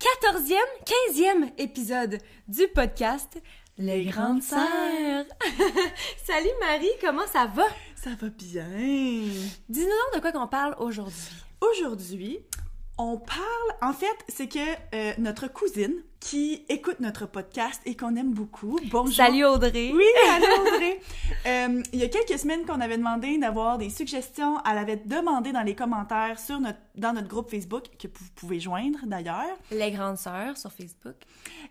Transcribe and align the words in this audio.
14e, 0.00 0.56
15e 1.12 1.52
épisode 1.58 2.16
du 2.48 2.66
podcast 2.68 3.38
Les 3.76 4.06
Grandes 4.06 4.42
Sœurs. 4.42 4.58
Salut 6.24 6.48
Marie, 6.58 6.88
comment 7.02 7.26
ça 7.26 7.44
va? 7.54 7.64
Ça 7.96 8.08
va 8.18 8.28
bien. 8.30 8.66
Dis-nous 9.68 9.84
donc 9.84 10.14
de 10.14 10.20
quoi 10.20 10.32
qu'on 10.32 10.46
parle 10.46 10.74
aujourd'hui. 10.78 11.28
Aujourd'hui, 11.60 12.38
on 12.96 13.18
parle, 13.18 13.76
en 13.82 13.92
fait, 13.92 14.06
c'est 14.28 14.48
que 14.48 14.58
euh, 14.94 15.12
notre 15.18 15.48
cousine 15.48 16.02
qui 16.20 16.64
écoute 16.68 17.00
notre 17.00 17.26
podcast 17.26 17.80
et 17.86 17.96
qu'on 17.96 18.14
aime 18.14 18.32
beaucoup. 18.32 18.78
Bonjour. 18.90 19.14
Salut 19.14 19.44
Audrey. 19.46 19.90
Oui, 19.92 20.04
allô 20.30 20.46
Audrey. 20.62 21.00
Euh, 21.46 21.82
il 21.94 21.98
y 21.98 22.02
a 22.02 22.08
quelques 22.08 22.38
semaines 22.38 22.66
qu'on 22.66 22.82
avait 22.82 22.98
demandé 22.98 23.38
d'avoir 23.38 23.78
des 23.78 23.88
suggestions. 23.88 24.58
Elle 24.70 24.76
avait 24.76 25.00
demandé 25.06 25.52
dans 25.52 25.62
les 25.62 25.74
commentaires 25.74 26.38
sur 26.38 26.60
notre, 26.60 26.78
dans 26.96 27.14
notre 27.14 27.28
groupe 27.28 27.48
Facebook, 27.48 27.84
que 27.98 28.08
vous 28.08 28.28
pouvez 28.34 28.60
joindre 28.60 28.98
d'ailleurs. 29.06 29.56
Les 29.70 29.90
grandes 29.90 30.18
sœurs 30.18 30.58
sur 30.58 30.70
Facebook. 30.70 31.14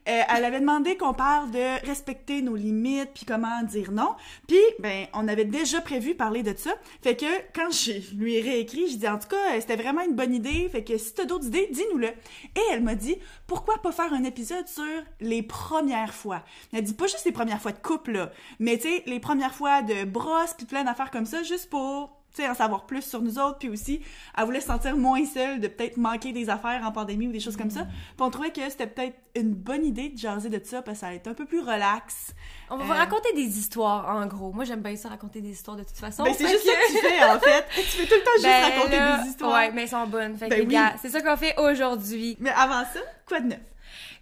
Euh, 0.07 0.21
elle 0.27 0.43
avait 0.43 0.59
demandé 0.59 0.97
qu'on 0.97 1.13
parle 1.13 1.51
de 1.51 1.85
respecter 1.85 2.41
nos 2.41 2.55
limites, 2.55 3.11
puis 3.13 3.25
comment 3.27 3.61
dire 3.61 3.91
non. 3.91 4.15
Puis, 4.47 4.57
ben, 4.79 5.05
on 5.13 5.27
avait 5.27 5.45
déjà 5.45 5.81
prévu 5.81 6.15
parler 6.15 6.41
de 6.41 6.55
ça. 6.57 6.71
Fait 7.03 7.15
que 7.15 7.27
quand 7.53 7.69
je 7.69 8.15
lui 8.15 8.37
ai 8.37 8.41
réécrit, 8.41 8.89
je 8.89 8.97
dis 8.97 9.07
en 9.07 9.19
tout 9.19 9.27
cas, 9.27 9.59
c'était 9.59 9.75
vraiment 9.75 10.01
une 10.01 10.15
bonne 10.15 10.33
idée. 10.33 10.67
Fait 10.69 10.83
que 10.83 10.97
si 10.97 11.13
t'as 11.13 11.25
d'autres 11.25 11.45
idées, 11.45 11.69
dis-nous-le. 11.71 12.07
Et 12.07 12.61
elle 12.71 12.81
m'a 12.81 12.95
dit, 12.95 13.17
pourquoi 13.45 13.77
pas 13.83 13.91
faire 13.91 14.13
un 14.13 14.23
épisode 14.23 14.38
sur 14.45 14.83
les 15.19 15.43
premières 15.43 16.13
fois. 16.13 16.43
Elle 16.73 16.83
dit 16.83 16.93
pas 16.93 17.07
juste 17.07 17.25
les 17.25 17.31
premières 17.31 17.61
fois 17.61 17.71
de 17.71 17.79
couple, 17.79 18.11
là, 18.11 18.31
mais 18.59 18.77
tu 18.77 18.83
sais, 18.89 19.03
les 19.05 19.19
premières 19.19 19.53
fois 19.53 19.81
de 19.81 20.05
brosse, 20.05 20.53
puis 20.57 20.65
plein 20.65 20.83
d'affaires 20.83 21.11
comme 21.11 21.25
ça, 21.25 21.43
juste 21.43 21.69
pour 21.69 22.17
tu 22.35 22.43
sais, 22.43 22.47
en 22.47 22.53
savoir 22.53 22.85
plus 22.85 23.01
sur 23.01 23.23
nous 23.23 23.39
autres, 23.39 23.57
puis 23.57 23.69
aussi, 23.69 24.01
elle 24.37 24.45
voulait 24.45 24.59
se 24.61 24.67
sentir 24.67 24.95
moins 24.95 25.25
seule 25.25 25.59
de 25.59 25.67
peut-être 25.67 25.97
manquer 25.97 26.31
des 26.31 26.47
affaires 26.51 26.83
en 26.85 26.91
pandémie 26.91 27.27
ou 27.27 27.31
des 27.31 27.39
choses 27.39 27.57
comme 27.57 27.71
ça. 27.71 27.85
Puis 27.85 27.95
on 28.19 28.29
trouvait 28.29 28.51
que 28.51 28.61
c'était 28.69 28.85
peut-être 28.85 29.17
une 29.35 29.55
bonne 29.55 29.83
idée 29.83 30.09
de 30.09 30.17
jaser 30.17 30.49
de 30.49 30.61
ça, 30.63 30.83
parce 30.83 30.97
que 30.97 30.99
ça 31.01 31.07
allait 31.07 31.15
être 31.15 31.27
un 31.27 31.33
peu 31.33 31.45
plus 31.47 31.59
relax. 31.61 32.35
On 32.69 32.77
va 32.77 32.83
vous 32.83 32.91
Euh, 32.91 32.95
raconter 32.95 33.33
des 33.33 33.57
histoires, 33.57 34.15
en 34.15 34.27
gros. 34.27 34.51
Moi, 34.53 34.63
j'aime 34.63 34.81
bien 34.81 34.95
ça, 34.95 35.09
raconter 35.09 35.41
des 35.41 35.49
histoires 35.49 35.75
de 35.75 35.81
toute 35.83 35.97
façon. 35.97 36.21
Ben, 36.23 36.35
c'est 36.35 36.47
juste 36.47 36.65
que- 36.65 36.69
ça 36.69 36.75
que 36.75 36.91
tu 36.91 36.97
fais, 36.99 37.23
en 37.23 37.39
fait. 37.39 37.65
Tu 37.75 37.81
fais 37.81 38.05
tout 38.05 38.13
le 38.13 38.21
temps 38.23 38.31
juste 38.35 38.43
Ben 38.43 38.73
raconter 38.75 38.97
là, 38.97 39.17
des 39.23 39.29
histoires. 39.29 39.51
Ouais, 39.53 39.71
mais 39.71 39.81
elles 39.81 39.89
sont 39.89 40.05
bonnes. 40.05 40.37
Fait 40.37 40.49
que, 40.49 40.53
Ben 40.53 40.67
oui. 40.67 40.73
gars, 40.73 40.93
c'est 41.01 41.09
ça 41.09 41.21
qu'on 41.21 41.35
fait 41.35 41.55
aujourd'hui. 41.59 42.37
Mais 42.39 42.51
avant 42.51 42.83
ça, 42.93 42.99
quoi 43.27 43.39
de 43.39 43.47
neuf? 43.47 43.59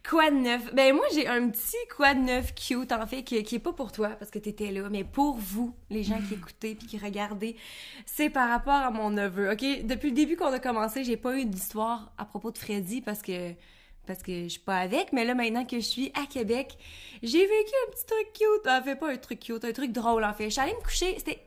Quoi 0.10 0.32
de 0.32 0.38
neuf? 0.38 0.74
Ben 0.74 0.96
moi, 0.96 1.06
j'ai 1.14 1.28
un 1.28 1.50
petit 1.50 1.76
quoi 1.94 2.14
de 2.14 2.22
neuf 2.22 2.56
cute, 2.56 2.94
en 2.94 3.06
fait, 3.06 3.24
qui, 3.24 3.44
qui 3.44 3.56
est 3.56 3.60
pas 3.60 3.74
pour 3.74 3.92
toi, 3.92 4.10
parce 4.10 4.32
que 4.32 4.40
t'étais 4.40 4.72
là, 4.72 4.88
mais 4.90 5.04
pour 5.04 5.36
vous, 5.36 5.76
les 5.90 6.04
gens 6.04 6.20
qui 6.28 6.34
écoutaient 6.36 6.76
puis 6.76 6.88
qui 6.88 6.98
regardaient. 6.98 7.56
C'est 8.06 8.30
par 8.30 8.50
rapport 8.50 8.74
à 8.74 8.90
mon 8.90 9.10
neveu, 9.10 9.52
OK? 9.52 9.86
Depuis 9.86 10.10
le 10.10 10.16
début 10.16 10.38
qu'on 10.38 10.54
a 10.54 10.60
commencé, 10.60 11.04
j'ai 11.04 11.18
pas 11.18 11.38
eu 11.38 11.44
d'histoire 11.44 12.14
à 12.18 12.24
propos 12.24 12.52
de 12.52 12.58
Freddy, 12.58 13.02
parce 13.02 13.22
que 13.22 13.52
parce 14.08 14.24
que 14.24 14.44
je 14.44 14.48
suis 14.48 14.60
pas 14.60 14.78
avec, 14.78 15.14
mais 15.14 15.26
là, 15.26 15.36
maintenant 15.36 15.66
que 15.66 15.76
je 15.78 15.86
suis 15.86 16.12
à 16.16 16.26
Québec, 16.26 16.78
j'ai 17.22 17.42
vécu 17.42 17.72
un 17.88 17.92
petit 17.92 18.06
truc 18.06 18.34
cute. 18.34 18.68
En 18.68 18.82
fait, 18.82 18.96
pas 18.96 19.12
un 19.12 19.18
truc 19.18 19.40
cute, 19.40 19.64
un 19.66 19.72
truc 19.72 19.92
drôle, 19.92 20.24
en 20.24 20.34
fait. 20.34 20.46
Je 20.46 20.50
suis 20.50 20.62
allée 20.62 20.74
me 20.74 20.84
coucher, 20.84 21.16
c'était... 21.18 21.40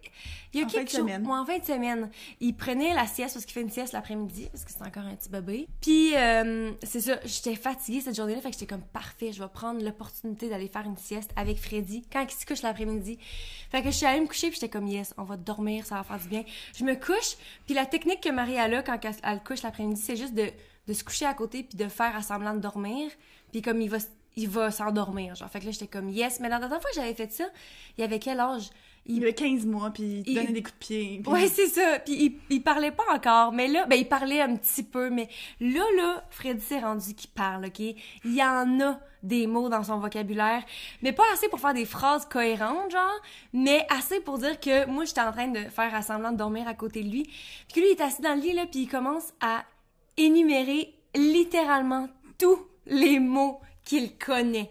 Il 0.52 0.58
y 0.58 0.62
a 0.64 0.66
En 0.66 0.68
fin 0.68 0.78
quelque 0.78 0.86
de 0.88 0.90
chose... 0.90 1.00
semaine. 1.02 1.24
Ouais, 1.24 1.38
en 1.38 1.46
fin 1.46 1.58
de 1.58 1.64
semaine. 1.64 2.10
Il 2.40 2.56
prenait 2.56 2.92
la 2.92 3.06
sieste, 3.06 3.34
parce 3.34 3.44
qu'il 3.44 3.54
fait 3.54 3.60
une 3.60 3.70
sieste 3.70 3.92
l'après-midi, 3.92 4.48
parce 4.50 4.64
que 4.64 4.72
c'est 4.72 4.82
encore 4.82 5.04
un 5.04 5.14
petit 5.14 5.28
bébé. 5.28 5.68
Puis, 5.80 6.16
euh, 6.16 6.72
c'est 6.82 7.00
ça, 7.00 7.20
j'étais 7.24 7.54
fatiguée 7.54 8.00
cette 8.00 8.16
journée-là, 8.16 8.40
fait 8.40 8.50
que 8.50 8.54
j'étais 8.54 8.66
comme, 8.66 8.82
parfait, 8.82 9.32
je 9.32 9.40
vais 9.40 9.48
prendre 9.48 9.80
l'opportunité 9.84 10.48
d'aller 10.48 10.66
faire 10.66 10.84
une 10.86 10.96
sieste 10.96 11.30
avec 11.36 11.58
Freddy 11.58 12.02
quand 12.12 12.26
il 12.28 12.34
se 12.34 12.44
couche 12.44 12.62
l'après-midi. 12.62 13.16
Fait 13.70 13.80
que 13.80 13.92
je 13.92 13.96
suis 13.96 14.06
allée 14.06 14.20
me 14.20 14.26
coucher, 14.26 14.48
puis 14.48 14.58
j'étais 14.60 14.68
comme, 14.68 14.88
yes, 14.88 15.14
on 15.18 15.22
va 15.22 15.36
dormir, 15.36 15.86
ça 15.86 15.94
va 15.94 16.02
faire 16.02 16.18
du 16.18 16.26
bien. 16.28 16.42
Je 16.76 16.82
me 16.82 16.96
couche, 16.96 17.36
puis 17.66 17.74
la 17.76 17.86
technique 17.86 18.20
que 18.20 18.30
Marie 18.30 18.58
a 18.58 18.66
là, 18.66 18.82
quand 18.82 18.98
elle, 19.04 19.14
elle 19.22 19.42
couche 19.44 19.62
l'après-midi, 19.62 20.00
c'est 20.00 20.16
juste 20.16 20.34
de, 20.34 20.50
de 20.86 20.92
se 20.92 21.04
coucher 21.04 21.26
à 21.26 21.34
côté, 21.34 21.62
puis 21.62 21.76
de 21.78 21.88
faire 21.88 22.14
à 22.16 22.22
semblant 22.22 22.54
de 22.54 22.60
dormir. 22.60 23.10
Puis 23.52 23.62
comme 23.62 23.80
il 23.80 23.90
va, 23.90 23.98
il 24.36 24.48
va 24.48 24.70
s'endormir, 24.70 25.34
genre. 25.34 25.48
Fait 25.50 25.60
que 25.60 25.66
là, 25.66 25.70
j'étais 25.72 25.86
comme, 25.88 26.08
yes. 26.08 26.40
Mais 26.40 26.48
la 26.48 26.58
dernière 26.58 26.80
fois 26.80 26.90
que 26.90 26.96
j'avais 26.96 27.14
fait 27.14 27.32
ça, 27.32 27.44
il 27.98 28.04
avait 28.04 28.18
quel 28.18 28.40
âge? 28.40 28.70
Il 29.06 29.22
avait 29.22 29.32
15 29.32 29.64
mois, 29.66 29.90
puis 29.90 30.02
il 30.26 30.28
Il- 30.28 30.34
donnait 30.34 30.52
des 30.52 30.62
coups 30.62 30.74
de 30.74 30.78
pied. 30.78 31.20
puis- 31.24 31.32
Ouais, 31.32 31.48
c'est 31.48 31.66
ça. 31.68 31.98
Puis 32.04 32.14
il, 32.22 32.54
il 32.54 32.62
parlait 32.62 32.92
pas 32.92 33.02
encore, 33.12 33.50
mais 33.50 33.66
là, 33.66 33.86
ben 33.86 33.96
il 33.96 34.06
parlait 34.06 34.42
un 34.42 34.54
petit 34.56 34.82
peu, 34.82 35.08
mais 35.10 35.26
là, 35.58 35.82
là, 35.96 36.22
Freddy 36.30 36.60
s'est 36.62 36.80
rendu 36.80 37.14
qu'il 37.14 37.30
parle, 37.30 37.64
ok? 37.66 37.80
Il 37.80 37.96
y 38.34 38.42
en 38.44 38.78
a 38.80 39.00
des 39.22 39.46
mots 39.46 39.70
dans 39.70 39.82
son 39.82 39.98
vocabulaire, 39.98 40.62
mais 41.02 41.12
pas 41.12 41.24
assez 41.32 41.48
pour 41.48 41.60
faire 41.60 41.72
des 41.74 41.86
phrases 41.86 42.26
cohérentes, 42.26 42.90
genre, 42.90 43.20
mais 43.54 43.86
assez 43.88 44.20
pour 44.20 44.38
dire 44.38 44.60
que 44.60 44.86
moi, 44.86 45.06
j'étais 45.06 45.22
en 45.22 45.32
train 45.32 45.48
de 45.48 45.60
faire 45.70 45.94
à 45.94 46.02
semblant 46.02 46.30
de 46.32 46.36
dormir 46.36 46.68
à 46.68 46.74
côté 46.74 47.02
de 47.02 47.08
lui, 47.08 47.22
puis 47.24 47.74
que 47.74 47.80
lui, 47.80 47.86
il 47.88 47.92
est 47.92 48.02
assis 48.02 48.20
dans 48.22 48.34
le 48.34 48.40
lit, 48.42 48.52
là, 48.52 48.66
puis 48.70 48.80
il 48.82 48.88
commence 48.88 49.32
à 49.40 49.64
énumérer 50.24 50.94
littéralement 51.14 52.08
tous 52.38 52.66
les 52.86 53.18
mots 53.18 53.60
qu'il 53.84 54.16
connaît. 54.16 54.68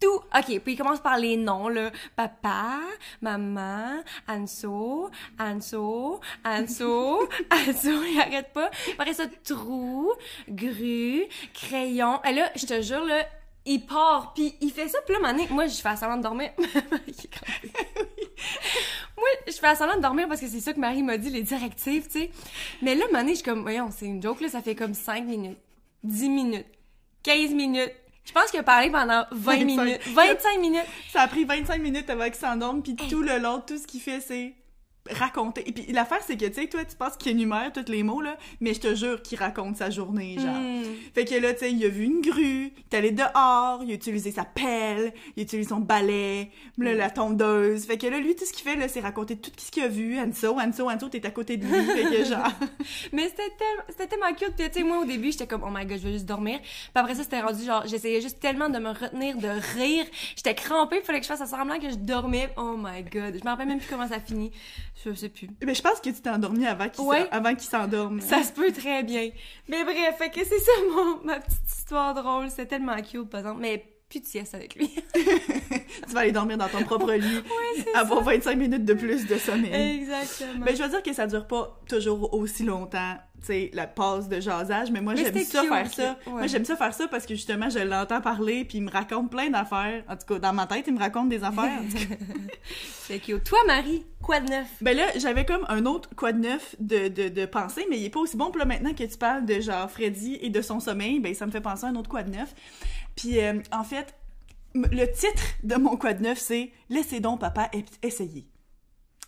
Tout. 0.00 0.08
OK, 0.14 0.60
puis 0.60 0.72
il 0.72 0.76
commence 0.78 1.00
par 1.00 1.18
les 1.18 1.36
noms, 1.36 1.68
là. 1.68 1.90
Papa, 2.16 2.80
maman, 3.20 4.02
Anso, 4.26 5.10
Anso, 5.38 6.20
Anso, 6.42 7.28
Anso, 7.50 8.02
il 8.04 8.18
arrête 8.18 8.50
pas. 8.54 8.70
Après 8.98 9.12
ça, 9.12 9.24
trou, 9.44 10.10
grue, 10.48 11.26
crayon. 11.52 12.22
Et 12.24 12.32
là, 12.32 12.50
je 12.56 12.64
te 12.64 12.80
jure, 12.80 13.04
là, 13.04 13.26
il 13.66 13.84
part, 13.84 14.32
puis 14.34 14.54
il 14.60 14.70
fait 14.70 14.88
ça, 14.88 14.98
puis 15.06 15.14
là, 15.14 15.32
donné, 15.32 15.46
moi, 15.50 15.66
je 15.66 15.80
fais 15.80 15.96
semblant 15.96 16.16
de 16.16 16.22
dormir. 16.22 16.50
Moi, 19.16 19.28
je 19.46 19.52
fais 19.52 19.74
semblant 19.74 19.96
de 19.96 20.00
dormir 20.02 20.26
parce 20.28 20.40
que 20.40 20.48
c'est 20.48 20.60
ça 20.60 20.72
que 20.72 20.80
Marie 20.80 21.02
m'a 21.02 21.18
dit, 21.18 21.28
les 21.28 21.42
directives, 21.42 22.06
tu 22.06 22.20
sais. 22.20 22.30
Mais 22.80 22.94
là, 22.94 23.04
donné, 23.12 23.32
je 23.32 23.36
suis 23.36 23.44
comme, 23.44 23.60
voyons, 23.60 23.90
c'est 23.90 24.06
une 24.06 24.22
joke, 24.22 24.40
là, 24.40 24.48
ça 24.48 24.62
fait 24.62 24.74
comme 24.74 24.94
5 24.94 25.26
minutes, 25.26 25.58
10 26.04 26.28
minutes, 26.30 26.66
15 27.22 27.50
minutes. 27.52 27.92
Je 28.24 28.32
pense 28.32 28.50
qu'il 28.50 28.60
a 28.60 28.62
parlé 28.62 28.88
pendant 28.90 29.26
20 29.30 29.64
25. 29.66 29.66
minutes, 29.66 30.06
25 30.06 30.60
minutes. 30.60 30.86
Ça 31.10 31.22
a 31.22 31.28
pris 31.28 31.44
25 31.44 31.82
minutes 31.82 32.08
avant 32.08 32.24
qu'il 32.24 32.34
s'endorme, 32.34 32.82
puis 32.82 32.96
tout 32.96 33.22
le 33.22 33.38
long, 33.38 33.62
tout 33.66 33.76
ce 33.76 33.86
qu'il 33.86 34.00
fait, 34.00 34.20
c'est 34.20 34.54
raconter. 35.10 35.68
Et 35.68 35.72
puis 35.72 35.92
l'affaire, 35.92 36.20
c'est 36.26 36.36
que, 36.36 36.46
tu 36.46 36.54
sais, 36.54 36.66
toi, 36.68 36.84
tu 36.84 36.96
penses 36.96 37.16
qu'il 37.16 37.32
énumère 37.32 37.72
tous 37.72 37.90
les 37.90 38.02
mots, 38.02 38.20
là, 38.20 38.36
mais 38.60 38.74
je 38.74 38.80
te 38.80 38.94
jure 38.94 39.22
qu'il 39.22 39.38
raconte 39.38 39.76
sa 39.76 39.90
journée, 39.90 40.36
genre. 40.38 40.54
Hmm. 40.54 40.82
Fait 41.14 41.24
que 41.24 41.34
là, 41.34 41.52
tu 41.52 41.60
sais, 41.60 41.72
il 41.72 41.84
a 41.84 41.88
vu 41.88 42.04
une 42.04 42.20
grue, 42.20 42.72
il 42.76 42.84
est 42.90 42.96
allé 42.96 43.10
dehors, 43.10 43.82
il 43.82 43.90
a 43.90 43.94
utilisé 43.94 44.30
sa 44.30 44.44
pelle, 44.44 45.12
il 45.36 45.40
a 45.40 45.42
utilisé 45.42 45.68
son 45.68 45.80
balai, 45.80 46.50
là, 46.78 46.94
la 46.94 47.10
tondeuse. 47.10 47.86
Fait 47.86 47.98
que 47.98 48.06
là, 48.06 48.20
lui, 48.20 48.36
tout 48.36 48.44
ce 48.44 48.52
qu'il 48.52 48.62
fait, 48.62 48.76
là, 48.76 48.88
c'est 48.88 49.00
raconter 49.00 49.36
tout 49.36 49.50
ce 49.56 49.70
qu'il 49.70 49.82
a 49.82 49.88
vu. 49.88 50.18
Anso, 50.18 50.58
Anso, 50.58 50.88
Anso, 50.88 51.08
t'es 51.08 51.24
à 51.26 51.30
côté 51.30 51.56
de 51.56 51.66
lui. 51.66 51.84
fait 51.84 52.04
que 52.04 52.24
genre... 52.24 52.48
Mais 53.12 53.28
c'était 53.28 53.52
tellement, 53.58 54.08
tellement 54.08 54.34
cute. 54.34 54.56
Tu 54.56 54.64
sais, 54.72 54.84
moi, 54.84 55.00
au 55.00 55.04
début, 55.04 55.32
j'étais 55.32 55.46
comme, 55.46 55.62
oh 55.64 55.70
my 55.72 55.86
god, 55.86 55.98
je 55.98 56.06
veux 56.06 56.12
juste 56.12 56.26
dormir. 56.26 56.60
Puis 56.60 56.90
après 56.94 57.14
ça, 57.14 57.22
c'était 57.22 57.40
rendu 57.40 57.64
genre, 57.64 57.86
j'essayais 57.86 58.20
juste 58.20 58.40
tellement 58.40 58.68
de 58.68 58.78
me 58.78 58.90
retenir, 58.90 59.36
de 59.36 59.48
rire. 59.48 60.04
J'étais 60.36 60.54
crampée, 60.54 60.98
il 60.98 61.02
fallait 61.02 61.20
que 61.20 61.26
je 61.26 61.32
fasse 61.32 61.48
semblant 61.48 61.78
que 61.78 61.90
je 61.90 61.96
dormais. 61.96 62.52
Oh 62.56 62.76
my 62.76 63.02
god. 63.02 63.36
Je 63.38 63.44
me 63.44 63.50
rappelle 63.50 63.68
même 63.68 63.78
plus 63.78 63.88
comment 63.88 64.08
ça 64.08 64.20
finit. 64.20 64.52
Je 65.04 65.14
sais 65.14 65.28
plus. 65.30 65.48
Mais 65.64 65.74
je 65.74 65.80
pense 65.82 65.98
que 66.00 66.10
tu 66.10 66.20
t'es 66.20 66.28
endormi 66.30 66.66
avant 66.66 66.88
qu'il 66.88 67.04
Ouais. 67.04 67.26
qu'il 67.54 67.68
s'endorme. 67.68 68.20
Ça 68.20 68.42
se 68.42 68.52
peut 68.52 68.70
très 68.72 69.02
bien. 69.02 69.30
Mais 69.68 69.82
bref, 69.84 70.16
fait 70.18 70.30
que 70.30 70.44
c'est 70.44 70.58
ça 70.58 70.72
mon, 70.94 71.24
ma 71.24 71.40
petite 71.40 71.66
histoire 71.66 72.12
drôle. 72.14 72.50
C'est 72.50 72.66
tellement 72.66 73.00
cute, 73.00 73.30
par 73.30 73.40
exemple. 73.40 73.60
Mais 73.62 73.89
plus 74.10 74.20
de 74.20 74.26
sieste 74.26 74.54
avec 74.54 74.74
lui. 74.74 74.88
tu 75.14 76.12
vas 76.14 76.20
aller 76.20 76.32
dormir 76.32 76.58
dans 76.58 76.68
ton 76.68 76.82
propre 76.84 77.12
lit, 77.12 77.40
c'est 77.76 77.94
avoir 77.94 78.22
25 78.22 78.56
minutes 78.56 78.84
de 78.84 78.92
plus 78.94 79.26
de 79.26 79.38
sommeil. 79.38 80.00
Exactement. 80.00 80.64
Ben, 80.66 80.76
je 80.76 80.82
veux 80.82 80.88
dire 80.90 81.02
que 81.02 81.12
ça 81.14 81.26
dure 81.26 81.46
pas 81.46 81.80
toujours 81.88 82.34
aussi 82.34 82.64
longtemps, 82.64 83.14
tu 83.40 83.46
sais, 83.46 83.70
la 83.72 83.86
pause 83.86 84.28
de 84.28 84.40
jasage, 84.40 84.90
mais 84.90 85.00
moi, 85.00 85.14
Mais 85.14 85.24
j'aime 85.24 85.38
ça 85.44 85.60
cute, 85.60 85.68
faire 85.70 85.92
ça. 85.92 86.18
ouais. 86.26 86.32
Moi, 86.32 86.46
j'aime 86.48 86.64
ça 86.64 86.76
faire 86.76 86.92
ça 86.92 87.06
parce 87.08 87.24
que 87.24 87.34
justement, 87.34 87.70
je 87.70 87.78
l'entends 87.78 88.20
parler, 88.20 88.64
puis 88.64 88.78
il 88.78 88.82
me 88.82 88.90
raconte 88.90 89.30
plein 89.30 89.48
d'affaires. 89.48 90.02
En 90.08 90.16
tout 90.16 90.26
cas, 90.34 90.38
dans 90.40 90.52
ma 90.52 90.66
tête, 90.66 90.84
il 90.88 90.94
me 90.94 90.98
raconte 90.98 91.28
des 91.28 91.42
affaires. 91.44 91.80
c'est 93.06 93.18
cute. 93.20 93.44
Toi, 93.44 93.58
Marie, 93.66 94.04
quoi 94.22 94.40
de 94.40 94.50
neuf? 94.50 94.66
ben 94.80 94.96
là, 94.96 95.04
j'avais 95.16 95.44
comme 95.44 95.64
un 95.68 95.86
autre 95.86 96.10
quoi 96.16 96.32
de 96.32 96.40
neuf 96.40 96.74
de, 96.80 97.08
de, 97.08 97.28
de 97.28 97.46
pensée, 97.46 97.86
mais 97.88 97.98
il 97.98 98.04
est 98.04 98.10
pas 98.10 98.20
aussi 98.20 98.36
bon. 98.36 98.50
Puis 98.50 98.58
là, 98.58 98.66
maintenant 98.66 98.92
que 98.92 99.04
tu 99.04 99.16
parles 99.16 99.46
de 99.46 99.60
genre 99.60 99.90
Freddy 99.90 100.38
et 100.42 100.50
de 100.50 100.60
son 100.60 100.80
sommeil, 100.80 101.20
ben 101.20 101.32
ça 101.34 101.46
me 101.46 101.50
fait 101.52 101.60
penser 101.60 101.86
à 101.86 101.88
un 101.88 101.94
autre 101.94 102.10
quoi 102.10 102.22
de 102.24 102.30
neuf. 102.36 102.54
Puis 103.20 103.38
euh, 103.38 103.60
en 103.70 103.84
fait, 103.84 104.14
le 104.74 105.04
titre 105.06 105.42
de 105.62 105.74
mon 105.76 105.96
quoi 105.96 106.14
de 106.14 106.22
neuf, 106.22 106.38
c'est 106.38 106.72
«Laissez 106.88 107.20
donc 107.20 107.40
papa 107.40 107.70
essayer». 108.02 108.46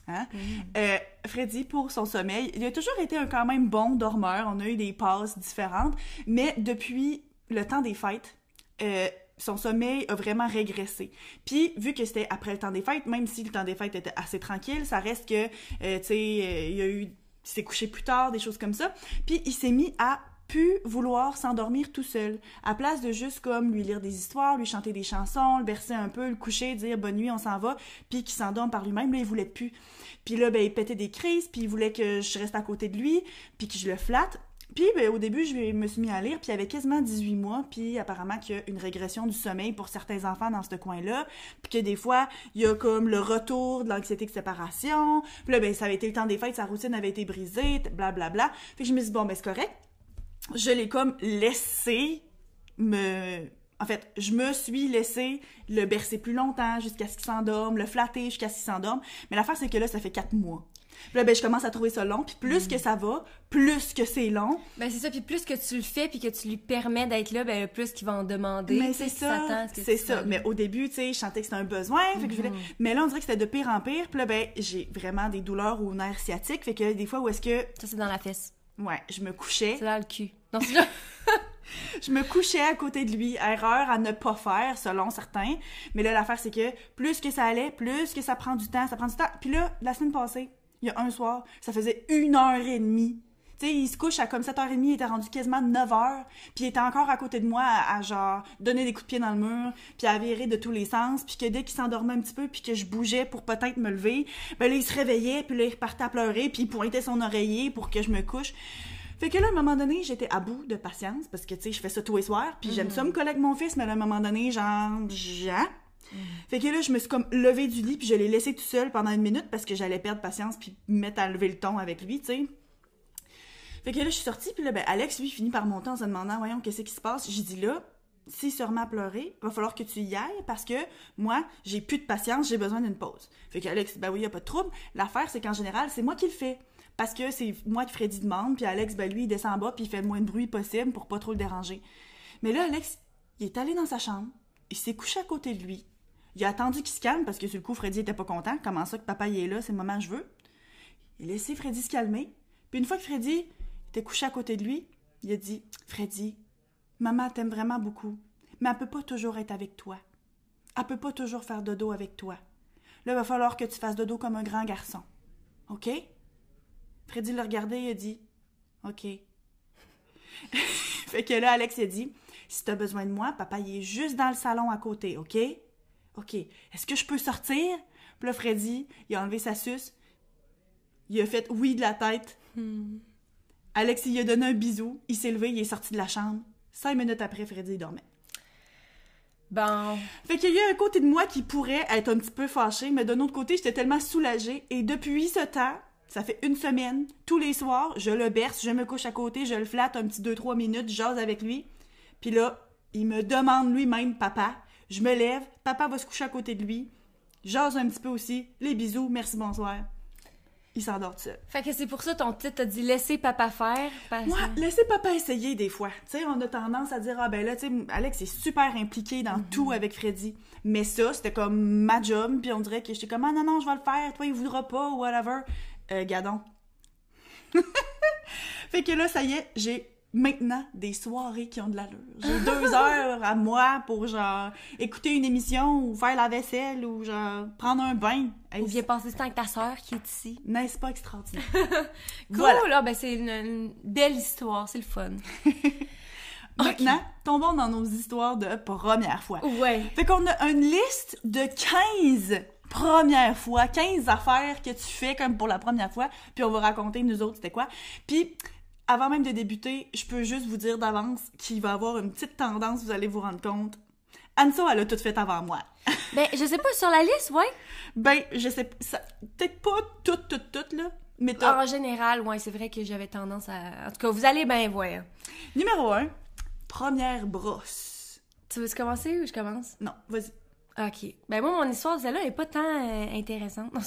Hein? 0.09 0.27
Euh, 0.77 0.99
Freddy, 1.27 1.65
pour 1.65 1.91
son 1.91 2.07
sommeil, 2.07 2.51
il 2.55 2.65
a 2.65 2.73
toujours 2.73 2.99
été 3.01 3.17
un 3.17 3.27
quand 3.27 3.45
même 3.45 3.69
bon 3.69 3.91
dormeur. 3.91 4.51
On 4.53 4.61
a 4.61 4.67
eu 4.67 4.77
des 4.77 4.93
passes 4.93 5.39
différentes. 5.39 5.95
Mais 6.27 6.55
depuis 6.57 7.23
le 7.51 7.65
temps 7.67 7.83
des 7.83 7.95
fêtes, 7.95 8.35
euh, 8.81 9.09
son 9.39 9.57
sommeil 9.57 10.07
a 10.09 10.15
vraiment 10.15 10.49
régressé. 10.49 11.13
Puis, 11.45 11.73
vu 11.77 11.93
que 11.93 12.05
c'était 12.05 12.27
après 12.31 12.53
le 12.53 12.59
temps 12.59 12.73
des 12.73 12.83
fêtes, 12.83 13.07
même 13.07 13.27
si 13.27 13.45
le 13.45 13.51
temps 13.51 13.65
des 13.65 13.75
fêtes 13.75 13.95
était 13.95 14.13
assez 14.17 14.41
tranquille, 14.41 14.87
ça 14.87 15.01
reste 15.01 15.29
que, 15.29 15.45
euh, 15.83 15.99
tu 15.99 16.05
sais, 16.05 16.69
il 16.71 16.77
y 16.77 16.83
a 16.83 16.87
eu, 16.87 17.03
il 17.03 17.13
s'est 17.45 17.65
couché 17.65 17.87
plus 17.87 18.03
tard, 18.03 18.33
des 18.33 18.39
choses 18.39 18.59
comme 18.59 18.75
ça. 18.75 18.95
Puis, 19.27 19.43
il 19.45 19.53
s'est 19.53 19.71
mis 19.71 19.95
à 19.99 20.21
vouloir 20.85 21.37
s'endormir 21.37 21.93
tout 21.93 22.03
seul, 22.03 22.39
à 22.63 22.75
place 22.75 23.01
de 23.01 23.13
juste 23.13 23.41
comme 23.41 23.73
lui 23.73 23.83
lire 23.83 24.01
des 24.01 24.17
histoires, 24.17 24.57
lui 24.57 24.67
chanter 24.67 24.93
des 24.93 25.03
chansons, 25.03 25.59
le 25.59 25.65
bercer 25.65 25.95
un 25.95 26.09
peu, 26.09 26.29
le 26.29 26.37
coucher, 26.37 26.75
dire 26.75 26.99
bonne 26.99 27.17
nuit, 27.17 27.31
on 27.31 27.39
s'en 27.39 27.59
va, 27.59 27.77
puis 28.11 28.25
qu'il 28.25 28.35
s'endorme 28.35 28.71
par 28.71 28.85
lui-même, 28.85 29.13
là 29.13 29.19
il 29.19 29.25
voulait 29.25 29.45
plus. 29.45 29.73
Puis 30.25 30.37
là 30.37 30.51
ben 30.51 30.63
il 30.63 30.73
pétait 30.73 30.95
des 30.95 31.11
crises, 31.11 31.49
puis 31.49 31.63
il 31.63 31.69
voulait 31.69 31.93
que 31.93 32.21
je 32.21 32.39
reste 32.39 32.55
à 32.55 32.63
côté 32.63 32.89
de 32.89 32.97
lui, 32.97 33.23
puis 33.59 33.69
que 33.69 33.79
je 33.79 33.91
le 33.91 33.97
flatte. 33.97 34.41
Puis 34.75 34.87
ben, 34.97 35.11
au 35.11 35.19
début, 35.19 35.45
je 35.45 35.73
me 35.73 35.87
suis 35.87 36.01
mis 36.01 36.11
à 36.11 36.23
lire, 36.23 36.39
puis 36.41 36.51
il 36.51 36.55
avait 36.55 36.67
quasiment 36.67 37.03
18 37.03 37.37
mois, 37.37 37.65
puis 37.71 37.99
apparemment 37.99 38.39
qu'il 38.39 38.57
y 38.57 38.59
a 38.59 38.63
une 38.69 38.79
régression 38.79 39.27
du 39.27 39.37
sommeil 39.37 39.73
pour 39.73 39.89
certains 39.89 40.25
enfants 40.25 40.51
dans 40.51 40.63
ce 40.63 40.77
coin-là, 40.77 41.27
puis 41.63 41.79
que 41.79 41.85
des 41.85 41.97
fois, 41.97 42.29
il 42.55 42.63
y 42.63 42.67
a 42.67 42.75
comme 42.75 43.09
le 43.09 43.21
retour 43.21 43.85
de 43.85 43.91
l'anxiété 43.91 44.25
de 44.25 44.31
séparation, 44.31 45.23
puis 45.45 45.53
là, 45.53 45.61
ben, 45.61 45.75
ça 45.75 45.87
avait 45.87 45.97
été 45.97 46.07
le 46.07 46.15
temps 46.15 46.27
des 46.27 46.39
fêtes, 46.39 46.57
sa 46.57 46.65
routine 46.65 46.95
avait 46.95 47.11
été 47.11 47.25
brisée, 47.25 47.81
blablabla. 47.81 48.13
Bla, 48.13 48.31
bla. 48.31 48.53
Fait 48.77 48.85
que 48.85 48.89
je 48.89 48.95
me 48.95 49.01
suis 49.01 49.09
dit, 49.09 49.13
bon, 49.13 49.25
ben 49.27 49.35
c'est 49.35 49.45
correct, 49.45 49.71
je 50.55 50.71
l'ai 50.71 50.89
comme 50.89 51.17
laissé 51.21 52.23
me... 52.79 53.47
En 53.81 53.85
fait, 53.85 54.13
je 54.17 54.33
me 54.33 54.53
suis 54.53 54.87
laissé 54.87 55.41
le 55.69 55.85
bercer 55.87 56.19
plus 56.19 56.35
longtemps 56.35 56.79
jusqu'à 56.79 57.09
ce 57.09 57.17
qu'il 57.17 57.25
s'endorme, 57.25 57.79
le 57.79 57.87
flatter 57.87 58.27
jusqu'à 58.27 58.49
ce 58.49 58.55
qu'il 58.55 58.63
s'endorme. 58.63 59.01
Mais 59.29 59.37
l'affaire, 59.37 59.57
c'est 59.57 59.69
que 59.69 59.79
là, 59.79 59.89
ça 59.89 59.99
fait 59.99 60.13
quatre 60.13 60.35
mois. 60.35 60.69
Puis 61.09 61.17
là, 61.17 61.25
ben, 61.25 61.35
je 61.35 61.43
commence 61.43 61.65
à 61.65 61.71
trouver 61.71 61.91
ça 61.91 62.05
long. 62.05 62.23
Puis 62.23 62.37
plus 62.39 62.69
que 62.69 62.79
ça 62.79 62.95
va, 62.95 63.25
plus 63.51 63.93
que 63.93 64.05
c'est 64.05 64.31
long. 64.31 64.61
Ben, 64.77 64.89
c'est 64.89 65.01
ça. 65.01 65.11
Puis 65.11 65.21
plus 65.21 65.45
que 65.45 65.55
tu 65.55 65.77
le 65.77 65.83
fais, 65.83 66.07
puis 66.07 66.21
que 66.21 66.29
tu 66.29 66.47
lui 66.47 66.57
permets 66.59 67.09
d'être 67.09 67.33
là, 67.33 67.43
ben, 67.43 67.67
plus 67.67 67.93
qu'il 67.93 68.07
va 68.07 68.15
en 68.15 68.23
demander. 68.23 68.79
Mais 68.79 68.93
c'est 68.93 69.09
ça. 69.09 69.67
C'est 69.73 69.97
ça. 69.97 70.23
Mais 70.23 70.43
au 70.45 70.55
début, 70.55 70.89
tu 70.89 70.95
sais, 70.95 71.13
je 71.13 71.19
sentais 71.19 71.41
que 71.41 71.47
c'était 71.47 71.57
un 71.57 71.65
besoin. 71.65 72.03
Fait 72.21 72.29
que 72.29 72.33
je 72.33 72.37
voulais... 72.37 72.53
Mais 72.79 72.95
là, 72.95 73.03
on 73.03 73.09
dirait 73.09 73.19
que 73.19 73.27
c'était 73.27 73.45
de 73.45 73.51
pire 73.51 73.69
en 73.69 73.81
pire. 73.81 74.07
Puis 74.09 74.19
là, 74.19 74.27
ben, 74.27 74.47
j'ai 74.57 74.89
vraiment 74.95 75.29
des 75.29 75.41
douleurs 75.41 75.83
au 75.83 75.93
nerf 75.93 76.21
sciatique. 76.21 76.63
Fait 76.63 76.75
que 76.75 76.93
des 76.93 77.07
fois, 77.07 77.19
où 77.21 77.29
est-ce 77.29 77.41
que. 77.41 77.67
Ça, 77.81 77.89
c'est 77.89 77.97
dans 77.97 78.07
la 78.07 78.19
fesse. 78.19 78.53
Ouais, 78.79 79.03
je 79.11 79.21
me 79.23 79.33
couchais. 79.33 79.77
C'est 79.79 79.85
dans 79.85 79.99
le 79.99 80.05
cul. 80.05 80.31
Non, 80.53 80.61
c'est 80.61 80.75
je 82.03 82.11
me 82.11 82.23
couchais 82.23 82.61
à 82.61 82.75
côté 82.75 83.05
de 83.05 83.13
lui. 83.13 83.37
Erreur 83.37 83.91
à 83.91 83.99
ne 83.99 84.13
pas 84.13 84.35
faire, 84.35 84.79
selon 84.79 85.11
certains. 85.11 85.57
Mais 85.95 86.03
là, 86.03 86.13
l'affaire, 86.13 86.39
c'est 86.39 86.51
que 86.51 86.73
plus 86.97 87.21
que 87.21 87.31
ça 87.31 87.45
allait, 87.45 87.71
plus 87.71 88.13
que 88.15 88.23
ça 88.23 88.37
prend 88.37 88.57
du 88.57 88.69
temps, 88.69 88.87
ça 88.87 88.97
prend 88.97 89.07
du 89.07 89.17
temps. 89.17 89.31
Puis 89.41 89.51
là, 89.51 89.73
la 89.83 89.95
semaine 89.95 90.13
passée, 90.13 90.51
il 90.81 90.89
y 90.89 90.91
a 90.91 91.01
un 91.01 91.11
soir, 91.11 91.45
ça 91.61 91.73
faisait 91.73 92.05
une 92.09 92.35
heure 92.35 92.61
et 92.61 92.79
demie. 92.79 93.21
Tu 93.63 93.69
sais, 93.69 93.75
il 93.75 93.87
se 93.87 93.97
couche 93.97 94.19
à 94.19 94.27
comme 94.27 94.43
7h30, 94.43 94.83
il 94.83 94.95
était 94.95 95.07
rendu 95.07 95.31
quasiment 95.31 95.63
9h, 95.63 96.25
puis 96.57 96.65
il 96.65 96.67
était 96.67 96.81
encore 96.81 97.09
à 97.09 97.17
côté 97.17 97.39
de 97.39 97.47
moi 97.47 97.63
à, 97.63 98.03
genre 98.03 98.43
donner 98.59 98.85
des 98.85 98.93
coups 98.93 99.05
de 99.05 99.07
pied 99.07 99.19
dans 99.21 99.31
le 99.31 99.39
mur, 99.39 99.73
puis 99.97 100.09
à 100.09 100.19
virer 100.19 100.49
de 100.49 100.57
tous 100.57 100.73
les 100.73 100.85
sens, 100.85 101.23
puis 101.23 101.37
que 101.37 101.47
dès 101.47 101.63
qu'il 101.63 101.77
s'endormait 101.77 102.15
un 102.15 102.21
petit 102.21 102.35
peu, 102.35 102.49
puis 102.49 102.61
que 102.61 102.75
je 102.75 102.85
bougeais 102.85 103.25
pour 103.25 103.43
peut-être 103.43 103.77
me 103.77 103.91
lever, 103.91 104.27
ben 104.59 104.69
là, 104.69 104.75
il 104.75 104.83
se 104.83 104.93
réveillait, 104.93 105.45
puis 105.45 105.57
là, 105.57 105.63
il 105.67 105.71
repartait 105.71 106.03
à 106.03 106.09
pleurer, 106.09 106.49
puis 106.49 106.63
il 106.63 106.67
pointait 106.67 107.03
son 107.03 107.21
oreiller 107.21 107.71
pour 107.71 107.89
que 107.89 108.03
je 108.03 108.11
me 108.11 108.23
couche. 108.23 108.53
Fait 109.21 109.29
que 109.31 109.39
là, 109.39 109.47
à 109.47 109.51
un 109.51 109.55
moment 109.55 109.77
donné, 109.77 110.03
j'étais 110.03 110.27
à 110.33 110.41
bout 110.41 110.67
de 110.67 110.75
patience, 110.75 111.29
parce 111.31 111.47
que, 111.47 111.55
tu 111.55 111.63
sais, 111.63 111.73
je 111.73 111.81
fais 111.81 111.89
ça 111.89 112.03
tous 112.03 112.17
les 112.17 112.23
soirs, 112.23 112.57
puis 112.61 112.73
j'aime 112.73 112.91
ça 112.91 113.05
me 113.05 113.13
coller 113.13 113.29
avec 113.29 113.41
mon 113.41 113.55
fils, 113.55 113.77
mais 113.77 113.85
à 113.85 113.93
un 113.93 113.95
moment 113.95 114.19
donné, 114.19 114.51
genre, 114.51 114.91
j'ai... 115.09 115.53
Fait 116.49 116.59
que 116.59 116.67
là, 116.67 116.81
je 116.81 116.91
me 116.91 116.99
suis 116.99 117.09
comme 117.09 117.27
levée 117.31 117.69
du 117.69 117.81
lit, 117.81 117.97
puis 117.97 118.09
je 118.09 118.17
l'ai 118.17 118.27
laissé 118.27 118.57
tout 118.57 118.61
seul 118.61 118.91
pendant 118.91 119.13
une 119.13 119.23
minute 119.23 119.47
parce 119.53 119.65
que 119.65 119.77
j'allais 119.77 120.01
perdre 120.01 120.21
patience, 120.21 120.57
puis 120.57 120.75
me 120.89 120.99
mettre 120.99 121.23
à 121.23 121.29
lever 121.29 121.47
le 121.47 121.61
ton 121.61 121.79
avec 121.79 122.03
lui, 122.03 122.19
tu 122.19 122.27
sais. 122.27 122.47
Fait 123.85 123.93
que 123.93 123.99
là, 123.99 124.05
je 124.05 124.11
suis 124.11 124.23
sortie, 124.23 124.53
puis 124.55 124.65
là, 124.65 124.73
ben, 124.73 124.85
Alex, 124.87 125.19
lui, 125.19 125.29
finit 125.29 125.51
par 125.51 125.67
monter 125.67 125.91
en 125.91 125.97
se 125.97 126.05
demandant, 126.05 126.39
voyons, 126.39 126.61
qu'est-ce 126.61 126.83
qui 126.83 126.93
se 126.93 127.01
passe? 127.01 127.31
J'ai 127.31 127.43
dit 127.43 127.61
là, 127.61 127.83
s'il 128.29 128.53
se 128.53 128.63
remet 128.63 128.81
à 128.81 128.87
pleurer, 128.87 129.37
va 129.43 129.51
falloir 129.51 129.75
que 129.75 129.83
tu 129.83 130.01
y 130.01 130.15
ailles 130.15 130.45
parce 130.47 130.65
que 130.65 130.75
moi, 131.19 131.45
j'ai 131.65 131.81
plus 131.81 131.99
de 131.99 132.05
patience, 132.05 132.49
j'ai 132.49 132.59
besoin 132.59 132.81
d'une 132.81 132.95
pause. 132.95 133.29
Fait 133.51 133.61
qu'Alex, 133.61 133.99
ben 133.99 134.11
oui, 134.11 134.21
y 134.21 134.25
a 134.25 134.31
pas 134.31 134.41
de 134.41 134.45
trouble. 134.45 134.71
L'affaire, 134.95 135.29
c'est 135.29 135.41
qu'en 135.41 135.53
général, 135.53 135.91
c'est 135.91 136.03
moi 136.03 136.15
qui 136.15 136.27
le 136.27 136.31
fais. 136.31 136.59
Parce 136.97 137.15
que 137.15 137.31
c'est 137.31 137.55
moi 137.67 137.85
qui 137.85 137.93
Freddy 137.93 138.21
demande, 138.21 138.57
puis 138.57 138.65
Alex, 138.65 138.95
ben 138.95 139.13
lui, 139.13 139.25
il 139.25 139.29
descend 139.29 139.55
en 139.55 139.59
bas, 139.59 139.73
puis 139.73 139.85
il 139.85 139.89
fait 139.89 140.03
le 140.03 140.07
moins 140.07 140.21
de 140.21 140.27
bruit 140.27 140.47
possible 140.47 140.93
pour 140.93 141.07
pas 141.07 141.19
trop 141.19 141.33
le 141.33 141.39
déranger. 141.39 141.83
Mais 142.43 142.53
là, 142.53 142.65
Alex, 142.65 142.99
il 143.41 143.47
est 143.47 143.57
allé 143.57 143.75
dans 143.75 143.87
sa 143.87 143.99
chambre, 143.99 144.29
il 144.71 144.77
s'est 144.77 144.95
couché 144.95 145.19
à 145.19 145.25
côté 145.25 145.55
de 145.55 145.63
lui, 145.65 145.87
il 146.35 146.45
a 146.45 146.49
attendu 146.49 146.83
qu'il 146.83 146.95
se 146.95 147.01
calme 147.01 147.25
parce 147.25 147.39
que 147.39 147.47
sur 147.47 147.59
le 147.59 147.63
coup, 147.63 147.75
Freddy 147.75 148.01
était 148.01 148.15
pas 148.15 148.25
content. 148.25 148.57
Comment 148.63 148.87
ça 148.87 148.99
que 148.99 149.05
papa 149.05 149.29
y 149.29 149.45
est 149.45 149.49
là, 149.49 149.61
c'est 149.61 149.73
le 149.73 149.79
moment 149.79 149.99
que 149.99 150.05
je 150.05 150.09
veux. 150.09 150.27
Il 151.21 151.29
a 151.29 151.33
laissé 151.33 151.55
Freddy 151.55 151.83
se 151.83 151.91
calmer. 151.91 152.33
Puis 152.71 152.79
une 152.79 152.87
fois 152.87 152.97
que 152.97 153.03
Freddy 153.03 153.47
était 153.93 154.03
couché 154.03 154.25
à 154.25 154.31
côté 154.31 154.57
de 154.57 154.65
lui, 154.65 154.89
il 155.23 155.31
a 155.33 155.37
dit 155.37 155.63
Freddy, 155.87 156.35
maman 156.99 157.29
t'aime 157.29 157.51
vraiment 157.51 157.79
beaucoup, 157.79 158.19
mais 158.59 158.71
elle 158.71 158.79
peut 158.79 158.89
pas 158.89 159.03
toujours 159.03 159.37
être 159.37 159.51
avec 159.51 159.77
toi. 159.77 159.99
Elle 160.79 160.87
peut 160.87 160.97
pas 160.97 161.13
toujours 161.13 161.45
faire 161.45 161.63
dodo 161.63 161.93
avec 161.93 162.17
toi. 162.17 162.39
Là, 163.05 163.13
il 163.13 163.17
va 163.17 163.25
falloir 163.25 163.55
que 163.55 163.67
tu 163.67 163.79
fasses 163.79 163.95
dodo 163.95 164.17
comme 164.17 164.37
un 164.37 164.43
grand 164.43 164.65
garçon. 164.65 165.03
OK? 165.69 165.91
Freddy 167.07 167.33
le 167.33 167.43
regardait 167.43 167.83
et 167.83 167.91
a 167.91 167.95
dit 167.95 168.19
OK. 168.85 169.07
fait 170.55 171.25
que 171.25 171.35
là, 171.35 171.53
Alex 171.53 171.79
a 171.79 171.85
dit 171.85 172.15
Si 172.49 172.65
t'as 172.65 172.75
besoin 172.75 173.05
de 173.05 173.13
moi, 173.13 173.35
papa 173.37 173.59
il 173.59 173.77
est 173.77 173.83
juste 173.83 174.17
dans 174.17 174.31
le 174.31 174.35
salon 174.35 174.71
à 174.71 174.79
côté, 174.79 175.19
OK? 175.19 175.37
OK, 176.17 176.35
est-ce 176.35 176.87
que 176.87 176.97
je 176.97 177.05
peux 177.05 177.19
sortir? 177.19 177.79
Puis 178.19 178.27
là, 178.27 178.33
Freddy, 178.33 178.89
il 179.11 179.17
a 179.17 179.23
enlevé 179.23 179.39
sa 179.39 179.55
suce. 179.55 179.93
Il 181.11 181.21
a 181.21 181.27
fait 181.27 181.47
oui 181.51 181.75
de 181.75 181.83
la 181.83 181.93
tête. 181.93 182.39
Hmm. 182.57 182.99
Alex, 183.75 184.07
il 184.07 184.19
a 184.19 184.25
donné 184.25 184.47
un 184.47 184.53
bisou. 184.53 185.01
Il 185.09 185.17
s'est 185.17 185.31
levé, 185.31 185.51
il 185.51 185.59
est 185.59 185.65
sorti 185.65 185.93
de 185.93 185.99
la 185.99 186.09
chambre. 186.09 186.41
Cinq 186.73 186.97
minutes 186.97 187.23
après, 187.23 187.47
Freddy 187.47 187.79
dormait. 187.79 188.05
Bon. 189.51 189.99
Fait 190.25 190.39
qu'il 190.39 190.55
y 190.55 190.59
a 190.59 190.71
un 190.71 190.75
côté 190.75 191.01
de 191.01 191.07
moi 191.07 191.27
qui 191.27 191.43
pourrait 191.43 191.87
être 191.91 192.09
un 192.09 192.19
petit 192.19 192.31
peu 192.31 192.47
fâché, 192.47 192.91
mais 192.91 193.05
d'un 193.05 193.21
autre 193.21 193.35
côté, 193.35 193.57
j'étais 193.57 193.73
tellement 193.73 194.01
soulagée. 194.01 194.65
Et 194.71 194.83
depuis 194.83 195.29
ce 195.29 195.45
temps, 195.45 195.77
ça 196.13 196.23
fait 196.23 196.39
une 196.43 196.57
semaine, 196.57 197.07
tous 197.25 197.39
les 197.39 197.55
soirs, 197.55 197.95
je 197.97 198.11
le 198.11 198.29
berce, 198.29 198.63
je 198.63 198.71
me 198.71 198.85
couche 198.85 199.07
à 199.07 199.13
côté, 199.13 199.47
je 199.47 199.55
le 199.55 199.65
flatte 199.65 199.97
un 199.97 200.07
petit 200.07 200.21
2-3 200.21 200.57
minutes, 200.57 200.89
je 200.91 200.95
jase 200.95 201.19
avec 201.19 201.41
lui. 201.41 201.67
Puis 202.21 202.31
là, 202.31 202.61
il 202.93 203.07
me 203.07 203.23
demande 203.23 203.75
lui-même, 203.75 204.17
papa, 204.17 204.57
je 204.91 205.01
me 205.01 205.15
lève, 205.15 205.43
papa 205.65 205.89
va 205.89 205.97
se 205.97 206.05
coucher 206.05 206.25
à 206.25 206.29
côté 206.29 206.55
de 206.55 206.65
lui, 206.65 206.91
j'ose 207.47 207.79
un 207.79 207.89
petit 207.89 208.01
peu 208.01 208.11
aussi, 208.11 208.47
les 208.61 208.75
bisous, 208.75 209.09
merci, 209.09 209.39
bonsoir. 209.39 209.77
Il 210.75 210.83
s'endort 210.83 211.15
tout 211.15 211.25
seul. 211.25 211.39
Fait 211.49 211.63
que 211.63 211.73
c'est 211.73 211.87
pour 211.87 212.03
ça 212.03 212.15
ton 212.15 212.33
titre 212.33 212.55
t'a 212.55 212.65
dit 212.65 212.81
laisser 212.81 213.19
papa 213.19 213.51
faire. 213.51 213.91
Moi, 214.27 214.39
laisser 214.57 214.85
papa 214.89 215.13
essayer 215.13 215.55
des 215.55 215.69
fois. 215.69 215.91
Tu 216.11 216.19
sais, 216.19 216.25
on 216.25 216.41
a 216.41 216.49
tendance 216.49 216.93
à 216.93 216.99
dire 216.99 217.17
ah 217.19 217.29
ben 217.29 217.45
là, 217.45 217.57
tu 217.57 217.67
sais, 217.67 217.73
Alex 217.89 218.23
est 218.23 218.27
super 218.27 218.75
impliqué 218.77 219.23
dans 219.23 219.37
mhm. 219.37 219.49
tout 219.51 219.71
avec 219.73 219.95
Freddy. 219.95 220.35
Mais 220.65 220.85
ça, 220.85 221.13
c'était 221.13 221.33
comme 221.33 221.61
ma 221.61 222.01
job, 222.01 222.41
puis 222.41 222.53
on 222.53 222.61
dirait 222.61 222.83
que 222.83 222.95
j'étais 222.95 223.07
comme 223.07 223.25
ah 223.25 223.33
non 223.33 223.45
non, 223.45 223.61
je 223.61 223.67
vais 223.67 223.75
le 223.75 223.81
faire, 223.81 224.15
toi 224.15 224.25
il 224.25 224.33
voudra 224.33 224.67
pas 224.67 224.89
ou 224.89 225.01
whatever. 225.01 225.41
Euh, 225.91 226.05
gadon. 226.07 226.41
fait 228.71 228.83
que 228.83 228.93
là, 228.93 229.09
ça 229.09 229.23
y 229.23 229.35
est, 229.35 229.51
j'ai 229.57 229.92
maintenant 230.13 230.65
des 230.75 230.93
soirées 230.93 231.49
qui 231.49 231.61
ont 231.61 231.69
de 231.69 231.77
l'allure. 231.77 231.99
J'ai 232.19 232.41
deux 232.41 232.75
heures 232.75 233.23
à 233.23 233.35
moi 233.35 233.83
pour 233.87 234.07
genre 234.07 234.51
écouter 234.79 235.15
une 235.15 235.25
émission 235.25 235.85
ou 235.85 235.95
faire 235.95 236.17
la 236.17 236.29
vaisselle 236.29 236.85
ou 236.85 237.03
genre 237.03 237.47
prendre 237.59 237.83
un 237.83 237.95
bain. 237.95 238.29
ou 238.59 238.67
bien 238.67 238.83
passer 238.83 239.11
ce 239.11 239.17
temps 239.17 239.25
avec 239.25 239.35
ta 239.35 239.47
soeur 239.47 239.77
qui 239.77 239.95
est 239.95 240.09
ici. 240.09 240.41
N'est-ce 240.45 240.79
pas 240.79 240.91
extraordinaire? 240.91 241.45
cool! 242.35 242.69
Là, 242.69 242.83
ben 242.83 242.95
c'est 242.95 243.15
une, 243.15 243.73
belle 243.83 244.17
histoire, 244.17 244.69
c'est 244.69 244.79
le 244.79 244.85
fun. 244.85 245.11
Maintenant, 246.59 247.01
tombons 247.25 247.55
dans 247.55 247.69
nos 247.69 247.85
histoires 247.85 248.37
de 248.37 248.57
première 248.57 249.23
fois. 249.23 249.41
Ouais. 249.59 249.83
Fait 249.97 250.05
qu'on 250.05 250.27
a 250.27 250.51
une 250.51 250.61
liste 250.61 251.19
de 251.25 251.41
15 252.21 252.43
premières 252.69 253.37
fois, 253.37 253.69
15 253.69 254.09
affaires 254.09 254.63
que 254.63 254.71
tu 254.71 254.83
fais 254.83 255.15
comme 255.15 255.37
pour 255.37 255.47
la 255.47 255.59
première 255.59 255.93
fois, 255.93 256.09
puis 256.35 256.43
on 256.43 256.51
va 256.51 256.61
raconter 256.61 257.03
nous 257.03 257.23
autres 257.23 257.37
c'était 257.37 257.51
quoi. 257.51 257.69
Puis 258.07 258.35
avant 258.93 259.09
même 259.09 259.23
de 259.23 259.31
débuter, 259.31 259.89
je 259.95 260.05
peux 260.05 260.23
juste 260.23 260.47
vous 260.47 260.57
dire 260.57 260.79
d'avance 260.79 261.21
qu'il 261.39 261.61
va 261.61 261.71
y 261.71 261.73
avoir 261.73 261.99
une 261.99 262.13
petite 262.13 262.37
tendance, 262.37 262.85
vous 262.85 262.91
allez 262.91 263.07
vous 263.07 263.21
rendre 263.21 263.41
compte. 263.41 263.79
Anso, 264.37 264.69
elle 264.69 264.81
a 264.81 264.87
tout 264.87 264.97
fait 264.97 265.17
avant 265.19 265.43
moi. 265.43 265.59
ben, 266.15 266.27
je 266.33 266.45
sais 266.45 266.59
pas, 266.59 266.73
sur 266.75 266.91
la 266.91 267.03
liste, 267.03 267.31
ouais. 267.31 267.51
Ben, 267.97 268.19
je 268.33 268.49
sais 268.49 268.65
peut-être 268.65 269.61
pas 269.61 269.79
toutes, 270.05 270.29
toutes, 270.29 270.53
toutes, 270.53 270.73
là. 270.73 270.91
Mais 271.19 271.37
En 271.45 271.67
général, 271.67 272.21
ouais, 272.23 272.39
c'est 272.39 272.51
vrai 272.51 272.69
que 272.69 272.83
j'avais 272.83 273.07
tendance 273.07 273.49
à... 273.49 273.87
En 273.87 273.91
tout 273.93 273.99
cas, 274.01 274.11
vous 274.11 274.25
allez 274.25 274.45
bien 274.45 274.69
voir. 274.69 275.03
Numéro 275.55 275.93
1, 275.93 276.09
première 276.67 277.27
brosse. 277.27 278.21
Tu 278.49 278.61
veux 278.61 278.69
commencer 278.77 279.21
ou 279.21 279.27
je 279.27 279.33
commence? 279.33 279.77
Non, 279.81 279.93
vas-y. 280.09 280.33
OK. 280.79 281.15
Ben 281.29 281.43
moi, 281.43 281.65
mon 281.65 281.71
histoire, 281.71 282.01
celle-là, 282.01 282.25
est 282.25 282.31
pas 282.31 282.47
tant 282.47 282.61
euh, 282.61 283.07
intéressante. 283.13 283.73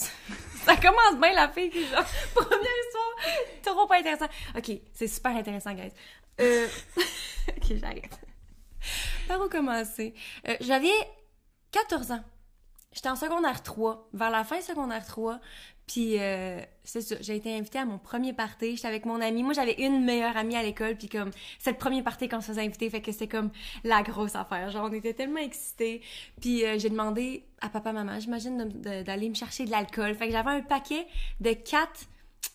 ça, 0.65 0.75
commence 0.77 1.19
bien, 1.19 1.33
la 1.33 1.49
fille, 1.49 1.71
genre, 1.71 2.05
première 2.35 2.59
histoire, 2.87 3.75
trop 3.75 3.87
pas 3.87 3.99
intéressant. 3.99 4.27
OK, 4.55 4.71
c'est 4.93 5.07
super 5.07 5.35
intéressant, 5.35 5.73
guys. 5.73 5.91
Euh... 6.39 6.67
OK, 7.49 7.75
j'arrête. 7.75 8.19
Par 9.27 9.41
où 9.41 9.49
commencer? 9.49 10.13
Euh, 10.47 10.55
J'avais 10.59 10.93
14 11.71 12.11
ans. 12.11 12.23
J'étais 12.93 13.09
en 13.09 13.15
secondaire 13.15 13.63
3, 13.63 14.09
vers 14.13 14.29
la 14.29 14.43
fin 14.43 14.61
secondaire 14.61 15.05
3, 15.05 15.39
Puis 15.87 16.19
euh, 16.19 16.59
c'est 16.83 17.01
ça, 17.01 17.15
j'ai 17.21 17.35
été 17.35 17.55
invitée 17.55 17.77
à 17.77 17.85
mon 17.85 17.99
premier 17.99 18.33
party. 18.33 18.75
J'étais 18.75 18.87
avec 18.87 19.05
mon 19.05 19.21
amie. 19.21 19.43
Moi, 19.43 19.53
j'avais 19.53 19.73
une 19.73 20.03
meilleure 20.03 20.35
amie 20.35 20.55
à 20.55 20.63
l'école. 20.63 20.95
Puis 20.95 21.09
comme, 21.09 21.31
c'est 21.59 21.71
le 21.71 21.77
premier 21.77 22.01
party 22.01 22.27
qu'on 22.27 22.41
se 22.41 22.47
faisait 22.47 22.61
inviter. 22.61 22.89
Fait 22.89 23.01
que 23.01 23.11
c'était 23.11 23.27
comme 23.27 23.51
la 23.83 24.01
grosse 24.01 24.35
affaire. 24.35 24.71
Genre, 24.71 24.89
on 24.89 24.93
était 24.93 25.13
tellement 25.13 25.39
excités. 25.39 26.01
Puis 26.41 26.65
euh, 26.65 26.79
j'ai 26.79 26.89
demandé 26.89 27.45
à 27.61 27.69
papa, 27.69 27.93
maman, 27.93 28.19
j'imagine, 28.19 28.67
d'aller 28.67 29.29
me 29.29 29.35
chercher 29.35 29.65
de 29.65 29.71
l'alcool. 29.71 30.15
Fait 30.15 30.27
que 30.27 30.31
j'avais 30.31 30.51
un 30.51 30.61
paquet 30.61 31.05
de 31.39 31.53
quatre... 31.53 32.07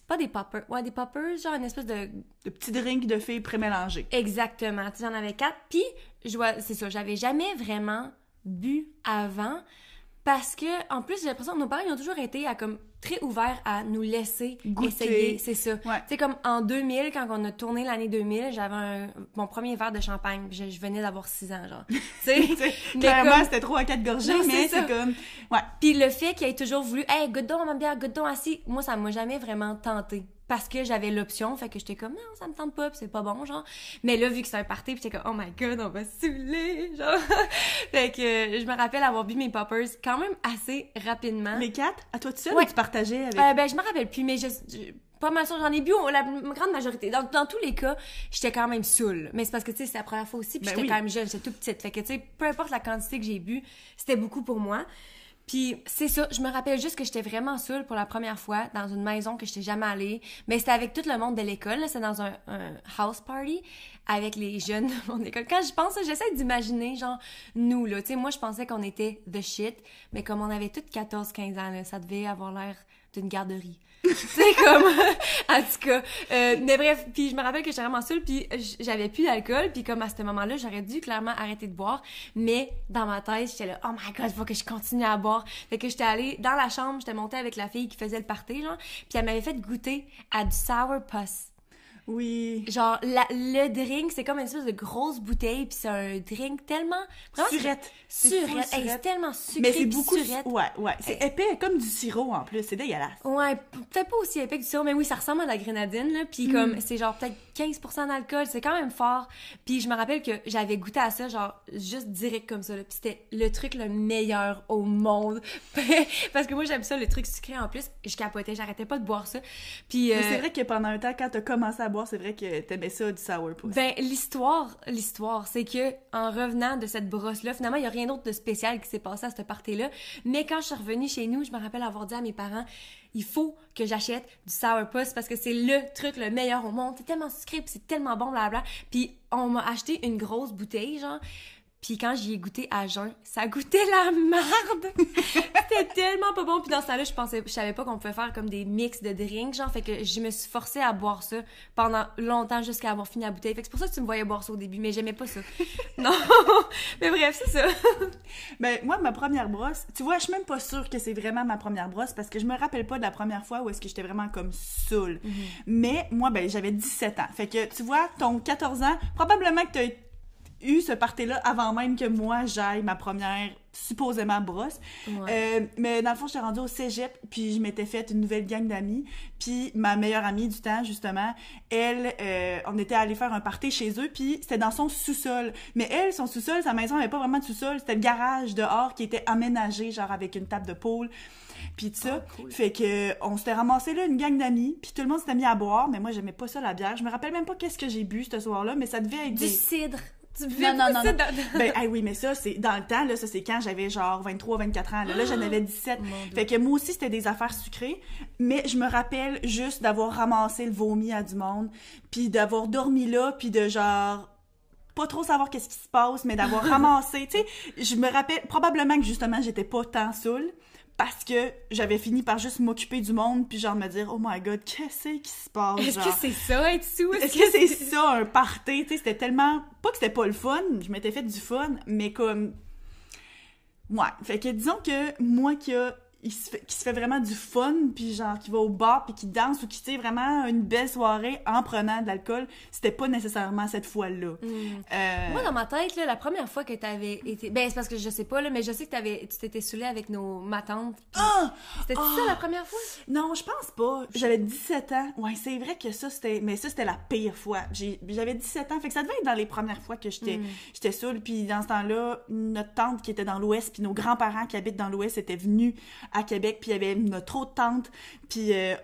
Pas 0.09 0.17
des 0.17 0.27
poppers. 0.27 0.65
Ouais, 0.69 0.83
des 0.83 0.91
poppers, 0.91 1.37
genre 1.37 1.55
une 1.55 1.65
espèce 1.65 1.87
de 1.87 2.09
De 2.45 2.51
petits 2.51 2.73
drinks 2.73 3.07
de 3.07 3.21
filles 3.21 3.41
prémélangés. 3.41 4.09
Exactement. 4.11 4.91
Tu 4.91 5.03
j'en 5.03 5.15
avais 5.15 5.35
quatre. 5.35 5.57
Puis, 5.69 5.85
c'est 6.59 6.75
ça, 6.75 6.89
j'avais 6.89 7.15
jamais 7.15 7.55
vraiment 7.55 8.11
bu 8.45 8.89
avant 9.05 9.61
parce 10.25 10.57
que, 10.57 10.67
en 10.93 11.03
plus, 11.03 11.21
j'ai 11.21 11.27
l'impression 11.27 11.53
que 11.55 11.59
nos 11.59 11.69
parents 11.69 11.83
ils 11.87 11.93
ont 11.93 11.97
toujours 11.97 12.19
été 12.19 12.47
à 12.47 12.55
comme 12.57 12.79
très 13.01 13.23
ouverts 13.23 13.59
à 13.65 13.83
nous 13.83 14.03
laisser 14.03 14.59
Goûter. 14.67 14.89
essayer. 15.05 15.39
C'est 15.39 15.55
ça. 15.55 15.71
Ouais. 15.87 16.01
Tu 16.03 16.09
sais, 16.11 16.17
comme 16.17 16.37
en 16.45 16.61
2000, 16.61 17.11
quand 17.13 17.27
on 17.31 17.45
a 17.45 17.53
tourné 17.53 17.85
l'année 17.85 18.09
2000, 18.09 18.53
j'avais 18.53 18.75
un- 18.75 19.09
mon 19.37 19.47
premier 19.47 19.75
verre 19.77 19.93
de 19.93 20.01
champagne. 20.01 20.49
Je, 20.51 20.69
je 20.69 20.81
venais 20.81 21.01
d'avoir 21.01 21.27
6 21.27 21.53
ans, 21.53 21.67
genre. 21.69 21.85
Clairement, 23.01 23.31
comme- 23.33 23.45
c'était 23.45 23.61
trop 23.61 23.77
à 23.77 23.85
quatre 23.85 24.03
gorgées, 24.03 24.33
Non, 24.33 24.43
mais 24.47 24.69
c'est 24.69 24.81
c'est 24.81 24.87
comme... 24.87 25.15
Ouais. 25.51 25.59
Puis 25.81 25.95
le 25.95 26.09
fait 26.11 26.35
qu'il 26.35 26.47
ait 26.47 26.55
toujours 26.55 26.83
voulu, 26.83 27.05
hey, 27.09 27.29
goûte 27.31 27.47
donc 27.47 27.65
ma 27.67 27.75
bière, 27.75 27.97
goûte 27.99 28.15
donc 28.15 28.27
assis, 28.29 28.61
moi, 28.67 28.83
ça 28.83 28.97
m'a 28.97 29.11
jamais 29.11 29.39
vraiment 29.39 29.75
tenté. 29.77 30.25
Parce 30.51 30.69
que 30.69 30.83
j'avais 30.83 31.13
l'option, 31.13 31.57
fait 31.57 31.69
que 31.69 31.79
j'étais 31.79 31.95
comme, 31.95 32.13
non, 32.15 32.19
ça 32.37 32.49
me 32.49 32.53
tente 32.55 32.75
pas, 32.75 32.91
c'est 32.93 33.07
pas 33.07 33.23
bon, 33.23 33.45
genre. 33.45 33.63
Mais 34.03 34.17
là, 34.17 34.29
vu 34.29 34.43
que 34.43 34.49
c'est 34.49 34.57
un 34.57 34.65
party, 34.65 34.97
j'étais 34.97 35.09
comme, 35.17 35.23
oh 35.25 35.33
my 35.33 35.53
god, 35.57 35.79
on 35.81 35.89
va 35.91 36.01
saouler, 36.05 36.91
genre. 36.99 37.21
fait 37.93 38.11
que 38.11 38.21
euh, 38.57 38.61
je 38.61 38.67
me 38.67 38.77
rappelle 38.77 39.05
avoir 39.05 39.23
bu 39.25 39.37
mes 39.37 39.49
poppers 39.49 39.87
quand 40.03 40.19
même 40.19 40.33
assez 40.43 40.91
rapidement. 41.07 41.57
Les 41.59 41.71
quatre, 41.71 42.03
à 42.13 42.19
toi 42.19 42.33
tout 42.33 42.39
seul, 42.39 42.55
Ouais. 42.55 42.65
ou 42.65 42.67
tu 42.67 42.75
partageais 42.75 43.23
avec... 43.27 43.39
Euh, 43.39 43.55
ben, 43.55 43.69
je 43.69 43.77
me 43.77 43.81
rappelle 43.83 44.11
plus, 44.11 44.25
mais 44.25 44.39
je, 44.39 44.49
je- 44.49 44.93
pas 45.21 45.31
mal 45.31 45.47
sûr, 45.47 45.57
j'en 45.61 45.71
ai 45.71 45.83
bu 45.83 45.93
la 46.11 46.23
grande 46.25 46.73
majorité. 46.73 47.11
Dans, 47.11 47.23
dans 47.23 47.47
tous 47.47 47.59
les 47.63 47.75
cas, 47.75 47.95
j'étais 48.33 48.51
quand 48.51 48.67
même 48.67 48.83
saoule. 48.83 49.31
Mais 49.33 49.45
c'est 49.45 49.53
parce 49.53 49.63
que, 49.63 49.71
tu 49.71 49.77
sais, 49.77 49.87
c'est 49.87 49.99
la 49.99 50.03
première 50.05 50.27
fois 50.27 50.41
aussi, 50.41 50.59
puis 50.59 50.65
Ben 50.67 50.71
j'étais 50.71 50.83
oui. 50.83 50.89
quand 50.89 50.95
même 50.95 51.09
jeune, 51.09 51.27
j'étais 51.27 51.39
toute 51.39 51.59
petite. 51.61 51.81
Fait 51.81 51.93
que, 51.93 52.01
tu 52.01 52.07
sais, 52.07 52.23
peu 52.39 52.47
importe 52.47 52.71
la 52.71 52.81
quantité 52.81 53.21
que 53.21 53.25
j'ai 53.27 53.39
bu, 53.39 53.63
c'était 53.97 54.17
beaucoup 54.17 54.43
pour 54.43 54.59
moi. 54.59 54.85
Puis 55.51 55.83
c'est 55.85 56.07
ça, 56.07 56.29
je 56.31 56.43
me 56.43 56.49
rappelle 56.49 56.81
juste 56.81 56.95
que 56.95 57.03
j'étais 57.03 57.23
vraiment 57.23 57.59
saoule 57.59 57.85
pour 57.85 57.97
la 57.97 58.07
première 58.07 58.39
fois 58.39 58.71
dans 58.73 58.87
une 58.87 59.03
maison 59.03 59.37
que 59.37 59.45
j'étais 59.45 59.63
jamais 59.63 59.87
allée. 59.87 60.21
Mais 60.47 60.61
c'était 60.61 60.71
avec 60.71 60.93
tout 60.93 61.03
le 61.05 61.19
monde 61.19 61.35
de 61.35 61.43
l'école, 61.43 61.81
c'était 61.89 61.99
dans 61.99 62.23
un 62.23 62.31
house 62.97 63.21
party 63.21 63.61
avec 64.11 64.35
les 64.35 64.59
jeunes 64.59 64.89
de 64.89 64.93
mon 65.09 65.23
école. 65.23 65.47
Quand 65.49 65.63
je 65.63 65.73
pense, 65.73 65.95
j'essaie 66.05 66.35
d'imaginer, 66.35 66.97
genre, 66.97 67.19
nous, 67.55 67.87
là. 67.87 68.03
Tu 68.03 68.09
sais, 68.09 68.17
moi, 68.17 68.31
je 68.31 68.39
pensais 68.39 68.67
qu'on 68.67 68.83
était 68.83 69.23
the 69.31 69.41
shit, 69.41 69.77
mais 70.13 70.25
comme 70.25 70.43
on 70.43 70.51
avait 70.51 70.69
toutes 70.69 70.91
14-15 70.93 71.59
ans, 71.59 71.71
là, 71.71 71.85
ça 71.85 72.01
devait 72.01 72.27
avoir 72.27 72.53
l'air 72.53 72.75
d'une 73.13 73.29
garderie. 73.29 73.79
sais, 74.15 74.55
comme, 74.65 74.83
en 75.49 75.63
tout 75.63 75.79
cas. 75.81 76.03
Euh, 76.33 76.57
mais 76.61 76.77
bref, 76.77 77.07
puis 77.15 77.31
je 77.31 77.37
me 77.37 77.43
rappelle 77.43 77.63
que 77.63 77.71
j'étais 77.71 77.83
vraiment 77.83 78.01
saoule, 78.01 78.23
puis 78.23 78.49
j'avais 78.81 79.09
plus 79.09 79.25
d'alcool, 79.25 79.71
puis 79.73 79.85
comme 79.85 80.03
à 80.03 80.09
ce 80.09 80.23
moment-là, 80.23 80.57
j'aurais 80.57 80.83
dû 80.83 81.01
clairement 81.01 81.33
arrêter 81.33 81.69
de 81.69 81.75
boire, 81.75 82.03
mais 82.35 82.71
dans 82.89 83.07
ma 83.07 83.21
tête, 83.21 83.51
j'étais 83.51 83.67
là, 83.67 83.81
oh 83.85 83.91
my 83.93 84.13
god, 84.13 84.33
faut 84.33 84.45
que 84.45 84.55
je 84.55 84.65
continue 84.65 85.05
à 85.05 85.17
boire. 85.19 85.45
Fait 85.69 85.79
que 85.79 85.89
j'étais 85.89 86.05
allée 86.05 86.37
dans 86.41 86.55
la 86.55 86.69
chambre, 86.69 86.99
j'étais 87.01 87.15
montée 87.15 87.37
avec 87.37 87.57
la 87.57 87.69
fille 87.69 87.89
qui 87.89 87.97
faisait 87.97 88.19
le 88.19 88.25
party, 88.25 88.63
genre, 88.63 88.79
puis 88.79 89.19
elle 89.19 89.25
m'avait 89.25 89.43
fait 89.43 89.55
goûter 89.61 90.07
à 90.31 90.45
du 90.45 90.57
sourpuss. 90.57 91.50
Oui. 92.11 92.65
Genre, 92.69 92.99
la- 93.03 93.27
le 93.31 93.69
drink, 93.69 94.13
c'est 94.13 94.25
comme 94.25 94.39
une 94.39 94.47
espèce 94.47 94.65
de 94.65 94.73
grosse 94.73 95.21
bouteille, 95.21 95.67
puis 95.67 95.79
c'est 95.81 95.89
un 95.89 96.19
drink 96.19 96.67
tellement... 96.67 96.97
Vraiment, 97.35 97.49
Surette. 97.51 97.93
Surette. 98.09 98.49
Hey, 98.49 98.63
c'est 98.71 98.83
surette. 98.83 99.03
tellement 99.03 99.33
sucré 99.33 99.61
Mais 99.61 99.73
c'est 99.73 99.87
beaucoup... 99.87 100.17
surette. 100.19 100.47
Ouais, 100.47 100.63
ouais. 100.79 100.93
C'est 101.01 101.23
épais, 101.23 101.57
comme 101.61 101.79
du 101.79 101.87
sirop, 101.87 102.33
en 102.33 102.41
plus. 102.41 102.63
C'est 102.63 102.77
dégueulasse. 102.77 103.11
Ouais, 103.25 103.57
peut-être 103.73 104.11
pas 104.11 104.17
aussi 104.17 104.41
épais 104.41 104.59
que 104.59 104.63
du 104.63 104.69
sirop, 104.69 104.85
mais 104.85 104.93
oui, 104.95 105.05
ça 105.05 105.15
ressemble 105.15 105.43
à 105.43 105.47
la 105.47 105.57
grenadine, 105.57 106.13
là. 106.13 106.21
Puis 106.31 106.49
comme, 106.49 106.81
c'est 106.81 106.97
genre 106.97 107.15
peut-être 107.17 107.37
15% 107.61 108.09
d'alcool, 108.09 108.47
c'est 108.47 108.61
quand 108.61 108.75
même 108.75 108.91
fort. 108.91 109.29
Puis 109.65 109.81
je 109.81 109.89
me 109.89 109.95
rappelle 109.95 110.23
que 110.23 110.33
j'avais 110.47 110.79
goûté 110.79 111.01
à 111.01 111.11
ça, 111.11 111.29
genre, 111.29 111.55
juste 111.73 112.09
direct 112.09 112.49
comme 112.49 112.63
ça, 112.63 112.77
là. 112.77 112.85
Puis 112.85 112.95
c'était 112.95 113.27
le 113.33 113.49
truc 113.51 113.75
le 113.75 113.89
meilleur 113.89 114.65
au 114.69 114.83
monde. 114.83 115.41
Parce 116.33 116.47
que 116.47 116.55
moi, 116.55 116.65
j'aime 116.65 116.83
ça, 116.83 116.97
le 116.97 117.07
truc 117.07 117.27
sucré 117.27 117.59
en 117.59 117.69
plus. 117.69 117.91
Je 118.07 118.17
capotais, 118.17 118.55
j'arrêtais 118.55 118.87
pas 118.87 118.99
de 118.99 119.05
boire 119.05 119.27
ça. 119.27 119.41
Puis... 119.89 120.09
Mais 120.09 120.17
euh, 120.17 120.23
c'est 120.23 120.39
vrai 120.39 120.53
que 120.53 120.63
pendant 120.63 120.89
un 120.89 120.99
temps, 120.99 121.13
quand 121.17 121.29
t'as 121.31 121.41
commencé 121.41 121.83
à 121.83 121.89
boire, 121.89 122.07
c'est 122.07 122.19
vrai 122.19 122.35
que 122.35 122.61
t'aimais 122.61 122.89
ça, 122.89 123.13
du 123.13 123.23
sourpuss. 123.23 123.75
Ben, 123.75 123.93
l'histoire, 123.99 124.77
l'histoire, 124.87 125.47
c'est 125.47 125.65
que 125.65 125.93
en 126.13 126.31
revenant 126.31 126.77
de 126.77 126.87
cette 126.87 127.09
brosse-là, 127.09 127.55
finalement, 127.55 127.77
il 127.77 127.83
y 127.83 127.87
a 127.87 127.91
rien 127.91 128.07
d'autre 128.07 128.23
de 128.23 128.33
spécial 128.33 128.81
qui 128.81 128.89
s'est 128.89 128.99
passé 128.99 129.27
à 129.27 129.31
cette 129.31 129.47
party-là. 129.47 129.91
Mais 130.25 130.47
quand 130.47 130.61
je 130.61 130.67
suis 130.67 130.75
revenue 130.75 131.09
chez 131.09 131.27
nous, 131.27 131.45
je 131.45 131.53
me 131.53 131.59
rappelle 131.59 131.83
avoir 131.83 132.07
dit 132.07 132.15
à 132.15 132.21
mes 132.21 132.33
parents, 132.33 132.65
il 133.15 133.25
faut 133.25 133.57
que 133.75 133.87
j'achète 133.87 134.25
du 134.47 134.53
sourpuss 134.53 135.13
parce 135.15 135.29
que 135.29 135.37
c'est 135.37 135.55
le 135.55 135.93
truc 135.95 136.17
le 136.17 136.31
meilleur 136.31 136.65
au 136.65 136.71
monde. 136.71 136.95
C'est 136.97 137.05
tellement 137.05 137.31
sucré, 137.31 137.63
c'est 137.67 137.87
tellement 137.87 138.17
bon, 138.17 138.31
blablabla. 138.31 138.65
Puis 138.91 139.17
on 139.33 139.49
m'a 139.49 139.67
acheté 139.67 140.05
une 140.07 140.17
grosse 140.17 140.53
bouteille, 140.53 140.99
genre. 140.99 141.21
Puis 141.81 141.97
quand 141.97 142.15
j'y 142.15 142.35
ai 142.35 142.39
goûté 142.39 142.69
à 142.71 142.87
jeun, 142.87 143.13
ça 143.25 143.47
goûtait 143.47 143.85
la 143.87 144.11
merde. 144.11 144.93
C'était 145.17 145.87
tellement 145.95 146.35
pas 146.35 146.45
bon. 146.45 146.61
Puis 146.61 146.71
dans 146.71 146.83
ce 146.83 146.87
temps-là, 146.89 147.05
je 147.05 147.13
pensais, 147.13 147.43
je 147.45 147.51
savais 147.51 147.73
pas 147.73 147.85
qu'on 147.85 147.99
pouvait 147.99 148.13
faire 148.13 148.33
comme 148.35 148.51
des 148.51 148.67
mix 148.67 149.03
de 149.03 149.13
drinks, 149.13 149.55
genre. 149.55 149.71
Fait 149.71 149.81
que 149.81 150.05
je 150.05 150.21
me 150.21 150.31
suis 150.31 150.51
forcée 150.51 150.81
à 150.81 150.93
boire 150.93 151.23
ça 151.23 151.37
pendant 151.75 152.05
longtemps 152.19 152.63
jusqu'à 152.63 152.91
avoir 152.91 153.09
fini 153.09 153.25
la 153.25 153.31
bouteille. 153.31 153.55
Fait 153.55 153.63
que 153.63 153.67
c'est 153.67 153.71
pour 153.71 153.81
ça 153.81 153.89
que 153.89 153.95
tu 153.95 154.01
me 154.01 154.07
voyais 154.07 154.25
boire 154.25 154.43
ça 154.43 154.53
au 154.53 154.57
début, 154.57 154.79
mais 154.79 154.93
j'aimais 154.93 155.15
pas 155.15 155.27
ça. 155.27 155.41
non. 155.99 156.13
mais 157.01 157.11
bref, 157.11 157.41
c'est 157.45 157.51
ça. 157.51 157.67
Ben, 158.61 158.79
moi, 158.85 158.99
ma 158.99 159.13
première 159.13 159.49
brosse, 159.49 159.87
tu 159.95 160.03
vois, 160.03 160.19
je 160.19 160.25
suis 160.25 160.33
même 160.33 160.45
pas 160.45 160.61
sûre 160.61 160.89
que 160.89 160.99
c'est 160.99 161.15
vraiment 161.15 161.45
ma 161.45 161.57
première 161.57 161.89
brosse 161.89 162.13
parce 162.13 162.29
que 162.29 162.39
je 162.39 162.45
me 162.47 162.57
rappelle 162.57 162.87
pas 162.87 162.99
de 162.99 163.03
la 163.03 163.11
première 163.11 163.45
fois 163.45 163.63
où 163.63 163.71
est-ce 163.71 163.81
que 163.81 163.89
j'étais 163.89 164.03
vraiment 164.03 164.29
comme 164.29 164.51
saoule. 164.53 165.21
Mais 165.67 166.07
moi, 166.11 166.31
ben, 166.31 166.49
j'avais 166.49 166.73
17 166.73 167.19
ans. 167.21 167.29
Fait 167.35 167.47
que, 167.47 167.65
tu 167.75 167.83
vois, 167.83 168.09
ton 168.19 168.39
14 168.39 168.83
ans, 168.83 168.99
probablement 169.15 169.63
que 169.63 169.73
t'as 169.73 169.89
eu 170.63 170.81
ce 170.81 170.93
party-là 170.93 171.37
avant 171.45 171.73
même 171.73 171.97
que 171.97 172.07
moi 172.07 172.45
j'aille 172.47 172.83
ma 172.83 172.95
première 172.95 173.51
supposément 173.73 174.41
brosse. 174.41 174.81
Euh, 175.29 175.61
mais 175.79 176.03
dans 176.03 176.11
le 176.11 176.17
fond, 176.17 176.27
j'étais 176.27 176.41
rendue 176.41 176.59
au 176.61 176.67
cégep, 176.67 177.17
puis 177.31 177.55
je 177.55 177.61
m'étais 177.61 177.87
faite 177.87 178.11
une 178.11 178.21
nouvelle 178.21 178.45
gang 178.45 178.67
d'amis. 178.67 179.05
Puis 179.39 179.71
ma 179.77 179.95
meilleure 179.97 180.25
amie 180.25 180.49
du 180.49 180.61
temps, 180.61 180.83
justement, 180.83 181.33
elle, 181.71 182.13
euh, 182.21 182.59
on 182.67 182.77
était 182.79 182.97
allé 182.97 183.15
faire 183.15 183.33
un 183.33 183.41
party 183.41 183.71
chez 183.71 183.91
eux, 184.01 184.11
puis 184.13 184.39
c'était 184.43 184.59
dans 184.59 184.73
son 184.73 184.89
sous-sol. 184.89 185.53
Mais 185.77 185.89
elle, 185.91 186.13
son 186.13 186.27
sous-sol, 186.27 186.63
sa 186.65 186.73
maison 186.73 186.97
avait 186.97 187.09
pas 187.09 187.19
vraiment 187.19 187.39
de 187.39 187.45
sous-sol, 187.45 187.79
c'était 187.79 187.95
le 187.95 188.01
garage 188.01 188.55
dehors 188.57 188.95
qui 188.95 189.05
était 189.05 189.23
aménagé, 189.27 189.93
genre 189.93 190.11
avec 190.11 190.35
une 190.35 190.47
table 190.47 190.67
de 190.67 190.73
poule. 190.75 191.09
Puis 191.77 191.93
tout 191.93 192.01
ça, 192.01 192.25
fait 192.51 192.73
que 192.73 193.13
on 193.25 193.37
s'était 193.37 193.53
ramassé 193.53 193.95
là 193.95 194.05
une 194.07 194.17
gang 194.17 194.37
d'amis, 194.37 194.77
puis 194.83 194.93
tout 194.95 195.03
le 195.03 195.09
monde 195.09 195.21
s'était 195.21 195.35
mis 195.35 195.45
à 195.45 195.55
boire, 195.55 195.89
mais 195.89 196.01
moi 196.01 196.11
j'aimais 196.11 196.33
pas 196.33 196.49
ça 196.49 196.61
la 196.61 196.75
bière. 196.75 196.97
Je 196.97 197.05
me 197.05 197.11
rappelle 197.11 197.33
même 197.33 197.45
pas 197.45 197.55
qu'est-ce 197.55 197.79
que 197.79 197.89
j'ai 197.89 198.03
bu 198.03 198.25
ce 198.25 198.41
soir-là, 198.41 198.75
mais 198.75 198.87
ça 198.87 198.99
devait 199.01 199.29
être 199.29 199.35
Du 199.35 199.45
des- 199.45 199.49
cidre. 199.49 199.99
Tu 200.37 200.45
non, 200.63 200.75
non, 200.75 200.93
non, 200.93 201.03
non. 201.05 201.13
dans- 201.13 201.59
Ben, 201.59 201.73
oui, 201.91 202.03
mais 202.03 202.15
ça, 202.15 202.35
c'est 202.35 202.55
dans 202.55 202.77
le 202.77 202.87
temps, 202.87 203.05
là, 203.05 203.17
ça, 203.17 203.27
c'est 203.27 203.43
quand 203.43 203.61
j'avais 203.61 203.91
genre 203.91 204.23
23, 204.23 204.59
24 204.59 204.95
ans. 204.95 205.05
Là, 205.05 205.15
là 205.15 205.25
j'en 205.25 205.41
avais 205.41 205.61
17. 205.61 206.01
Mon 206.01 206.07
Dieu. 206.07 206.35
Fait 206.35 206.47
que 206.47 206.57
moi 206.57 206.73
aussi, 206.73 206.93
c'était 206.93 207.11
des 207.11 207.27
affaires 207.27 207.53
sucrées. 207.53 208.01
Mais 208.39 208.67
je 208.67 208.77
me 208.79 208.89
rappelle 208.89 209.41
juste 209.45 209.83
d'avoir 209.83 210.13
ramassé 210.13 210.65
le 210.65 210.73
vomi 210.73 211.13
à 211.13 211.23
du 211.23 211.35
monde, 211.35 211.69
puis 212.11 212.29
d'avoir 212.31 212.69
dormi 212.69 213.07
là, 213.07 213.33
puis 213.39 213.51
de 213.51 213.69
genre 213.69 214.29
pas 214.95 215.07
trop 215.07 215.23
savoir 215.23 215.51
qu'est-ce 215.51 215.69
qui 215.69 215.77
se 215.83 215.89
passe, 215.89 216.25
mais 216.25 216.37
d'avoir 216.37 216.63
ramassé, 216.69 217.27
tu 217.31 217.39
sais, 217.39 217.47
je 217.77 217.95
me 217.97 218.09
rappelle 218.11 218.41
probablement 218.49 218.97
que 218.99 219.05
justement 219.05 219.41
j'étais 219.43 219.65
pas 219.65 219.85
tant 219.85 220.13
saoule 220.13 220.51
parce 221.01 221.25
que 221.25 221.51
j'avais 221.71 221.97
fini 221.97 222.23
par 222.23 222.37
juste 222.37 222.61
m'occuper 222.61 223.01
du 223.01 223.15
monde 223.15 223.49
puis 223.49 223.59
genre 223.59 223.75
me 223.75 223.89
dire 223.89 224.13
oh 224.13 224.19
my 224.21 224.39
god 224.39 224.61
qu'est-ce 224.63 225.09
qui 225.09 225.31
se 225.31 225.49
passe 225.49 225.81
Est-ce 225.81 225.99
que 225.99 226.15
c'est 226.21 226.31
ça, 226.31 226.75
être 226.75 226.85
sous? 226.85 227.15
Est-ce 227.15 227.39
que 227.39 227.51
c'est 227.51 227.67
ça, 227.69 228.11
un 228.19 228.27
party? 228.27 228.83
Tu 228.83 228.89
sais, 228.89 228.97
c'était 228.99 229.17
tellement... 229.17 229.65
Pas 229.81 229.89
que 229.93 229.95
c'était 229.95 230.13
pas 230.13 230.27
le 230.27 230.35
fun, 230.35 230.61
je 230.79 230.93
m'étais 230.93 231.11
fait 231.11 231.23
du 231.23 231.41
fun, 231.41 231.77
mais 231.87 232.13
comme... 232.13 232.53
Ouais, 233.89 234.09
fait 234.23 234.39
que 234.39 234.51
disons 234.51 234.77
que 234.85 235.23
moi 235.23 235.57
qui 235.57 235.75
a... 235.75 235.97
il 236.23 236.33
se 236.33 236.51
fait, 236.51 236.61
qui 236.67 236.75
se 236.77 236.83
fait 236.83 236.93
vraiment 236.93 237.19
du 237.21 237.35
fun, 237.35 237.75
puis 237.95 238.15
genre 238.15 238.39
qui 238.39 238.51
va 238.51 238.59
au 238.59 238.69
bar, 238.69 239.05
puis 239.07 239.15
qui 239.15 239.27
danse, 239.27 239.63
ou 239.63 239.67
qui, 239.67 239.83
tu 239.83 239.93
sais, 239.93 239.97
vraiment 239.97 240.45
une 240.47 240.63
belle 240.63 240.89
soirée 240.89 241.41
en 241.47 241.63
prenant 241.63 242.03
de 242.03 242.07
l'alcool, 242.07 242.47
c'était 242.71 242.91
pas 242.91 243.09
nécessairement 243.09 243.67
cette 243.69 243.87
fois-là. 243.87 244.35
Euh, 244.43 245.31
Moi, 245.33 245.43
dans 245.43 245.53
ma 245.53 245.67
tête, 245.67 245.97
là, 245.97 246.07
la 246.07 246.17
première 246.17 246.49
fois 246.49 246.65
que 246.65 246.73
t'avais 246.75 247.21
été... 247.25 247.51
Ben, 247.51 247.69
c'est 247.69 247.75
parce 247.75 247.89
que 247.89 247.97
je 247.97 248.11
sais 248.11 248.25
pas, 248.25 248.41
là, 248.41 248.51
mais 248.51 248.63
je 248.63 248.73
sais 248.73 248.87
que 248.87 248.91
t'avais... 248.91 249.27
tu 249.31 249.39
t'étais 249.39 249.61
saoulée 249.61 249.85
avec 249.85 250.09
nos... 250.09 250.41
ma 250.41 250.63
tante. 250.63 250.97
puis- 250.97 251.05
Ah! 251.23 251.55
C'était 251.81 251.95
Ah! 251.97 252.15
ça 252.17 252.27
la 252.27 252.37
première 252.37 252.67
fois? 252.67 252.79
Non, 253.09 253.33
je 253.35 253.43
pense 253.43 253.71
pas. 253.77 254.05
J'avais 254.15 254.39
17 254.39 254.93
ans. 254.93 255.13
Ouais, 255.17 255.35
c'est 255.35 255.59
vrai 255.59 255.77
que 255.79 255.91
ça, 255.93 256.11
c'était... 256.11 256.41
Mais 256.43 256.57
ça, 256.57 256.69
c'était 256.69 256.85
la 256.85 256.99
pire 257.09 257.35
fois. 257.37 257.61
J'avais 257.73 258.35
17 258.35 258.73
ans. 258.73 258.81
Fait 258.81 258.89
que 258.89 258.95
ça 258.95 259.03
devait 259.03 259.15
être 259.21 259.25
dans 259.27 259.35
les 259.35 259.47
premières 259.47 259.81
fois 259.83 259.97
que 259.97 260.11
j'étais 260.11 260.41
j'étais 260.75 260.93
saoule. 260.93 261.21
Puis 261.21 261.45
dans 261.45 261.63
ce 261.63 261.69
temps-là, 261.69 262.21
notre 262.29 262.75
tante 262.75 263.03
qui 263.03 263.11
était 263.11 263.25
dans 263.25 263.39
l'Ouest, 263.39 263.73
puis 263.75 263.83
nos 263.83 263.95
grands-parents 263.95 264.47
qui 264.47 264.57
habitent 264.57 264.77
dans 264.77 264.89
l'Ouest 264.89 265.19
étaient 265.19 265.37
venus 265.37 265.75
à 266.13 266.23
Québec. 266.23 266.59
Puis 266.61 266.71
il 266.71 266.75
y 266.75 266.77
avait 266.77 266.95
notre 266.95 267.37
autre 267.37 267.55
tante. 267.55 267.91
Puis... 268.29 268.53
euh, 268.53 268.77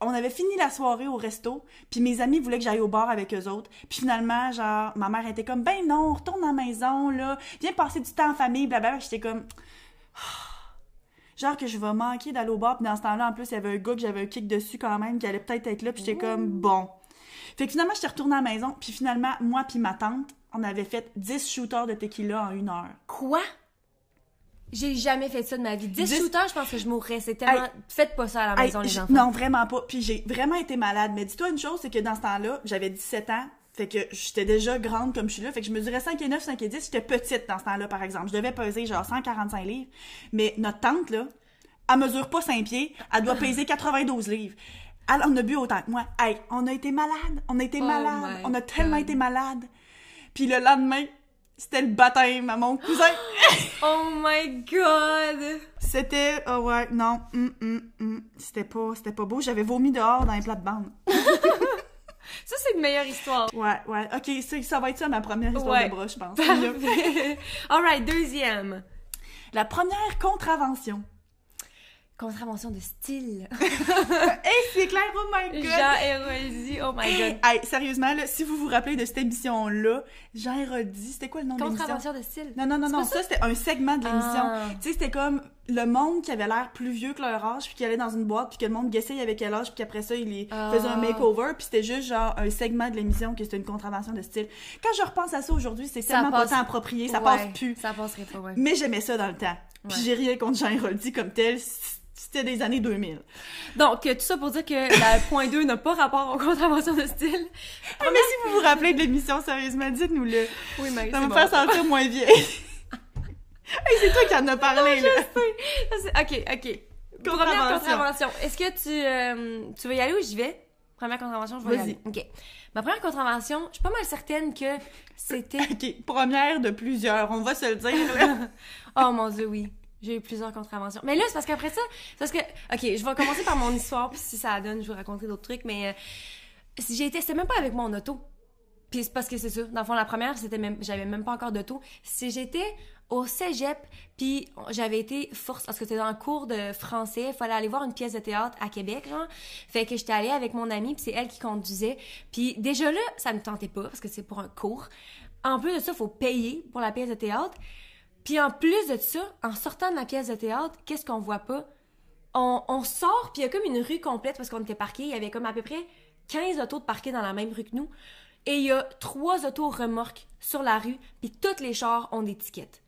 on 0.00 0.10
avait 0.10 0.30
fini 0.30 0.54
la 0.58 0.70
soirée 0.70 1.06
au 1.06 1.16
resto, 1.16 1.64
puis 1.90 2.00
mes 2.00 2.20
amis 2.20 2.40
voulaient 2.40 2.58
que 2.58 2.64
j'aille 2.64 2.80
au 2.80 2.88
bar 2.88 3.08
avec 3.10 3.32
eux 3.34 3.48
autres. 3.48 3.70
Puis 3.88 4.00
finalement, 4.00 4.52
genre, 4.52 4.92
ma 4.96 5.08
mère 5.08 5.26
était 5.26 5.44
comme, 5.44 5.62
ben 5.62 5.86
non, 5.86 6.14
retourne 6.14 6.42
à 6.44 6.48
la 6.48 6.52
maison, 6.52 7.10
là, 7.10 7.38
viens 7.60 7.72
passer 7.72 8.00
du 8.00 8.12
temps 8.12 8.30
en 8.30 8.34
famille, 8.34 8.66
blablabla. 8.66 8.98
J'étais 8.98 9.20
comme, 9.20 9.44
genre 11.36 11.56
que 11.56 11.66
je 11.66 11.78
vais 11.78 11.92
manquer 11.92 12.32
d'aller 12.32 12.50
au 12.50 12.58
bar, 12.58 12.76
puis 12.76 12.84
dans 12.84 12.96
ce 12.96 13.02
temps-là, 13.02 13.28
en 13.28 13.32
plus, 13.32 13.50
il 13.50 13.54
y 13.54 13.56
avait 13.56 13.70
un 13.70 13.76
gars 13.76 13.94
que 13.94 14.00
j'avais 14.00 14.22
un 14.22 14.26
kick 14.26 14.46
dessus 14.46 14.78
quand 14.78 14.98
même, 14.98 15.18
qui 15.18 15.26
allait 15.26 15.40
peut-être 15.40 15.66
être 15.66 15.82
là, 15.82 15.92
puis 15.92 16.04
j'étais 16.04 16.18
comme, 16.18 16.48
bon. 16.48 16.88
Fait 17.56 17.66
que 17.66 17.70
finalement, 17.70 17.94
j'étais 17.94 18.08
retournée 18.08 18.34
à 18.36 18.42
la 18.42 18.50
maison, 18.50 18.74
puis 18.78 18.92
finalement, 18.92 19.32
moi 19.40 19.64
puis 19.64 19.78
ma 19.78 19.94
tante, 19.94 20.28
on 20.52 20.62
avait 20.62 20.84
fait 20.84 21.10
10 21.16 21.48
shooters 21.48 21.86
de 21.86 21.94
tequila 21.94 22.48
en 22.48 22.50
une 22.50 22.68
heure. 22.68 22.90
Quoi? 23.06 23.40
J'ai 24.74 24.94
jamais 24.96 25.28
fait 25.28 25.42
ça 25.44 25.56
de 25.56 25.62
ma 25.62 25.76
vie. 25.76 25.88
10 25.88 26.02
Dix- 26.04 26.16
shooters, 26.18 26.48
je 26.48 26.54
pense 26.54 26.68
que 26.68 26.76
je 26.78 26.88
mourrais. 26.88 27.20
C'est 27.20 27.36
tellement... 27.36 27.68
Faites 27.88 28.14
pas 28.16 28.26
ça 28.28 28.42
à 28.42 28.54
la 28.56 28.60
Hey, 28.62 28.66
maison, 28.68 28.80
les 28.80 28.98
enfants. 28.98 29.12
Non, 29.12 29.30
vraiment 29.30 29.66
pas. 29.66 29.82
Puis 29.88 30.02
j'ai 30.02 30.22
vraiment 30.26 30.56
été 30.56 30.76
malade. 30.76 31.12
Mais 31.14 31.24
dis-toi 31.24 31.48
une 31.50 31.58
chose, 31.58 31.78
c'est 31.80 31.90
que 31.90 31.98
dans 32.00 32.14
ce 32.16 32.20
temps-là, 32.22 32.60
j'avais 32.64 32.90
17 32.90 33.30
ans. 33.30 33.46
Fait 33.72 33.88
que 33.88 33.98
j'étais 34.12 34.44
déjà 34.44 34.78
grande 34.78 35.14
comme 35.14 35.28
je 35.28 35.34
suis 35.34 35.42
là. 35.42 35.52
Fait 35.52 35.60
que 35.60 35.66
je 35.66 35.72
mesurais 35.72 36.00
5 36.00 36.20
et 36.22 36.28
9, 36.28 36.42
5 36.42 36.60
et 36.62 36.68
10. 36.68 36.84
J'étais 36.84 37.00
petite 37.00 37.48
dans 37.48 37.58
ce 37.58 37.64
temps-là, 37.64 37.88
par 37.88 38.02
exemple. 38.02 38.28
Je 38.28 38.32
devais 38.34 38.52
peser 38.52 38.84
genre 38.86 39.04
145 39.04 39.64
livres. 39.64 39.90
Mais 40.32 40.54
notre 40.58 40.80
tante, 40.80 41.10
là, 41.10 41.26
elle 41.92 41.98
mesure 41.98 42.28
pas 42.28 42.40
5 42.40 42.64
pieds. 42.64 42.94
Elle 43.12 43.22
doit 43.24 43.34
peser 43.36 43.64
92 43.66 44.28
livres. 44.28 44.54
Elle 45.12 45.22
en 45.22 45.36
a 45.36 45.42
bu 45.42 45.56
autant 45.56 45.82
que 45.82 45.90
moi. 45.90 46.06
Hey, 46.20 46.36
on 46.50 46.66
a 46.66 46.72
été 46.72 46.90
malade. 46.90 47.42
On 47.48 47.60
a 47.60 47.64
été 47.64 47.78
Oh 47.80 47.84
malade. 47.86 48.38
On 48.44 48.54
a 48.54 48.60
tellement 48.60 48.96
God. 48.96 49.02
été 49.02 49.14
malade. 49.14 49.64
Puis 50.34 50.46
le 50.46 50.58
lendemain, 50.58 51.04
c'était 51.56 51.82
le 51.82 51.88
baptême 51.88 52.50
à 52.50 52.56
mon 52.56 52.76
cousin. 52.76 53.04
Oh 53.86 54.08
my 54.14 54.64
god! 54.64 55.60
C'était, 55.78 56.42
oh 56.46 56.60
ouais, 56.60 56.88
non, 56.90 57.20
hum, 57.34 57.52
hum, 57.60 57.82
hum. 58.00 58.22
c'était 58.38 58.64
pas, 58.64 58.92
c'était 58.94 59.12
pas 59.12 59.26
beau. 59.26 59.42
J'avais 59.42 59.62
vomi 59.62 59.92
dehors 59.92 60.24
dans 60.24 60.32
les 60.32 60.40
plates-bandes. 60.40 60.90
Ça, 62.46 62.56
c'est 62.58 62.74
une 62.74 62.80
meilleure 62.80 63.04
histoire. 63.04 63.48
Ouais, 63.52 63.76
ouais, 63.86 64.08
ok, 64.16 64.42
ça, 64.42 64.62
ça 64.62 64.80
va 64.80 64.88
être 64.90 64.98
ça 64.98 65.08
ma 65.08 65.20
première 65.20 65.52
histoire 65.52 65.74
Ouais. 65.74 65.84
de 65.88 65.94
bras, 65.94 66.06
je 66.06 66.16
pense. 66.16 66.38
Alright, 67.68 68.04
deuxième. 68.06 68.82
La 69.52 69.64
première 69.66 70.18
contravention. 70.18 71.02
Contravention 72.16 72.70
de 72.70 72.78
style. 72.80 73.48
Hey, 74.44 74.52
c'est 74.72 74.86
clair, 74.86 75.02
oh 75.16 75.30
my 75.32 75.60
god! 75.62 75.70
Jean 75.70 75.94
Héroldi, 76.04 76.78
oh 76.82 76.92
my 76.96 77.16
god. 77.18 77.36
Hey, 77.44 77.60
sérieusement, 77.64 78.14
là, 78.14 78.26
si 78.26 78.44
vous 78.44 78.56
vous 78.56 78.68
rappelez 78.68 78.94
de 78.94 79.04
cette 79.04 79.18
émission-là, 79.18 80.04
Jean 80.34 80.58
Héroldi, 80.58 81.12
c'était 81.12 81.28
quoi 81.28 81.40
le 81.42 81.48
nom 81.48 81.56
de 81.56 81.62
l'émission? 81.62 81.82
Contravention 81.86 82.12
de 82.12 82.22
style. 82.22 82.52
Non, 82.56 82.66
non, 82.66 82.78
non, 82.78 82.88
non, 82.88 83.04
ça, 83.04 83.22
c'était 83.22 83.40
un 83.42 83.54
segment 83.54 83.96
de 83.96 84.04
l'émission. 84.04 84.42
Ah. 84.44 84.60
Tu 84.80 84.88
sais, 84.88 84.92
c'était 84.92 85.10
comme 85.10 85.42
le 85.68 85.86
monde 85.86 86.22
qui 86.22 86.30
avait 86.30 86.46
l'air 86.46 86.70
plus 86.74 86.90
vieux 86.90 87.14
que 87.14 87.22
leur 87.22 87.44
âge, 87.44 87.64
puis 87.64 87.74
qui 87.74 87.84
allait 87.84 87.96
dans 87.96 88.10
une 88.10 88.24
boîte, 88.24 88.50
puis 88.50 88.58
que 88.58 88.66
le 88.66 88.72
monde 88.72 88.90
guessait 88.90 89.18
avec 89.20 89.38
quel 89.38 89.52
âge, 89.54 89.68
puis 89.68 89.76
qu'après 89.76 90.02
ça, 90.02 90.14
il 90.14 90.28
les 90.28 90.48
Ah. 90.52 90.70
faisait 90.74 90.88
un 90.88 90.96
makeover, 90.96 91.52
puis 91.56 91.64
c'était 91.64 91.82
juste 91.82 92.08
genre 92.08 92.34
un 92.36 92.50
segment 92.50 92.90
de 92.90 92.96
l'émission 92.96 93.34
que 93.34 93.42
c'était 93.44 93.56
une 93.56 93.64
contravention 93.64 94.12
de 94.12 94.22
style. 94.22 94.46
Quand 94.82 94.90
je 94.96 95.02
repense 95.02 95.32
à 95.34 95.42
ça 95.42 95.52
aujourd'hui, 95.52 95.88
c'est 95.88 96.02
tellement 96.02 96.30
passe- 96.30 96.50
pas 96.50 96.56
tant 96.56 96.62
approprié, 96.62 97.08
ça 97.08 97.18
Ouais, 97.18 97.24
passe 97.24 97.46
plus. 97.54 97.74
Ça 97.80 97.92
passerait 97.92 98.24
pas, 98.24 98.38
ouais. 98.38 98.52
Mais 98.56 98.74
j'aimais 98.76 99.00
ça 99.00 99.16
dans 99.16 99.28
le 99.28 99.36
temps. 99.36 99.56
Puis 99.88 99.98
Ouais. 99.98 100.02
j'ai 100.04 100.14
rien 100.14 100.36
contre 100.38 100.58
Jean 100.58 100.68
Héroldi 100.70 101.12
comme 101.12 101.30
tel, 101.30 101.58
c'était 102.14 102.44
des 102.44 102.62
années 102.62 102.80
2000. 102.80 103.20
Donc, 103.76 104.06
euh, 104.06 104.14
tout 104.14 104.20
ça 104.20 104.36
pour 104.38 104.50
dire 104.50 104.64
que 104.64 104.72
la 105.00 105.18
point 105.28 105.46
2 105.48 105.64
n'a 105.64 105.76
pas 105.76 105.94
rapport 105.94 106.32
aux 106.34 106.38
contraventions 106.38 106.94
de 106.94 107.06
style. 107.06 107.46
Ah, 108.00 108.04
mais 108.12 108.18
si 108.18 108.48
vous 108.48 108.54
vous 108.54 108.60
rappelez 108.62 108.94
de 108.94 109.00
l'émission, 109.00 109.42
sérieusement, 109.42 109.90
dites-nous-le. 109.90 110.46
Oui, 110.78 110.90
Marie, 110.90 111.10
Ça 111.10 111.18
va 111.20 111.24
me 111.26 111.28
bon. 111.30 111.34
faire 111.34 111.50
sentir 111.50 111.84
moins 111.84 112.06
vieille. 112.06 112.28
hey, 113.68 113.96
c'est 114.00 114.12
toi 114.12 114.22
qui 114.28 114.34
en 114.36 114.46
as 114.48 114.56
parlé, 114.56 115.00
là. 115.00 115.08
Ça, 115.34 115.96
c'est- 116.02 116.20
Ok, 116.20 116.44
ok. 116.52 116.78
Première 117.24 117.46
Contravention. 117.46 117.78
contravention. 117.78 118.28
Est-ce 118.42 118.58
que 118.58 118.70
tu, 118.70 118.88
euh, 119.06 119.72
tu 119.80 119.88
veux 119.88 119.94
y 119.94 120.00
aller 120.00 120.12
ou 120.12 120.22
j'y 120.22 120.36
vais? 120.36 120.60
Première 120.96 121.18
contravention, 121.18 121.58
je 121.58 121.66
vais 121.66 121.74
y 121.74 121.78
Vas-y. 121.78 121.90
aller. 121.90 121.98
Ok. 122.04 122.26
Ma 122.74 122.82
première 122.82 123.00
contravention, 123.00 123.60
je 123.70 123.74
suis 123.74 123.82
pas 123.82 123.90
mal 123.90 124.04
certaine 124.04 124.52
que 124.54 124.66
c'était... 125.16 125.58
Ok, 125.70 126.04
première 126.06 126.60
de 126.60 126.70
plusieurs, 126.70 127.30
on 127.30 127.40
va 127.40 127.54
se 127.54 127.66
le 127.66 127.76
dire. 127.76 127.90
là. 128.14 128.48
Oh 128.96 129.10
mon 129.12 129.28
dieu, 129.30 129.46
oui. 129.46 129.72
J'ai 130.04 130.16
eu 130.16 130.20
plusieurs 130.20 130.52
contraventions. 130.52 131.00
Mais 131.02 131.16
là, 131.16 131.24
c'est 131.26 131.32
parce 131.32 131.46
qu'après 131.46 131.70
ça, 131.70 131.80
c'est 132.10 132.18
parce 132.18 132.30
que, 132.30 132.38
ok, 132.38 132.96
je 132.98 133.04
vais 133.04 133.14
commencer 133.14 133.42
par 133.42 133.56
mon 133.56 133.70
histoire, 133.72 134.10
puis 134.10 134.18
si 134.22 134.36
ça 134.36 134.60
donne, 134.60 134.82
je 134.82 134.88
vous 134.88 134.96
raconterai 134.96 135.26
d'autres 135.26 135.42
trucs, 135.42 135.64
mais 135.64 135.88
euh, 135.88 135.92
si 136.78 136.94
j'ai 136.94 137.06
été, 137.06 137.20
c'était 137.20 137.34
même 137.34 137.46
pas 137.46 137.58
avec 137.58 137.72
mon 137.72 137.92
auto. 137.92 138.20
Puis 138.90 139.04
c'est 139.04 139.12
parce 139.12 139.28
que 139.28 139.38
c'est 139.38 139.50
ça. 139.50 139.62
Dans 139.64 139.80
le 139.80 139.86
fond, 139.86 139.94
la 139.94 140.04
première, 140.04 140.36
c'était 140.36 140.58
même, 140.58 140.76
j'avais 140.80 141.06
même 141.06 141.24
pas 141.24 141.32
encore 141.32 141.52
d'auto. 141.52 141.80
Si 142.02 142.30
j'étais 142.30 142.76
au 143.10 143.26
cégep, 143.26 143.78
puis 144.16 144.48
j'avais 144.70 145.00
été 145.00 145.30
force, 145.32 145.64
parce 145.64 145.78
que 145.78 145.84
c'était 145.84 145.96
le 145.96 146.14
cours 146.14 146.46
de 146.46 146.72
français, 146.72 147.28
il 147.28 147.34
fallait 147.34 147.54
aller 147.54 147.68
voir 147.68 147.82
une 147.84 147.94
pièce 147.94 148.12
de 148.12 148.18
théâtre 148.18 148.56
à 148.60 148.68
Québec, 148.68 149.08
genre. 149.08 149.26
Fait 149.68 149.86
que 149.86 149.96
j'étais 149.96 150.12
allée 150.12 150.30
avec 150.30 150.54
mon 150.54 150.70
amie, 150.70 150.94
puis 150.94 151.04
c'est 151.04 151.12
elle 151.12 151.28
qui 151.28 151.38
conduisait. 151.38 151.96
Puis 152.30 152.54
déjà 152.58 152.92
là, 152.92 153.00
ça 153.16 153.32
me 153.32 153.40
tentait 153.40 153.68
pas, 153.68 153.84
parce 153.84 154.00
que 154.00 154.08
c'est 154.08 154.22
pour 154.22 154.38
un 154.38 154.48
cours. 154.48 154.88
En 155.42 155.58
plus 155.58 155.74
de 155.74 155.80
ça, 155.80 155.92
il 155.92 155.96
faut 155.96 156.08
payer 156.08 156.64
pour 156.70 156.80
la 156.80 156.92
pièce 156.92 157.08
de 157.08 157.14
théâtre. 157.14 157.58
Puis 158.24 158.40
en 158.40 158.50
plus 158.50 158.88
de 158.88 158.96
ça, 158.96 159.20
en 159.42 159.52
sortant 159.52 159.90
de 159.90 159.96
la 159.96 160.06
pièce 160.06 160.28
de 160.28 160.34
théâtre, 160.34 160.74
qu'est-ce 160.86 161.04
qu'on 161.04 161.18
voit 161.18 161.40
pas? 161.40 161.68
On, 162.32 162.62
on 162.68 162.82
sort, 162.82 163.30
puis 163.32 163.42
il 163.42 163.44
y 163.44 163.48
a 163.48 163.50
comme 163.50 163.64
une 163.64 163.82
rue 163.82 164.00
complète 164.00 164.36
parce 164.36 164.48
qu'on 164.48 164.62
était 164.62 164.74
parqués. 164.74 165.04
Il 165.04 165.10
y 165.10 165.14
avait 165.14 165.30
comme 165.30 165.46
à 165.46 165.52
peu 165.52 165.62
près 165.62 165.86
15 166.28 166.58
autos 166.58 166.80
de 166.80 166.84
parqués 166.84 167.12
dans 167.12 167.22
la 167.22 167.32
même 167.32 167.52
rue 167.52 167.64
que 167.64 167.76
nous. 167.76 167.90
Et 168.46 168.56
il 168.56 168.64
y 168.64 168.72
a 168.72 168.82
trois 169.00 169.46
autos 169.46 169.70
remorques 169.70 170.26
sur 170.40 170.62
la 170.62 170.78
rue, 170.78 170.98
puis 171.20 171.30
toutes 171.30 171.60
les 171.60 171.72
chars 171.72 172.08
ont 172.12 172.22
des 172.22 172.36
tickets. 172.36 172.83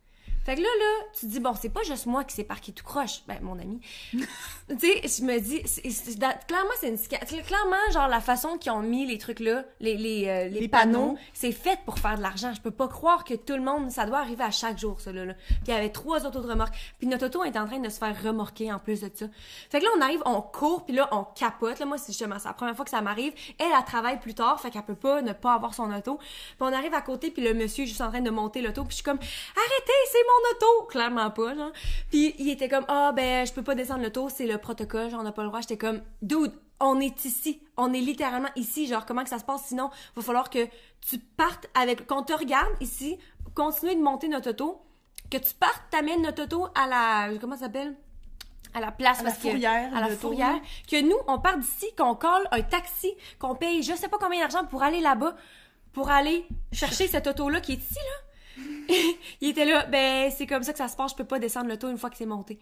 Fait 0.46 0.54
que 0.54 0.61
là, 0.61 0.68
là, 0.78 1.06
tu 1.12 1.26
te 1.26 1.26
dis, 1.26 1.40
bon, 1.40 1.52
c'est 1.61 1.68
pas 1.68 1.82
juste 1.82 2.06
moi 2.06 2.24
qui 2.24 2.35
s'est 2.35 2.44
parqué 2.44 2.72
tout 2.72 2.85
croche. 2.85 3.22
Ben, 3.26 3.38
mon 3.42 3.59
ami. 3.59 3.80
tu 4.12 4.78
sais, 4.78 5.02
je 5.02 5.22
me 5.24 5.38
dis, 5.40 5.61
c'est- 5.66 5.90
c'est- 5.90 6.18
da- 6.18 6.32
clairement, 6.35 6.70
c'est 6.80 6.88
une 6.88 6.96
Clairement, 7.42 7.76
genre, 7.92 8.09
la 8.09 8.20
façon 8.20 8.56
qu'ils 8.56 8.70
ont 8.72 8.80
mis 8.80 9.06
les 9.06 9.18
trucs 9.18 9.40
là, 9.40 9.64
les, 9.80 9.96
les, 9.96 10.28
euh, 10.28 10.48
les 10.48 10.61
Les 10.61 10.68
panneaux, 10.68 11.09
panneaux. 11.14 11.18
c'est 11.35 11.52
fait 11.52 11.78
pour 11.85 11.98
faire 11.98 12.16
de 12.16 12.22
l'argent. 12.22 12.52
Je 12.54 12.61
peux 12.61 12.70
pas 12.70 12.88
croire 12.88 13.24
que 13.24 13.35
tout 13.35 13.54
le 13.54 13.61
monde, 13.62 13.90
ça 13.90 14.06
doit 14.06 14.18
arriver 14.18 14.44
à 14.44 14.50
chaque 14.50 14.78
jour, 14.78 15.00
ça, 15.00 15.12
là. 15.12 15.24
là. 15.24 15.35
Puis 15.35 15.56
il 15.66 15.70
y 15.74 15.76
avait 15.76 15.90
trois 15.90 16.24
autos 16.26 16.40
de 16.40 16.48
remorque. 16.48 16.74
Puis 16.98 17.06
notre 17.09 17.26
auto 17.26 17.42
est 17.44 17.56
en 17.56 17.66
train 17.66 17.80
de 17.80 17.88
se 17.88 17.98
faire 17.98 18.14
remorquer 18.22 18.72
en 18.72 18.78
plus 18.78 19.00
de 19.00 19.11
ça. 19.12 19.26
Fait 19.70 19.80
que 19.80 19.85
là, 19.85 19.90
on 19.96 20.00
arrive, 20.00 20.22
on 20.24 20.40
court, 20.42 20.85
puis 20.85 20.94
là, 20.94 21.09
on 21.12 21.24
capote. 21.24 21.78
Là, 21.78 21.87
moi, 21.87 21.98
c'est 21.98 22.12
justement 22.12 22.38
c'est 22.38 22.48
la 22.48 22.54
première 22.54 22.76
fois 22.76 22.85
que 22.85 22.90
ça 22.92 23.00
m'arrive. 23.00 23.32
Elle, 23.59 23.66
elle 23.76 23.85
travaille 23.85 24.20
plus 24.20 24.35
tard, 24.35 24.61
fait 24.61 24.70
qu'elle 24.70 24.82
peut 24.85 24.94
pas 24.94 25.22
ne 25.22 25.32
pas 25.32 25.54
avoir 25.54 25.74
son 25.74 25.92
auto. 25.92 26.18
Puis 26.18 26.56
on 26.61 26.72
arrive 26.72 26.94
à 26.94 27.02
côté, 27.02 27.30
puis 27.30 27.42
le 27.42 27.54
monsieur 27.54 27.85
est 27.85 27.88
juste 27.88 28.00
en 28.00 28.11
train 28.11 28.20
de 28.20 28.30
monter 28.30 28.62
l'auto, 28.62 28.82
puis 28.85 28.90
je 28.90 28.96
suis 28.96 29.04
comme 29.04 29.18
arrêtez, 29.18 29.92
c'est 30.12 30.18
mon 30.28 30.36
auto? 30.55 30.87
Clairement 30.88 31.31
pas, 31.31 31.55
genre. 31.55 31.72
Puis 32.11 32.35
il 32.38 32.49
était 32.51 32.68
comme 32.68 32.85
ah 32.88 33.12
ben 33.14 33.46
je 33.46 33.53
peux 33.53 33.62
pas 33.62 33.75
descendre 33.75 34.03
l'auto, 34.03 34.29
c'est 34.29 34.46
le 34.46 34.59
protocole, 34.59 35.11
genre 35.11 35.20
on 35.20 35.25
n'a 35.25 35.33
pas 35.33 35.42
le 35.42 35.49
droit. 35.49 35.61
J'étais 35.61 35.77
comme 35.79 36.01
dude, 36.22 36.53
on 36.81 37.01
est 37.01 37.25
ici, 37.25 37.61
on 37.77 37.92
est 37.92 38.01
littéralement 38.01 38.51
ici, 38.57 38.87
genre 38.87 39.07
comment 39.07 39.22
que 39.25 39.31
ça 39.31 39.38
se 39.38 39.44
passe? 39.44 39.64
Sinon 39.66 39.90
va 40.14 40.22
falloir 40.22 40.51
que 40.51 40.66
tu 41.09 41.18
partes 41.18 41.66
avec 41.75 42.07
qu'on 42.07 42.22
te 42.22 42.33
regarde 42.33 42.72
ici, 42.81 43.18
continuer 43.55 43.94
de 43.94 44.03
monter 44.03 44.29
notre 44.29 44.51
auto, 44.51 44.83
que 45.31 45.38
tu 45.38 45.55
partes, 45.55 45.83
t'amènes 45.90 46.22
notre 46.22 46.44
auto 46.44 46.68
à 46.75 46.87
la 46.87 47.38
comment 47.38 47.57
ça 47.57 47.64
s'appelle? 47.66 47.96
À 48.75 48.81
la 48.81 48.92
place 48.92 49.20
À 49.20 49.22
la 49.22 49.31
parce 49.31 49.42
que- 49.42 49.49
fourrière, 49.49 49.96
à 49.96 50.01
la 50.01 50.09
fourrière 50.11 50.61
que 50.90 51.01
nous 51.01 51.16
on 51.29 51.38
part 51.38 51.57
d'ici 51.57 51.87
qu'on 51.96 52.14
colle 52.14 52.46
un 52.51 52.61
taxi 52.61 53.14
qu'on 53.38 53.55
paye 53.55 53.83
je 53.83 53.94
sais 53.94 54.09
pas 54.09 54.18
combien 54.20 54.40
d'argent 54.40 54.66
pour 54.66 54.83
aller 54.83 55.01
là-bas 55.01 55.35
pour 55.94 56.11
aller 56.11 56.46
chercher 56.72 57.07
cette 57.09 57.27
auto 57.27 57.49
là 57.49 57.61
qui 57.62 57.72
est 57.72 57.77
ici 57.77 57.94
là 57.94 58.25
il 59.40 59.49
était 59.51 59.64
là 59.64 59.85
ben 59.87 60.31
c'est 60.37 60.47
comme 60.47 60.62
ça 60.62 60.73
que 60.73 60.79
ça 60.79 60.88
se 60.88 60.97
passe 60.97 61.12
je 61.12 61.16
peux 61.16 61.25
pas 61.25 61.38
descendre 61.38 61.69
l'auto 61.69 61.88
une 61.90 61.99
fois 61.99 62.11
que 62.11 62.16
c'est 62.16 62.27
monté 62.27 62.59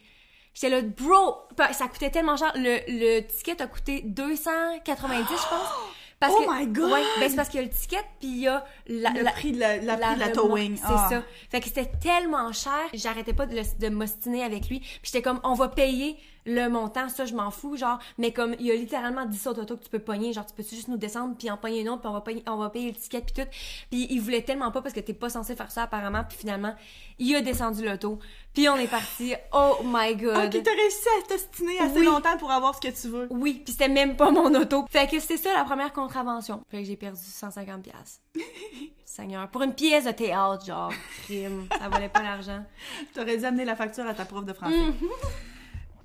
j'étais 0.54 0.70
là 0.70 0.82
bro 0.82 1.36
ça 1.72 1.86
coûtait 1.88 2.10
tellement 2.10 2.36
cher 2.36 2.52
le, 2.56 2.78
le 2.88 3.20
ticket 3.26 3.60
a 3.62 3.66
coûté 3.66 4.02
290 4.02 5.24
je 5.28 5.34
pense 5.34 5.68
parce 6.20 6.32
Oh 6.38 6.42
que, 6.44 6.50
my 6.60 6.66
God! 6.68 6.90
ouais, 6.92 7.02
ben 7.20 7.28
c'est 7.28 7.36
parce 7.36 7.48
qu'il 7.48 7.60
y 7.60 7.62
a 7.62 7.66
le 7.66 7.72
ticket 7.72 8.02
puis 8.20 8.28
il 8.28 8.38
y 8.38 8.48
a 8.48 8.64
la, 8.86 9.10
Le 9.10 9.22
la- 9.22 9.32
prix 9.32 9.52
de 9.52 9.58
la, 9.60 9.76
la, 9.78 9.96
la 9.96 10.08
remorque, 10.14 10.32
towing. 10.32 10.76
C'est 10.76 10.82
Ah. 10.86 11.06
ça. 11.10 11.22
Fait 11.50 11.60
que 11.60 11.66
c'était 11.66 11.90
tellement 12.00 12.50
cher, 12.52 12.72
j'arrêtais 12.94 13.34
pas 13.34 13.46
de, 13.46 13.54
le- 13.56 13.78
de 13.78 13.88
m'ostiner 13.94 14.42
avec 14.44 14.68
lui. 14.68 14.78
Puis 14.80 15.00
j'étais 15.02 15.20
comme, 15.22 15.40
on 15.44 15.54
va 15.54 15.68
payer 15.68 16.16
le 16.46 16.68
montant, 16.68 17.08
ça 17.08 17.24
je 17.24 17.34
m'en 17.34 17.50
fous, 17.50 17.76
genre. 17.76 17.98
Mais 18.18 18.32
comme 18.32 18.54
il 18.58 18.66
y 18.66 18.70
a 18.70 18.74
littéralement 18.74 19.24
10 19.24 19.46
autres 19.46 19.62
autos 19.62 19.76
que 19.76 19.84
tu 19.84 19.90
peux 19.90 19.98
pogner, 19.98 20.32
genre 20.32 20.44
tu 20.46 20.54
peux 20.54 20.62
juste 20.62 20.88
nous 20.88 20.96
descendre 20.96 21.34
puis 21.38 21.50
en 21.50 21.56
pogner 21.56 21.80
une 21.80 21.88
autre 21.88 22.00
puis 22.02 22.08
on 22.08 22.12
va 22.12 22.20
payer, 22.20 22.42
on 22.46 22.56
va 22.56 22.70
payer 22.70 22.90
le 22.90 22.96
ticket 22.96 23.20
puis 23.22 23.34
tout. 23.44 23.48
Puis 23.90 24.06
il 24.10 24.20
voulait 24.20 24.42
tellement 24.42 24.70
pas 24.70 24.82
parce 24.82 24.94
que 24.94 25.00
t'es 25.00 25.14
pas 25.14 25.28
censé 25.30 25.56
faire 25.56 25.70
ça 25.70 25.84
apparemment. 25.84 26.24
Puis 26.28 26.38
finalement, 26.38 26.74
il 27.18 27.34
a 27.36 27.40
descendu 27.40 27.84
l'auto. 27.84 28.18
Puis 28.52 28.68
on 28.68 28.76
est 28.76 28.88
parti. 28.88 29.34
Oh 29.52 29.78
my 29.84 30.14
god. 30.16 30.54
Ok, 30.54 30.62
t'as 30.62 30.70
réussi 30.70 31.08
à 31.18 31.28
t'ostiner 31.28 31.78
assez 31.80 31.98
Oui. 31.98 32.04
longtemps 32.04 32.36
pour 32.36 32.50
avoir 32.50 32.74
ce 32.74 32.80
que 32.80 32.94
tu 33.00 33.08
veux. 33.08 33.26
Oui, 33.30 33.62
puis 33.64 33.72
c'était 33.72 33.88
même 33.88 34.16
pas 34.16 34.30
mon 34.30 34.54
auto. 34.54 34.84
Fait 34.90 35.08
que 35.10 35.18
c'était 35.18 35.36
ça 35.38 35.52
la 35.52 35.64
première 35.64 35.92
contravention. 35.92 36.62
Fait 36.70 36.78
que 36.82 36.84
j'ai 36.84 36.96
perdu 36.96 37.20
150 37.20 37.82
pièces. 37.82 38.20
Seigneur, 39.04 39.48
pour 39.48 39.62
une 39.62 39.74
pièce 39.74 40.04
de 40.04 40.10
théâtre, 40.10 40.64
genre, 40.64 40.92
crime, 41.24 41.66
ça 41.78 41.88
valait 41.88 42.08
pas 42.08 42.22
l'argent. 42.22 42.64
T'aurais 43.14 43.36
dû 43.38 43.44
amener 43.44 43.64
la 43.64 43.76
facture 43.76 44.06
à 44.06 44.14
ta 44.14 44.24
prof 44.24 44.44
de 44.44 44.52
français. 44.52 44.76
Mm. 44.76 44.94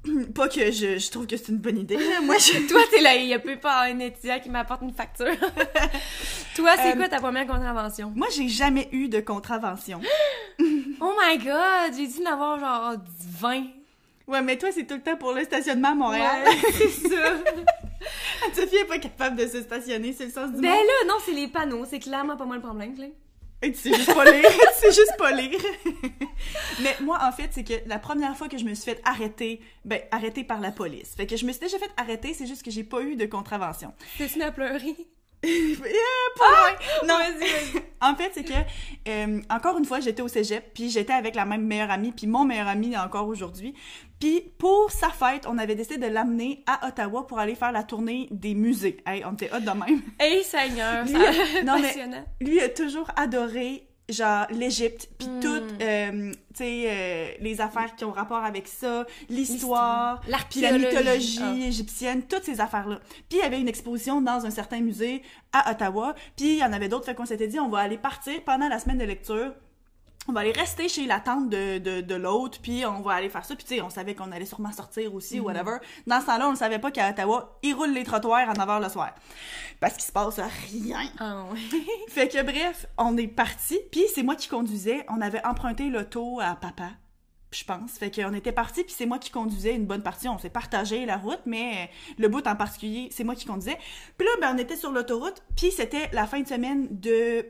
Pas 0.35 0.47
que 0.47 0.71
je, 0.71 0.97
je 0.97 1.11
trouve 1.11 1.27
que 1.27 1.35
c'est 1.37 1.49
une 1.49 1.57
bonne 1.57 1.77
idée. 1.77 1.97
Moi, 2.23 2.37
je... 2.37 2.67
Toi, 2.69 2.81
t'es 2.89 3.01
là, 3.01 3.15
il 3.15 3.27
y 3.27 3.33
a 3.33 3.39
plus 3.39 3.57
pas 3.57 3.83
un 3.83 3.99
étudiant 3.99 4.39
qui 4.39 4.49
m'apporte 4.49 4.81
une 4.81 4.93
facture. 4.93 5.25
Toi, 6.55 6.71
c'est 6.77 6.93
Euh, 6.93 6.95
quoi 6.95 7.09
ta 7.09 7.19
première 7.19 7.45
contravention? 7.47 8.11
Moi, 8.15 8.27
j'ai 8.33 8.47
jamais 8.47 8.87
eu 8.91 9.07
de 9.09 9.19
contravention. 9.19 10.01
Oh 11.01 11.13
my 11.17 11.37
god, 11.37 11.93
j'ai 11.95 12.07
dû 12.07 12.27
en 12.27 12.33
avoir 12.33 12.59
genre 12.59 12.95
20. 13.39 13.63
Ouais, 14.27 14.41
mais 14.41 14.57
toi, 14.57 14.67
c'est 14.73 14.85
tout 14.85 14.95
le 14.95 15.01
temps 15.01 15.15
pour 15.15 15.31
le 15.31 15.45
stationnement 15.45 15.91
à 15.91 15.95
Montréal. 15.95 16.43
Ouais, 16.45 16.57
c'est 16.77 17.07
ça. 17.09 17.37
Sophie 18.53 18.75
est 18.75 18.85
pas 18.85 18.97
capable 18.99 19.37
de 19.37 19.47
se 19.47 19.61
stationner, 19.61 20.11
c'est 20.11 20.25
le 20.25 20.31
sens 20.31 20.51
du 20.51 20.59
ben 20.61 20.69
monde. 20.69 20.77
là, 20.85 21.07
non, 21.07 21.13
c'est 21.25 21.31
les 21.31 21.47
panneaux, 21.47 21.85
c'est 21.89 21.99
clairement 21.99 22.35
pas 22.35 22.43
moi 22.43 22.57
le 22.57 22.61
problème, 22.61 22.95
là. 22.97 23.05
Et 23.61 23.71
tu 23.71 23.77
sais 23.79 23.93
juste 23.93 24.13
pas 24.13 24.25
lire, 24.29 24.43
tu 24.49 24.57
sais 24.81 24.91
juste 24.91 25.15
pas 25.17 25.31
lire. 25.31 25.57
Mais 26.81 26.95
moi, 27.01 27.19
en 27.21 27.31
fait, 27.31 27.49
c'est 27.51 27.63
que 27.63 27.73
la 27.87 27.99
première 27.99 28.35
fois 28.35 28.47
que 28.47 28.57
je 28.57 28.65
me 28.65 28.73
suis 28.73 28.91
fait 28.91 29.01
arrêter, 29.05 29.61
ben, 29.85 30.01
arrêter 30.11 30.43
par 30.43 30.59
la 30.59 30.71
police. 30.71 31.15
Fait 31.15 31.27
que 31.27 31.37
je 31.37 31.45
me 31.45 31.51
suis 31.51 31.61
déjà 31.61 31.77
fait 31.77 31.91
arrêter, 31.97 32.33
c'est 32.33 32.47
juste 32.47 32.63
que 32.63 32.71
j'ai 32.71 32.83
pas 32.83 33.01
eu 33.01 33.15
de 33.15 33.25
contravention. 33.25 33.93
T'es 34.17 34.41
à 34.41 34.51
pleurer? 34.51 34.95
pas 36.37 37.05
Non, 37.07 37.15
en 38.01 38.15
fait, 38.15 38.31
c'est 38.33 38.43
que, 38.43 38.53
euh, 39.07 39.41
encore 39.49 39.77
une 39.77 39.85
fois, 39.85 39.99
j'étais 39.99 40.21
au 40.21 40.27
cégep, 40.27 40.73
puis 40.73 40.89
j'étais 40.89 41.13
avec 41.13 41.35
la 41.35 41.45
même 41.45 41.65
meilleure 41.65 41.91
amie, 41.91 42.11
puis 42.11 42.27
mon 42.27 42.43
meilleur 42.43 42.67
ami 42.67 42.97
encore 42.97 43.27
aujourd'hui. 43.27 43.73
Puis 44.19 44.41
pour 44.57 44.91
sa 44.91 45.09
fête, 45.09 45.45
on 45.47 45.57
avait 45.57 45.75
décidé 45.75 45.97
de 45.97 46.07
l'amener 46.11 46.63
à 46.67 46.87
Ottawa 46.87 47.25
pour 47.25 47.39
aller 47.39 47.55
faire 47.55 47.71
la 47.71 47.83
tournée 47.83 48.27
des 48.31 48.53
musées. 48.53 48.97
Hey, 49.05 49.23
on 49.25 49.33
était 49.33 49.49
hot 49.53 49.61
de 49.61 49.65
même. 49.65 50.01
Hey, 50.19 50.43
Seigneur, 50.43 51.05
Lui, 51.05 51.13
ça 51.13 51.63
non, 51.63 51.79
mais 51.79 51.95
lui 52.41 52.59
a 52.59 52.67
toujours 52.67 53.09
adoré 53.15 53.88
genre 54.09 54.45
l'Égypte 54.51 55.09
puis 55.17 55.27
Mm. 55.27 55.39
toutes 55.41 55.81
euh, 55.81 56.31
tu 56.31 56.37
sais 56.55 56.83
euh, 56.87 57.27
les 57.41 57.61
affaires 57.61 57.95
qui 57.95 58.03
ont 58.05 58.11
rapport 58.11 58.43
avec 58.43 58.67
ça 58.67 59.05
l'histoire 59.29 60.21
puis 60.49 60.61
la 60.61 60.71
mythologie 60.77 61.39
Ah. 61.41 61.55
égyptienne 61.67 62.23
toutes 62.23 62.43
ces 62.43 62.59
affaires 62.61 62.87
là 62.87 62.99
puis 63.29 63.37
il 63.39 63.43
y 63.43 63.45
avait 63.45 63.59
une 63.59 63.67
exposition 63.67 64.21
dans 64.21 64.45
un 64.45 64.49
certain 64.49 64.79
musée 64.81 65.21
à 65.53 65.71
Ottawa 65.71 66.15
puis 66.35 66.53
il 66.53 66.57
y 66.57 66.63
en 66.63 66.73
avait 66.73 66.89
d'autres 66.89 67.05
fait 67.05 67.15
qu'on 67.15 67.25
s'était 67.25 67.47
dit 67.47 67.59
on 67.59 67.69
va 67.69 67.79
aller 67.79 67.97
partir 67.97 68.41
pendant 68.43 68.67
la 68.67 68.79
semaine 68.79 68.97
de 68.97 69.05
lecture 69.05 69.53
on 70.29 70.31
va 70.31 70.41
aller 70.41 70.51
rester 70.51 70.87
chez 70.87 71.05
la 71.07 71.19
tante 71.19 71.49
de, 71.49 71.79
de, 71.79 72.01
de 72.01 72.15
l'autre, 72.15 72.59
puis 72.61 72.85
on 72.85 73.01
va 73.01 73.13
aller 73.13 73.29
faire 73.29 73.43
ça. 73.43 73.55
Puis 73.55 73.65
tu 73.65 73.75
sais, 73.75 73.81
on 73.81 73.89
savait 73.89 74.13
qu'on 74.13 74.31
allait 74.31 74.45
sûrement 74.45 74.71
sortir 74.71 75.13
aussi, 75.15 75.39
ou 75.39 75.45
whatever. 75.45 75.77
Dans 76.05 76.21
ce 76.21 76.27
temps-là, 76.27 76.47
on 76.47 76.51
ne 76.51 76.57
savait 76.57 76.79
pas 76.79 76.91
qu'à 76.91 77.09
Ottawa, 77.09 77.57
ils 77.63 77.73
roulent 77.73 77.93
les 77.93 78.03
trottoirs 78.03 78.47
à 78.47 78.53
9h 78.53 78.81
le 78.81 78.89
soir. 78.89 79.13
Parce 79.79 79.93
qu'il 79.95 80.03
se 80.03 80.11
passe 80.11 80.39
rien. 80.39 81.09
Ah. 81.19 81.45
Fait 82.09 82.27
que 82.27 82.41
bref, 82.43 82.85
on 82.97 83.17
est 83.17 83.27
parti, 83.27 83.79
puis 83.91 84.03
c'est 84.13 84.23
moi 84.23 84.35
qui 84.35 84.47
conduisais. 84.47 85.03
On 85.09 85.19
avait 85.19 85.43
emprunté 85.45 85.89
l'auto 85.89 86.39
à 86.39 86.55
papa, 86.55 86.89
je 87.51 87.63
pense. 87.63 87.93
Fait 87.93 88.11
qu'on 88.11 88.33
était 88.35 88.51
parti, 88.51 88.83
puis 88.83 88.93
c'est 88.95 89.07
moi 89.07 89.17
qui 89.17 89.31
conduisais 89.31 89.75
une 89.75 89.87
bonne 89.87 90.03
partie. 90.03 90.29
On 90.29 90.37
s'est 90.37 90.49
partagé 90.49 91.07
la 91.07 91.17
route, 91.17 91.41
mais 91.45 91.89
le 92.19 92.27
bout 92.27 92.45
en 92.45 92.55
particulier, 92.55 93.09
c'est 93.11 93.23
moi 93.23 93.33
qui 93.33 93.45
conduisais. 93.45 93.79
Puis 94.17 94.27
là, 94.27 94.31
ben, 94.41 94.55
on 94.55 94.57
était 94.59 94.75
sur 94.75 94.91
l'autoroute, 94.91 95.41
puis 95.55 95.71
c'était 95.71 96.09
la 96.13 96.27
fin 96.27 96.41
de 96.41 96.47
semaine 96.47 96.87
de 96.91 97.47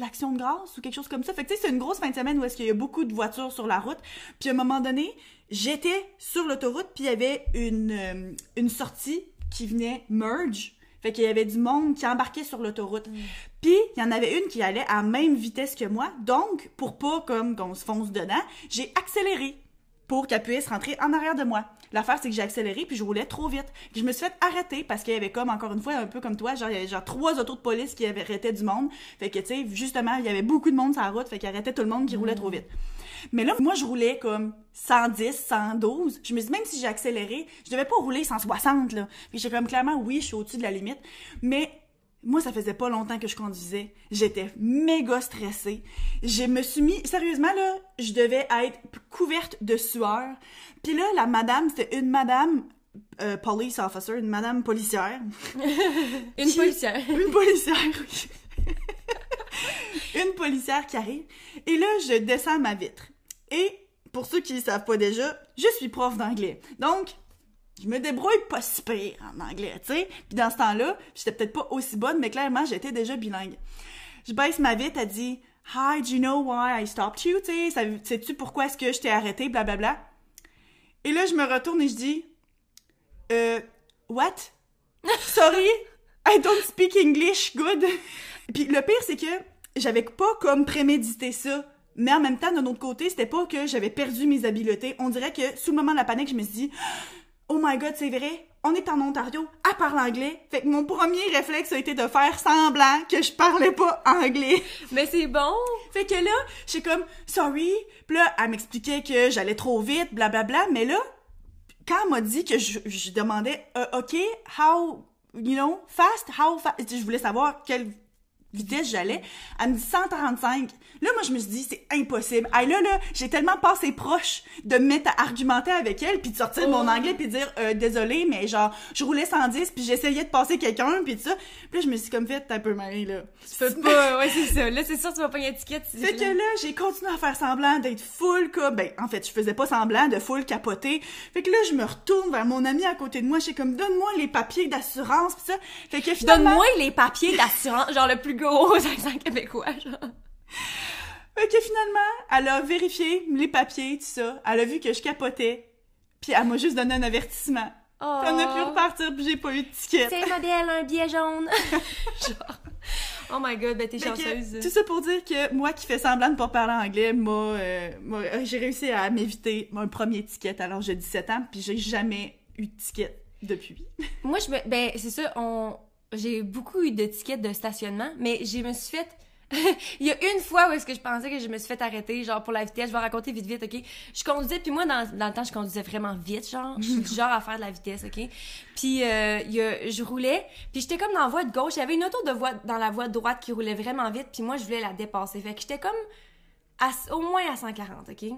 l'action 0.00 0.32
de 0.32 0.38
grâce 0.38 0.76
ou 0.76 0.80
quelque 0.80 0.94
chose 0.94 1.08
comme 1.08 1.24
ça. 1.24 1.32
Fait 1.34 1.44
que 1.44 1.48
tu 1.48 1.54
sais, 1.54 1.62
c'est 1.62 1.70
une 1.70 1.78
grosse 1.78 1.98
fin 1.98 2.10
de 2.10 2.14
semaine 2.14 2.38
où 2.38 2.44
est-ce 2.44 2.56
qu'il 2.56 2.66
y 2.66 2.70
a 2.70 2.74
beaucoup 2.74 3.04
de 3.04 3.14
voitures 3.14 3.52
sur 3.52 3.66
la 3.66 3.78
route. 3.78 3.98
Puis 4.38 4.48
à 4.48 4.52
un 4.52 4.56
moment 4.56 4.80
donné, 4.80 5.14
j'étais 5.50 6.06
sur 6.18 6.44
l'autoroute, 6.44 6.88
puis 6.94 7.04
il 7.04 7.06
y 7.06 7.10
avait 7.10 7.44
une, 7.54 7.90
euh, 7.92 8.32
une 8.56 8.68
sortie 8.68 9.22
qui 9.50 9.66
venait 9.66 10.04
merge. 10.08 10.74
Fait 11.02 11.12
qu'il 11.12 11.24
y 11.24 11.28
avait 11.28 11.44
du 11.44 11.58
monde 11.58 11.94
qui 11.94 12.06
embarquait 12.06 12.44
sur 12.44 12.58
l'autoroute. 12.58 13.08
Puis, 13.60 13.76
il 13.96 14.00
y 14.00 14.02
en 14.02 14.10
avait 14.10 14.38
une 14.38 14.48
qui 14.48 14.62
allait 14.62 14.84
à 14.86 14.96
la 14.96 15.02
même 15.02 15.34
vitesse 15.34 15.74
que 15.74 15.86
moi. 15.86 16.12
Donc, 16.20 16.70
pour 16.76 16.98
pas 16.98 17.22
comme 17.26 17.56
qu'on 17.56 17.74
se 17.74 17.84
fonce 17.84 18.12
dedans, 18.12 18.42
j'ai 18.68 18.92
accéléré 18.98 19.56
pour 20.10 20.26
qu'elle 20.26 20.42
puisse 20.42 20.66
rentrer 20.66 20.96
en 21.00 21.12
arrière 21.12 21.36
de 21.36 21.44
moi. 21.44 21.66
L'affaire, 21.92 22.18
c'est 22.20 22.28
que 22.28 22.34
j'ai 22.34 22.42
accéléré 22.42 22.84
puis 22.84 22.96
je 22.96 23.04
roulais 23.04 23.26
trop 23.26 23.46
vite. 23.46 23.66
Je 23.94 24.02
me 24.02 24.10
suis 24.10 24.26
fait 24.26 24.32
arrêter 24.40 24.82
parce 24.82 25.04
qu'il 25.04 25.14
y 25.14 25.16
avait 25.16 25.30
comme, 25.30 25.50
encore 25.50 25.72
une 25.72 25.80
fois, 25.80 25.94
un 25.94 26.08
peu 26.08 26.20
comme 26.20 26.34
toi, 26.34 26.56
genre, 26.56 26.68
il 26.68 26.74
y 26.74 26.78
avait 26.78 26.88
genre 26.88 27.04
trois 27.04 27.38
autos 27.38 27.54
de 27.54 27.60
police 27.60 27.94
qui 27.94 28.04
arrêté 28.04 28.50
du 28.50 28.64
monde. 28.64 28.88
Fait 29.20 29.30
que, 29.30 29.38
tu 29.38 29.46
sais, 29.46 29.66
justement, 29.70 30.16
il 30.16 30.24
y 30.24 30.28
avait 30.28 30.42
beaucoup 30.42 30.72
de 30.72 30.74
monde 30.74 30.94
sur 30.94 31.02
la 31.02 31.12
route, 31.12 31.28
fait 31.28 31.38
qu'ils 31.38 31.48
arrêtaient 31.48 31.72
tout 31.72 31.82
le 31.82 31.88
monde 31.88 32.06
qui 32.06 32.16
roulait 32.16 32.34
trop 32.34 32.50
vite. 32.50 32.64
Mais 33.30 33.44
là, 33.44 33.54
moi, 33.60 33.74
je 33.74 33.84
roulais 33.84 34.18
comme 34.18 34.52
110, 34.72 35.32
112. 35.32 36.20
Je 36.24 36.34
me 36.34 36.40
dis, 36.40 36.50
même 36.50 36.64
si 36.64 36.80
j'ai 36.80 36.88
accéléré, 36.88 37.46
je 37.64 37.70
devais 37.70 37.84
pas 37.84 37.94
rouler 38.00 38.24
160, 38.24 38.92
là. 38.94 39.06
Puis 39.30 39.38
j'ai 39.38 39.48
comme, 39.48 39.68
clairement, 39.68 40.02
oui, 40.04 40.20
je 40.20 40.26
suis 40.26 40.34
au-dessus 40.34 40.56
de 40.56 40.64
la 40.64 40.72
limite. 40.72 40.98
Mais 41.40 41.70
moi, 42.22 42.40
ça 42.40 42.52
faisait 42.52 42.74
pas 42.74 42.88
longtemps 42.90 43.18
que 43.18 43.26
je 43.28 43.34
conduisais. 43.36 43.94
J'étais 44.10 44.52
méga 44.58 45.20
stressée. 45.20 45.82
Je 46.22 46.44
me 46.44 46.62
suis 46.62 46.82
mis, 46.82 47.06
sérieusement, 47.06 47.52
là, 47.54 47.76
je 47.98 48.12
devais 48.12 48.46
être 48.62 48.78
couverte 49.08 49.56
de 49.62 49.76
sueur. 49.76 50.36
Puis 50.82 50.94
là, 50.94 51.04
la 51.16 51.26
madame, 51.26 51.68
c'était 51.70 51.96
une 51.98 52.10
madame 52.10 52.64
euh, 53.22 53.36
police 53.36 53.78
officer, 53.78 54.18
une 54.18 54.28
madame 54.28 54.62
policière. 54.62 55.20
Une 56.38 56.48
Qui- 56.48 56.56
policière. 56.56 57.00
Une 57.08 57.30
policière, 57.30 57.76
oui. 58.00 58.28
une 60.14 60.34
policière 60.34 60.86
qui 60.86 60.96
arrive. 60.96 61.24
Et 61.66 61.76
là, 61.78 61.86
je 62.06 62.18
descends 62.18 62.58
ma 62.58 62.74
vitre. 62.74 63.08
Et 63.50 63.70
pour 64.12 64.26
ceux 64.26 64.40
qui 64.40 64.54
ne 64.54 64.60
savent 64.60 64.84
pas 64.84 64.96
déjà, 64.96 65.38
je 65.56 65.66
suis 65.78 65.88
prof 65.88 66.16
d'anglais. 66.16 66.60
Donc, 66.78 67.10
je 67.80 67.88
me 67.88 67.98
débrouille 67.98 68.44
pas 68.48 68.60
si 68.60 68.82
pire 68.82 69.16
en 69.22 69.40
anglais, 69.40 69.74
tu 69.84 69.94
sais. 69.94 70.08
Puis 70.28 70.36
dans 70.36 70.50
ce 70.50 70.56
temps-là, 70.56 70.98
j'étais 71.14 71.32
peut-être 71.32 71.52
pas 71.52 71.68
aussi 71.70 71.96
bonne, 71.96 72.18
mais 72.18 72.30
clairement, 72.30 72.64
j'étais 72.66 72.92
déjà 72.92 73.16
bilingue. 73.16 73.56
Je 74.28 74.32
baisse 74.32 74.58
ma 74.58 74.74
vitre, 74.74 74.98
elle 75.00 75.08
dit 75.08 75.40
«Hi, 75.74 76.02
do 76.02 76.08
you 76.08 76.18
know 76.18 76.42
why 76.42 76.82
I 76.82 76.86
stopped 76.86 77.24
you?» 77.24 77.40
Tu 77.44 77.70
sais, 77.70 78.00
sais-tu 78.04 78.34
pourquoi 78.34 78.66
est-ce 78.66 78.76
que 78.76 78.92
je 78.92 79.00
t'ai 79.00 79.10
arrêté, 79.10 79.48
blablabla? 79.48 79.98
Et 81.04 81.12
là, 81.12 81.24
je 81.26 81.34
me 81.34 81.44
retourne 81.44 81.80
et 81.80 81.88
je 81.88 81.94
dis 81.94 82.24
«Euh, 83.32 83.60
what? 84.08 84.34
Sorry, 85.20 85.68
I 86.28 86.38
don't 86.40 86.62
speak 86.62 86.96
English 86.96 87.56
good.» 87.56 87.84
Puis 88.52 88.64
le 88.64 88.82
pire, 88.82 89.02
c'est 89.06 89.16
que 89.16 89.26
j'avais 89.76 90.02
pas 90.02 90.34
comme 90.40 90.64
prémédité 90.64 91.32
ça. 91.32 91.64
Mais 91.96 92.12
en 92.12 92.20
même 92.20 92.38
temps, 92.38 92.52
d'un 92.52 92.64
autre 92.66 92.78
côté, 92.78 93.10
c'était 93.10 93.26
pas 93.26 93.46
que 93.46 93.66
j'avais 93.66 93.90
perdu 93.90 94.26
mes 94.26 94.44
habiletés. 94.44 94.94
On 94.98 95.10
dirait 95.10 95.32
que, 95.32 95.56
sous 95.56 95.70
le 95.70 95.76
moment 95.76 95.92
de 95.92 95.98
la 95.98 96.04
panique, 96.04 96.28
je 96.28 96.34
me 96.34 96.42
suis 96.42 96.52
dit 96.52 96.70
Oh 97.52 97.58
my 97.60 97.76
god, 97.78 97.94
c'est 97.96 98.10
vrai, 98.10 98.46
on 98.62 98.74
est 98.74 98.88
en 98.88 99.00
Ontario, 99.00 99.44
elle 99.68 99.76
parle 99.76 99.98
anglais. 99.98 100.40
Fait 100.52 100.60
que 100.60 100.68
mon 100.68 100.84
premier 100.84 101.24
réflexe 101.34 101.72
a 101.72 101.78
été 101.78 101.94
de 101.94 102.06
faire 102.06 102.38
semblant 102.38 103.00
que 103.10 103.20
je 103.20 103.32
parlais 103.32 103.72
pas 103.72 104.04
anglais. 104.06 104.62
Mais 104.92 105.04
c'est 105.04 105.26
bon. 105.26 105.52
Fait 105.92 106.06
que 106.06 106.14
là, 106.14 106.30
j'ai 106.68 106.80
comme 106.80 107.04
sorry. 107.26 107.72
Puis 108.06 108.16
là, 108.16 108.32
elle 108.38 108.50
m'expliquait 108.50 109.02
que 109.02 109.30
j'allais 109.30 109.56
trop 109.56 109.80
vite, 109.80 110.14
blablabla. 110.14 110.68
Mais 110.70 110.84
là, 110.84 110.98
quand 111.88 111.96
elle 112.04 112.10
m'a 112.10 112.20
dit 112.20 112.44
que 112.44 112.56
je, 112.56 112.78
je 112.86 113.10
demandais, 113.10 113.66
euh, 113.76 113.98
OK, 113.98 114.14
how, 114.56 115.04
you 115.34 115.56
know, 115.56 115.80
fast, 115.88 116.28
how 116.38 116.56
fast, 116.56 116.88
je 116.88 117.02
voulais 117.02 117.18
savoir 117.18 117.64
quelle 117.64 117.90
vitesse 118.52 118.90
j'allais, 118.90 119.22
elle 119.62 119.70
me 119.70 119.74
dit 119.76 119.82
135. 119.82 120.70
Là, 121.02 121.08
moi, 121.14 121.22
je 121.26 121.32
me 121.32 121.38
suis 121.38 121.48
dit, 121.48 121.66
c'est 121.68 121.86
impossible. 121.92 122.46
Hey, 122.54 122.66
là, 122.68 122.80
là, 122.82 122.98
j'ai 123.14 123.30
tellement 123.30 123.56
passé 123.56 123.90
proche 123.92 124.42
de 124.64 124.76
me 124.76 124.84
mettre 124.86 125.10
à 125.16 125.22
argumenter 125.22 125.70
avec 125.70 126.02
elle, 126.02 126.20
puis 126.20 126.30
de 126.30 126.36
sortir 126.36 126.66
de 126.66 126.70
mon 126.70 126.84
Oh. 126.86 126.90
anglais, 126.90 127.14
puis 127.14 127.26
de 127.26 127.32
dire, 127.38 127.50
euh, 127.58 127.72
désolé, 127.72 128.26
mais 128.28 128.46
genre, 128.46 128.70
je 128.94 129.02
roulais 129.04 129.24
110, 129.24 129.70
puis 129.70 129.82
j'essayais 129.82 130.24
de 130.24 130.28
passer 130.28 130.58
quelqu'un, 130.58 131.00
puis 131.04 131.16
tout 131.16 131.22
ça. 131.22 131.36
Puis 131.70 131.80
là, 131.80 131.86
je 131.86 131.88
me 131.90 131.96
suis 131.96 132.10
comme 132.10 132.26
fait, 132.26 132.44
t'as 132.46 132.56
un 132.56 132.58
peu 132.60 132.74
mal, 132.74 132.94
là. 133.06 133.20
Tu 133.48 133.56
peux 133.74 133.80
pas. 133.80 134.18
Ouais, 134.18 134.28
c'est 134.28 134.52
ça. 134.52 134.68
Là, 134.68 134.82
c'est 134.84 134.98
sûr, 135.00 135.14
tu 135.14 135.20
vas 135.20 135.28
pas 135.30 135.38
une 135.38 135.44
étiquette. 135.44 135.84
Fait 135.86 136.14
que 136.14 136.24
là, 136.24 136.44
j'ai 136.60 136.74
continué 136.74 137.10
à 137.14 137.16
faire 137.16 137.34
semblant 137.36 137.78
d'être 137.78 138.02
full, 138.02 138.50
comme, 138.50 138.74
ben, 138.76 138.90
en 138.98 139.08
fait, 139.08 139.26
je 139.26 139.32
faisais 139.32 139.54
pas 139.54 139.66
semblant 139.66 140.08
de 140.08 140.18
full 140.18 140.44
capoter. 140.44 141.00
Fait 141.32 141.42
que 141.42 141.50
là, 141.50 141.56
je 141.70 141.74
me 141.74 141.84
retourne 141.84 142.30
vers 142.30 142.44
mon 142.44 142.64
ami 142.66 142.84
à 142.84 142.94
côté 142.94 143.22
de 143.22 143.26
moi, 143.26 143.38
j'ai 143.38 143.54
comme, 143.54 143.74
donne-moi 143.74 144.10
les 144.18 144.28
papiers 144.28 144.66
d'assurance, 144.66 145.34
pis 145.36 145.42
ça. 145.46 145.54
Fait 145.90 146.02
que 146.02 146.12
finalement, 146.14 146.50
Donne-moi 146.50 146.64
les 146.78 146.90
papiers 146.90 147.36
d'assurance, 147.36 147.92
genre 147.94 148.06
le 148.08 148.16
plus 148.20 148.34
gros 148.40 148.74
accent 148.74 149.18
québécois, 149.18 149.72
genre. 149.72 150.10
fait 151.36 151.48
que 151.48 151.60
finalement, 151.60 152.10
elle 152.36 152.48
a 152.48 152.60
vérifié 152.62 153.26
les 153.32 153.48
papiers, 153.48 153.98
tout 153.98 154.04
ça. 154.04 154.42
Elle 154.46 154.60
a 154.60 154.64
vu 154.64 154.80
que 154.80 154.92
je 154.92 155.02
capotais. 155.02 155.66
Puis 156.20 156.32
elle 156.32 156.46
m'a 156.46 156.56
juste 156.56 156.76
donné 156.76 156.94
un 156.94 157.02
avertissement. 157.02 157.72
Oh. 158.02 158.20
Puis 158.22 158.32
on 158.32 158.38
a 158.38 158.54
pu 158.54 158.62
repartir, 158.62 159.14
puis 159.14 159.24
j'ai 159.24 159.36
pas 159.36 159.54
eu 159.54 159.62
de 159.62 159.68
ticket. 159.68 160.08
C'est 160.08 160.26
modèle, 160.26 160.68
un 160.68 160.82
billet 160.84 161.08
jaune. 161.08 161.48
genre. 162.28 162.60
Oh 163.32 163.38
my 163.40 163.56
god, 163.56 163.76
ben 163.76 163.88
t'es 163.88 163.98
que, 163.98 164.04
chanceuse. 164.04 164.58
tout 164.60 164.70
ça 164.70 164.82
pour 164.84 165.02
dire 165.02 165.22
que 165.24 165.52
moi 165.52 165.72
qui 165.72 165.86
fais 165.86 165.98
semblant 165.98 166.30
de 166.30 166.36
pas 166.36 166.48
parler 166.48 166.72
anglais, 166.72 167.12
moi, 167.12 167.52
euh, 167.52 167.90
moi, 168.02 168.20
euh, 168.20 168.40
j'ai 168.44 168.58
réussi 168.58 168.90
à 168.90 169.08
m'éviter 169.10 169.68
mon 169.70 169.86
premier 169.86 170.24
ticket 170.24 170.60
alors 170.60 170.80
j'ai 170.80 170.96
17 170.96 171.30
ans, 171.30 171.46
puis 171.50 171.60
j'ai 171.60 171.76
jamais 171.76 172.38
eu 172.58 172.66
de 172.66 172.76
ticket 172.76 173.22
depuis. 173.42 173.86
Moi, 174.22 174.38
je 174.38 174.50
me. 174.50 174.68
Ben, 174.68 174.90
c'est 174.96 175.10
ça, 175.10 175.32
on. 175.36 175.76
J'ai 176.12 176.42
beaucoup 176.42 176.82
eu 176.82 176.90
de 176.90 177.06
tickets 177.06 177.40
de 177.40 177.52
stationnement, 177.52 178.10
mais 178.18 178.44
je 178.44 178.58
me 178.58 178.72
suis 178.72 178.96
fait. 178.96 179.08
Il 180.00 180.06
y 180.06 180.10
a 180.12 180.16
une 180.34 180.40
fois 180.40 180.68
où 180.68 180.72
est-ce 180.72 180.86
que 180.86 180.94
je 180.94 181.00
pensais 181.00 181.28
que 181.30 181.38
je 181.38 181.48
me 181.48 181.58
suis 181.58 181.66
fait 181.68 181.80
arrêter, 181.82 182.22
genre 182.24 182.42
pour 182.42 182.52
la 182.52 182.64
vitesse. 182.64 182.88
Je 182.88 182.92
vais 182.92 182.98
raconter 182.98 183.32
vite, 183.32 183.46
vite, 183.46 183.62
ok? 183.62 183.80
Je 184.14 184.24
conduisais, 184.24 184.58
puis 184.60 184.70
moi, 184.72 184.86
dans, 184.86 185.08
dans 185.16 185.26
le 185.28 185.32
temps, 185.32 185.44
je 185.44 185.52
conduisais 185.52 185.82
vraiment 185.82 186.14
vite, 186.16 186.48
genre. 186.48 186.76
Je 186.80 186.88
suis 186.88 187.00
du 187.00 187.14
genre 187.14 187.30
à 187.30 187.40
faire 187.40 187.56
de 187.56 187.60
la 187.60 187.70
vitesse, 187.70 188.04
ok? 188.04 188.28
Puis 188.76 189.02
euh, 189.04 189.40
y 189.48 189.60
a, 189.60 189.88
je 189.88 190.02
roulais, 190.02 190.46
puis 190.72 190.80
j'étais 190.82 190.98
comme 190.98 191.12
dans 191.12 191.20
la 191.20 191.28
voie 191.28 191.44
de 191.44 191.52
gauche. 191.52 191.74
Il 191.76 191.78
y 191.80 191.82
avait 191.82 191.94
une 191.94 192.04
auto 192.04 192.18
de 192.26 192.32
voie, 192.32 192.54
dans 192.64 192.78
la 192.78 192.90
voie 192.90 193.06
de 193.08 193.12
droite 193.12 193.38
qui 193.40 193.52
roulait 193.52 193.74
vraiment 193.74 194.10
vite, 194.10 194.28
puis 194.32 194.42
moi, 194.42 194.56
je 194.56 194.64
voulais 194.64 194.80
la 194.80 194.92
dépasser. 194.92 195.40
Fait 195.40 195.54
que 195.54 195.60
j'étais 195.60 195.78
comme 195.78 195.90
à- 196.80 196.90
au 197.14 197.20
moins 197.20 197.42
à 197.52 197.56
140, 197.56 198.08
ok? 198.08 198.30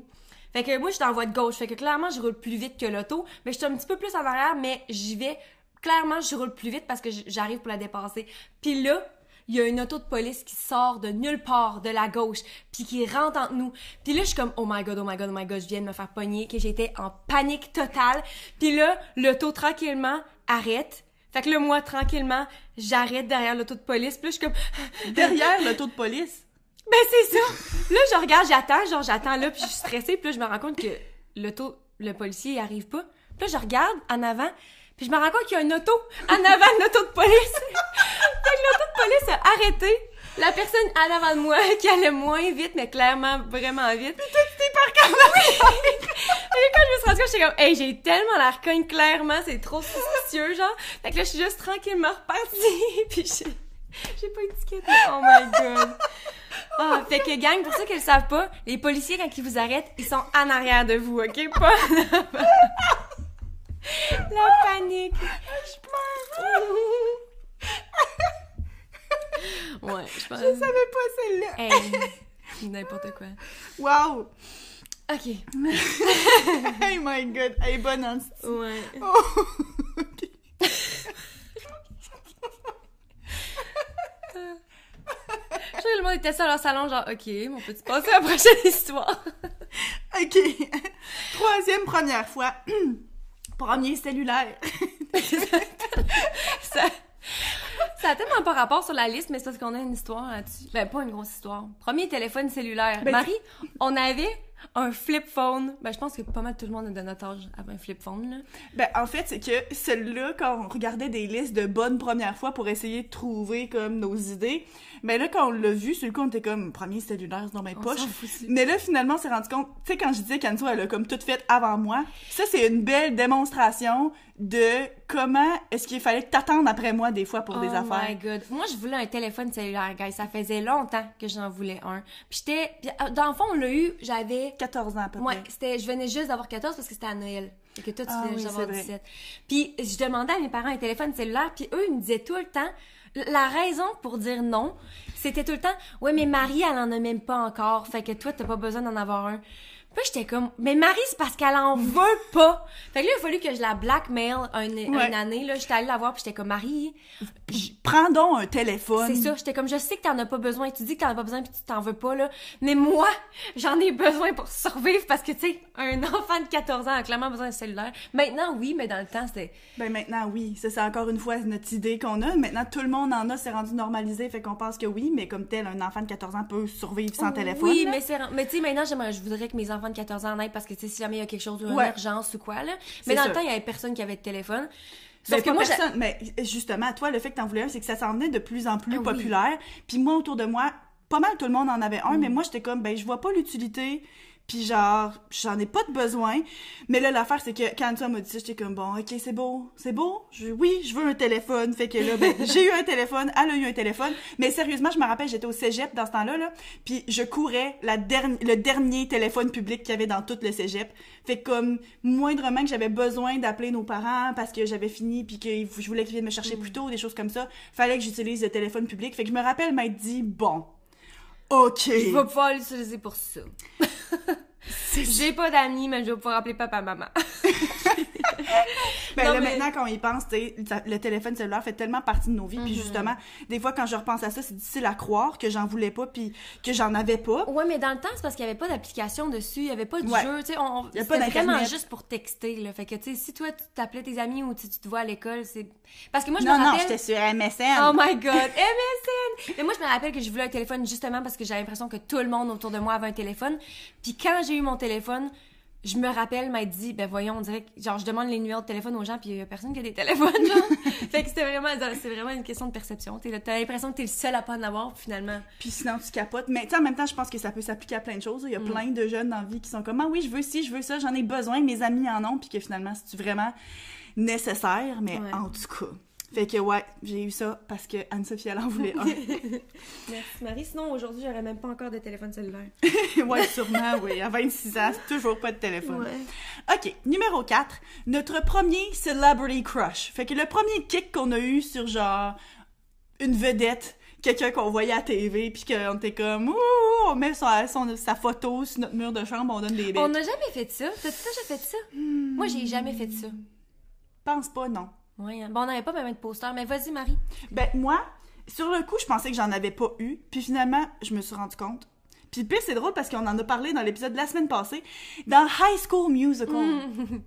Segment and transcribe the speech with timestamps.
[0.53, 1.55] Fait que moi, je suis en voie de gauche.
[1.57, 3.25] Fait que clairement, je roule plus vite que l'auto.
[3.47, 5.39] Mais je suis un petit peu plus en arrière, mais j'y vais.
[5.83, 8.27] Clairement, je roule plus vite parce que j'arrive pour la dépasser.
[8.61, 9.05] Puis là,
[9.49, 12.39] il y a une auto de police qui sort de nulle part, de la gauche,
[12.73, 13.73] puis qui rentre entre nous.
[14.05, 15.67] Puis là, je suis comme, oh my god, oh my god, oh my god, je
[15.67, 18.23] viens de me faire pogner, que j'étais en panique totale.
[18.59, 21.05] Puis là, l'auto tranquillement arrête.
[21.33, 24.19] Fait que là, moi, tranquillement, j'arrête derrière l'auto de police.
[24.19, 26.47] Puis là, je suis comme, Derrière l'auto de police?
[26.91, 27.93] Ben, c'est ça.
[27.93, 30.45] Là, je regarde, j'attends, genre, j'attends là, puis je suis stressée, puis là, je me
[30.45, 30.89] rends compte que
[31.37, 33.05] l'auto, le policier, il arrive pas.
[33.39, 34.51] Puis là, je regarde en avant,
[35.03, 35.93] puis je me rends compte qu'il y a une auto
[36.29, 37.53] en avant, une auto de police.
[37.53, 40.11] fait que l'auto de police a arrêté.
[40.39, 44.17] La personne en avant de moi, qui allait moins vite, mais clairement vraiment vite.
[44.17, 47.55] Puis toi, tu t'es par quand Et quand je me suis rendue compte, j'étais comme,
[47.59, 50.77] hey, j'ai tellement l'air conne, clairement, c'est trop suspicieux, genre.
[51.03, 53.51] Fait que là, je suis juste tranquillement repartie, puis j'ai,
[54.21, 54.93] j'ai pas étiqueté.
[55.09, 55.97] Oh my god.
[56.79, 59.59] Ah, fait que gang, pour ceux qui le savent pas, les policiers, quand ils vous
[59.59, 61.51] arrêtent, ils sont en arrière de vous, ok?
[61.59, 62.47] Pas en avant.
[64.31, 65.15] La panique.
[65.15, 65.81] Je
[66.41, 66.63] pleure.
[69.83, 70.39] Ouais, je pense.
[70.39, 71.53] Je savais pas celle-là.
[71.59, 73.27] Hey, n'importe quoi.
[73.79, 74.31] Wow!
[75.13, 75.27] Ok.
[76.81, 78.49] Hey my god, elle est bonne en style.
[78.49, 78.81] Ouais.
[79.01, 79.47] Oh,
[79.99, 80.29] ok.
[85.75, 88.21] Je crois que le monde était ça leur salon, genre, ok, on peut-tu passer à
[88.21, 89.25] la prochaine histoire?
[90.21, 90.37] Ok.
[91.33, 92.55] Troisième première fois.
[93.67, 94.57] Premier cellulaire.
[96.63, 96.83] ça,
[98.01, 100.31] ça a tellement pas rapport sur la liste, mais c'est parce qu'on a une histoire
[100.31, 100.65] là-dessus.
[100.73, 101.67] Ben, pas une grosse histoire.
[101.81, 103.03] Premier téléphone cellulaire.
[103.05, 103.37] Ben, Marie,
[103.81, 104.31] on avait
[104.75, 105.75] un flip phone.
[105.83, 108.01] Ben, je pense que pas mal tout le monde de notre âge avait un flip
[108.03, 108.37] phone, là.
[108.75, 112.53] Ben, en fait, c'est que celle-là, quand on regardait des listes de bonnes premières fois
[112.53, 114.65] pour essayer de trouver comme nos idées,
[115.03, 117.55] ben là, quand on l'a vu, sur le coup, on était comme premier cellulaire, c'est
[117.55, 118.01] dans mes poches.
[118.49, 120.87] Mais là, finalement, on s'est rendu compte, tu sais, quand je disais qu'Anso, elle a
[120.87, 126.23] comme tout fait avant moi, ça, c'est une belle démonstration de comment est-ce qu'il fallait
[126.23, 128.07] que t'attendes après moi des fois pour des oh affaires.
[128.09, 128.43] my god.
[128.51, 130.13] Moi, je voulais un téléphone cellulaire, guys.
[130.13, 132.03] Ça faisait longtemps que j'en voulais un.
[132.31, 132.73] Puis j'étais...
[133.01, 134.52] euh, Dans le fond, on l'a eu, j'avais...
[134.59, 135.51] 14 ans à peu Ouais, près.
[135.51, 137.53] c'était, je venais juste d'avoir 14 parce que c'était à Noël.
[137.79, 138.83] Et que toi, tu Ah venais oui, juste d'avoir c'est vrai.
[138.83, 139.03] 17.
[139.49, 142.37] Puis je demandais à mes parents un téléphone cellulaire, puis eux, ils me disaient tout
[142.37, 142.69] le temps,
[143.15, 144.75] la raison pour dire non,
[145.15, 148.13] c'était tout le temps, ouais, mais Marie, elle en a même pas encore, fait que
[148.13, 149.41] toi, t'as pas besoin d'en avoir un.
[149.95, 152.65] Puis j'étais comme, mais Marie, c'est parce qu'elle en veut pas.
[152.93, 155.09] Fait que là, il a fallu que je la blackmail une, Ouais.
[155.09, 155.55] une année, là.
[155.57, 156.95] J'étais allée la voir, puis j'étais comme, Marie,
[157.51, 159.15] J- Prends donc un téléphone.
[159.15, 161.11] c'est ça, j'étais comme je sais que t'en as pas besoin, tu dis que t'en
[161.11, 162.31] as pas besoin puis tu t'en veux pas là,
[162.63, 163.07] mais moi,
[163.57, 167.03] j'en ai besoin pour survivre parce que tu sais, un enfant de 14 ans a
[167.03, 167.93] clairement besoin d'un cellulaire.
[168.15, 170.57] Maintenant oui, mais dans le temps c'était Ben maintenant, oui.
[170.57, 172.35] Ça, c'est encore une fois notre idée qu'on a.
[172.37, 175.29] Maintenant, tout le monde en a, c'est rendu normalisé, fait qu'on pense que oui, mais
[175.29, 177.69] comme tel, un enfant de 14 ans peut survivre sans téléphone.
[177.69, 178.01] Oui, mais
[178.33, 180.67] mais tu sais maintenant je voudrais que mes enfants de 14 ans en aient parce
[180.67, 181.89] que tu sais si jamais il y a quelque chose une Ouais.
[181.91, 182.73] urgence ou quoi là.
[183.07, 184.69] Mais dans le temps, il y avait personne qui avait de téléphone.
[184.69, 187.69] Ben, Sauf que pas moi personne, mais justement, toi, le fait que t'en voulais un,
[187.69, 189.05] c'est que ça s'en venait de plus en plus Ah oui.
[189.05, 189.59] populaire.
[189.87, 190.73] Puis moi, autour de moi,
[191.09, 192.21] pas mal tout le monde en avait un, Mm.
[192.21, 194.03] mais moi, j'étais comme, ben, je vois pas l'utilité.
[194.47, 196.41] Puis genre, j'en ai pas de besoin.
[196.89, 199.33] Mais là, l'affaire, c'est que quand toi m'a dit ça, j'étais comme, bon, ok, c'est
[199.33, 200.23] beau, c'est beau?
[200.31, 201.73] Je, oui, je veux un téléphone.
[201.73, 204.13] Fait que là, ben, j'ai eu un téléphone, elle a eu un téléphone.
[204.39, 206.53] Mais sérieusement, je me rappelle, j'étais au cégep dans ce temps-là, là.
[206.85, 210.93] Puis je courais la le dernier téléphone public qu'il y avait dans tout le cégep.
[211.25, 215.39] Fait que comme, moindrement que j'avais besoin d'appeler nos parents parce que j'avais fini puis
[215.39, 218.05] que je voulais qu'ils viennent me chercher plus tôt, des choses comme ça, fallait que
[218.05, 219.15] j'utilise le téléphone public.
[219.15, 220.65] Fait que je me rappelle m'être dit, bon,
[221.53, 221.83] ok.
[221.87, 223.41] je vais pouvoir l'utiliser pour ça.
[224.95, 227.07] J'ai pas d'amis, mais je vais pouvoir appeler papa maman.
[229.17, 232.31] Ben Non, là, mais- maintenant, quand on y pense, le téléphone cellulaire fait tellement partie
[232.31, 232.59] de nos vies.
[232.59, 232.65] Mhm.
[232.65, 233.15] Puis justement,
[233.49, 236.07] des fois, quand je repense à ça, c'est difficile à croire que j'en voulais pas
[236.07, 236.33] puis
[236.65, 237.45] que j'en avais pas.
[237.49, 239.71] Ouais, mais dans le temps, c'est parce qu'il y avait pas d'application dessus, il y
[239.71, 240.23] avait pas de Ouais.
[240.23, 242.73] jeu, tu sais, on, a pas c'était vraiment juste pour texter, là.
[242.73, 245.05] Fait que, tu sais, si toi, tu t'appelais tes amis ou tu te vois à
[245.05, 245.67] l'école, c'est...
[246.11, 246.81] Parce que moi, je non, me non, rappelle...
[246.83, 247.83] j'étais sur MSN.
[247.83, 249.55] Oh my god, MSN!
[249.59, 251.89] Mais moi, je me rappelle que je voulais un téléphone justement parce que j'avais l'impression
[251.89, 253.59] que tout le monde autour de moi avait un téléphone.
[254.03, 255.31] Puis quand j'ai eu mon téléphone,
[255.85, 258.61] je me rappelle m'être dit, ben voyons, on dirait que, genre, je demande les numéros
[258.61, 260.69] de téléphone aux gens, puis il y a personne qui a des téléphones, genre.
[261.11, 261.69] fait que c'était vraiment,
[262.01, 263.19] c'est vraiment une question de perception.
[263.19, 265.41] T'as l'impression que t'es le seul à pas en avoir, finalement.
[265.59, 266.47] Puis sinon, tu capotes.
[266.49, 268.23] Mais tu sais, en même temps, je pense que ça peut s'appliquer à plein de
[268.23, 268.45] choses.
[268.47, 268.65] Il y a Mm.
[268.71, 270.73] plein de jeunes dans la vie qui sont comme, ah oui, je veux ci, je
[270.73, 273.53] veux ça, j'en ai besoin, mes amis en ont, puis que finalement, c'est vraiment
[274.17, 275.01] nécessaire?
[275.03, 275.33] Mais Ouais.
[275.33, 275.87] en tout cas.
[276.35, 279.05] Fait que ouais, j'ai eu ça parce que Anne-Sophie, elle en voulait un.
[280.09, 282.69] Merci Marie, sinon aujourd'hui, j'aurais même pas encore de téléphone cellulaire.
[283.27, 284.21] ouais, sûrement, oui.
[284.23, 286.01] À 26 ans, toujours pas de téléphone.
[286.05, 286.75] Ouais.
[286.75, 290.11] OK, numéro 4, notre premier celebrity crush.
[290.15, 292.35] Fait que le premier kick qu'on a eu sur genre
[293.21, 296.57] une vedette, quelqu'un qu'on voyait à TV, puis qu'on était comme ouh,
[297.09, 299.99] on met sa, son- sa photo sur notre mur de chambre, on donne des becs.
[300.03, 300.89] On n'a jamais fait ça.
[301.03, 301.77] T'as-tu déjà fait ça?
[301.95, 303.27] Moi, j'ai jamais fait ça.
[304.25, 304.89] Pense pas, non.
[305.19, 305.49] Ouais, hein.
[305.51, 307.17] bon, on n'avait pas même de poster, mais vas-y, Marie.
[307.51, 308.01] Ben moi,
[308.49, 311.35] sur le coup, je pensais que j'en avais pas eu, puis finalement, je me suis
[311.35, 311.87] rendu compte.
[312.31, 314.83] Puis pire, c'est drôle parce qu'on en a parlé dans l'épisode de la semaine passée,
[315.27, 316.57] dans High School Musical.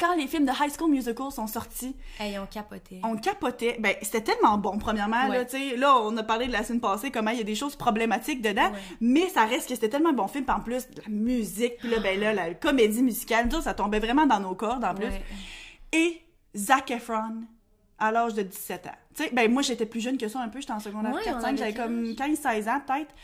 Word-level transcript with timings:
quand 0.00 0.16
les 0.16 0.26
films 0.26 0.46
de 0.46 0.50
High 0.52 0.72
School 0.74 0.90
Musical 0.90 1.30
sont 1.30 1.46
sortis, 1.46 1.94
Hey, 2.18 2.38
on 2.38 2.46
capotait. 2.46 3.00
on 3.04 3.14
capotait. 3.16 3.76
Ben, 3.78 3.94
c'était 4.00 4.22
tellement 4.22 4.56
bon, 4.56 4.78
premièrement. 4.78 5.28
Là, 5.28 5.40
Ouais. 5.42 5.84
on 5.84 6.16
a 6.16 6.22
parlé 6.22 6.46
de 6.46 6.52
la 6.52 6.64
semaine 6.64 6.80
passée, 6.80 7.10
comment 7.10 7.30
il 7.30 7.38
y 7.38 7.40
a 7.42 7.44
des 7.44 7.54
choses 7.54 7.76
problématiques 7.76 8.40
dedans. 8.40 8.70
Ouais. 8.72 8.78
Mais 9.00 9.28
ça 9.28 9.44
reste 9.44 9.68
que 9.68 9.74
c'était 9.74 9.90
tellement 9.90 10.08
un 10.10 10.14
bon 10.14 10.28
film. 10.28 10.46
Puis 10.46 10.54
en 10.56 10.60
plus, 10.60 10.88
la 10.96 11.08
musique, 11.10 11.76
puis 11.78 11.90
là, 11.90 11.98
ben 12.00 12.18
là, 12.18 12.32
la 12.32 12.54
comédie 12.54 13.02
musicale, 13.02 13.46
autres, 13.48 13.62
ça 13.64 13.74
tombait 13.74 14.00
vraiment 14.00 14.24
dans 14.26 14.40
nos 14.40 14.54
cordes, 14.54 14.82
en 14.84 14.94
plus. 14.94 15.06
Ouais. 15.08 15.22
Et 15.92 16.22
Zac 16.56 16.90
Efron, 16.90 17.42
à 17.98 18.12
l'âge 18.12 18.34
de 18.34 18.42
17 18.42 18.86
ans. 18.86 18.96
Tu 19.14 19.24
sais, 19.24 19.30
ben 19.32 19.50
moi, 19.50 19.62
j'étais 19.62 19.86
plus 19.86 20.00
jeune 20.00 20.18
que 20.18 20.28
ça 20.28 20.40
un 20.40 20.48
peu. 20.48 20.60
J'étais 20.60 20.72
en 20.72 20.80
secondaire 20.80 21.12
Ouais, 21.14 21.22
on 21.26 21.38
4-5, 21.38 21.44
avait 21.44 21.56
j'avais 21.56 21.72
quel 21.72 21.84
comme 21.84 22.04
15-16 22.12 22.68
ans, 22.68 22.80
peut-être. 22.86 23.14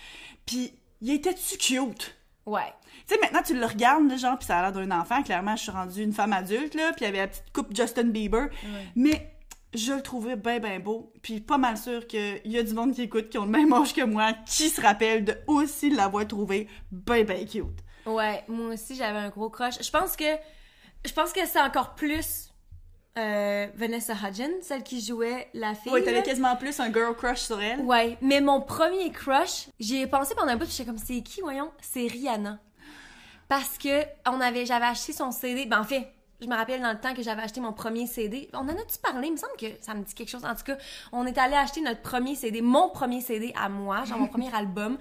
Puis, 0.47 0.73
il 1.01 1.11
était-tu 1.13 1.59
cute? 1.59 2.15
Ouais. 2.47 2.73
Tu 3.07 3.15
sais, 3.15 3.21
maintenant, 3.21 3.43
tu 3.43 3.55
le 3.55 3.67
regardes, 3.67 4.09
là, 4.09 4.17
genre, 4.17 4.39
puis 4.39 4.47
ça 4.47 4.59
a 4.59 4.63
l'air 4.63 4.73
d'un 4.73 4.91
enfant. 4.99 5.23
Clairement, 5.23 5.57
je 5.57 5.63
suis 5.63 5.73
rendue 5.73 6.03
une 6.03 6.13
femme 6.13 6.33
adulte, 6.33 6.75
là, 6.75 6.93
puis 6.93 7.03
il 7.03 7.05
y 7.05 7.09
avait 7.09 7.19
la 7.19 7.29
petite 7.29 7.53
coupe 7.53 7.75
Justin 7.75 8.05
Bieber. 8.05 8.49
Mais 8.97 9.35
je 9.75 9.93
le 9.93 10.03
trouvais 10.03 10.37
bien, 10.37 10.59
bien 10.59 10.81
beau. 10.81 11.13
Puis 11.23 11.41
pas 11.41 11.59
mal 11.59 11.77
sûr 11.77 12.07
qu'il 12.07 12.41
y 12.45 12.59
a 12.59 12.63
du 12.63 12.73
monde 12.75 12.95
qui 12.95 13.03
écoute, 13.03 13.29
qui 13.29 13.39
ont 13.39 13.45
le 13.45 13.51
même 13.51 13.73
âge 13.73 13.93
que 13.93 14.03
moi, 14.03 14.33
qui 14.47 14.69
se 14.69 14.81
rappelle 14.81 15.25
de 15.25 15.37
aussi 15.47 15.91
l'avoir 15.91 16.27
trouvé 16.27 16.69
bien, 16.91 17.25
bien 17.25 17.45
cute. 17.45 17.85
Ouais, 18.07 18.43
moi 18.49 18.73
aussi 18.73 18.97
j'avais 18.97 19.19
un 19.19 19.29
gros 19.29 19.51
crush. 19.51 19.83
Je 19.83 19.91
pense 19.91 20.17
que 20.17 20.25
je 21.05 21.13
pense 21.13 21.33
que 21.33 21.47
c'est 21.47 21.61
encore 21.61 21.95
plus 21.95 22.48
euh, 23.19 23.67
Vanessa 23.75 24.15
Hudgens, 24.15 24.63
celle 24.63 24.83
qui 24.83 25.05
jouait 25.05 25.49
la 25.55 25.75
fille. 25.75 25.93
Ouais, 25.93 26.03
t'avais 26.03 26.23
quasiment 26.23 26.55
plus 26.57 26.79
un 26.81 26.93
girl 26.93 27.15
crush 27.15 27.41
sur 27.41 27.61
elle. 27.61 27.81
Ouais, 27.81 28.17
mais 28.21 28.41
mon 28.41 28.61
premier 28.61 29.11
crush, 29.11 29.69
j'y 29.81 30.03
ai 30.03 30.07
pensé 30.07 30.35
pendant 30.35 30.53
un 30.53 30.57
bout, 30.57 30.71
j'étais 30.71 30.85
comme 30.85 30.99
c'est 30.99 31.21
qui 31.23 31.41
voyons, 31.41 31.71
c'est 31.81 32.07
Rihanna. 32.07 32.59
Parce 33.49 33.79
que 33.79 34.03
on 34.27 34.41
avait 34.41 34.67
j'avais 34.67 34.87
acheté 34.87 35.13
son 35.13 35.33
CD, 35.33 35.67
ben 35.67 35.81
en 35.81 35.85
fait, 35.85 36.09
je 36.41 36.47
me 36.47 36.55
rappelle 36.55 36.81
dans 36.81 36.93
le 36.93 36.99
temps 37.01 37.15
que 37.15 37.23
j'avais 37.23 37.43
acheté 37.43 37.61
mon 37.61 37.73
premier 37.73 38.07
CD. 38.07 38.49
On 38.53 38.59
en 38.59 38.69
a-tu 38.69 38.99
parlé? 39.03 39.27
Il 39.27 39.33
me 39.33 39.37
semble 39.37 39.57
que 39.59 39.67
ça 39.81 39.95
me 39.95 40.03
dit 40.05 40.15
quelque 40.15 40.29
chose. 40.29 40.45
En 40.45 40.55
tout 40.55 40.63
cas, 40.65 40.77
on 41.13 41.27
est 41.27 41.37
allé 41.37 41.55
acheter 41.55 41.81
notre 41.81 42.01
premier 42.01 42.35
CD, 42.37 42.61
mon 42.63 42.91
premier 42.91 43.21
CD 43.21 43.53
à 43.61 43.69
moi, 43.69 44.05
genre 44.05 44.19
mon 44.19 44.29
premier 44.29 44.51
album. 44.55 44.99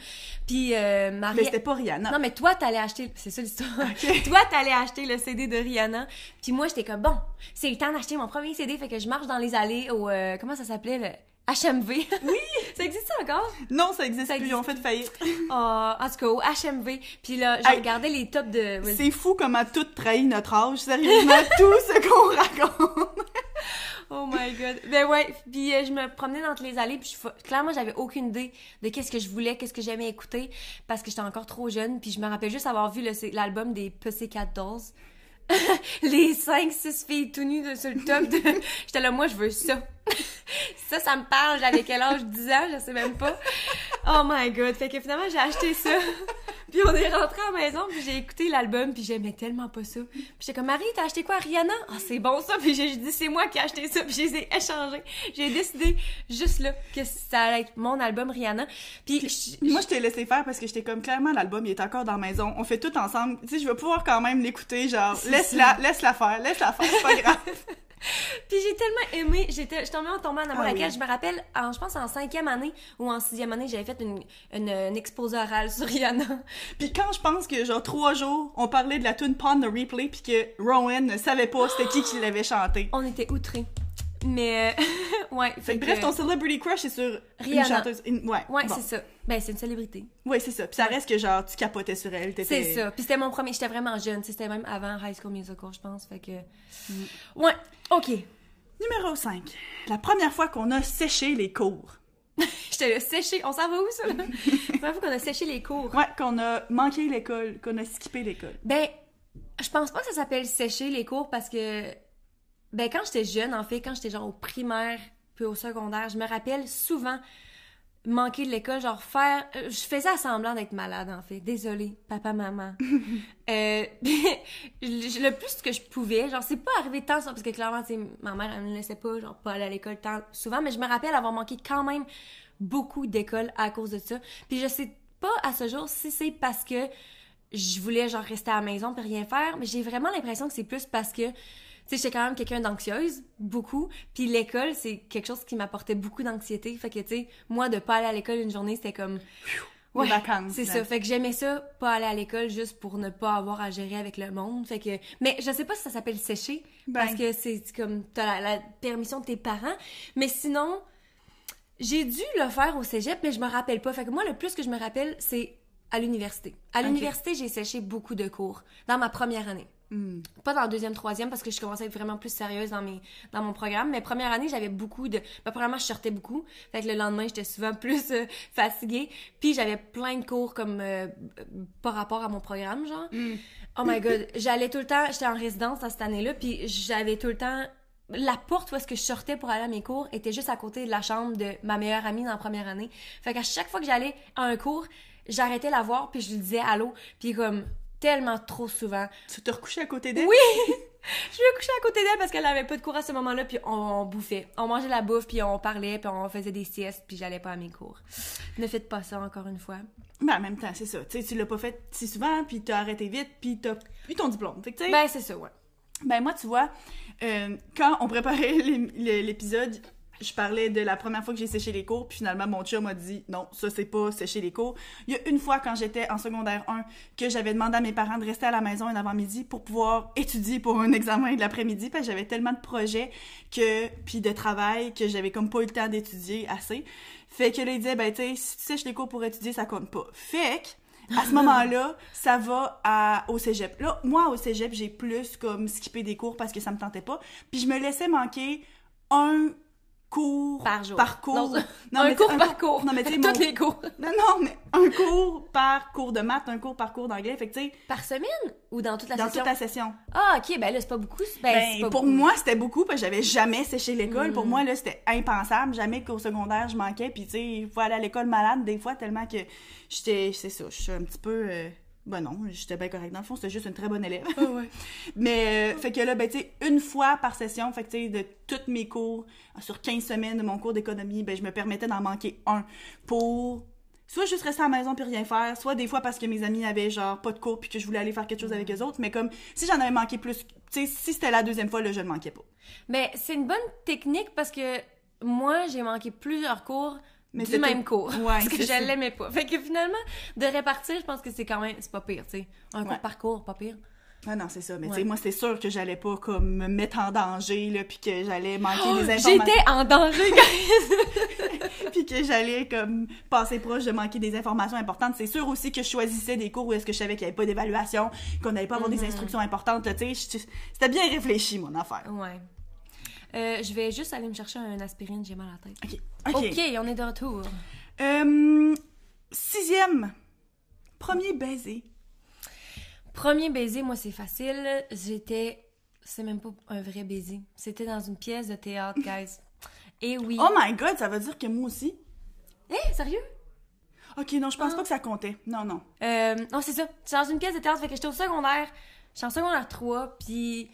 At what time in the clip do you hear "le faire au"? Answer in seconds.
162.40-162.84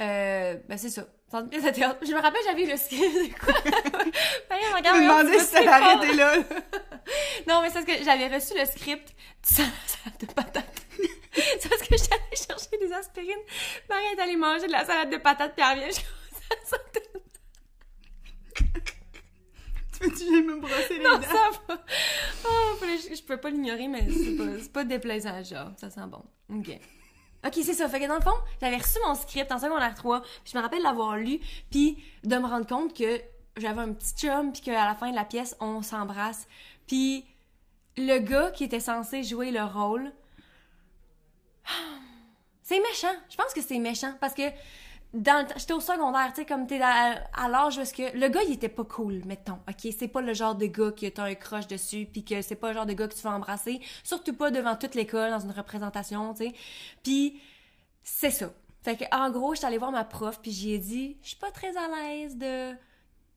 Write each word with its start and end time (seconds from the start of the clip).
Euh, 0.00 0.56
ben, 0.68 0.78
c'est 0.78 0.90
ça. 0.90 1.06
De 1.40 1.70
théâtre. 1.70 1.98
Je 2.06 2.12
me 2.12 2.20
rappelle, 2.20 2.42
j'avais 2.44 2.66
le 2.66 2.76
script. 2.76 3.38
Quoi? 3.44 3.54
Je 3.64 4.92
me 4.92 5.02
demandais 5.02 5.38
si 5.38 5.52
t'allais 5.52 5.68
arrêter 5.68 6.14
là. 6.14 6.34
Non, 7.48 7.60
mais 7.62 7.68
c'est 7.68 7.84
parce 7.84 7.86
que 7.86 8.04
j'avais 8.04 8.28
reçu 8.28 8.54
le 8.56 8.64
script 8.64 9.08
du 9.08 9.54
salade 9.54 9.72
de 10.20 10.26
patates. 10.26 10.86
c'est 11.32 11.68
parce 11.68 11.82
que 11.82 11.94
allée 11.94 12.36
chercher 12.36 12.78
des 12.80 12.92
aspirines. 12.92 13.42
Marie 13.88 14.04
est 14.16 14.20
allée 14.20 14.36
manger 14.36 14.66
de 14.66 14.72
la 14.72 14.84
salade 14.84 15.10
de 15.10 15.16
patates, 15.16 15.54
puis 15.56 15.64
elle 15.68 15.78
vient. 15.78 15.88
Je 15.88 16.00
ça 16.68 16.76
tu 20.10 20.24
jamais 20.24 20.42
me 20.42 20.60
brosser 20.60 20.98
les 20.98 21.04
Non, 21.04 21.16
dents? 21.16 21.22
ça 21.22 21.50
va. 21.68 21.84
Oh, 22.48 22.76
je, 22.82 23.14
je 23.14 23.22
peux 23.22 23.36
pas 23.36 23.50
l'ignorer, 23.50 23.88
mais 23.88 24.06
c'est 24.10 24.36
pas, 24.36 24.44
pas 24.72 24.84
déplaisant, 24.84 25.42
genre. 25.44 25.70
Ça 25.76 25.90
sent 25.90 26.06
bon. 26.08 26.24
OK. 26.52 26.78
OK, 27.44 27.54
c'est 27.54 27.74
ça. 27.74 27.88
Fait 27.88 28.00
que 28.00 28.06
dans 28.06 28.14
le 28.14 28.20
fond, 28.20 28.34
j'avais 28.60 28.76
reçu 28.76 28.98
mon 29.06 29.14
script 29.14 29.50
en 29.50 29.58
secondaire 29.58 29.94
3, 29.94 30.22
puis 30.22 30.52
je 30.52 30.56
me 30.56 30.62
rappelle 30.62 30.82
l'avoir 30.82 31.16
lu, 31.16 31.40
puis 31.70 32.02
de 32.24 32.36
me 32.36 32.46
rendre 32.46 32.66
compte 32.66 32.96
que 32.96 33.20
j'avais 33.56 33.80
un 33.80 33.92
petit 33.92 34.14
chum, 34.14 34.52
puis 34.52 34.62
qu'à 34.62 34.86
la 34.86 34.94
fin 34.94 35.10
de 35.10 35.16
la 35.16 35.24
pièce, 35.24 35.56
on 35.60 35.82
s'embrasse. 35.82 36.46
Puis 36.86 37.24
le 37.96 38.18
gars 38.18 38.50
qui 38.50 38.64
était 38.64 38.80
censé 38.80 39.22
jouer 39.22 39.50
le 39.50 39.64
rôle... 39.64 40.12
C'est 42.64 42.78
méchant. 42.78 43.14
Je 43.28 43.36
pense 43.36 43.52
que 43.52 43.60
c'est 43.60 43.78
méchant, 43.78 44.14
parce 44.20 44.32
que 44.32 44.42
dans 45.14 45.46
j'étais 45.56 45.74
au 45.74 45.80
secondaire, 45.80 46.28
tu 46.28 46.40
sais, 46.40 46.46
comme 46.46 46.66
t'es 46.66 46.80
à, 46.80 47.22
à 47.34 47.48
l'âge 47.48 47.78
est-ce 47.78 47.92
que 47.92 48.16
le 48.16 48.28
gars 48.28 48.42
il 48.46 48.54
était 48.54 48.68
pas 48.68 48.84
cool, 48.84 49.22
mettons, 49.26 49.58
ok, 49.68 49.92
c'est 49.96 50.08
pas 50.08 50.22
le 50.22 50.32
genre 50.32 50.54
de 50.54 50.66
gars 50.66 50.90
que 50.90 51.06
t'as 51.08 51.24
un 51.24 51.34
crush 51.34 51.66
dessus, 51.66 52.08
puis 52.10 52.24
que 52.24 52.40
c'est 52.40 52.56
pas 52.56 52.68
le 52.68 52.74
genre 52.74 52.86
de 52.86 52.94
gars 52.94 53.08
que 53.08 53.14
tu 53.14 53.20
vas 53.22 53.32
embrasser, 53.32 53.80
surtout 54.02 54.32
pas 54.32 54.50
devant 54.50 54.74
toute 54.76 54.94
l'école 54.94 55.30
dans 55.30 55.40
une 55.40 55.50
représentation, 55.50 56.32
tu 56.32 56.46
sais, 56.46 56.52
puis 57.02 57.40
c'est 58.02 58.30
ça. 58.30 58.50
Fait 58.82 58.96
que 58.96 59.04
en 59.14 59.30
gros, 59.30 59.54
j'étais 59.54 59.66
allée 59.66 59.78
voir 59.78 59.92
ma 59.92 60.04
prof, 60.04 60.40
puis 60.40 60.50
j'y 60.50 60.72
ai 60.72 60.78
dit, 60.78 61.16
je 61.22 61.28
suis 61.28 61.36
pas 61.36 61.50
très 61.50 61.76
à 61.76 61.88
l'aise 61.88 62.36
de 62.36 62.72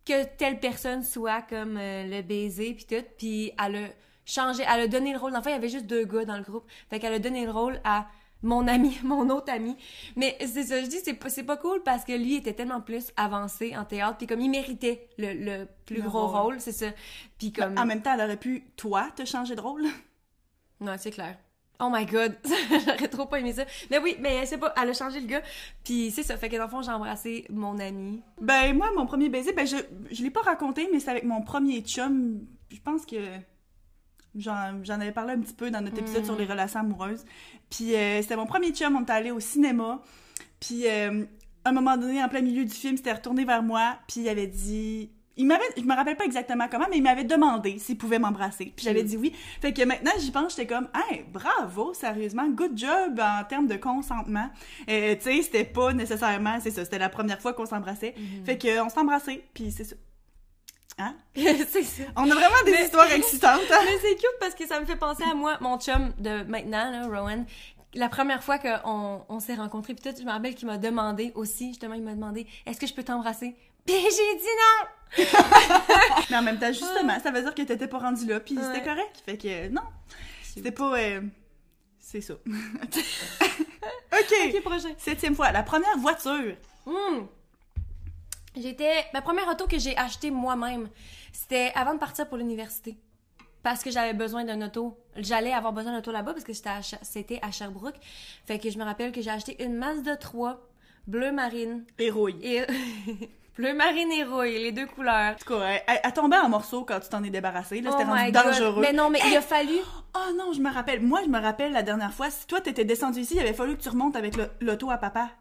que 0.05 0.23
telle 0.37 0.59
personne 0.59 1.03
soit 1.03 1.41
comme 1.41 1.77
euh, 1.77 2.03
le 2.03 2.21
baiser 2.21 2.73
puis 2.75 2.85
tout, 2.85 3.05
puis 3.17 3.51
elle 3.63 3.75
a 3.75 3.87
changé, 4.25 4.63
elle 4.63 4.81
a 4.81 4.87
donné 4.87 5.11
le 5.11 5.17
rôle. 5.17 5.35
Enfin, 5.35 5.49
il 5.49 5.53
y 5.53 5.57
avait 5.57 5.69
juste 5.69 5.87
deux 5.87 6.05
gars 6.05 6.25
dans 6.25 6.37
le 6.37 6.43
groupe, 6.43 6.65
fait 6.89 6.99
qu'elle 6.99 7.13
a 7.13 7.19
donné 7.19 7.45
le 7.45 7.51
rôle 7.51 7.81
à 7.83 8.07
mon 8.45 8.67
ami, 8.67 8.97
mon 9.03 9.29
autre 9.29 9.51
ami. 9.51 9.75
Mais 10.15 10.37
c'est 10.39 10.63
ça, 10.63 10.81
je 10.81 10.87
dis, 10.87 10.99
c'est 11.03 11.13
pas, 11.15 11.29
pas 11.45 11.57
cool 11.57 11.83
parce 11.83 12.05
que 12.05 12.13
lui 12.13 12.35
était 12.35 12.53
tellement 12.53 12.81
plus 12.81 13.11
avancé 13.17 13.75
en 13.75 13.83
théâtre, 13.83 14.17
puis 14.17 14.27
comme 14.27 14.39
il 14.39 14.49
méritait 14.49 15.09
le, 15.17 15.33
le 15.33 15.67
plus 15.85 15.97
Le 15.97 16.03
gros 16.03 16.27
rôle. 16.27 16.41
rôle, 16.41 16.59
c'est 16.61 16.71
ça. 16.71 16.87
Puis 17.37 17.51
comme... 17.51 17.77
En 17.77 17.85
même 17.85 18.01
temps, 18.01 18.13
elle 18.13 18.21
aurait 18.21 18.37
pu, 18.37 18.63
toi, 18.77 19.09
te 19.15 19.25
changer 19.25 19.55
de 19.55 19.61
rôle? 19.61 19.85
Non, 20.79 20.95
c'est 20.97 21.11
clair. 21.11 21.37
Oh 21.79 21.89
my 21.91 22.05
god, 22.05 22.37
j'aurais 22.85 23.09
trop 23.09 23.25
pas 23.25 23.39
aimé 23.39 23.51
ça. 23.51 23.65
Mais 23.91 23.99
oui, 23.99 24.15
mais 24.19 24.45
c'est 24.45 24.57
pas, 24.57 24.73
elle 24.81 24.89
a 24.89 24.93
changé 24.93 25.19
le 25.19 25.27
gars. 25.27 25.41
Puis 25.83 26.09
c'est 26.11 26.23
ça, 26.23 26.37
fait 26.37 26.47
que 26.47 26.55
dans 26.55 26.63
le 26.63 26.69
fond, 26.69 26.81
j'ai 26.81 26.91
embrassé 26.91 27.45
mon 27.49 27.77
ami. 27.79 28.21
Ben, 28.39 28.73
moi, 28.73 28.91
mon 28.95 29.05
premier 29.05 29.27
baiser, 29.27 29.51
ben, 29.51 29.67
je, 29.67 29.75
je 30.09 30.23
l'ai 30.23 30.29
pas 30.29 30.41
raconté, 30.41 30.87
mais 30.93 30.99
c'est 31.01 31.11
avec 31.11 31.25
mon 31.25 31.41
premier 31.41 31.81
chum. 31.81 32.45
Je 32.71 32.79
pense 32.79 33.05
que 33.05 33.17
j'en 34.37 34.99
avais 34.99 35.11
parlé 35.11 35.33
un 35.33 35.39
petit 35.39 35.53
peu 35.53 35.71
dans 35.71 35.81
notre 35.81 35.99
épisode 35.99 36.23
Mm. 36.23 36.25
sur 36.25 36.37
les 36.37 36.45
relations 36.45 36.79
amoureuses. 36.81 37.25
Puis 37.69 37.95
euh, 37.95 38.21
c'était 38.21 38.35
mon 38.35 38.45
premier 38.45 38.71
chum, 38.71 38.95
on 38.95 39.03
est 39.05 39.09
allé 39.09 39.31
au 39.31 39.39
cinéma. 39.39 40.01
Puis 40.59 40.87
euh, 40.87 41.23
à 41.63 41.69
un 41.69 41.71
moment 41.71 41.97
donné, 41.97 42.23
en 42.23 42.29
plein 42.29 42.41
milieu 42.41 42.63
du 42.65 42.73
film, 42.73 42.97
c'était 42.97 43.13
retourné 43.13 43.45
vers 43.45 43.63
moi, 43.63 43.97
puis 44.07 44.21
il 44.21 44.29
avait 44.29 44.47
dit... 44.47 45.11
Il 45.37 45.47
m'avait, 45.47 45.65
je 45.75 45.81
me 45.83 45.93
rappelle 45.93 46.15
pas 46.15 46.23
exactement 46.23 46.65
comment, 46.71 46.85
mais 46.89 46.95
il 46.95 47.03
m'avait 47.03 47.25
demandé 47.25 47.77
s'il 47.77 47.97
pouvait 47.97 48.19
m'embrasser. 48.19 48.71
Puis 48.73 48.85
j'avais 48.85 49.03
Mm. 49.03 49.07
dit 49.07 49.17
oui. 49.17 49.33
Fait 49.59 49.73
que 49.73 49.83
maintenant, 49.83 50.11
j'y 50.17 50.31
pense, 50.31 50.55
j'étais 50.55 50.65
comme, 50.73 50.87
hey, 50.95 51.25
bravo, 51.29 51.93
sérieusement, 51.93 52.47
good 52.47 52.77
job 52.77 53.19
en 53.19 53.43
termes 53.43 53.67
de 53.67 53.75
consentement. 53.75 54.49
Euh, 54.89 55.13
tu 55.15 55.21
sais, 55.23 55.41
c'était 55.41 55.65
pas 55.65 55.91
nécessairement, 55.91 56.59
c'est 56.61 56.71
ça, 56.71 56.85
c'était 56.85 56.99
la 56.99 57.09
première 57.09 57.41
fois 57.41 57.51
qu'on 57.51 57.65
s'embrassait. 57.65 58.15
Mm-hmm. 58.17 58.45
Fait 58.45 58.57
que 58.57 58.81
on 58.81 58.87
s'est 58.87 58.99
embrassé, 58.99 59.43
puis 59.53 59.71
c'est 59.71 59.83
ça. 59.83 59.97
Hein? 60.97 61.15
c'est 61.35 61.83
ça. 61.83 62.03
On 62.15 62.23
a 62.29 62.33
vraiment 62.33 62.63
des 62.65 62.71
Mais- 62.71 62.83
histoires 62.85 63.11
excitantes. 63.11 63.59
hein? 63.71 63.79
Mais 63.85 63.97
c'est 64.01 64.15
cute 64.15 64.37
parce 64.39 64.55
que 64.55 64.65
ça 64.65 64.79
me 64.79 64.85
fait 64.85 64.95
penser 64.95 65.23
à 65.29 65.33
moi, 65.33 65.57
mon 65.61 65.77
chum 65.79 66.13
de 66.19 66.43
maintenant, 66.43 66.89
là, 66.91 67.05
Rowan. 67.07 67.45
La 67.93 68.09
première 68.09 68.43
fois 68.43 68.57
qu'on 68.59 69.25
on 69.29 69.39
s'est 69.39 69.55
rencontrés, 69.55 69.93
puis 69.93 70.03
tout, 70.11 70.17
je 70.17 70.23
me 70.25 70.31
rappelle 70.31 70.55
qu'il 70.55 70.67
m'a 70.67 70.77
demandé 70.77 71.31
aussi, 71.35 71.69
justement, 71.69 71.93
il 71.95 72.01
m'a 72.03 72.13
demandé 72.13 72.45
Est-ce 72.65 72.79
que 72.79 72.87
je 72.87 72.93
peux 72.93 73.03
t'embrasser 73.03 73.55
Puis 73.85 73.95
j'ai 73.95 74.35
dit 74.37 74.45
non 75.19 75.25
Mais 76.29 76.37
en 76.37 76.41
même 76.41 76.59
temps, 76.59 76.73
justement, 76.73 77.17
ça 77.21 77.31
veut 77.31 77.41
dire 77.41 77.55
que 77.55 77.61
t'étais 77.61 77.87
pas 77.87 77.99
rendu 77.99 78.25
là, 78.25 78.39
puis 78.41 78.57
Ouais. 78.57 78.63
c'était 78.63 78.83
correct. 78.83 79.21
Fait 79.25 79.37
que 79.37 79.69
non, 79.69 79.81
c'était 80.43 80.71
pas... 80.71 80.93
euh, 80.97 81.21
C'est 81.99 82.19
ça. 82.21 82.33
OK. 82.33 83.03
Ok, 84.11 84.61
prochain. 84.61 84.89
Septième 84.97 85.35
fois, 85.35 85.51
la 85.51 85.63
première 85.63 85.97
voiture. 85.97 86.55
Hmm. 86.85 87.25
J'étais. 88.55 88.91
Ma 89.13 89.21
première 89.21 89.47
auto 89.47 89.67
que 89.67 89.77
j'ai 89.79 89.97
achetée 89.97 90.31
moi-même, 90.31 90.89
c'était 91.33 91.71
avant 91.75 91.93
de 91.93 91.99
partir 91.99 92.27
pour 92.27 92.37
l'université. 92.37 92.97
Parce 93.63 93.83
que 93.83 93.89
j'avais 93.89 94.13
besoin 94.13 94.43
d'un 94.43 94.61
auto. 94.61 94.97
J'allais 95.15 95.51
avoir 95.51 95.73
besoin 95.73 95.91
d'un 95.93 95.97
auto 95.97 96.11
là-bas 96.11 96.33
parce 96.33 96.43
que 96.45 96.53
c'était 96.53 96.69
à, 96.69 96.81
Cher- 96.83 96.99
c'était 97.01 97.39
à 97.41 97.49
Sherbrooke. 97.51 97.95
Fait 98.45 98.59
que 98.59 98.69
je 98.69 98.77
me 98.77 98.83
rappelle 98.83 99.11
que 99.11 99.21
j'ai 99.21 99.31
acheté 99.31 99.61
une 99.63 99.73
Mazda 99.73 100.17
3 100.17 100.61
bleu 101.07 101.31
marine. 101.31 101.83
Héroïne. 101.97 102.37
Et 102.43 102.61
bleu 103.57 103.73
marine 103.73 104.11
et 104.11 104.23
rouille, 104.23 104.59
les 104.59 104.71
deux 104.71 104.85
couleurs. 104.85 105.33
En 105.33 105.35
tout 105.35 105.51
cas, 105.57 105.65
elle, 105.87 105.99
elle- 106.03 106.13
tombait 106.13 106.37
en 106.37 106.47
morceaux 106.49 106.83
quand 106.85 106.99
tu 106.99 107.09
t'en 107.09 107.23
es 107.23 107.31
débarrassé. 107.31 107.81
Là, 107.81 107.89
Oh 107.91 107.95
c'était 107.97 108.09
rendu 108.11 108.21
my 108.25 108.31
God. 108.31 108.43
dangereux. 108.43 108.81
Mais 108.81 108.93
non, 108.93 109.09
mais 109.09 109.19
il 109.25 109.35
a 109.35 109.41
fallu. 109.41 109.77
Oh 110.15 110.31
non, 110.37 110.53
je 110.53 110.61
me 110.61 110.71
rappelle. 110.71 111.01
Moi, 111.01 111.21
je 111.23 111.29
me 111.29 111.39
rappelle 111.39 111.71
la 111.71 111.81
dernière 111.81 112.13
fois, 112.13 112.29
si 112.29 112.45
toi 112.45 112.61
t'étais 112.61 112.85
descendu 112.85 113.21
ici, 113.21 113.33
il 113.33 113.39
avait 113.39 113.53
fallu 113.53 113.75
que 113.77 113.81
tu 113.81 113.89
remontes 113.89 114.15
avec 114.15 114.37
le- 114.37 114.51
l'auto 114.61 114.91
à 114.91 114.97
papa 114.97 115.31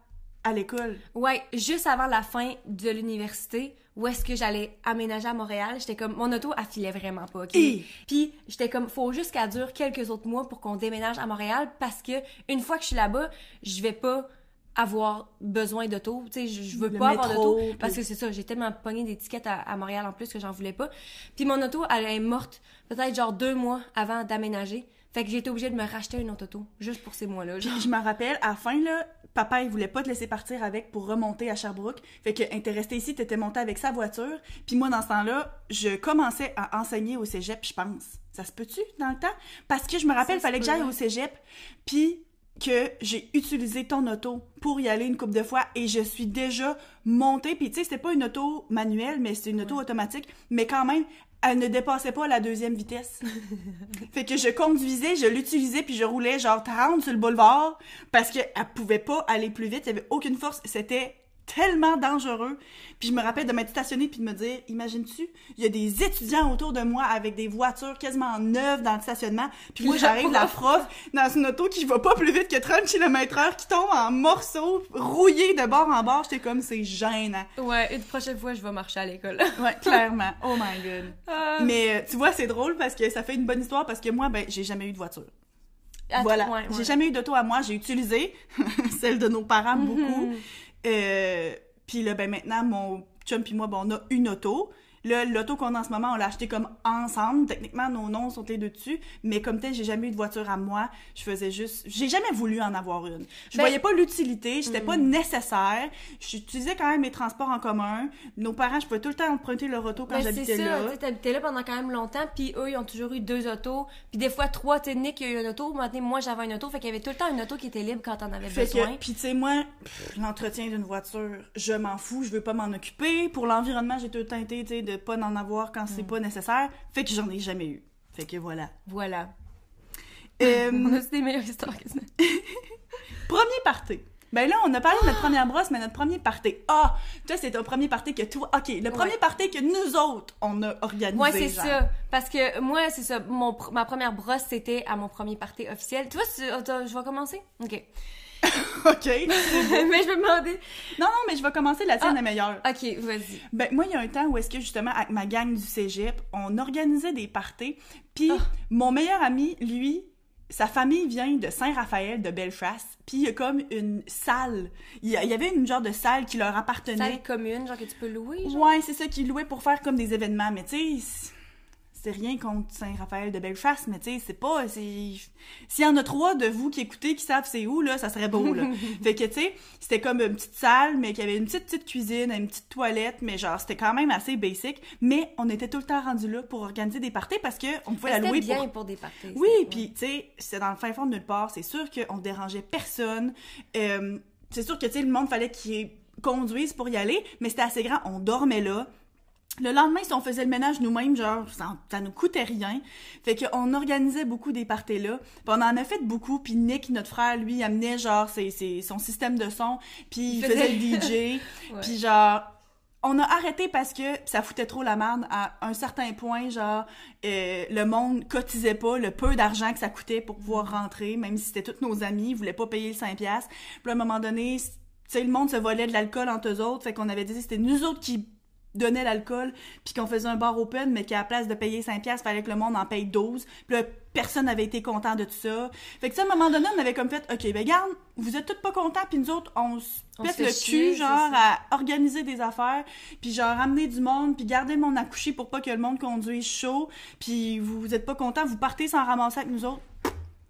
à 0.45 0.53
l'école. 0.53 0.97
Ouais, 1.13 1.43
juste 1.51 1.87
avant 1.87 2.05
la 2.05 2.21
fin 2.21 2.53
de 2.65 2.89
l'université, 2.89 3.75
où 3.97 4.07
est-ce 4.07 4.23
que 4.23 4.35
j'allais 4.35 4.77
aménager 4.83 5.27
à 5.27 5.33
Montréal, 5.33 5.75
j'étais 5.79 5.95
comme 5.95 6.13
mon 6.15 6.31
auto 6.31 6.53
affilait 6.55 6.91
vraiment 6.91 7.25
pas, 7.25 7.43
OK? 7.43 7.53
Hi! 7.55 7.85
Puis 8.07 8.33
j'étais 8.47 8.69
comme 8.69 8.87
faut 8.89 9.11
juste 9.11 9.31
qu'elle 9.31 9.49
dure 9.49 9.73
quelques 9.73 10.09
autres 10.09 10.27
mois 10.27 10.47
pour 10.47 10.59
qu'on 10.61 10.75
déménage 10.75 11.17
à 11.17 11.25
Montréal 11.25 11.69
parce 11.79 12.01
que 12.01 12.11
une 12.49 12.59
fois 12.61 12.75
que 12.77 12.83
je 12.83 12.87
suis 12.87 12.95
là-bas, 12.95 13.29
je 13.63 13.81
vais 13.81 13.93
pas 13.93 14.27
avoir 14.77 15.29
besoin 15.39 15.87
d'auto, 15.87 16.23
tu 16.25 16.33
sais, 16.33 16.47
je, 16.49 16.61
je 16.61 16.77
veux 16.77 16.89
Le 16.89 16.99
pas 16.99 17.09
avoir 17.11 17.33
d'auto 17.33 17.55
puis- 17.57 17.77
parce 17.77 17.93
que 17.95 18.03
c'est 18.03 18.13
ça, 18.15 18.29
j'ai 18.33 18.43
tellement 18.43 18.71
pogné 18.73 19.05
d'étiquettes 19.05 19.47
à, 19.47 19.61
à 19.61 19.77
Montréal 19.77 20.05
en 20.05 20.11
plus 20.11 20.27
que 20.31 20.37
j'en 20.39 20.51
voulais 20.51 20.73
pas. 20.73 20.89
Puis 21.37 21.45
mon 21.45 21.61
auto, 21.61 21.85
elle 21.89 22.03
est 22.05 22.19
morte 22.19 22.61
peut-être 22.89 23.15
genre 23.15 23.31
deux 23.31 23.55
mois 23.55 23.79
avant 23.95 24.25
d'aménager. 24.25 24.85
Fait 25.13 25.23
que 25.23 25.29
j'ai 25.29 25.37
été 25.37 25.49
obligée 25.49 25.69
de 25.69 25.75
me 25.75 25.89
racheter 25.89 26.19
une 26.19 26.29
autre 26.29 26.43
auto 26.43 26.65
juste 26.81 27.01
pour 27.01 27.13
ces 27.13 27.25
mois-là. 27.25 27.61
genre. 27.61 27.79
Je 27.79 27.87
me 27.87 28.03
rappelle, 28.03 28.37
à 28.41 28.49
la 28.49 28.55
fin, 28.55 28.77
là, 28.83 29.07
papa, 29.35 29.61
il 29.61 29.69
voulait 29.69 29.87
pas 29.87 30.01
te 30.01 30.09
laisser 30.09 30.25
partir 30.25 30.63
avec 30.63 30.91
pour 30.91 31.05
remonter 31.05 31.51
à 31.51 31.55
Sherbrooke. 31.55 32.01
Fait 32.23 32.33
que, 32.33 32.41
était 32.41 32.71
resté 32.71 32.95
ici, 32.95 33.13
t'étais 33.13 33.37
monté 33.37 33.59
avec 33.59 33.77
sa 33.77 33.91
voiture. 33.91 34.39
Puis 34.65 34.75
moi, 34.75 34.89
dans 34.89 35.03
ce 35.03 35.09
temps-là, 35.09 35.61
je 35.69 35.95
commençais 35.95 36.53
à 36.55 36.79
enseigner 36.79 37.17
au 37.17 37.25
cégep, 37.25 37.59
je 37.63 37.73
pense. 37.73 38.03
Ça 38.31 38.43
se 38.43 38.51
peut-tu, 38.51 38.79
dans 38.97 39.09
le 39.09 39.19
temps? 39.19 39.35
Parce 39.67 39.85
que 39.85 39.99
je 39.99 40.07
me 40.07 40.13
rappelle, 40.13 40.37
il 40.37 40.41
fallait 40.41 40.59
que 40.59 40.65
j'aille 40.65 40.81
au 40.81 40.91
cégep, 40.91 41.31
puis 41.85 42.23
que 42.63 42.89
j'ai 43.01 43.29
utilisé 43.33 43.85
ton 43.85 44.07
auto 44.07 44.41
pour 44.61 44.79
y 44.79 44.87
aller 44.87 45.05
une 45.05 45.17
couple 45.17 45.33
de 45.33 45.43
fois 45.43 45.65
et 45.75 45.89
je 45.89 45.99
suis 45.99 46.25
déjà 46.25 46.77
montée. 47.03 47.55
Puis 47.55 47.69
tu 47.69 47.75
sais, 47.75 47.83
c'était 47.83 47.97
pas 47.97 48.13
une 48.13 48.23
auto 48.23 48.65
manuelle, 48.69 49.19
mais 49.19 49.35
c'était 49.35 49.51
une 49.51 49.61
auto 49.61 49.75
automatique. 49.75 50.29
Mais 50.49 50.65
quand 50.65 50.85
même, 50.85 51.03
elle 51.45 51.59
ne 51.59 51.67
dépassait 51.67 52.11
pas 52.11 52.27
la 52.27 52.39
deuxième 52.39 52.75
vitesse. 52.75 53.19
Fait 54.13 54.25
que 54.25 54.37
je 54.37 54.49
conduisais, 54.49 55.15
je 55.15 55.27
l'utilisais, 55.27 55.83
puis 55.83 55.95
je 55.95 56.03
roulais 56.03 56.39
genre 56.39 56.63
30 56.63 57.03
sur 57.03 57.11
le 57.11 57.19
boulevard 57.19 57.77
parce 58.11 58.31
qu'elle 58.31 58.49
pouvait 58.73 58.99
pas 58.99 59.25
aller 59.27 59.49
plus 59.49 59.67
vite, 59.67 59.83
il 59.85 59.87
y 59.87 59.91
avait 59.91 60.07
aucune 60.09 60.37
force, 60.37 60.61
c'était 60.65 61.15
tellement 61.45 61.97
dangereux. 61.97 62.57
Puis 62.99 63.09
je 63.09 63.13
me 63.13 63.21
rappelle 63.21 63.45
de 63.45 63.51
m'être 63.51 63.69
stationnée 63.69 64.07
puis 64.07 64.19
de 64.19 64.23
me 64.25 64.31
dire, 64.33 64.57
imagines-tu, 64.67 65.27
il 65.57 65.63
y 65.63 65.67
a 65.67 65.69
des 65.69 66.01
étudiants 66.03 66.51
autour 66.51 66.71
de 66.73 66.81
moi 66.81 67.03
avec 67.03 67.35
des 67.35 67.47
voitures 67.47 67.97
quasiment 67.99 68.39
neuves 68.39 68.81
dans 68.81 68.95
le 68.95 69.01
stationnement, 69.01 69.49
puis 69.73 69.85
moi 69.85 69.97
j'arrive 69.97 70.31
la 70.31 70.47
prof. 70.47 70.81
dans 71.13 71.29
une 71.29 71.45
auto 71.45 71.67
qui 71.67 71.85
va 71.85 71.99
pas 71.99 72.15
plus 72.15 72.31
vite 72.31 72.47
que 72.47 72.57
30 72.57 72.83
km 72.85 73.37
heure, 73.37 73.55
qui 73.55 73.67
tombe 73.67 73.89
en 73.91 74.11
morceaux, 74.11 74.81
rouillée 74.93 75.53
de 75.53 75.65
bord 75.67 75.87
en 75.89 76.01
bord, 76.03 76.23
j'étais 76.23 76.39
comme, 76.39 76.61
c'est 76.61 76.83
gênant. 76.83 77.45
Ouais, 77.57 77.93
une 77.95 78.01
prochaine 78.03 78.37
fois, 78.39 78.53
je 78.53 78.61
vais 78.61 78.71
marcher 78.71 78.99
à 79.01 79.05
l'école. 79.05 79.37
Ouais, 79.59 79.75
clairement. 79.81 80.31
Oh 80.43 80.55
my 80.55 80.81
god. 80.83 81.13
Ah. 81.27 81.57
Mais 81.61 81.95
euh, 81.95 82.01
tu 82.09 82.17
vois, 82.17 82.31
c'est 82.31 82.47
drôle 82.47 82.75
parce 82.77 82.95
que 82.95 83.09
ça 83.09 83.23
fait 83.23 83.35
une 83.35 83.45
bonne 83.45 83.61
histoire 83.61 83.85
parce 83.85 83.99
que 84.01 84.09
moi, 84.09 84.29
ben, 84.29 84.45
j'ai 84.47 84.63
jamais 84.63 84.87
eu 84.87 84.91
de 84.93 84.97
voiture. 84.97 85.23
Att- 86.11 86.21
voilà. 86.23 86.45
ouais, 86.45 86.51
ouais. 86.51 86.65
J'ai 86.77 86.83
jamais 86.83 87.07
eu 87.07 87.11
d'auto 87.11 87.33
à 87.33 87.41
moi. 87.43 87.61
J'ai 87.61 87.73
utilisé 87.73 88.33
celle 88.99 89.17
de 89.19 89.27
nos 89.27 89.41
parents 89.43 89.75
Mhm. 89.75 89.85
beaucoup. 89.85 90.33
Euh, 90.85 91.55
puis 91.87 92.03
là, 92.03 92.13
ben 92.13 92.29
maintenant, 92.29 92.63
mon 92.63 93.03
chum 93.25 93.43
puis 93.43 93.53
moi, 93.53 93.67
ben, 93.67 93.81
on 93.85 93.91
a 93.91 94.01
une 94.09 94.29
auto. 94.29 94.71
Là, 95.05 95.23
l'auto 95.23 95.55
qu'on 95.55 95.73
a 95.75 95.79
en 95.79 95.83
ce 95.85 95.89
moment, 95.89 96.11
on 96.13 96.15
l'a 96.17 96.25
acheté 96.25 96.47
comme 96.49 96.67
ensemble. 96.83 97.45
Techniquement, 97.47 97.89
nos 97.89 98.09
noms 98.09 98.29
sont 98.29 98.43
les 98.49 98.57
deux 98.57 98.69
dessus. 98.69 98.99
Mais 99.23 99.41
comme 99.41 99.59
tel, 99.61 99.73
j'ai 99.73 99.85
jamais 99.85 100.07
eu 100.09 100.11
de 100.11 100.15
voiture 100.17 100.49
à 100.49 100.57
moi. 100.57 100.89
Je 101.15 101.23
faisais 101.23 101.51
juste... 101.51 101.83
J'ai 101.85 102.09
jamais 102.09 102.31
voulu 102.33 102.61
en 102.61 102.73
avoir 102.73 103.05
une. 103.07 103.25
Je 103.51 103.57
Ben- 103.57 103.63
voyais 103.63 103.79
pas 103.79 103.93
l'utilité. 103.93 104.61
J'étais 104.61 104.81
pas 104.81 104.97
Mm. 104.97 105.09
nécessaire. 105.09 105.89
J'utilisais 106.19 106.75
quand 106.75 106.89
même 106.89 107.03
les 107.03 107.11
transports 107.11 107.49
en 107.49 107.59
commun. 107.59 108.09
Nos 108.35 108.51
parents, 108.51 108.79
je 108.79 108.87
pouvais 108.87 108.99
tout 108.99 109.09
le 109.09 109.15
temps 109.15 109.31
emprunter 109.31 109.67
leur 109.67 109.85
auto 109.85 110.05
quand 110.05 110.15
Ben, 110.15 110.23
c'est 110.23 110.33
j'habitais 110.33 110.57
ça, 110.57 110.63
là. 110.65 110.83
tu 110.85 110.89
sais, 110.91 110.97
t'habitais 110.97 111.33
là 111.33 111.39
pendant 111.41 111.63
quand 111.63 111.75
même 111.75 111.91
longtemps, 111.91 112.25
puis 112.35 112.53
eux, 112.57 112.69
ils 112.71 112.77
ont 112.77 112.83
toujours 112.83 113.13
eu 113.13 113.19
deux 113.19 113.47
autos, 113.47 113.87
puis 114.11 114.17
des 114.17 114.29
fois 114.29 114.47
trois, 114.47 114.79
tu 114.79 114.95
Nick 114.95 115.21
a 115.21 115.27
eu 115.27 115.39
une 115.39 115.47
auto, 115.47 115.73
maintenant 115.73 116.01
moi 116.01 116.19
j'avais 116.19 116.45
une 116.45 116.53
auto, 116.53 116.69
fait 116.69 116.79
qu'il 116.79 116.89
y 116.89 116.93
avait 116.93 117.01
tout 117.01 117.09
le 117.11 117.15
temps 117.15 117.31
une 117.31 117.41
auto 117.41 117.57
qui 117.57 117.67
était 117.67 117.83
libre 117.83 118.01
quand 118.03 118.17
t'en 118.17 118.31
avais 118.31 118.49
Fait 118.49 118.61
besoin. 118.65 118.95
puis 118.99 119.13
tu 119.13 119.19
sais, 119.19 119.33
moi, 119.33 119.63
l'entretien 120.17 120.67
d'une 120.67 120.83
voiture, 120.83 121.29
je 121.55 121.73
m'en 121.73 121.97
fous, 121.97 122.23
je 122.23 122.29
veux 122.29 122.41
pas 122.41 122.53
m'en 122.53 122.65
occuper. 122.73 123.29
Pour 123.29 123.45
l'environnement, 123.47 123.97
j'ai 123.99 124.09
tout 124.09 124.17
le 124.17 124.25
temps 124.27 124.37
été, 124.39 124.65
sais, 124.65 124.81
de 124.97 125.01
pas 125.01 125.17
en 125.17 125.35
avoir 125.35 125.71
quand 125.71 125.83
Mm. 125.83 125.89
c'est 125.95 126.03
pas 126.03 126.19
nécessaire. 126.19 126.69
Fait 126.93 127.03
que 127.03 127.11
j'en 127.11 127.29
ai 127.29 127.39
jamais 127.39 127.67
eu. 127.67 127.83
Fait 128.13 128.25
que 128.25 128.37
voilà. 128.37 128.69
Voilà. 128.87 129.29
Euh, 130.41 130.71
On 130.73 130.93
a 130.93 130.97
aussi 130.99 131.09
des 131.09 131.21
meilleures 131.21 131.43
histoires 131.43 131.77
que 131.77 131.87
ça. 131.89 131.99
premier 133.27 133.61
party. 133.63 133.99
Ben 134.33 134.49
là, 134.49 134.55
on 134.65 134.73
a 134.73 134.81
parlé 134.81 134.97
de 135.01 135.05
notre 135.07 135.21
première 135.21 135.45
brosse, 135.47 135.71
mais 135.71 135.79
notre 135.79 135.93
premier 135.93 136.19
party. 136.19 136.55
Ah! 136.67 136.97
toi, 137.25 137.37
c'est 137.37 137.51
ton 137.51 137.63
premier 137.63 137.87
party 137.87 138.13
que 138.13 138.23
toi... 138.23 138.49
OK, 138.53 138.67
le 138.67 138.89
premier 138.89 139.11
Ouais. 139.13 139.17
party 139.17 139.49
que 139.49 139.59
nous 139.61 139.95
autres, 139.95 140.35
on 140.41 140.61
a 140.61 140.75
organisé, 140.81 141.15
Moi, 141.15 141.31
c'est 141.31 141.47
ça. 141.47 141.89
Parce 142.11 142.27
que 142.29 142.59
moi, 142.59 142.89
c'est 142.89 143.03
ça. 143.03 143.19
Mon, 143.19 143.55
ma 143.71 143.85
première 143.85 144.11
brosse, 144.11 144.43
c'était 144.49 144.83
à 144.87 144.97
mon 144.97 145.07
premier 145.07 145.37
party 145.37 145.69
officiel. 145.69 146.09
Tu 146.09 146.17
vois, 146.17 146.25
je 146.85 146.93
vais 146.97 147.03
commencer? 147.05 147.41
OK. 147.63 147.81
OK. 148.85 149.05
mais 149.05 149.27
je 149.27 150.07
vais 150.07 150.15
me 150.15 150.21
demander. 150.21 150.59
non, 150.99 151.05
non, 151.07 151.21
mais 151.27 151.35
je 151.35 151.43
vais 151.43 151.51
commencer 151.51 151.85
la 151.85 151.97
tienne, 151.97 152.11
Ah. 152.13 152.15
la 152.15 152.21
meilleure. 152.21 152.61
OK, 152.67 152.97
vas-y. 152.99 153.41
Ben, 153.53 153.67
moi, 153.71 153.85
il 153.85 153.91
y 153.91 153.95
a 153.95 153.99
un 153.99 154.07
temps 154.07 154.25
où 154.27 154.37
est-ce 154.37 154.49
que, 154.49 154.59
justement, 154.59 154.91
avec 154.91 155.09
ma 155.09 155.25
gang 155.25 155.53
du 155.53 155.61
cégep, 155.61 156.21
on 156.33 156.57
organisait 156.57 157.13
des 157.13 157.27
parties. 157.27 157.75
Puis, 158.13 158.31
Ah. 158.31 158.37
mon 158.69 158.91
meilleur 158.91 159.21
ami, 159.23 159.55
lui, 159.59 160.03
sa 160.49 160.67
famille 160.67 161.07
vient 161.07 161.31
de 161.31 161.49
Saint-Raphaël, 161.49 162.21
de 162.21 162.29
Belfast. 162.29 162.87
Puis, 163.07 163.17
il 163.17 163.23
y 163.23 163.27
a 163.27 163.33
comme 163.33 163.61
une 163.71 164.03
salle. 164.07 164.69
Il 165.01 165.09
y, 165.09 165.17
a- 165.17 165.23
il 165.23 165.29
y 165.29 165.33
avait 165.33 165.49
une 165.49 165.65
genre 165.65 165.81
de 165.81 165.91
salle 165.91 166.25
qui 166.25 166.37
leur 166.37 166.55
appartenait. 166.55 166.97
Salle 166.97 167.23
commune, 167.23 167.67
genre 167.67 167.77
que 167.77 167.83
tu 167.85 167.95
peux 167.99 168.07
louer, 168.07 168.43
genre? 168.49 168.61
Ouais, 168.67 168.79
c'est 168.81 168.93
ça 168.93 169.07
qu'ils 169.07 169.27
louaient 169.27 169.45
pour 169.45 169.63
faire 169.63 169.81
comme 169.81 169.95
des 169.95 170.13
événements. 170.13 170.51
Mais 170.53 170.63
tu 170.63 170.99
sais, 170.99 171.31
c'est- 172.05 172.11
rien 172.11 172.37
contre 172.37 172.73
Saint-Raphaël 172.73 173.31
de 173.31 173.39
Belfast, 173.39 173.87
mais 173.87 173.99
tu 173.99 174.11
sais, 174.11 174.23
c'est 174.25 174.39
pas... 174.39 174.67
S'il 174.67 175.19
y 175.79 175.85
en 175.85 175.97
a 175.97 176.03
trois 176.03 176.35
de 176.35 176.47
vous 176.47 176.69
qui 176.69 176.81
écoutez, 176.81 177.15
qui 177.15 177.23
savent 177.23 177.47
c'est 177.49 177.65
où, 177.67 177.81
là, 177.81 177.97
ça 177.97 178.09
serait 178.09 178.27
beau, 178.29 178.53
là. 178.53 178.63
fait 179.03 179.15
que, 179.15 179.25
tu 179.25 179.33
sais, 179.33 179.53
c'était 179.79 179.99
comme 179.99 180.21
une 180.21 180.35
petite 180.35 180.55
salle, 180.55 180.97
mais 180.97 181.13
qui 181.13 181.21
avait 181.21 181.37
une 181.37 181.45
petite, 181.45 181.65
petite 181.65 181.85
cuisine, 181.85 182.31
une 182.31 182.47
petite 182.47 182.69
toilette, 182.69 183.17
mais 183.21 183.37
genre, 183.37 183.59
c'était 183.59 183.75
quand 183.75 183.93
même 183.93 184.11
assez 184.11 184.37
basic. 184.37 184.81
Mais 185.01 185.33
on 185.37 185.49
était 185.49 185.67
tout 185.67 185.77
le 185.77 185.83
temps 185.83 186.01
rendus 186.01 186.29
là 186.29 186.43
pour 186.43 186.61
organiser 186.61 186.99
des 186.99 187.11
parties 187.11 187.39
parce 187.41 187.57
que 187.57 187.67
on 187.85 187.93
pouvait 187.93 188.11
la 188.11 188.19
louer 188.19 188.39
bien 188.39 188.57
pour... 188.63 188.71
pour... 188.71 188.85
des 188.85 188.95
parties. 188.95 189.33
Oui, 189.35 189.49
puis 189.69 189.91
tu 189.93 190.05
sais, 190.05 190.29
c'est 190.37 190.59
dans 190.59 190.69
le 190.69 190.75
fin 190.75 190.93
fond 190.93 191.05
de 191.05 191.11
nulle 191.11 191.25
part. 191.25 191.51
C'est 191.51 191.63
sûr 191.63 191.85
qu'on 191.89 192.17
dérangeait 192.17 192.61
personne. 192.61 193.33
Euh, 193.75 194.17
c'est 194.49 194.63
sûr 194.63 194.79
que 194.79 194.85
tu 194.85 194.93
sais, 194.93 195.01
le 195.01 195.11
monde 195.11 195.29
fallait 195.29 195.51
qu'il 195.51 195.89
conduise 196.21 196.73
pour 196.73 196.89
y 196.89 196.97
aller, 196.97 197.23
mais 197.39 197.49
c'était 197.49 197.63
assez 197.63 197.83
grand. 197.83 197.99
On 198.05 198.19
dormait 198.19 198.61
là. 198.61 198.87
Le 199.61 199.71
lendemain, 199.71 200.01
si 200.03 200.11
on 200.13 200.19
faisait 200.21 200.43
le 200.43 200.49
ménage 200.49 200.81
nous-mêmes, 200.81 201.15
genre, 201.15 201.47
ça, 201.49 201.77
ça 201.89 202.01
nous 202.01 202.11
coûtait 202.11 202.43
rien. 202.43 202.81
Fait 203.23 203.35
qu'on 203.35 203.73
organisait 203.73 204.25
beaucoup 204.25 204.51
des 204.51 204.65
parties 204.65 204.99
là. 204.99 205.17
Puis 205.17 205.43
on 205.47 205.53
en 205.61 205.77
a 205.77 205.83
fait 205.85 206.03
beaucoup. 206.03 206.39
Puis 206.39 206.55
Nick, 206.55 206.89
notre 206.89 207.07
frère, 207.09 207.37
lui, 207.37 207.63
amenait 207.63 207.97
genre 207.97 208.27
ses, 208.27 208.51
ses- 208.51 208.81
son 208.81 208.99
système 208.99 209.37
de 209.39 209.49
son. 209.49 209.79
Puis 210.09 210.21
il, 210.21 210.35
Il 210.39 210.43
faisait, 210.43 210.67
faisait- 210.67 210.73
le 210.73 211.37
DJ. 211.37 211.41
Ouais. 211.73 211.81
Puis 211.81 211.97
genre, 211.97 212.41
on 213.01 213.17
a 213.17 213.23
arrêté 213.23 213.67
parce 213.69 213.93
que 213.93 214.03
ça 214.25 214.41
foutait 214.41 214.65
trop 214.65 214.83
la 214.83 214.95
merde 214.97 215.25
à 215.29 215.53
un 215.61 215.73
certain 215.73 216.11
point, 216.13 216.49
genre, 216.49 216.85
euh, 217.23 217.63
le 217.69 217.83
monde 217.85 218.27
cotisait 218.27 218.73
pas 218.73 218.97
le 218.97 219.11
peu 219.11 219.35
d'argent 219.35 219.71
que 219.71 219.79
ça 219.79 219.89
coûtait 219.89 220.21
pour 220.21 220.35
pouvoir 220.37 220.69
rentrer, 220.71 221.15
même 221.15 221.37
si 221.37 221.45
c'était 221.45 221.61
tous 221.63 221.85
nos 221.85 222.03
amis, 222.03 222.31
ils 222.31 222.35
voulaient 222.35 222.51
pas 222.51 222.67
payer 222.67 222.89
le 222.89 222.95
5$. 222.95 223.15
piastres. 223.15 223.49
Puis 223.83 223.89
à 223.89 223.93
un 223.93 223.97
moment 223.97 224.19
donné, 224.19 224.57
tu 224.59 224.65
sais, 225.07 225.23
le 225.23 225.31
monde 225.31 225.49
se 225.51 225.55
volait 225.55 225.85
de 225.87 225.93
l'alcool 225.93 226.27
entre 226.29 226.49
eux 226.49 226.59
autres, 226.61 226.83
fait 226.83 226.93
qu'on 226.93 227.07
avait 227.07 227.25
dit 227.25 227.39
c'était 227.39 227.59
nous 227.59 227.83
autres 227.83 227.99
qui 227.99 228.27
donnaient 228.75 229.03
l'alcool, 229.03 229.53
puis 229.83 229.93
qu'on 229.93 230.07
faisait 230.07 230.27
un 230.27 230.35
bar 230.35 230.57
open, 230.59 230.91
mais 230.91 231.03
qu'à 231.03 231.17
la 231.17 231.23
place 231.23 231.47
de 231.47 231.53
payer 231.53 231.81
5$, 231.81 232.01
piastres, 232.01 232.23
fallait 232.23 232.43
que 232.43 232.49
le 232.49 232.55
monde 232.55 232.75
en 232.75 232.85
paye 232.85 233.05
12. 233.05 233.45
Puis 233.67 233.77
là, 233.77 233.83
personne 234.13 234.45
n'avait 234.45 234.63
été 234.63 234.81
content 234.81 235.15
de 235.15 235.23
tout 235.23 235.31
ça. 235.31 235.69
Fait 235.99 236.09
que 236.09 236.15
ça, 236.15 236.23
à 236.23 236.25
un 236.25 236.29
moment 236.29 236.49
donné, 236.49 236.67
on 236.75 236.79
avait 236.79 236.93
comme 236.93 237.09
fait, 237.09 237.25
OK, 237.31 237.51
ben 237.53 237.65
garde, 237.65 237.89
vous 238.17 238.35
êtes 238.35 238.45
tous 238.45 238.61
pas 238.61 238.71
contents, 238.71 239.01
puis 239.09 239.19
nous 239.19 239.29
autres, 239.29 239.51
on 239.55 239.79
se 239.79 240.01
pète 240.21 240.39
le 240.39 240.49
chier, 240.49 240.91
cul, 240.91 240.97
genre, 240.97 241.31
à 241.33 241.75
organiser 241.75 242.23
des 242.23 242.41
affaires, 242.41 242.83
puis 243.21 243.33
genre 243.33 243.55
ramener 243.57 243.87
du 243.87 244.01
monde, 244.01 244.35
puis 244.35 244.45
garder 244.45 244.77
monde 244.77 244.97
accouché 244.97 245.33
pour 245.33 245.49
pas 245.49 245.61
que 245.61 245.69
le 245.69 245.77
monde 245.77 245.99
conduise 245.99 246.45
chaud, 246.45 246.89
puis 247.19 247.59
vous, 247.59 247.81
vous 247.81 247.93
êtes 247.93 248.05
pas 248.05 248.15
content, 248.15 248.45
vous 248.45 248.57
partez 248.57 248.87
sans 248.87 249.03
ramasser 249.03 249.39
avec 249.39 249.51
nous 249.51 249.65
autres. 249.65 249.81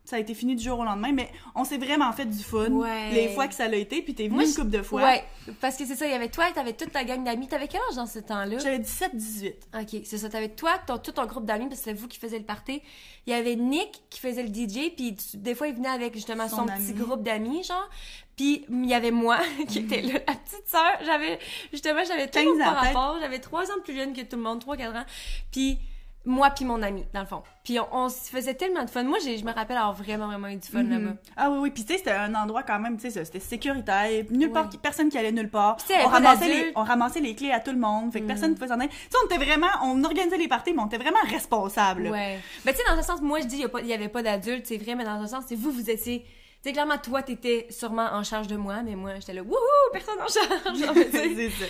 Ça 0.05 0.17
a 0.17 0.19
été 0.19 0.33
fini 0.35 0.55
du 0.55 0.63
jour 0.63 0.77
au 0.79 0.83
lendemain, 0.83 1.11
mais 1.11 1.31
on 1.55 1.63
s'est 1.63 1.77
vraiment 1.79 2.11
fait 2.13 2.25
du 2.25 2.43
fun 2.43 2.69
Ouais. 2.71 3.11
les 3.11 3.29
fois 3.29 3.47
que 3.47 3.55
ça 3.55 3.67
l'a 3.67 3.77
été, 3.77 4.01
puis 4.03 4.13
t'es 4.13 4.27
venu 4.27 4.43
une 4.45 4.53
couple 4.53 4.69
de 4.69 4.81
fois. 4.83 5.03
Ouais, 5.03 5.23
parce 5.59 5.75
que 5.77 5.85
c'est 5.85 5.95
ça, 5.95 6.05
il 6.05 6.11
y 6.11 6.15
avait 6.15 6.29
toi, 6.29 6.45
t'avais 6.53 6.73
toute 6.73 6.91
ta 6.91 7.03
gang 7.03 7.23
d'amis. 7.23 7.47
T'avais 7.47 7.67
quel 7.67 7.81
âge 7.89 7.95
dans 7.95 8.05
ce 8.05 8.19
temps-là? 8.19 8.59
J'avais 8.59 8.77
17-18. 8.79 9.53
Ok, 9.81 10.01
c'est 10.03 10.17
ça. 10.19 10.29
T'avais 10.29 10.49
toi, 10.49 10.77
ton, 10.85 10.97
tout 10.99 11.11
ton 11.11 11.25
groupe 11.25 11.45
d'amis, 11.45 11.65
parce 11.67 11.79
que 11.81 11.85
c'était 11.85 11.99
vous 11.99 12.07
qui 12.07 12.19
faisiez 12.19 12.37
le 12.39 12.45
party. 12.45 12.81
Il 13.25 13.31
y 13.31 13.33
avait 13.33 13.55
Nick 13.55 14.03
qui 14.09 14.19
faisait 14.19 14.43
le 14.43 14.49
DJ, 14.49 14.91
puis 14.95 15.15
tu- 15.15 15.37
des 15.37 15.55
fois 15.55 15.67
il 15.67 15.75
venait 15.75 15.89
avec 15.89 16.13
justement 16.13 16.47
son, 16.47 16.57
Son 16.57 16.65
petit 16.67 16.93
groupe 16.93 17.23
d'amis, 17.23 17.63
genre. 17.63 17.89
Puis 18.37 18.65
il 18.69 18.85
y 18.85 18.93
avait 18.93 19.11
moi 19.11 19.39
qui 19.67 19.79
était 19.79 20.01
là, 20.01 20.13
la 20.27 20.33
petite 20.35 20.67
sœur. 20.67 20.99
J'avais 21.03 21.39
justement, 21.71 22.01
j'avais 22.07 22.27
tout 22.27 22.37
le 22.39 22.45
15 22.45 22.53
monde 22.53 22.59
par 22.59 22.67
ans, 22.77 22.81
peut-être. 22.81 22.93
rapport. 22.97 23.17
J'avais 23.21 23.39
trois 23.39 23.71
ans 23.71 23.81
plus 23.83 23.95
jeune 23.95 24.13
que 24.13 24.21
tout 24.21 24.35
le 24.35 24.43
monde, 24.43 24.59
trois 24.59 24.77
quatre 24.77 24.95
ans. 24.95 25.05
Puis 25.51 25.79
moi 26.25 26.49
puis 26.49 26.65
mon 26.65 26.81
ami, 26.81 27.03
dans 27.13 27.19
le 27.21 27.25
fond. 27.25 27.43
Puis 27.63 27.79
on, 27.79 27.87
on 27.91 28.09
se 28.09 28.29
faisait 28.29 28.53
tellement 28.53 28.83
de 28.83 28.89
fun. 28.89 29.03
Moi, 29.03 29.17
je 29.19 29.43
me 29.43 29.51
rappelle 29.51 29.77
avoir 29.77 29.93
vraiment, 29.93 30.27
vraiment 30.27 30.47
eu 30.47 30.55
du 30.57 30.67
fun 30.67 30.83
là-bas. 30.83 30.97
Mhm. 31.11 31.17
Ah 31.37 31.49
oui, 31.51 31.57
oui. 31.61 31.71
Puis 31.71 31.83
tu 31.83 31.93
sais, 31.93 31.99
c'était 31.99 32.11
un 32.11 32.33
endroit 32.35 32.63
quand 32.63 32.79
même, 32.79 32.97
tu 32.97 33.09
sais, 33.09 33.25
c'était 33.25 33.39
sécuritaire. 33.39 34.09
Nulle 34.31 34.51
part, 34.51 34.67
Oui. 34.71 34.79
personne 34.81 35.09
qui 35.09 35.17
allait 35.17 35.31
nulle 35.31 35.49
part. 35.49 35.77
On 36.03 36.07
ramassait, 36.07 36.47
les, 36.47 36.71
on 36.75 36.83
ramassait 36.83 37.19
les 37.21 37.35
clés 37.35 37.51
à 37.51 37.59
tout 37.59 37.71
le 37.71 37.77
monde. 37.79 38.11
Fait 38.11 38.21
que 38.21 38.27
personne 38.27 38.51
ne 38.51 38.55
pouvait 38.55 38.67
s'en 38.67 38.79
aller. 38.79 38.89
Tu 38.89 38.95
sais, 38.95 39.17
on 39.23 39.25
était 39.25 39.43
vraiment, 39.43 39.67
on 39.83 40.03
organisait 40.03 40.37
les 40.37 40.47
parties, 40.47 40.73
mais 40.73 40.81
on 40.81 40.87
était 40.87 40.97
vraiment 40.97 41.19
responsables. 41.29 42.07
Ouais. 42.07 42.39
Mais 42.65 42.73
tu 42.73 42.79
sais, 42.79 42.83
dans 42.87 42.97
un 42.97 43.03
sens, 43.03 43.21
moi, 43.21 43.39
je 43.41 43.45
dis, 43.45 43.63
il 43.63 43.85
y 43.85 43.89
y 43.89 43.93
avait 43.93 44.09
pas 44.09 44.23
d'adultes, 44.23 44.65
c'est 44.67 44.77
vrai, 44.77 44.95
mais 44.95 45.03
dans 45.03 45.11
un 45.21 45.27
sens, 45.27 45.45
c'est 45.47 45.55
vous, 45.55 45.71
vous 45.71 45.89
étiez. 45.89 46.25
Sais, 46.65 46.73
clairement, 46.73 46.97
toi, 46.97 47.21
t'étais 47.21 47.67
sûrement 47.69 48.07
en 48.11 48.23
charge 48.23 48.47
de 48.47 48.55
moi, 48.55 48.81
mais 48.83 48.95
moi, 48.95 49.11
j'étais 49.19 49.33
là, 49.33 49.43
wouhou, 49.43 49.55
personne 49.93 50.15
en 50.19 50.27
charge. 50.27 50.73
Tu 50.73 51.11
sais. 51.11 51.35
c'est 51.35 51.49
ça. 51.51 51.65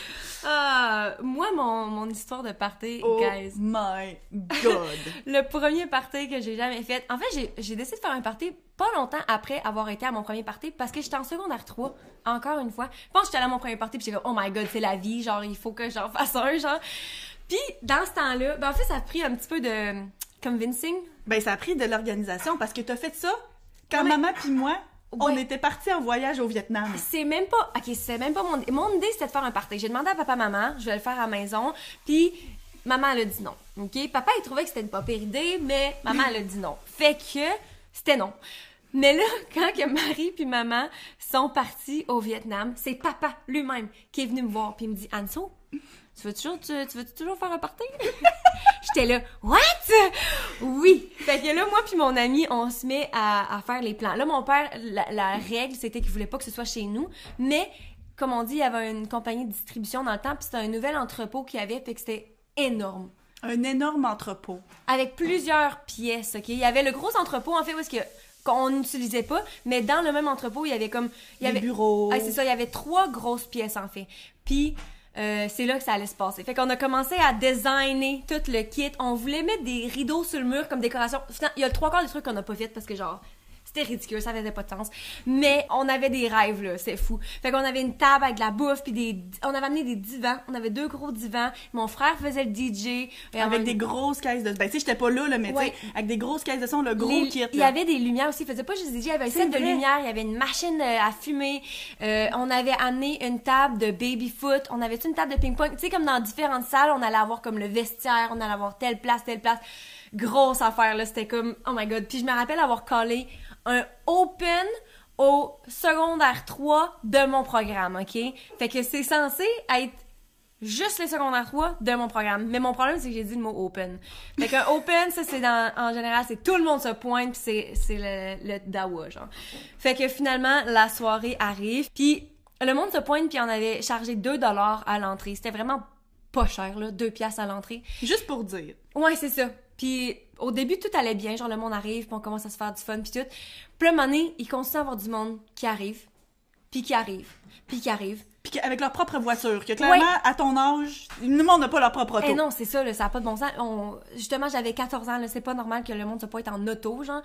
Ah, 0.46 1.16
moi, 1.22 1.48
mon, 1.54 1.88
mon 1.88 2.10
histoire 2.10 2.43
de 2.43 2.54
party, 2.54 3.02
Oh 3.04 3.20
guys. 3.20 3.52
my 3.58 4.16
god. 4.32 4.88
Le 5.26 5.41
premier 5.50 5.86
party 5.88 6.30
que 6.30 6.39
j'ai 6.39 6.56
jamais 6.56 6.82
fait. 6.82 7.06
En 7.10 7.18
fait, 7.18 7.26
j'ai- 7.34 7.54
j'ai 7.58 7.76
décidé 7.76 7.98
de 7.98 8.02
faire 8.02 8.12
un 8.12 8.22
party 8.22 8.54
pas 8.78 8.86
longtemps 8.96 9.18
après 9.28 9.62
avoir 9.66 9.89
été 9.89 10.06
à 10.06 10.14
mon 10.14 10.24
premier 10.24 10.43
party 10.43 10.72
parce 10.72 10.93
que 10.93 11.02
j'étais 11.02 11.18
en 11.18 11.26
secondaire 11.26 11.66
3, 11.66 11.93
encore 12.26 12.60
une 12.60 12.72
fois. 12.72 12.89
Je 13.08 13.12
pense 13.12 13.24
que 13.24 13.28
j'étais 13.28 13.38
allée 13.39 13.48
à 13.48 13.50
mon 13.50 13.60
premier 13.60 13.76
party 13.76 13.98
puis 13.98 14.06
j'étais 14.06 14.16
comme, 14.24 14.32
oh 14.34 14.39
my 14.39 14.50
god, 14.50 14.68
c'est 14.72 14.80
la 14.80 14.96
vie, 14.96 15.24
genre, 15.24 15.43
il 15.43 15.58
faut 15.58 15.74
que 15.74 15.89
j'en 15.89 16.10
fasse 16.10 16.38
un, 16.38 16.58
genre. 16.58 16.80
Puis, 17.50 17.58
dans 17.82 18.06
ce 18.06 18.12
temps-là, 18.12 18.56
ben 18.56 18.70
en 18.70 18.74
fait, 18.74 18.86
ça 18.86 18.96
a 18.96 19.02
pris 19.02 19.22
un 19.24 19.36
petit 19.36 19.50
peu 19.50 19.60
de 19.60 19.93
convincing. 20.41 20.96
ben, 21.28 21.41
ça 21.41 21.52
a 21.52 21.58
pris 21.58 21.76
de 21.76 21.84
l'organisation 21.84 22.58
parce 22.58 22.72
que 22.72 22.80
t'as 22.80 22.96
fait 22.96 23.14
ça 23.14 23.34
quand 23.92 24.04
maman 24.04 24.30
puis 24.34 24.52
moi, 24.52 24.78
on 25.12 25.28
Ouais. 25.28 25.42
était 25.42 25.58
partis 25.58 25.94
en 25.94 26.02
voyage 26.02 26.40
au 26.40 26.48
Vietnam. 26.48 26.92
C'est 26.98 27.24
même 27.24 27.46
pas. 27.46 27.72
Ok, 27.78 27.96
c'est 27.96 28.18
même 28.18 28.34
pas 28.34 28.44
mon. 28.44 28.62
Mon 28.72 28.96
idée, 28.98 29.08
c'était 29.14 29.28
de 29.28 29.32
faire 29.32 29.44
un 29.44 29.52
party. 29.52 29.80
J'ai 29.80 29.88
demandé 29.88 30.10
à 30.10 30.16
papa, 30.16 30.36
maman, 30.36 30.74
je 30.78 30.86
vais 30.86 30.96
le 30.96 31.02
faire 31.02 31.14
à 31.14 31.22
la 31.22 31.28
maison. 31.28 31.74
Puis, 32.06 32.34
maman, 32.86 33.08
elle 33.14 33.22
a 33.22 33.26
dit 33.26 33.42
non. 33.42 33.56
Ok? 33.80 34.12
Papa, 34.12 34.32
il 34.38 34.44
trouvait 34.44 34.64
que 34.64 34.70
c'était 34.70 34.82
une 34.82 34.90
pas 34.90 35.02
pire 35.02 35.22
idée, 35.22 35.60
mais 35.62 35.96
maman, 36.04 36.24
elle 36.30 36.38
a 36.38 36.42
dit 36.42 36.58
non. 36.58 36.76
Fait 36.86 37.16
que, 37.16 37.48
c'était 37.94 38.18
non. 38.18 38.34
Mais 38.94 39.14
là, 39.16 39.24
quand 39.54 39.72
que 39.74 39.88
Marie 39.90 40.32
puis 40.32 40.46
maman 40.46 40.88
sont 41.20 41.50
partis 41.50 42.04
au 42.08 42.20
Vietnam, 42.20 42.74
c'est 42.76 42.96
papa 42.96 43.38
lui-même 43.48 43.88
qui 44.12 44.24
est 44.24 44.26
venu 44.26 44.42
me 44.44 44.50
voir 44.50 44.76
puis 44.76 44.86
il 44.86 44.92
me 44.92 44.96
dit 44.96 45.10
Anso, 45.14 45.52
tu 46.20 46.28
veux 46.28 46.34
toujours 46.34 46.59
tu, 46.59 46.74
tu 46.88 46.97
veux 46.97 47.05
toujours 47.05 47.38
faire 47.38 47.51
un 47.51 47.57
party? 47.57 47.84
J'étais 48.84 49.05
là 49.07 49.22
What? 49.43 49.59
Oui. 50.61 51.09
Fait 51.18 51.39
que 51.39 51.47
là 51.47 51.66
moi 51.70 51.80
puis 51.86 51.97
mon 51.97 52.16
ami, 52.16 52.47
on 52.49 52.70
se 52.70 52.86
met 52.86 53.09
à, 53.13 53.55
à 53.57 53.61
faire 53.61 53.82
les 53.82 53.93
plans. 53.93 54.16
Là 54.16 54.26
mon 54.26 54.43
père 54.43 54.70
la, 54.82 55.05
la 55.11 55.36
règle 55.38 55.76
c'était 55.76 56.01
qu'il 56.01 56.11
voulait 56.11 56.28
pas 56.28 56.38
que 56.38 56.43
ce 56.43 56.51
soit 56.51 56.66
chez 56.66 56.84
nous, 56.84 57.09
mais 57.39 57.70
comme 58.16 58.32
on 58.32 58.43
dit, 58.43 58.53
il 58.53 58.59
y 58.59 58.63
avait 58.63 58.89
une 58.89 59.09
compagnie 59.09 59.45
de 59.45 59.51
distribution 59.51 60.03
dans 60.03 60.13
le 60.13 60.18
temps, 60.20 60.36
puis 60.36 60.45
c'était 60.45 60.57
un 60.57 60.70
nouvel 60.70 60.95
entrepôt 60.95 61.43
qu'il 61.43 61.59
y 61.59 61.63
avait, 61.63 61.82
fait 61.82 61.93
que 61.93 61.99
c'était 61.99 62.34
énorme 62.55 63.09
Un 63.43 63.61
énorme 63.63 64.05
entrepôt. 64.05 64.61
avec 64.88 65.18
plusieurs 65.18 65.82
pièces, 65.82 66.36
OK? 66.36 66.47
Il 66.47 66.57
y 66.57 66.63
avait 66.63 66.84
le 66.84 66.91
gros 66.93 67.09
entrepôt, 67.20 67.53
en 67.53 67.61
fait, 67.66 67.74
où 67.74 67.80
est-ce 67.80 67.89
que 67.89 67.97
qu'on 68.45 68.70
n'utilisait 68.70 69.24
pas, 69.24 69.43
mais 69.66 69.82
dans 69.82 70.01
le 70.01 70.13
même 70.13 70.30
entrepôt, 70.30 70.66
il 70.66 70.70
y 70.70 70.72
avait 70.74 70.89
comme... 70.89 71.09
Il 71.41 71.47
y 71.47 71.49
avait, 71.49 71.59
bureaux. 71.59 72.09
Ah, 72.13 72.20
c'est 72.22 72.32
ça, 72.32 72.45
il 72.45 72.47
y 72.47 72.51
avait 72.51 72.68
trois 72.68 73.09
grosses 73.09 73.47
pièces, 73.47 73.76
en 73.76 73.89
fait. 73.89 74.07
Puis, 74.45 74.76
euh, 75.18 75.47
c'est 75.49 75.66
là 75.66 75.78
que 75.78 75.84
ça 75.84 75.93
allait 75.93 76.05
se 76.05 76.16
passer. 76.16 76.43
Fait 76.43 76.53
qu'on 76.53 76.70
a 76.70 76.76
commencé 76.76 77.16
à 77.16 77.34
designer 77.34 78.24
tout 78.28 78.51
le 78.51 78.61
kit. 78.63 78.91
On 78.99 79.16
voulait 79.16 79.43
mettre 79.43 79.63
des 79.63 79.88
rideaux 79.88 80.24
sur 80.24 80.39
le 80.39 80.45
mur 80.45 80.68
comme 80.68 80.80
décoration. 80.80 81.20
Il 81.55 81.61
y 81.61 81.63
a 81.63 81.68
le 81.68 81.74
trois 81.74 81.89
quarts 81.89 82.03
des 82.03 82.09
trucs 82.09 82.26
qu'on 82.26 82.34
n'a 82.34 82.43
pas 82.43 82.55
fait 82.55 82.68
parce 82.68 82.86
que, 82.86 82.95
genre... 82.95 83.22
C'était 83.76 83.88
ridicule, 83.89 84.21
ça 84.21 84.34
faisait 84.34 84.51
pas 84.51 84.63
de 84.63 84.69
sens. 84.69 84.89
Mais 85.26 85.67
on 85.69 85.89
avait 85.89 86.09
des 86.09 86.30
rêves, 86.30 86.63
là, 86.63 86.78
c'est 86.78 86.95
fou. 86.95 87.19
Fait 87.41 87.51
qu'on 87.51 87.57
avait 87.57 87.82
une 87.82 87.97
table 87.97 88.23
avec 88.23 88.36
de 88.36 88.39
la 88.39 88.51
bouffe, 88.51 88.84
puis 88.84 88.93
des... 88.93 89.17
On 89.43 89.49
avait 89.49 89.65
amené 89.65 89.84
des 89.84 89.97
divans. 89.97 90.38
On 90.47 90.53
avait 90.53 90.69
deux 90.69 90.88
gros 90.88 91.11
divans. 91.11 91.49
Mon 91.73 91.88
frère 91.88 92.17
faisait 92.17 92.45
le 92.45 92.53
DJ. 92.53 93.09
Avec 93.38 93.63
des 93.65 93.76
grosses 93.76 94.21
caisses 94.21 94.43
de... 94.43 94.51
Ben, 94.53 94.67
tu 94.67 94.73
sais, 94.73 94.80
j'étais 94.80 94.95
pas 94.95 95.09
là, 95.09 95.28
là, 95.28 95.38
mais 95.38 95.51
tu 95.51 95.59
sais, 95.59 95.73
avec 95.93 96.07
des 96.07 96.17
grosses 96.17 96.45
caisses 96.45 96.61
de 96.61 96.67
son, 96.67 96.82
le 96.84 96.95
gros 96.95 97.09
Les- 97.09 97.28
kit. 97.28 97.43
Il 97.51 97.57
y 97.57 97.59
là. 97.59 97.67
avait 97.67 97.84
des 97.84 97.97
lumières 97.99 98.30
aussi. 98.30 98.43
Il 98.43 98.47
faisait 98.47 98.63
pas 98.63 98.76
juste 98.76 98.91
DJ, 98.93 98.95
il 98.97 99.05
y 99.07 99.11
avait 99.11 99.26
un 99.26 99.30
set 99.30 99.51
de 99.51 99.57
lumière, 99.57 99.97
il 99.99 100.05
y 100.05 100.09
avait 100.09 100.21
une 100.21 100.38
machine 100.38 100.80
euh, 100.80 100.97
à 101.01 101.11
fumer. 101.11 101.61
Euh, 102.01 102.28
on 102.38 102.49
avait 102.49 102.71
amené 102.80 103.26
une 103.26 103.41
table 103.41 103.78
de 103.78 103.91
baby-foot. 103.91 104.63
On 104.69 104.82
avait 104.82 104.95
une 104.95 105.13
table 105.13 105.34
de 105.34 105.39
ping-pong. 105.39 105.71
Tu 105.71 105.80
sais, 105.80 105.89
comme 105.89 106.05
dans 106.05 106.21
différentes 106.21 106.65
salles, 106.65 106.91
on 106.95 107.01
allait 107.01 107.17
avoir 107.17 107.41
comme 107.41 107.59
le 107.59 107.67
vestiaire, 107.67 108.30
on 108.32 108.39
allait 108.39 108.53
avoir 108.53 108.78
telle 108.78 108.99
place, 109.01 109.26
telle 109.26 109.41
place. 109.41 109.59
Grosse 110.13 110.61
affaire, 110.61 110.95
là. 110.95 111.05
C'était 111.05 111.28
comme, 111.28 111.55
oh 111.67 111.71
my 111.76 111.88
god. 111.88 112.05
Puis 112.07 112.19
je 112.19 112.23
me 112.26 112.32
rappelle 112.32 112.59
avoir 112.59 112.86
collé 112.86 113.28
un 113.66 113.86
open 114.07 114.66
au 115.18 115.57
secondaire 115.68 116.45
3 116.45 116.99
de 117.03 117.26
mon 117.26 117.43
programme, 117.43 117.95
OK? 117.95 118.18
Fait 118.59 118.70
que 118.70 118.84
c'est 118.84 119.03
censé 119.03 119.45
être 119.70 119.93
juste 120.61 120.99
les 120.99 121.07
secondaires 121.07 121.45
3 121.45 121.78
de 121.82 121.93
mon 121.93 122.07
programme. 122.07 122.47
Mais 122.47 122.59
mon 122.59 122.74
problème, 122.74 122.97
c'est 122.99 123.09
que 123.09 123.13
j'ai 123.13 123.24
dit 123.24 123.36
le 123.36 123.41
mot 123.41 123.66
open. 123.66 123.99
Fait 124.39 124.47
qu'un 124.47 124.66
open, 124.68 125.11
ça, 125.11 125.24
c'est 125.24 125.39
dans, 125.39 125.72
en 125.78 125.93
général, 125.93 126.26
c'est 126.28 126.43
tout 126.43 126.57
le 126.57 126.63
monde 126.63 126.82
se 126.82 126.89
pointe, 126.89 127.32
puis 127.32 127.41
c'est, 127.41 127.74
c'est 127.76 127.97
le, 127.97 128.53
le 128.53 128.59
dawa, 128.66 129.09
genre. 129.09 129.30
Fait 129.78 129.95
que 129.95 130.07
finalement, 130.07 130.61
la 130.66 130.89
soirée 130.89 131.36
arrive, 131.39 131.89
puis 131.93 132.30
le 132.61 132.74
monde 132.74 132.91
se 132.91 132.99
pointe, 132.99 133.30
puis 133.30 133.39
on 133.39 133.49
avait 133.49 133.82
chargé 133.82 134.16
2 134.16 134.38
dollars 134.38 134.84
à 134.88 134.99
l'entrée. 134.99 135.36
C'était 135.36 135.51
vraiment 135.51 135.82
pas 136.32 136.47
cher, 136.47 136.78
là, 136.78 136.91
2 136.91 137.11
piastres 137.11 137.39
à 137.39 137.45
l'entrée. 137.45 137.84
Juste 138.01 138.28
pour 138.28 138.43
dire. 138.43 138.76
Ouais, 138.95 139.16
c'est 139.16 139.30
ça. 139.30 139.49
Puis 139.78 140.18
au 140.40 140.52
début, 140.52 140.78
tout 140.80 140.90
allait 140.98 141.16
bien. 141.16 141.36
Genre, 141.36 141.48
le 141.48 141.58
monde 141.58 141.74
arrive, 141.74 142.06
puis 142.06 142.14
on 142.14 142.20
commence 142.20 142.46
à 142.46 142.50
se 142.50 142.58
faire 142.58 142.74
du 142.74 142.82
fun, 142.82 143.00
puis 143.02 143.12
tout. 143.12 143.28
Puis 143.80 143.88
là, 143.88 143.90
un 143.90 143.96
moment 143.96 144.08
donné, 144.08 144.34
il 144.38 144.48
continue 144.48 144.78
à 144.78 144.82
avoir 144.82 144.96
du 144.98 145.10
monde 145.10 145.40
qui 145.56 145.66
arrive, 145.68 146.02
puis 146.72 146.82
qui 146.82 146.94
arrive, 146.94 147.28
puis 147.68 147.80
qui 147.80 147.90
arrive. 147.90 148.24
Puis 148.44 148.60
avec 148.60 148.80
leur 148.80 148.92
propre 148.92 149.18
voiture. 149.18 149.66
Que 149.66 149.74
clairement, 149.74 149.96
Ouais. 149.96 150.20
à 150.24 150.36
ton 150.36 150.56
âge, 150.56 151.08
le 151.24 151.42
monde 151.44 151.62
n'a 151.62 151.68
pas 151.68 151.80
leur 151.80 151.92
propre 151.92 152.20
auto. 152.20 152.28
Eh 152.30 152.36
non, 152.36 152.52
c'est 152.52 152.64
ça, 152.66 152.84
là, 152.84 152.94
ça 152.94 153.06
n'a 153.06 153.10
pas 153.10 153.20
de 153.20 153.26
bon 153.26 153.36
sens. 153.36 153.50
On- 153.58 153.96
Justement, 154.16 154.48
j'avais 154.50 154.72
14 154.74 155.10
ans, 155.10 155.18
là, 155.18 155.28
c'est 155.28 155.42
pas 155.42 155.56
normal 155.56 155.84
que 155.84 155.92
le 155.94 156.06
monde 156.06 156.22
se 156.22 156.28
pointe 156.28 156.48
en 156.48 156.66
auto, 156.68 157.04
genre. 157.04 157.24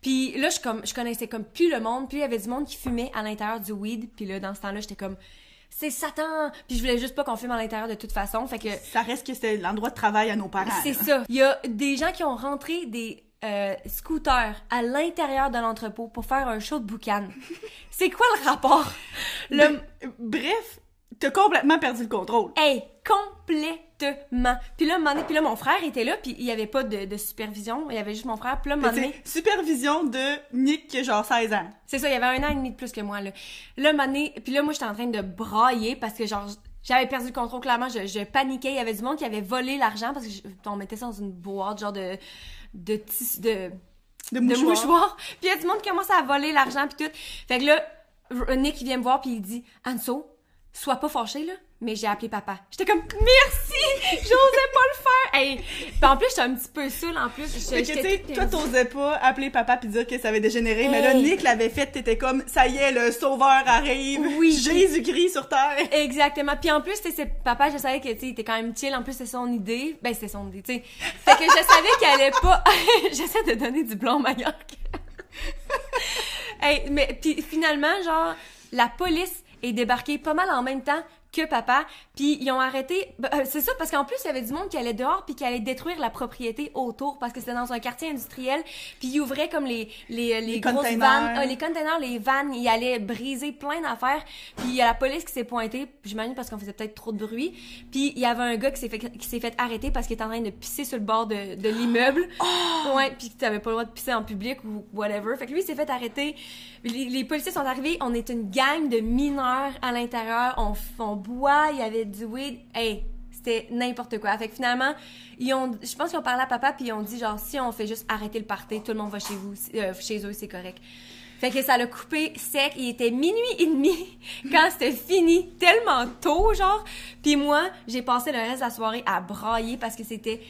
Puis 0.00 0.38
là, 0.38 0.48
je, 0.48 0.60
comme, 0.60 0.86
je 0.86 0.94
connaissais 0.94 1.26
comme 1.26 1.42
plus 1.44 1.68
le 1.70 1.80
monde, 1.80 2.08
puis 2.08 2.18
il 2.18 2.20
y 2.20 2.24
avait 2.24 2.38
du 2.38 2.48
monde 2.48 2.66
qui 2.66 2.76
fumait 2.76 3.10
à 3.16 3.22
l'intérieur 3.22 3.58
du 3.58 3.72
weed, 3.72 4.10
puis 4.14 4.26
là, 4.26 4.38
dans 4.38 4.54
ce 4.54 4.60
temps-là, 4.60 4.78
j'étais 4.80 4.94
comme, 4.94 5.16
c'est 5.80 5.90
Satan! 5.90 6.50
Puis 6.68 6.76
je 6.76 6.82
voulais 6.82 6.98
juste 6.98 7.14
pas 7.14 7.24
qu'on 7.24 7.36
fume 7.36 7.52
à 7.52 7.56
l'intérieur 7.56 7.88
de 7.88 7.94
toute 7.94 8.12
façon, 8.12 8.46
fait 8.46 8.58
que 8.58 8.68
Ça 8.92 9.00
reste 9.00 9.26
que 9.26 9.32
c'était 9.32 9.56
l'endroit 9.56 9.88
de 9.88 9.94
travail 9.94 10.30
à 10.30 10.36
nos 10.36 10.48
parents. 10.48 10.70
c'est 10.82 10.92
ça. 10.92 11.24
Il 11.30 11.36
y 11.36 11.42
a 11.42 11.58
des 11.66 11.96
gens 11.96 12.12
qui 12.12 12.22
ont 12.22 12.36
rentré 12.36 12.84
des 12.84 13.24
euh, 13.42 13.74
scooters 13.86 14.56
à 14.68 14.82
l'intérieur 14.82 15.48
de 15.48 15.56
l'entrepôt 15.56 16.08
pour 16.08 16.26
faire 16.26 16.48
un 16.48 16.58
show 16.58 16.80
de 16.80 16.84
boucan. 16.84 17.24
c'est 17.90 18.10
quoi 18.10 18.26
le 18.38 18.48
rapport? 18.50 18.92
Le... 19.48 19.56
Ben, 19.56 19.80
bref, 20.18 20.80
t'as 21.18 21.30
complètement 21.30 21.78
perdu 21.78 22.02
le 22.02 22.08
contrôle. 22.08 22.52
Hey, 22.58 22.84
complètement. 23.06 24.56
Puis 24.76 24.86
là, 24.86 24.94
un 24.94 24.98
moment 24.98 25.12
donné- 25.12 25.24
puis 25.24 25.34
là, 25.34 25.40
mon 25.42 25.56
frère 25.56 25.82
était 25.84 26.04
là, 26.04 26.16
puis 26.16 26.34
il 26.38 26.44
y 26.44 26.50
avait 26.50 26.66
pas 26.66 26.82
de, 26.82 27.04
de 27.04 27.16
supervision. 27.16 27.90
Il 27.90 27.96
y 27.96 27.98
avait 27.98 28.14
juste 28.14 28.24
mon 28.26 28.36
frère. 28.36 28.60
Puis 28.60 28.70
là, 28.70 28.74
un 28.76 28.78
moment 28.78 28.92
donné- 28.92 29.14
supervision 29.24 30.04
de 30.04 30.36
Nick 30.52 30.88
qui 30.88 30.98
a 30.98 31.02
genre 31.02 31.24
16 31.24 31.52
ans. 31.52 31.68
C'est 31.86 31.98
ça, 31.98 32.08
il 32.08 32.12
y 32.12 32.14
avait 32.14 32.38
un 32.38 32.42
an 32.48 32.50
et 32.50 32.54
demi 32.54 32.70
de 32.70 32.76
plus 32.76 32.92
que 32.92 33.00
moi, 33.00 33.20
là. 33.20 33.30
Là, 33.76 33.90
un 33.90 33.92
moment 33.92 34.06
donné- 34.06 34.34
puis 34.44 34.52
là, 34.54 34.62
moi, 34.62 34.72
j'étais 34.72 34.86
en 34.86 34.94
train 34.94 35.06
de 35.06 35.20
brailler 35.20 35.96
parce 35.96 36.14
que, 36.14 36.26
genre, 36.26 36.46
j'avais 36.82 37.06
perdu 37.06 37.26
le 37.26 37.32
contrôle, 37.32 37.60
clairement. 37.60 37.88
Je, 37.90 38.06
je 38.06 38.24
paniquais. 38.24 38.70
Il 38.70 38.76
y 38.76 38.78
avait 38.78 38.94
du 38.94 39.02
monde 39.02 39.16
qui 39.16 39.24
avait 39.24 39.42
volé 39.42 39.76
l'argent 39.76 40.12
parce 40.14 40.26
que 40.26 40.32
je- 40.32 40.40
on 40.66 40.76
mettait 40.76 40.96
ça 40.96 41.06
dans 41.06 41.12
une 41.12 41.32
boîte, 41.32 41.80
genre 41.80 41.92
de, 41.92 42.16
de 42.72 42.96
tissu, 42.96 43.40
de, 43.40 43.70
De 44.32 44.38
de 44.38 44.40
mouchoir. 44.40 44.64
mouchoirs. 44.70 45.16
Puis 45.16 45.38
il 45.42 45.48
y 45.48 45.50
a 45.52 45.56
du 45.56 45.66
monde 45.66 45.82
qui 45.82 45.90
commence 45.90 46.10
à 46.10 46.22
voler 46.22 46.52
l'argent 46.52 46.86
puis 46.88 47.04
tout. 47.06 47.12
Fait 47.48 47.58
que 47.58 47.64
là, 47.64 47.84
Nick 48.56 48.80
il 48.80 48.84
vient 48.84 48.96
me 48.96 49.02
voir 49.02 49.20
puis 49.20 49.30
il 49.32 49.42
dit 49.42 49.64
Anso, 49.84 50.26
sois 50.72 50.96
pas 50.96 51.08
fâché 51.08 51.44
là, 51.44 51.52
mais 51.80 51.96
j'ai 51.96 52.06
appelé 52.06 52.28
papa. 52.28 52.58
J'étais 52.70 52.84
comme 52.90 53.02
merci, 53.02 53.80
j'osais 54.22 54.68
pas 54.72 54.80
le 54.88 54.96
faire. 55.02 55.40
Hey, 55.40 55.56
puis 55.56 56.04
en 56.04 56.16
plus 56.16 56.26
j'étais 56.28 56.40
un 56.42 56.54
petit 56.54 56.68
peu 56.68 56.88
saoule 56.88 57.16
en 57.18 57.28
plus. 57.28 57.46
Je- 57.52 57.70
que, 57.70 57.84
j'étais 57.84 57.94
tu 57.94 58.08
sais, 58.08 58.18
toute 58.18 58.34
toi, 58.34 58.46
t'osais 58.46 58.84
pas 58.84 59.16
appeler 59.16 59.50
papa 59.50 59.76
puis 59.78 59.88
dire 59.88 60.06
que 60.06 60.18
ça 60.18 60.28
avait 60.28 60.40
dégénéré, 60.40 60.88
mais 60.88 61.02
là. 61.02 61.14
Nick 61.14 61.42
l'avait 61.42 61.68
fait, 61.70 61.86
t'étais 61.86 62.16
comme, 62.16 62.42
ça 62.46 62.66
y 62.66 62.76
est, 62.76 62.92
le 62.92 63.10
sauveur 63.12 63.62
arrive. 63.66 64.20
Oui. 64.38 64.52
Jésus-Christ 64.52 65.30
sur 65.32 65.48
terre. 65.48 65.76
Exactement. 65.92 66.52
Puis 66.60 66.70
en 66.70 66.80
plus, 66.80 67.00
tu 67.00 67.10
sais, 67.10 67.14
c'est- 67.16 67.42
papa, 67.44 67.70
je 67.70 67.78
savais 67.78 68.00
que 68.00 68.08
tu 68.12 68.26
il 68.26 68.30
était 68.30 68.44
quand 68.44 68.56
même 68.56 68.76
chill. 68.76 68.94
En 68.94 69.02
plus, 69.02 69.14
c'est 69.14 69.26
son 69.26 69.50
idée. 69.52 69.96
Ben, 70.02 70.14
c'était 70.14 70.28
son 70.28 70.48
idée, 70.48 70.62
tu 70.62 70.74
sais. 70.74 70.82
Fait 71.24 71.36
que 71.36 71.44
je 71.44 71.48
savais 71.66 71.88
qu'elle 72.00 72.20
allait 72.20 72.30
pas. 72.42 72.62
J'essaie 73.12 73.42
de 73.44 73.54
donner 73.54 73.82
du 73.84 73.96
blanc 73.96 74.18
meilleur. 74.18 74.52
hey, 76.62 76.84
mais 76.90 77.18
puis 77.20 77.42
finalement, 77.42 78.02
genre, 78.04 78.34
la 78.72 78.88
police 78.88 79.42
est 79.62 79.72
débarquée 79.72 80.18
pas 80.18 80.34
mal 80.34 80.50
en 80.50 80.62
même 80.62 80.82
temps 80.82 81.02
que 81.32 81.46
papa, 81.46 81.84
puis 82.16 82.38
ils 82.40 82.50
ont 82.50 82.60
arrêté. 82.60 83.14
euh, 83.24 83.42
c'est 83.44 83.60
ça 83.60 83.72
parce 83.78 83.90
qu'en 83.90 84.04
plus 84.04 84.16
il 84.24 84.26
y 84.26 84.30
avait 84.30 84.42
du 84.42 84.52
monde 84.52 84.68
qui 84.68 84.76
allait 84.76 84.94
dehors 84.94 85.24
puis 85.24 85.34
qui 85.34 85.44
allait 85.44 85.60
détruire 85.60 85.98
la 85.98 86.10
propriété 86.10 86.70
autour 86.74 87.18
parce 87.18 87.32
que 87.32 87.40
c'était 87.40 87.54
dans 87.54 87.72
un 87.72 87.78
quartier 87.78 88.10
industriel, 88.10 88.60
puis 88.98 89.08
ils 89.08 89.20
ouvraient 89.20 89.48
comme 89.48 89.64
les 89.66 89.88
les, 90.08 90.40
les, 90.40 90.54
Les 90.54 90.60
grosses 90.60 90.74
containers. 90.76 90.98
vannes, 90.98 91.34
ah, 91.36 91.46
les 91.46 91.56
containers, 91.56 91.98
les 92.00 92.18
vannes, 92.18 92.54
ils 92.54 92.66
allaient 92.68 92.98
briser 92.98 93.52
plein 93.52 93.80
d'affaires. 93.80 94.24
Puis 94.56 94.68
il 94.70 94.74
y 94.74 94.82
a 94.82 94.86
la 94.86 94.94
police 94.94 95.24
qui 95.24 95.32
s'est 95.32 95.44
pointée, 95.44 95.86
j'imagine 96.04 96.34
parce 96.34 96.50
qu'on 96.50 96.58
faisait 96.58 96.72
peut-être 96.72 96.94
trop 96.94 97.12
de 97.12 97.18
bruit. 97.24 97.52
Puis 97.90 98.12
il 98.16 98.18
y 98.18 98.26
avait 98.26 98.42
un 98.42 98.56
gars 98.56 98.70
qui 98.70 98.80
s'est 98.80 98.88
fait 98.88 98.98
qui 98.98 99.26
s'est 99.28 99.40
fait 99.40 99.54
arrêter 99.58 99.90
parce 99.90 100.06
qu'il 100.06 100.14
était 100.14 100.24
en 100.24 100.28
train 100.30 100.40
de 100.40 100.50
pisser 100.50 100.84
sur 100.84 100.98
le 100.98 101.04
bord 101.04 101.26
de, 101.26 101.54
de 101.54 101.68
l'immeuble. 101.78 102.28
Ouais, 102.94 103.14
puis 103.18 103.30
tu 103.38 103.44
avais 103.44 103.60
pas 103.60 103.70
le 103.70 103.74
droit 103.76 103.84
de 103.84 103.90
pisser 103.90 104.12
en 104.14 104.22
public 104.24 104.58
ou 104.64 104.84
whatever. 104.92 105.36
Fait 105.36 105.46
que 105.46 105.52
lui 105.52 105.60
il 105.60 105.64
s'est 105.64 105.74
fait 105.74 105.88
arrêter. 105.90 106.34
Les, 106.82 107.06
les 107.06 107.24
policiers 107.24 107.52
sont 107.52 107.60
arrivés, 107.60 107.98
on 108.00 108.14
est 108.14 108.30
une 108.30 108.50
gang 108.50 108.88
de 108.88 109.00
mineurs 109.00 109.72
à 109.82 109.92
l'intérieur, 109.92 110.54
on 110.56 110.74
boit, 111.20 111.68
il 111.72 111.78
y 111.78 111.82
avait 111.82 112.04
du 112.04 112.24
weed. 112.24 112.58
Hey, 112.74 113.04
C'était 113.30 113.68
n'importe 113.70 114.18
quoi. 114.18 114.36
Fait 114.38 114.48
que 114.48 114.54
finalement, 114.54 114.92
ils 115.38 115.54
ont, 115.54 115.72
je 115.82 115.94
pense 115.96 116.10
qu'ils 116.10 116.18
ont 116.18 116.22
parlé 116.22 116.42
à 116.42 116.46
papa 116.46 116.72
puis 116.72 116.86
ils 116.86 116.92
ont 116.92 117.02
dit 117.02 117.18
genre 117.18 117.38
si 117.38 117.58
on 117.60 117.72
fait 117.72 117.86
juste 117.86 118.04
arrêter 118.08 118.38
le 118.38 118.44
party, 118.44 118.82
tout 118.82 118.92
le 118.92 118.98
monde 118.98 119.10
va 119.10 119.18
chez 119.18 119.34
vous, 119.34 119.54
euh, 119.76 119.94
chez 119.98 120.24
eux, 120.26 120.32
c'est 120.32 120.48
correct. 120.48 120.78
Fait 121.40 121.50
que 121.50 121.62
ça 121.62 121.78
l'a 121.78 121.86
coupé 121.86 122.34
sec. 122.36 122.74
Il 122.76 122.90
était 122.90 123.10
minuit 123.10 123.32
et 123.58 123.64
demi 123.66 123.96
quand 124.52 124.68
c'était 124.70 124.92
fini, 124.92 125.48
tellement 125.58 126.04
tôt, 126.20 126.52
genre. 126.52 126.84
Puis 127.22 127.36
moi, 127.36 127.62
j'ai 127.88 128.02
passé 128.02 128.30
le 128.30 128.38
reste 128.38 128.56
de 128.56 128.60
la 128.60 128.70
soirée 128.70 129.02
à 129.06 129.20
brailler 129.22 129.78
parce 129.78 129.96
que 129.96 130.04
c'était 130.04 130.42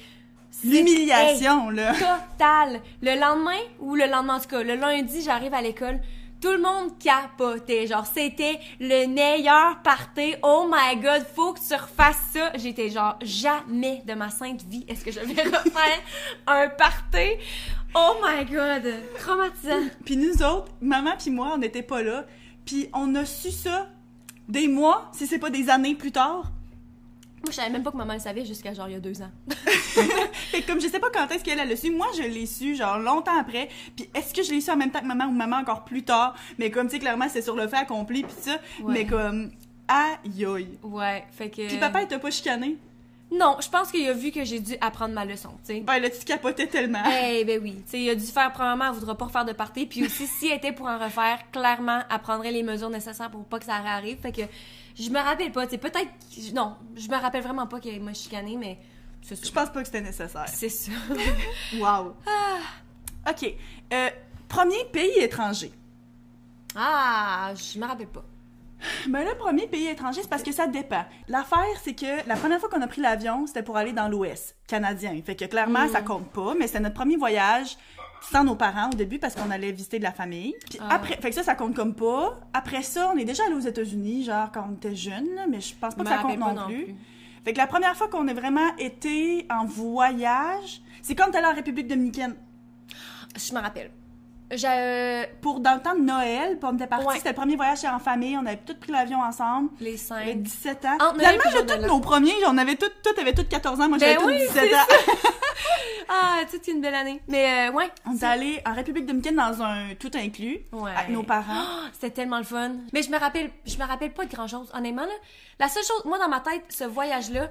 L'humiliation, 0.65 1.71
là. 1.71 1.93
total. 1.93 2.81
Le 3.03 3.19
lendemain, 3.21 3.61
ou 3.79 3.95
le 3.95 4.07
lendemain, 4.07 4.37
en 4.37 4.41
tout 4.41 4.49
cas, 4.49 4.63
le 4.65 4.75
lundi, 4.75 5.23
j'arrive 5.23 5.55
à 5.55 5.63
l'école. 5.63 6.01
Tout 6.41 6.53
le 6.53 6.59
monde 6.63 6.99
capotait. 6.99 7.87
Genre, 7.87 8.07
c'était 8.07 8.59
le 8.79 9.07
meilleur 9.07 9.83
party. 9.83 10.35
Oh 10.43 10.71
my 10.71 11.01
god, 11.01 11.27
faut 11.35 11.53
que 11.53 11.61
tu 11.61 11.75
refasses 11.75 12.31
ça. 12.33 12.51
J'étais 12.55 12.89
genre, 12.89 13.19
jamais 13.23 14.03
de 14.07 14.15
ma 14.15 14.31
sainte 14.31 14.63
vie 14.63 14.85
est-ce 14.89 15.05
que 15.05 15.11
je 15.11 15.21
vais 15.21 15.43
refaire 15.45 16.01
un 16.47 16.69
party? 16.69 17.37
Oh 17.95 18.17
my 18.25 18.45
god, 18.45 18.91
traumatisant. 19.19 19.89
Puis 20.05 20.17
nous 20.17 20.43
autres, 20.43 20.73
maman 20.81 21.13
puis 21.19 21.31
moi, 21.31 21.53
on 21.55 21.59
n'était 21.59 21.83
pas 21.83 22.03
là. 22.03 22.25
Puis 22.65 22.89
on 22.95 23.15
a 23.17 23.25
su 23.25 23.51
ça 23.51 23.89
des 24.49 24.69
mois, 24.69 25.11
si 25.13 25.27
c'est 25.27 25.39
pas 25.39 25.51
des 25.51 25.71
années 25.71 25.95
plus 25.95 26.13
tard. 26.13 26.51
Moi, 27.43 27.51
je 27.51 27.57
savais 27.57 27.71
même 27.71 27.83
pas 27.83 27.91
que 27.91 27.97
maman 27.97 28.13
le 28.15 28.21
savait 28.21 28.45
jusqu'à 28.45 28.75
genre 28.75 28.87
il 28.89 28.93
y 28.93 28.97
a 28.97 29.01
deux 29.01 29.23
ans. 29.23 29.31
Fait 30.51 30.61
que 30.63 30.67
comme 30.67 30.81
je 30.81 30.89
sais 30.89 30.99
pas 31.01 31.09
quand 31.13 31.27
est-ce 31.31 31.43
qu'elle 31.43 31.59
a 31.61 31.65
le 31.65 31.75
su, 31.77 31.91
moi 31.91 32.07
je 32.17 32.23
l'ai 32.23 32.47
su 32.47 32.75
genre 32.77 32.99
longtemps 32.99 33.39
après. 33.39 33.69
Puis 33.97 34.09
est-ce 34.15 34.35
que 34.35 34.43
je 34.43 34.51
l'ai 34.53 34.61
su 34.61 34.71
en 34.71 34.77
même 34.77 34.91
temps 34.91 35.01
que 35.01 35.07
maman 35.07 35.25
ou 35.27 35.33
maman 35.33 35.57
encore 35.57 35.85
plus 35.85 36.03
tard? 36.03 36.35
Mais 36.59 36.71
comme 36.71 36.87
tu 36.89 36.93
sais 36.95 36.99
clairement 36.99 37.29
c'est 37.31 37.43
sur 37.43 37.57
le 37.57 37.67
fait 37.67 37.77
accompli 37.79 38.23
puis 38.25 38.35
ça, 38.39 38.59
Ouais. 38.83 38.93
mais 38.93 39.07
comme 39.07 39.51
aïe 39.89 40.45
aïe. 40.45 40.79
Ouais, 40.83 41.25
fait 41.33 41.49
que. 41.51 41.67
Puis 41.67 41.79
papa 41.79 42.03
il 42.03 42.09
t'a 42.09 42.19
pas 42.19 42.31
chicané? 42.31 42.77
Non, 43.33 43.57
je 43.61 43.69
pense 43.69 43.93
qu'il 43.93 44.07
a 44.09 44.13
vu 44.13 44.33
que 44.33 44.45
j'ai 44.45 44.59
dû 44.59 44.77
apprendre 44.81 45.15
ma 45.15 45.25
leçon, 45.25 45.51
tu 45.65 45.75
sais. 45.75 45.81
Ben 45.81 45.99
là 46.01 46.11
tu 46.11 46.25
capotais 46.25 46.67
tellement. 46.67 47.03
Eh 47.33 47.45
ben 47.45 47.61
oui, 47.63 47.75
tu 47.85 47.91
sais, 47.93 48.01
il 48.01 48.11
a 48.11 48.15
dû 48.17 48.27
faire 48.27 48.53
premièrement, 48.53 48.87
elle 48.89 48.95
voudra 48.95 49.17
pas 49.17 49.27
refaire 49.27 49.45
de 49.45 49.53
party, 49.53 49.87
puis 49.87 50.05
aussi 50.05 50.27
si 50.39 50.49
elle 50.49 50.59
était 50.59 50.73
pour 50.73 50.87
en 50.89 50.99
refaire, 50.99 51.39
clairement, 51.53 52.01
elle 52.13 52.19
prendrait 52.19 52.51
les 52.53 52.63
mesures 52.65 52.91
nécessaires 52.91 53.31
pour 53.31 53.45
pas 53.45 53.59
que 53.61 53.65
ça 53.67 53.79
réarrive. 53.79 54.19
Fait 54.21 54.33
que 54.33 54.43
je 54.99 55.11
me 55.11 55.19
rappelle 55.19 55.53
pas, 55.53 55.69
sais, 55.69 55.79
peut-être 55.79 56.11
non, 56.55 56.77
je 56.97 57.09
me 57.09 57.17
rappelle 57.17 57.43
vraiment 57.43 57.67
pas 57.67 57.81
qu'elle 57.81 58.01
m'a 58.03 58.15
chicané, 58.15 58.57
mais 58.57 58.79
c'est. 59.23 59.45
Je 59.45 59.53
pense 59.53 59.71
pas 59.71 59.81
que 59.81 59.87
c'était 59.87 60.01
nécessaire. 60.01 60.47
C'est 60.49 60.69
ça. 60.69 60.93
Wow. 61.79 62.15
OK. 63.29 63.55
Euh, 63.93 64.09
premier 64.49 64.85
pays 64.93 65.19
étranger. 65.19 65.73
ah, 66.75 67.53
je 67.55 67.79
me 67.79 67.87
rappelle 67.87 68.09
pas. 68.09 68.25
Ben 69.09 69.25
le 69.27 69.37
premier 69.37 69.67
pays 69.67 69.89
étranger, 69.89 70.23
c'est 70.23 70.29
parce 70.31 70.43
que 70.43 70.53
ça 70.53 70.67
dépend. 70.67 71.05
L'affaire, 71.29 71.59
c'est 71.83 71.95
que 71.95 72.27
la 72.27 72.35
première 72.37 72.59
fois 72.61 72.71
qu'on 72.71 72.81
a 72.81 72.87
pris 72.87 73.03
l'avion, 73.03 73.47
c'était 73.47 73.63
pour 73.63 73.77
aller 73.77 73.93
dans 73.93 74.09
l'Ouest 74.09 74.57
canadien. 74.67 75.21
Fait 75.25 75.37
que 75.37 75.45
clairement, 75.45 75.87
ça 75.89 76.01
compte 76.01 76.31
pas, 76.31 76.55
mais 76.59 76.67
c'était 76.67 76.81
notre 76.81 76.95
premier 76.95 77.17
voyage 77.17 77.77
sans 78.23 78.45
nos 78.45 78.55
parents 78.55 78.91
au 78.91 78.97
début 78.97 79.19
parce 79.19 79.35
qu'on 79.35 79.51
allait 79.51 79.73
visiter 79.73 79.99
de 79.99 80.05
la 80.05 80.13
famille. 80.13 80.55
Puis 80.69 80.79
Ah. 80.81 80.95
après, 80.95 81.17
fait 81.17 81.31
que 81.31 81.35
ça, 81.35 81.43
ça 81.43 81.55
compte 81.55 81.75
comme 81.75 81.95
pas. 81.95 82.41
Après 82.53 82.83
ça, 82.83 83.11
on 83.15 83.17
est 83.19 83.25
déjà 83.25 83.45
allé 83.47 83.55
aux 83.55 83.61
États-Unis, 83.61 84.25
genre 84.25 84.51
quand 84.53 84.67
on 84.71 84.75
était 84.75 84.95
jeunes, 84.95 85.35
là, 85.35 85.47
mais 85.49 85.61
je 85.61 85.75
pense 85.75 85.95
pas 85.95 86.03
que 86.03 86.09
ça 86.09 86.19
compte 86.19 86.39
rappelle 86.39 86.55
non, 86.55 86.67
plus. 86.67 86.95
Fait 87.45 87.53
que 87.53 87.59
la 87.59 87.67
première 87.67 87.97
fois 87.97 88.09
qu'on 88.09 88.29
a 88.29 88.35
vraiment 88.35 88.77
été 88.79 89.47
en 89.51 89.65
voyage, 89.65 90.83
c'est 91.03 91.15
quand 91.15 91.31
est 91.33 91.37
allé 91.37 91.47
en 91.47 91.55
République 91.55 91.87
dominicaine. 91.89 92.35
Je 93.37 93.55
me 93.55 93.61
rappelle. 93.61 93.91
J'ai 94.53 95.27
Pour 95.43 95.61
dans 95.61 95.75
le 95.75 95.81
temps 95.81 95.95
de 95.95 96.01
Noël, 96.01 96.59
puis 96.59 96.69
on 96.71 96.75
était 96.77 96.87
partis, 96.87 97.07
Ouais. 97.07 97.17
c'était 97.17 97.29
le 97.31 97.35
premier 97.37 97.57
voyage 97.57 97.85
en 97.85 97.99
famille, 97.99 98.37
on 98.37 98.45
avait 98.47 98.57
tous 98.59 98.75
pris 98.75 98.91
l'avion 98.93 99.21
ensemble. 99.21 99.71
les 99.81 99.97
J'avais 99.97 100.33
cinq. 100.33 100.43
17 100.43 100.85
ans. 100.87 100.99
Noël 100.99 101.15
Finalement, 101.39 101.43
là, 101.55 101.63
de 101.63 101.83
tous 101.83 101.87
nos 101.89 102.01
premiers, 102.01 102.33
on 102.49 102.59
avait 102.59 102.75
tous, 102.77 102.91
tous 103.03 103.21
avaient 103.21 103.33
tous 103.35 103.45
14 103.45 103.81
ans, 103.81 103.89
moi 103.89 103.99
Ben 103.99 104.19
j'avais 104.19 104.25
oui, 104.25 104.41
tous 104.49 104.53
17 104.55 104.75
ans. 104.75 104.77
Ah, 106.13 106.41
toute 106.51 106.67
une 106.67 106.81
belle 106.81 106.95
année. 106.95 107.21
Mais 107.29 107.69
euh, 107.69 107.73
ouais. 107.73 107.89
On 108.05 108.17
est 108.17 108.25
allé 108.25 108.61
en 108.67 108.75
République 108.75 109.07
dominicaine 109.07 109.37
dans 109.37 109.63
un 109.63 109.95
tout 109.99 110.11
inclus 110.15 110.59
Ouais. 110.73 110.91
avec 110.97 111.11
nos 111.11 111.23
parents. 111.23 111.45
Ah, 111.55 111.83
C'était 111.93 112.11
tellement 112.11 112.39
le 112.39 112.45
fun. 112.45 112.73
Mais 112.93 113.03
je 113.03 113.11
me 113.11 113.19
rappelle, 113.19 113.51
je 113.65 113.77
me 113.77 113.85
rappelle 113.85 114.13
pas 114.13 114.25
de 114.25 114.35
grand 114.35 114.49
chose. 114.49 114.69
Honnêtement, 114.75 115.03
là, 115.05 115.13
la 115.61 115.69
seule 115.69 115.85
chose, 115.85 116.03
moi, 116.07 116.19
dans 116.19 116.29
ma 116.29 116.41
tête, 116.41 116.65
ce 116.69 116.83
voyage-là 116.85 117.49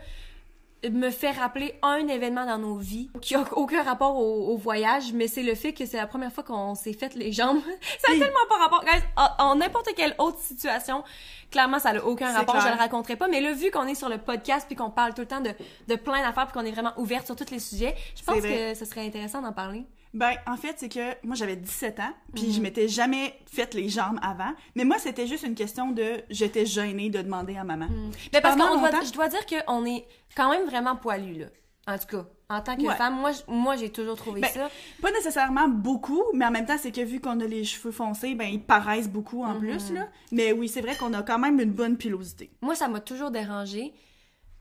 me 0.88 1.10
fait 1.10 1.32
rappeler 1.32 1.78
un 1.82 2.08
événement 2.08 2.46
dans 2.46 2.58
nos 2.58 2.78
vies 2.78 3.10
qui 3.22 3.36
a 3.36 3.44
aucun 3.54 3.84
rapport 3.84 4.16
au, 4.16 4.54
au 4.54 4.58
voyage, 4.58 5.12
mais 5.14 5.28
c'est 5.28 5.44
le 5.44 5.56
fait 5.56 5.74
que 5.74 5.86
c'est 5.86 5.98
la 5.98 6.08
première 6.08 6.32
fois 6.32 6.44
qu'on 6.44 6.76
s'est 6.76 6.94
fait 6.94 7.16
les 7.16 7.32
jambes. 7.32 7.60
ça 8.00 8.14
a 8.14 8.18
tellement 8.18 8.46
pas 8.48 8.58
rapport. 8.58 8.84
Guys, 8.86 9.04
en, 9.18 9.44
en 9.44 9.56
n'importe 9.56 9.90
quelle 9.96 10.16
autre 10.18 10.40
situation, 10.40 11.04
clairement, 11.52 11.80
ça 11.80 11.94
n'a 11.94 12.06
aucun 12.06 12.32
rapport. 12.32 12.56
clair. 12.56 12.68
Je 12.68 12.74
le 12.74 12.78
raconterai 12.80 13.16
pas. 13.18 13.28
Mais 13.28 13.42
là, 13.42 13.52
vu 13.52 13.72
qu'on 13.72 13.88
est 13.88 13.96
sur 13.96 14.10
le 14.10 14.18
podcast 14.18 14.66
puis 14.68 14.76
qu'on 14.76 14.90
parle 14.90 15.14
tout 15.14 15.22
le 15.22 15.28
temps 15.28 15.42
de, 15.42 15.52
de 15.88 15.96
plein 15.96 16.22
d'affaires 16.22 16.48
puis 16.48 16.54
qu'on 16.54 16.66
est 16.66 16.72
vraiment 16.72 16.94
ouverte 16.98 17.26
sur 17.26 17.36
tous 17.36 17.52
les 17.52 17.60
sujets, 17.60 17.96
je 18.16 18.24
pense 18.24 18.42
que 18.42 18.74
ce 18.74 18.86
serait 18.86 19.06
intéressant 19.06 19.42
d'en 19.42 19.54
parler. 19.54 19.84
Ben, 20.14 20.32
en 20.48 20.58
fait, 20.58 20.76
c'est 20.78 20.90
que 20.90 21.26
moi 21.26 21.36
j'avais 21.36 21.56
17 21.56 22.00
ans, 22.00 22.14
puis 22.34 22.48
Mhm. 22.48 22.52
je 22.54 22.62
m'étais 22.62 22.88
jamais 22.88 23.40
fait 23.52 23.74
les 23.76 23.90
jambes 23.90 24.18
avant. 24.24 24.52
Mais 24.76 24.84
moi, 24.84 24.98
c'était 24.98 25.28
juste 25.28 25.44
une 25.44 25.54
question 25.56 25.92
de 25.92 26.22
j'étais 26.32 26.66
gênée 26.66 27.10
de 27.12 27.22
demander 27.22 27.56
à 27.58 27.64
maman. 27.64 27.88
Mais 28.34 28.42
parce 28.42 28.58
longtemps- 28.58 29.04
je 29.06 29.12
dois 29.14 29.28
dire 29.28 29.46
qu'on 29.46 29.86
est 29.86 30.06
quand 30.36 30.50
même 30.50 30.66
vraiment 30.66 30.96
poilu, 30.96 31.34
là. 31.36 31.46
En 31.88 31.98
tout 31.98 32.08
cas, 32.08 32.26
en 32.50 32.62
tant 32.62 32.76
que 32.76 32.84
Ouais. 32.84 32.96
femme, 32.96 33.16
moi, 33.20 33.32
moi 33.48 33.76
j'ai 33.76 33.92
toujours 33.92 34.16
trouvé 34.16 34.42
Ben, 34.42 34.50
ça. 34.52 34.70
Pas 35.02 35.12
nécessairement 35.12 35.68
beaucoup, 35.68 36.24
mais 36.34 36.46
en 36.46 36.52
même 36.52 36.66
temps, 36.66 36.78
c'est 36.80 36.92
que 36.92 37.02
vu 37.02 37.20
qu'on 37.20 37.40
a 37.40 37.46
les 37.46 37.64
cheveux 37.64 37.92
foncés, 37.92 38.34
ben 38.36 38.46
ils 38.46 38.62
paraissent 38.64 39.10
beaucoup 39.10 39.44
Mhm. 39.44 39.50
en 39.52 39.60
plus, 39.60 39.92
là. 39.92 40.08
Mais 40.32 40.52
oui, 40.52 40.68
c'est 40.68 40.82
vrai 40.82 40.96
qu'on 40.96 41.14
a 41.14 41.22
quand 41.24 41.40
même 41.40 41.60
une 41.60 41.72
bonne 41.72 41.98
pilosité. 41.98 42.52
Moi, 42.62 42.74
ça 42.76 42.88
m'a 42.88 43.00
toujours 43.00 43.30
dérangé. 43.32 43.94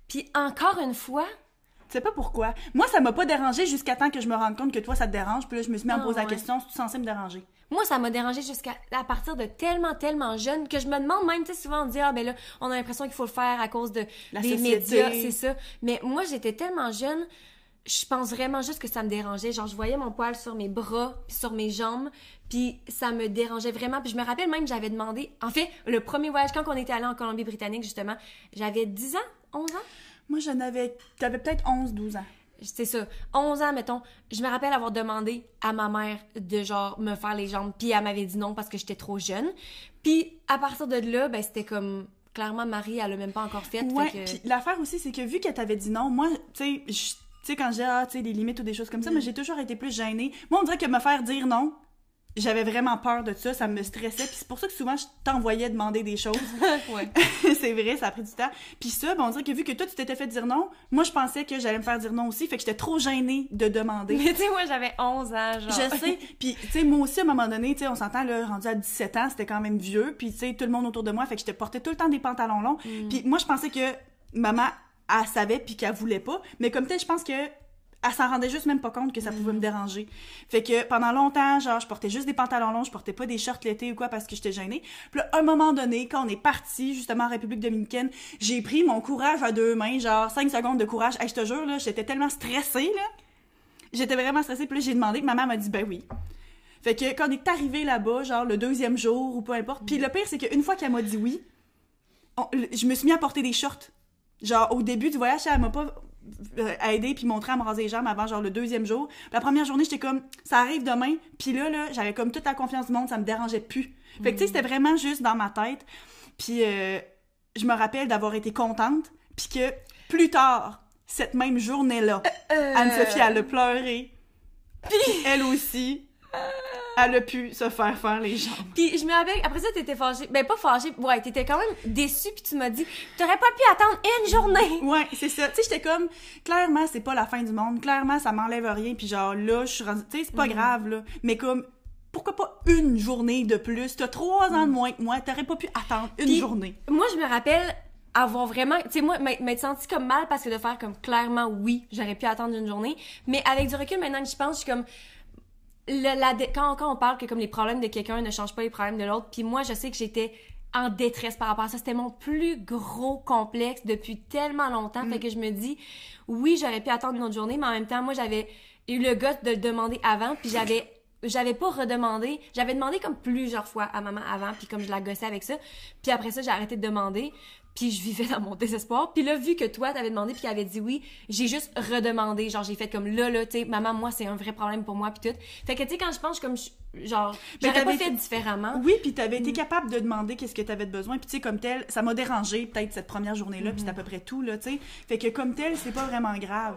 Puis 0.09 0.31
encore 0.35 0.79
une 0.79 0.95
fois, 0.95 1.27
Tu 1.89 1.93
sais 1.95 2.01
pas 2.03 2.13
pourquoi. 2.13 2.55
Moi, 2.75 2.87
ça 2.89 3.01
m'a 3.01 3.13
pas 3.13 3.25
dérangé 3.25 3.65
jusqu'à 3.67 3.97
temps 3.97 4.11
que 4.11 4.21
je 4.21 4.29
me 4.29 4.35
rende 4.37 4.57
compte 4.59 4.73
que 4.73 4.79
toi, 4.79 4.95
ça 4.95 5.07
te 5.07 5.13
dérange. 5.13 5.49
Puis 5.49 5.57
là, 5.57 5.63
je 5.63 5.71
me 5.71 5.79
suis 5.79 5.87
mis 5.87 5.93
à 5.93 5.97
me 5.97 6.03
Ah, 6.03 6.05
poser 6.05 6.21
la 6.21 6.27
question, 6.27 6.61
c'est 6.69 6.77
censé 6.77 6.99
me 6.99 7.05
déranger? 7.05 7.43
moi, 7.71 7.85
ça 7.85 7.99
m'a 7.99 8.09
dérangé 8.11 8.41
jusqu'à 8.43 8.73
à 8.93 9.05
partir 9.05 9.37
de 9.37 9.45
tellement, 9.45 9.95
tellement 9.95 10.37
jeune 10.39 10.69
que 10.69 10.79
je 10.79 10.87
me 10.87 10.99
demande 10.99 11.27
même, 11.27 11.45
tu 11.45 11.53
sais, 11.55 11.61
souvent 11.63 11.83
on 11.83 11.87
dit, 11.87 12.01
ah 12.01 12.13
ben 12.13 12.25
là, 12.25 12.35
on 12.63 12.71
a 12.71 12.77
l'impression 12.77 13.05
qu'il 13.05 13.13
faut 13.15 13.25
le 13.27 13.31
faire 13.31 13.61
à 13.61 13.69
cause 13.69 13.93
de, 13.93 14.05
La 14.33 14.41
des 14.41 14.57
société. 14.57 14.71
médias, 14.77 15.11
c'est 15.13 15.31
ça. 15.31 15.55
Mais 15.83 16.01
moi, 16.03 16.25
j'étais 16.25 16.55
tellement 16.55 16.93
jeune, 16.93 17.27
je 17.87 18.05
pense 18.07 18.31
vraiment 18.31 18.63
juste 18.63 18.79
que 18.81 18.89
ça 18.89 19.03
me 19.03 19.09
dérangeait. 19.09 19.53
Genre, 19.53 19.67
je 19.67 19.77
voyais 19.77 19.97
mon 19.99 20.11
poil 20.11 20.35
sur 20.35 20.55
mes 20.55 20.69
bras, 20.69 21.15
puis 21.27 21.37
sur 21.37 21.53
mes 21.53 21.69
jambes, 21.71 22.09
puis 22.51 22.81
ça 22.89 23.13
me 23.13 23.29
dérangeait 23.29 23.73
vraiment. 23.73 24.01
Puis 24.03 24.13
je 24.13 24.17
me 24.17 24.25
rappelle 24.25 24.49
même, 24.51 24.67
j'avais 24.67 24.89
demandé, 24.91 25.31
en 25.43 25.51
fait, 25.51 25.69
le 25.87 26.01
premier 26.01 26.31
voyage, 26.31 26.53
quand 26.53 26.65
on 26.69 26.77
était 26.77 26.93
allé 26.95 27.05
en 27.07 27.15
Colombie-Britannique, 27.15 27.83
justement, 27.83 28.17
j'avais 28.55 28.87
10 28.87 29.17
ans, 29.17 29.19
11 29.55 29.71
ans? 29.73 29.79
Moi, 30.29 30.41
j'en 30.41 30.59
avais. 30.61 30.95
T'avais 31.19 31.39
peut-être 31.39 31.65
11, 31.69 31.93
12 31.95 32.17
ans. 32.17 32.25
c'est 32.63 32.85
ça, 32.85 33.07
11 33.35 33.63
ans, 33.63 33.73
mettons, 33.73 34.03
je 34.33 34.43
me 34.43 34.49
rappelle 34.49 34.73
avoir 34.73 34.91
demandé 34.91 35.45
à 35.61 35.73
ma 35.73 35.89
mère 35.89 36.19
de, 36.39 36.63
genre, 36.65 36.99
me 36.99 37.15
faire 37.15 37.35
les 37.37 37.47
jambes, 37.47 37.73
puis 37.79 37.93
elle 37.93 38.03
m'avait 38.03 38.25
dit 38.27 38.37
non 38.37 38.53
parce 38.55 38.69
que 38.69 38.77
j'étais 38.79 38.97
trop 38.97 39.19
jeune. 39.19 39.47
Puis, 40.03 40.33
à 40.49 40.59
partir 40.59 40.87
de 40.89 40.97
là, 40.97 41.29
ben, 41.29 41.41
c'était 41.43 41.63
comme, 41.65 42.07
clairement, 42.35 42.67
Marie, 42.67 42.99
elle 42.99 43.11
l'a 43.13 43.17
même 43.17 43.33
pas 43.33 43.43
encore 43.45 43.65
fait. 43.65 43.79
fait 43.79 43.93
Ouais, 43.93 44.11
que- 44.11 44.25
puis 44.25 44.41
l'affaire 44.45 44.79
aussi, 44.81 44.99
c'est 44.99 45.13
que 45.13 45.23
vu 45.23 45.39
qu'elle 45.41 45.55
t'avait 45.55 45.77
dit 45.77 45.91
non, 45.91 46.11
moi, 46.11 46.29
tu 46.53 46.83
sais, 47.45 47.57
quand 47.57 47.71
j'ai, 47.73 47.85
ah, 47.85 48.07
des 48.13 48.21
limites 48.33 48.59
ou 48.61 48.65
des 48.65 48.75
choses 48.75 48.91
comme 48.91 49.03
ça, 49.05 49.11
Mm. 49.11 49.15
mais 49.15 49.21
j'ai 49.21 49.35
toujours 49.35 49.59
été 49.61 49.77
plus 49.77 49.95
gênée. 49.95 50.33
Moi, 50.51 50.59
on 50.61 50.65
dirait 50.65 50.79
que 50.79 50.87
me 50.87 50.99
faire 50.99 51.23
dire 51.23 51.47
non, 51.47 51.73
j'avais 52.41 52.65
vraiment 52.65 52.97
peur 52.99 53.25
de 53.25 53.35
ça, 53.35 53.55
ça 53.55 53.69
me 53.69 53.83
stressait, 53.83 54.27
puis 54.27 54.35
c'est 54.35 54.49
pour 54.49 54.59
ça 54.59 54.67
que 54.67 54.73
souvent, 54.73 54.97
je 54.97 55.05
t'envoyais 55.25 55.71
demander 55.71 56.03
des 56.03 56.17
choses. 56.17 56.37
c'est 57.61 57.73
vrai, 57.73 57.97
ça 57.97 58.09
a 58.09 58.11
pris 58.11 58.23
du 58.23 58.33
temps. 58.33 58.51
Puis 58.81 58.91
ça, 58.91 59.15
ben, 59.15 59.25
on 59.25 59.31
dirait 59.31 59.45
que 59.45 59.53
vu 59.53 59.65
que 59.65 59.73
toi, 59.73 59.87
tu 59.87 59.95
t'étais 59.95 60.17
fait 60.17 60.27
dire 60.27 60.47
non, 60.47 60.69
moi, 60.91 61.05
je 61.05 61.13
pensais 61.13 61.45
que 61.45 61.59
j'allais 61.59 61.79
me 61.79 61.83
faire 61.83 61.99
dire 61.99 62.13
non 62.13 62.29
aussi, 62.29 62.47
fait 62.47 62.57
que 62.57 62.63
j'étais 62.63 62.75
trop 62.77 62.99
gênée 62.99 63.49
de 63.51 63.69
demander. 63.69 64.17
Mais 64.17 64.33
tu 64.33 64.43
sais, 64.43 64.49
moi, 64.49 64.65
j'avais 64.67 64.93
11 64.99 65.33
ans, 65.33 65.61
genre. 65.61 65.71
Je 65.71 65.97
sais. 65.99 66.19
Puis, 66.39 66.57
tu 66.61 66.69
sais, 66.69 66.85
moi 66.85 67.01
aussi, 67.01 67.21
à 67.21 67.23
un 67.23 67.27
moment 67.27 67.49
donné, 67.49 67.75
tu 67.75 67.81
sais, 67.81 67.89
on 67.89 67.95
s'entend, 67.95 68.25
là, 68.25 68.47
rendu 68.47 68.67
à 68.67 68.75
17 68.75 69.17
ans, 69.17 69.29
c'était 69.31 69.47
quand 69.47 69.61
même 69.61 69.79
vieux. 69.79 70.15
Puis, 70.19 70.33
tu 70.33 70.39
sais, 70.39 70.55
tout 70.55 70.65
le 70.65 70.71
monde 70.71 70.87
autour 70.87 71.03
de 71.03 71.11
moi, 71.11 71.27
fait 71.27 71.35
que 71.35 71.41
je 71.41 71.47
te 71.47 71.53
portais 71.53 71.81
tout 71.81 71.91
le 71.91 71.97
temps 71.97 72.09
des 72.09 72.19
pantalons 72.19 72.61
longs. 72.61 72.79
Mm. 72.85 73.09
Puis, 73.09 73.23
moi, 73.25 73.39
je 73.39 73.47
pensais 73.47 73.71
que 73.71 73.95
maman, 74.33 74.67
elle 75.09 75.27
savait 75.27 75.59
puis 75.59 75.77
qu'elle 75.77 75.95
voulait 75.95 76.21
pas. 76.21 76.41
Mais 76.61 76.71
comme 76.71 76.87
tel, 76.87 77.01
je 77.01 77.07
pense 77.07 77.25
que 77.25 77.33
elle 78.07 78.13
s'en 78.13 78.29
rendait 78.29 78.49
juste 78.49 78.67
même 78.67 78.81
pas 78.81 78.91
compte 78.91 79.13
que 79.13 79.21
ça 79.21 79.33
pouvait 79.33 79.53
Mm. 79.53 79.57
me 79.57 79.61
déranger. 79.61 80.09
Fait 80.49 80.63
que 80.63 80.85
pendant 80.85 81.11
longtemps, 81.13 81.59
genre, 81.59 81.81
je 81.81 81.87
portais 81.87 82.09
juste 82.09 82.27
des 82.27 82.33
pantalons 82.33 82.71
longs, 82.71 82.85
je 82.85 82.91
portais 82.93 83.13
pas 83.13 83.27
des 83.27 83.39
shorts 83.39 83.59
l'été 83.65 83.91
ou 83.91 83.95
quoi 83.97 84.09
parce 84.09 84.27
que 84.27 84.37
j'étais 84.37 84.53
gênée. 84.53 84.83
Puis 85.11 85.19
là, 85.21 85.29
à 85.33 85.39
un 85.39 85.43
moment 85.43 85.73
donné, 85.73 86.07
quand 86.07 86.25
on 86.25 86.29
est 86.29 86.37
parti 86.37 86.95
justement 86.95 87.25
en 87.25 87.29
République 87.29 87.61
dominicaine, 87.61 88.11
j'ai 88.41 88.63
pris 88.63 88.85
mon 88.85 89.01
courage 89.01 89.43
à 89.43 89.51
deux 89.53 89.75
mains, 89.75 89.99
genre 89.99 90.31
5 90.31 90.49
secondes 90.51 90.79
de 90.79 90.85
courage. 90.85 91.15
Hey, 91.21 91.29
je 91.29 91.35
te 91.35 91.45
jure, 91.45 91.67
là, 91.67 91.79
j'étais 91.79 92.05
tellement 92.05 92.29
stressée, 92.31 92.91
là. 92.95 93.03
J'étais 93.93 94.15
vraiment 94.15 94.43
stressée, 94.43 94.67
puis 94.67 94.79
là, 94.79 94.85
j'ai 94.85 94.95
demandé, 94.95 95.21
maman 95.23 95.47
m'a 95.47 95.57
dit, 95.57 95.71
ben 95.71 95.85
oui. 95.89 96.05
Fait 96.83 96.95
que 96.95 97.05
quand 97.17 97.27
on 97.29 97.33
est 97.33 97.49
arrivé 97.49 97.83
là-bas, 97.83 98.23
genre 98.23 98.45
le 98.45 98.57
deuxième 98.57 98.97
jour 98.97 99.35
ou 99.35 99.43
peu 99.43 99.53
importe, 99.55 99.83
puis 99.85 99.99
le 99.99 100.09
pire, 100.09 100.23
c'est 100.27 100.39
qu'une 100.39 100.63
fois 100.63 100.77
qu'elle 100.77 100.93
m'a 100.93 101.03
dit 101.03 101.17
oui, 101.17 101.41
on- 102.37 102.47
je 102.73 102.87
me 102.87 102.95
suis 102.95 103.07
mis 103.07 103.13
à 103.13 103.19
porter 103.19 103.43
des 103.43 103.53
shorts. 103.53 103.89
Genre, 104.43 104.69
au 104.73 104.83
début 104.83 105.11
du 105.11 105.17
voyage, 105.17 105.41
elle 105.53 105.61
m'a 105.61 105.71
pas 105.71 105.93
euh, 106.59 106.75
aidé 106.91 107.15
puis 107.15 107.27
montré 107.27 107.53
à 107.53 107.57
me 107.57 107.63
raser 107.63 107.83
les 107.83 107.89
jambes 107.89 108.07
avant 108.07 108.27
genre 108.27 108.41
le 108.41 108.51
deuxième 108.51 108.87
jour. 108.87 109.09
Puis 109.09 109.29
la 109.33 109.41
première 109.41 109.65
journée, 109.65 109.85
j'étais 109.85 109.99
comme 109.99 110.23
ça 110.45 110.59
arrive 110.61 110.83
demain. 110.85 111.15
Puis 111.39 111.53
là 111.53 111.69
là, 111.71 111.93
j'avais 111.93 112.15
comme 112.15 112.31
toute 112.33 112.45
la 112.45 112.55
confiance 112.55 112.87
du 112.87 112.93
monde, 112.93 113.09
ça 113.09 113.19
me 113.19 113.25
dérangeait 113.25 113.61
plus. 113.61 113.95
Fait 114.23 114.33
que 114.33 114.39
tu 114.39 114.39
sais, 114.39 114.47
c'était 114.49 114.63
vraiment 114.63 114.97
juste 114.97 115.23
dans 115.23 115.35
ma 115.35 115.51
tête. 115.51 115.85
Puis 116.39 116.65
euh, 116.65 116.99
je 117.57 117.65
me 117.67 117.75
rappelle 117.75 118.09
d'avoir 118.09 118.35
été 118.35 118.53
contente 118.53 119.11
puis 119.37 119.49
que 119.49 119.73
Plus 120.09 120.31
tard, 120.31 120.83
cette 121.07 121.35
même 121.35 121.59
journée-là, 121.59 122.23
Euh, 122.53 122.75
Anne-Sophie, 122.77 123.21
elle 123.21 123.39
a 123.39 123.43
pleuré. 123.43 124.13
Puis 124.89 125.13
elle 125.27 125.43
aussi, 125.43 126.09
elle 127.05 127.15
a 127.17 127.21
pu 127.21 127.53
se 127.55 127.69
faire 127.71 127.97
faire 127.99 128.21
les 128.21 128.37
jambes. 128.37 128.55
Puis 128.75 128.99
je 128.99 129.05
me 129.05 129.13
rappelle, 129.13 129.41
après 129.45 129.61
ça, 129.61 129.69
t'étais 129.75 129.97
fâchée. 129.97 130.27
Ben, 130.31 130.45
pas 130.47 130.57
fâchée, 130.57 130.93
ouais, 130.99 131.21
t'étais 131.21 131.45
quand 131.45 131.59
même 131.59 131.69
déçue, 131.95 132.29
puis 132.35 132.43
tu 132.43 132.57
m'as 132.57 132.71
dit, 132.71 132.87
t'aurais 133.17 133.37
pas 133.39 133.47
pu 133.57 133.63
attendre 133.73 134.01
une 134.21 134.31
journée. 134.31 134.81
Ouais, 134.83 135.07
c'est 135.15 135.29
ça. 135.29 135.49
Tu 135.49 135.57
sais, 135.57 135.63
j'étais 135.65 135.81
comme, 135.81 136.09
clairement, 136.45 136.87
c'est 136.91 137.01
pas 137.01 137.15
la 137.15 137.27
fin 137.27 137.43
du 137.43 137.53
monde. 137.53 137.81
Clairement, 137.81 138.19
ça 138.19 138.33
m'enlève 138.33 138.67
rien. 138.67 138.95
Puis 138.95 139.07
genre, 139.09 139.35
là, 139.35 139.65
je 139.65 139.73
suis 139.73 139.85
rendue... 139.85 140.03
Tu 140.11 140.19
sais, 140.19 140.25
c'est 140.25 140.35
pas 140.37 140.47
Mm. 140.47 140.53
grave, 140.53 140.89
là. 140.89 141.03
Mais 141.23 141.37
comme, 141.37 141.65
pourquoi 142.13 142.35
pas 142.35 142.61
une 142.67 142.99
journée 142.99 143.45
de 143.45 143.57
plus? 143.57 143.97
T'as 143.97 144.09
trois 144.09 144.51
ans 144.51 144.67
de 144.67 144.73
moins 144.73 144.93
que 144.93 145.03
moi. 145.03 145.21
T'aurais 145.21 145.45
pas 145.45 145.57
pu 145.57 145.67
attendre 145.69 146.09
une 146.19 146.31
Mm. 146.37 146.41
Journée. 146.41 146.75
Moi, 146.89 147.07
je 147.13 147.19
me 147.19 147.29
rappelle 147.29 147.75
avoir 148.15 148.47
vraiment, 148.47 148.77
tu 148.85 148.91
sais, 148.91 149.01
moi, 149.03 149.19
m'être 149.19 149.41
m'être 149.41 149.61
sentie 149.61 149.87
comme 149.87 150.07
mal 150.07 150.27
parce 150.29 150.43
que 150.43 150.49
de 150.49 150.59
faire 150.59 150.79
comme 150.79 150.97
clairement, 150.97 151.47
oui, 151.47 151.87
j'aurais 151.93 152.15
pu 152.17 152.27
attendre 152.27 152.57
une 152.57 152.67
journée. 152.67 152.97
Mais 153.27 153.43
avec 153.49 153.69
du 153.69 153.77
recul, 153.77 154.01
maintenant 154.01 154.23
que 154.23 154.29
je 154.29 154.35
pense, 154.37 154.57
je 154.59 154.63
suis 154.65 154.73
comme, 154.73 154.85
le- 155.89 156.19
la 156.21 156.35
dé- 156.35 156.51
quand, 156.55 156.77
quand 156.77 156.93
on 156.93 156.97
parle 156.97 157.19
que 157.19 157.27
comme 157.27 157.39
les 157.39 157.49
problèmes 157.49 157.81
de 157.81 157.87
quelqu'un 157.89 158.21
ne 158.21 158.31
changent 158.31 158.55
pas 158.55 158.63
les 158.63 158.71
problèmes 158.71 158.99
de 158.99 159.05
l'autre, 159.05 159.27
puis 159.33 159.43
moi, 159.43 159.63
je 159.63 159.73
sais 159.75 159.91
que 159.91 159.97
j'étais 159.97 160.33
en 160.75 160.91
détresse 160.91 161.37
par 161.37 161.49
rapport 161.49 161.65
à 161.65 161.69
ça. 161.69 161.79
C'était 161.79 161.95
mon 161.95 162.11
plus 162.11 162.59
gros 162.63 163.19
complexe 163.19 163.83
depuis 163.87 164.21
tellement 164.21 164.69
longtemps. 164.69 165.05
Mm. 165.05 165.13
Fait 165.13 165.19
que 165.19 165.29
je 165.31 165.39
me 165.39 165.51
dis, 165.51 165.79
oui, 166.29 166.59
j'aurais 166.61 166.81
pu 166.83 166.91
attendre 166.91 167.17
une 167.17 167.23
autre 167.23 167.35
journée, 167.35 167.57
mais 167.57 167.67
en 167.67 167.71
même 167.73 167.87
temps, 167.87 168.03
moi, 168.03 168.13
j'avais 168.15 168.47
eu 168.87 168.99
le 168.99 169.15
goût 169.15 169.27
de 169.43 169.51
le 169.51 169.57
demander 169.57 169.99
avant, 170.03 170.35
puis 170.37 170.51
j'avais 170.51 170.91
j'avais 171.25 171.55
pas 171.55 171.71
redemandé. 171.71 172.39
J'avais 172.55 172.75
demandé 172.75 173.01
comme 173.01 173.17
plusieurs 173.17 173.67
fois 173.67 173.85
à 173.85 174.01
maman 174.01 174.21
avant, 174.33 174.53
puis 174.57 174.69
comme 174.69 174.81
je 174.81 174.89
la 174.89 175.01
gossais 175.01 175.27
avec 175.27 175.43
ça. 175.43 175.55
Puis 176.01 176.13
après 176.13 176.31
ça, 176.31 176.43
j'ai 176.43 176.51
arrêté 176.51 176.77
de 176.77 176.83
demander. 176.87 177.33
Puis 177.79 177.93
je 177.93 178.03
vivais 178.03 178.25
dans 178.25 178.41
mon 178.41 178.57
désespoir. 178.57 179.13
Puis 179.13 179.23
là, 179.23 179.37
vu 179.37 179.55
que 179.55 179.65
toi, 179.65 179.93
t'avais 179.93 180.11
demandé 180.11 180.33
puis 180.33 180.43
qu'elle 180.43 180.51
avait 180.51 180.65
dit 180.65 180.81
oui, 180.81 181.01
j'ai 181.29 181.47
juste 181.47 181.71
redemandé. 181.79 182.51
Genre, 182.51 182.65
j'ai 182.65 182.75
fait 182.75 182.89
comme 182.89 183.07
là, 183.07 183.31
là, 183.31 183.47
tu 183.47 183.61
sais, 183.61 183.65
maman, 183.65 183.95
moi, 183.95 184.11
c'est 184.11 184.27
un 184.27 184.35
vrai 184.35 184.51
problème 184.53 184.83
pour 184.83 184.97
moi, 184.97 185.13
puis 185.13 185.31
tout. 185.31 185.39
Fait 185.65 185.77
que, 185.77 185.85
tu 185.85 185.91
sais, 185.91 185.97
quand 185.99 186.11
je 186.11 186.19
pense, 186.19 186.41
comme, 186.41 186.57
je- 186.57 186.71
genre, 187.07 187.37
Mais 187.63 187.69
j'aurais 187.69 187.85
pas 187.85 187.93
t'avais 187.93 187.97
fait 188.05 188.11
différemment. 188.11 188.81
Oui, 188.85 188.95
puis 189.01 189.15
t'avais 189.15 189.39
Mm. 189.39 189.43
été 189.43 189.53
capable 189.53 189.91
de 189.93 190.01
demander 190.01 190.35
qu'est-ce 190.35 190.57
que 190.57 190.63
t'avais 190.63 190.87
de 190.87 190.91
besoin. 190.91 191.19
Puis 191.19 191.27
tu 191.27 191.37
sais, 191.37 191.41
comme 191.41 191.61
tel, 191.61 191.85
ça 191.89 192.03
m'a 192.03 192.15
dérangé 192.15 192.67
peut-être 192.67 192.93
cette 192.93 193.07
première 193.07 193.37
journée-là, 193.37 193.71
puis 193.71 193.83
c'est 193.83 193.89
à 193.89 193.93
Mm-hmm. 193.93 193.95
peu 193.95 194.03
près 194.03 194.19
tout, 194.21 194.43
là, 194.43 194.59
tu 194.59 194.71
sais. 194.73 194.79
Fait 195.07 195.19
que 195.19 195.29
comme 195.29 195.55
tel, 195.55 195.77
c'est 195.77 195.93
pas 195.93 196.03
vraiment 196.05 196.37
grave. 196.37 196.75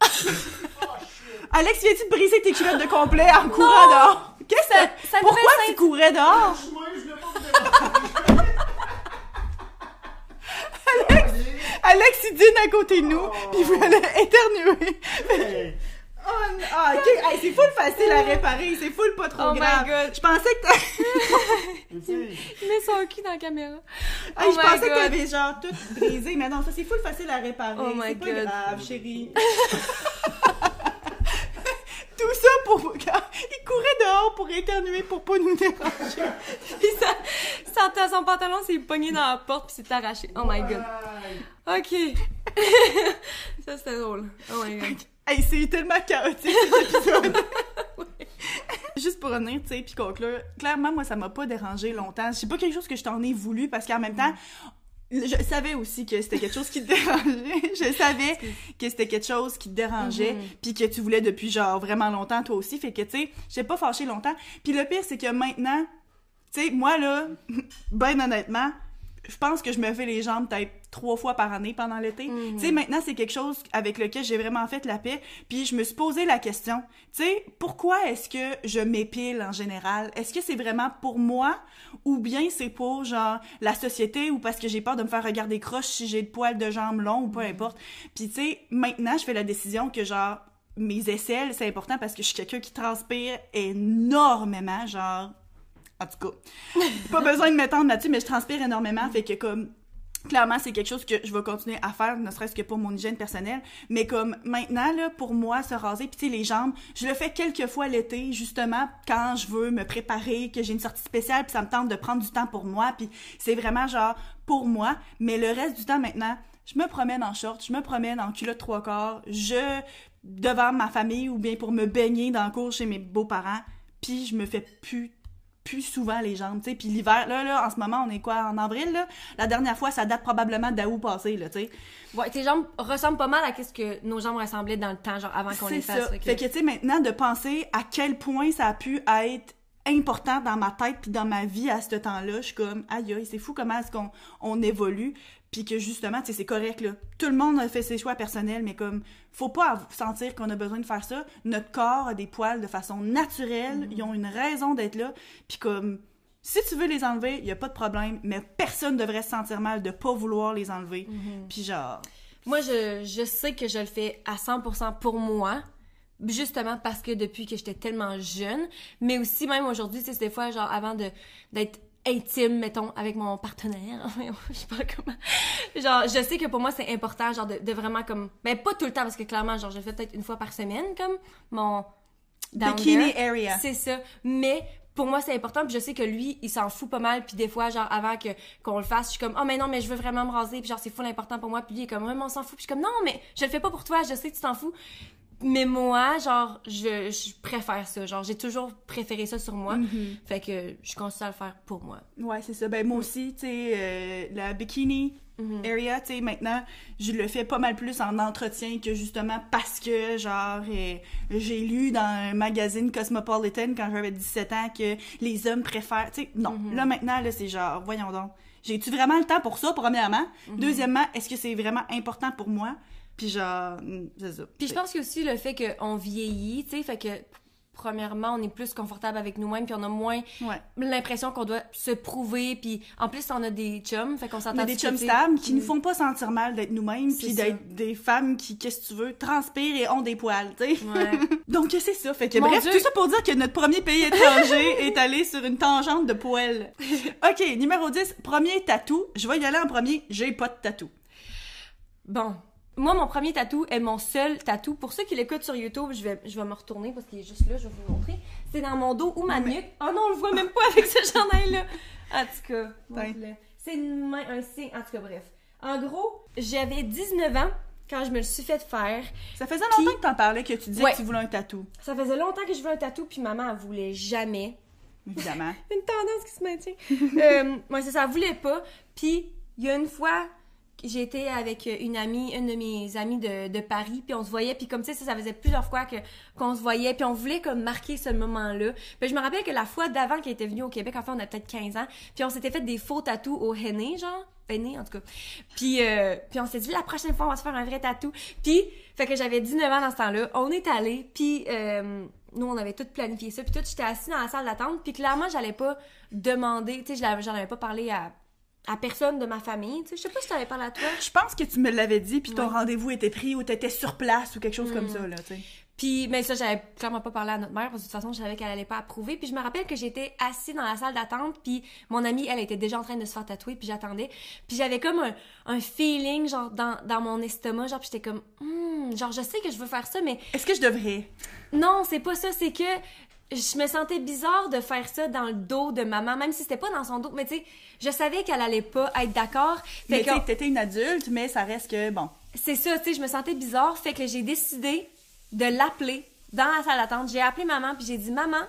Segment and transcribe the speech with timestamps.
[1.50, 4.36] Alex, viens-tu de briser tes culottes de complet en courant dehors?
[4.46, 6.56] Qu'est-ce que Ça- ça Pourquoi tu courais dehors?
[11.08, 11.52] Déranger.
[11.82, 15.00] Alex, il dîne à côté de nous, puis il voulait éternuer.
[15.30, 15.74] Hey.
[16.26, 16.30] Oh,
[16.74, 16.94] ah.
[16.94, 19.84] Hey, c'est full facile à réparer, c'est full pas trop Oh my grave.
[19.86, 20.14] God.
[20.14, 21.90] Je pensais que t'as-
[22.62, 23.74] Il met son cul dans la caméra.
[24.28, 24.94] Hey, Oh je my pensais que God.
[25.02, 25.68] t'avais genre tout
[26.00, 27.74] brisé, mais non, ça c'est full facile à réparer.
[27.78, 28.44] Oh my c'est pas God.
[28.46, 29.32] grave, chérie.
[32.24, 32.94] tout ça pour.
[32.96, 35.82] Il courait dehors pour éternuer pour pas nous déranger.
[36.78, 40.30] Puis ça, ça, son pantalon s'est pogné dans la porte puis s'est arraché.
[40.36, 40.84] Oh my god.
[41.66, 41.94] Ok.
[43.64, 44.28] ça, c'était drôle.
[44.52, 44.98] Oh my god.
[45.26, 47.36] Hey, c'est tellement chaotique cet épisode.
[48.96, 52.32] Juste pour revenir, tu sais, puis conclure, clairement, moi, ça m'a pas dérangé longtemps.
[52.32, 54.32] C'est pas quelque chose que je t'en ai voulu parce qu'en même temps,
[55.14, 57.72] je savais aussi que c'était quelque chose qui te dérangeait.
[57.74, 58.36] Je savais
[58.78, 60.40] que c'était quelque chose qui te dérangeait, Mhm.
[60.62, 62.78] puis que tu voulais depuis genre vraiment longtemps toi aussi.
[62.78, 64.34] Fait que tu sais, j'étais pas fâchée longtemps.
[64.62, 65.84] Puis le pire, c'est que maintenant,
[66.52, 67.28] tu sais, moi là,
[67.92, 68.70] ben honnêtement,
[69.28, 72.28] je pense que je me fais les jambes peut-être trois fois par année pendant l'été.
[72.28, 72.54] Mhm.
[72.54, 75.20] Tu sais, maintenant, c'est quelque chose avec lequel j'ai vraiment fait la paix.
[75.48, 76.82] Puis je me suis posé la question,
[77.12, 80.12] tu sais, pourquoi est-ce que je m'épile en général?
[80.14, 81.58] Est-ce que c'est vraiment pour moi
[82.04, 85.24] ou bien c'est pour, genre, la société ou parce que j'ai peur de me faire
[85.24, 87.76] regarder croche si j'ai le poil de jambes long ou peu importe?
[88.14, 90.38] Puis tu sais, maintenant, je fais la décision que, genre,
[90.76, 95.32] mes aisselles, c'est important parce que je suis quelqu'un qui transpire énormément, genre...
[96.00, 96.80] En tout cas,
[97.10, 99.70] pas besoin de m'étendre là-dessus, mais je transpire énormément, fait que comme
[100.28, 102.92] clairement c'est quelque chose que je vais continuer à faire, ne serait-ce que pour mon
[102.92, 107.14] hygiène personnelle, mais comme maintenant là pour moi se raser, puis les jambes, je le
[107.14, 111.44] fais quelques fois l'été justement quand je veux me préparer, que j'ai une sortie spéciale,
[111.44, 113.08] puis ça me tente de prendre du temps pour moi, puis
[113.38, 114.14] c'est vraiment genre
[114.46, 117.80] pour moi, mais le reste du temps maintenant, je me promène en short, je me
[117.82, 119.80] promène en culotte trois quarts, je
[120.22, 123.60] devant ma famille ou bien pour me baigner dans le cours chez mes beaux-parents,
[124.00, 125.12] puis je me fais plus
[125.64, 126.76] plus souvent les jambes, tu sais.
[126.76, 129.08] Puis l'hiver, là, là, en ce moment, on est quoi, en avril, là?
[129.38, 131.70] La dernière fois, ça date probablement d'août passé, là, tu sais.
[132.14, 135.18] Ouais, tes jambes ressemblent pas mal à ce que nos jambes ressemblaient dans le temps,
[135.18, 136.04] genre avant qu'on les fasse.
[136.04, 136.10] ça.
[136.10, 139.00] fait que- Fait que, tu sais, maintenant, de penser à quel point ça a pu
[139.06, 139.54] être
[139.86, 143.12] important dans ma tête puis dans ma vie à ce temps-là, je suis comme, aïe,
[143.12, 144.10] aïe, c'est fou comment est-ce qu'on
[144.40, 145.12] on évolue
[145.54, 146.96] puis que justement, tu sais, c'est correct, là.
[147.16, 150.56] Tout le monde a fait ses choix personnels, mais comme, faut pas sentir qu'on a
[150.56, 151.24] besoin de faire ça.
[151.44, 155.14] Notre corps a des poils de façon naturelle, ils ont une raison d'être là,
[155.46, 156.00] puis comme,
[156.42, 159.28] si tu veux les enlever, il y a pas de problème, mais personne devrait se
[159.30, 161.06] sentir mal de pas vouloir les enlever.
[161.48, 162.02] Puis genre,
[162.46, 165.62] Moi, je, je sais que je le fais à 100% pour moi.
[166.26, 168.68] Justement parce que depuis que j'étais tellement jeune,
[169.00, 171.10] mais aussi même aujourd'hui, tu sais, c'est des fois, genre, avant de
[171.52, 174.06] d'être intime, mettons, avec mon partenaire,
[174.50, 175.16] je sais pas comment,
[175.76, 178.74] genre, je sais que pour moi, c'est important, genre, de, de vraiment comme, ben, pas
[178.74, 180.94] tout le temps, parce que clairement, genre, je le fais peut-être une fois par semaine,
[180.96, 181.16] comme,
[181.50, 181.84] mon
[182.54, 183.28] down bikini there.
[183.28, 183.58] area.
[183.58, 184.00] C'est ça.
[184.22, 184.62] Mais
[184.94, 185.64] pour moi, c'est important.
[185.64, 187.24] Puis je sais que lui, il s'en fout pas mal.
[187.24, 188.28] Puis des fois, genre, avant que
[188.62, 190.60] qu'on le fasse, je suis comme, oh, mais non, mais je veux vraiment me raser.
[190.60, 191.62] Puis genre, c'est full important pour moi.
[191.62, 192.56] Puis lui, il est comme, ouais, mais on s'en fout.
[192.56, 194.02] Puis je suis comme, non, mais je le fais pas pour toi.
[194.08, 194.72] Je sais que tu t'en fous.
[195.42, 198.06] Mais moi, genre, je, je préfère ça.
[198.06, 199.76] Genre, j'ai toujours préféré ça sur moi.
[199.76, 200.16] Mhm.
[200.24, 202.00] Fait que je continue à le faire pour moi.
[202.18, 202.68] Ouais, c'est ça.
[202.68, 205.14] Ben moi aussi, tu sais, euh, la bikini
[205.64, 206.62] area, tu sais, maintenant,
[207.00, 210.94] je le fais pas mal plus en entretien que justement parce que, genre, euh,
[211.30, 216.22] j'ai lu dans un magazine Cosmopolitan quand j'avais 17 ans que les hommes préfèrent, tu
[216.22, 216.56] sais, non.
[216.72, 218.30] Là, maintenant, là, c'est genre, voyons donc.
[218.62, 220.26] J'ai-tu vraiment le temps pour ça, premièrement?
[220.56, 222.76] Deuxièmement, est-ce que c'est vraiment important pour moi?
[223.16, 224.42] Puis genre, mm, c'est ça.
[224.58, 227.08] Puis je pense que aussi le fait qu'on vieillit, tu sais, fait que
[227.74, 230.62] premièrement, on est plus confortable avec nous-mêmes, puis on a moins Ouais.
[230.76, 234.40] l'impression qu'on doit se prouver, puis en plus, on a des chums, fait qu'on On
[234.40, 237.74] s'entend a des chums stables qui nous font pas sentir mal d'être nous-mêmes, puis d'être
[237.74, 240.84] des femmes qui, qu'est-ce que tu veux, transpirent et ont des poils, tu sais.
[240.86, 241.10] Ouais.
[241.48, 242.14] Donc c'est ça.
[242.14, 242.70] Fait que Mon bref, Dieu.
[242.72, 246.12] tout ça pour dire que notre premier pays étranger est allé sur une tangente de
[246.12, 246.72] poils.
[247.28, 249.04] OK, numéro 10, premier tatou.
[249.16, 250.88] Je vais y aller en premier, j'ai pas de tatou.
[252.06, 252.36] Bon.
[252.76, 254.74] Moi, mon premier tatou est mon seul tatou.
[254.74, 257.24] Pour ceux qui l'écoutent sur YouTube, je vais, je vais me retourner parce qu'il est
[257.24, 258.16] juste là, je vais vous montrer.
[258.52, 259.64] C'est dans mon dos ou ma nuque.
[259.80, 261.64] Oh non, on le voit même pas avec ce chandail-là.
[262.12, 262.70] En tout cas,
[263.58, 264.70] c'est une main, un signe.
[264.74, 265.22] En tout cas, bref.
[265.62, 267.50] En gros, j'avais 19 ans
[267.88, 269.04] quand je me le suis fait faire.
[269.36, 270.92] Ça faisait longtemps que t'en parlais que tu disais Ouais.
[270.92, 271.64] que tu voulais un tatou.
[271.80, 274.58] Ça faisait longtemps que je voulais un tatou, puis maman, elle voulait jamais.
[275.06, 275.52] Évidemment.
[275.70, 276.72] Une tendance qui se maintient.
[277.22, 278.62] euh, moi, c'est ça, elle voulait pas.
[278.96, 280.26] Puis, il y a une fois,
[280.82, 284.54] été avec une amie, une de mes amies de, de Paris, puis on se voyait,
[284.54, 285.96] puis comme ça, ça faisait plusieurs fois que
[286.36, 288.72] qu'on se voyait, puis on voulait comme marquer ce moment-là.
[289.00, 291.10] Puis je me rappelle que la fois d'avant qu'elle était venue au Québec, en fait,
[291.10, 294.26] on a peut-être 15 ans, puis on s'était fait des faux tatous au henné, genre.
[294.46, 295.04] Henné, en tout cas.
[295.56, 297.80] Puis, euh, puis on s'est dit, la prochaine fois, on va se faire un vrai
[297.80, 298.12] tatou.
[298.42, 298.62] Puis,
[298.94, 300.28] fait que j'avais 19 ans dans ce temps-là.
[300.34, 302.04] On est allé, puis euh,
[302.34, 303.42] nous, on avait tout planifié ça.
[303.42, 305.78] Puis tout, j'étais assise dans la salle d'attente, puis clairement, j'allais pas
[306.12, 308.12] demander, tu sais, j'en avais pas parlé à,
[308.66, 309.82] à personne de ma famille.
[309.84, 310.88] Tu sais, je sais pas si t'avais parlé à toi.
[311.00, 312.52] Je pense que tu me l'avais dit, puis ton Ouais.
[312.54, 315.40] rendez-vous était pris ou t'étais sur place ou quelque chose comme ça, là, tu sais.
[315.76, 318.12] Puis, mais ça, j'avais clairement pas parlé à notre mère, parce que de toute façon,
[318.12, 319.16] je savais qu'elle allait pas approuver.
[319.16, 322.38] Puis je me rappelle que j'étais assise dans la salle d'attente, puis mon amie, elle
[322.38, 324.08] était déjà en train de se faire tatouer, puis j'attendais.
[324.46, 325.14] Puis j'avais comme un,
[325.46, 329.40] un feeling, genre, dans, dans mon estomac, genre, puis j'étais comme, Hmm, genre, je sais
[329.40, 331.08] que je veux faire ça, mais Est-ce que je devrais?
[331.52, 332.62] non, c'est pas ça, c'est que
[333.34, 336.56] je me sentais bizarre de faire ça dans le dos de maman, même si c'était
[336.56, 337.44] pas dans son dos, mais tu sais,
[337.80, 339.58] je savais qu'elle allait pas être d'accord.
[339.88, 342.08] Mais tu t'étais une adulte, mais ça reste que, bon.
[342.34, 344.88] c'est ça, tu sais, je me sentais bizarre, fait que j'ai décidé
[345.32, 347.10] de l'appeler dans la salle d'attente.
[347.10, 348.42] J'ai appelé maman, puis j'ai dit Maman,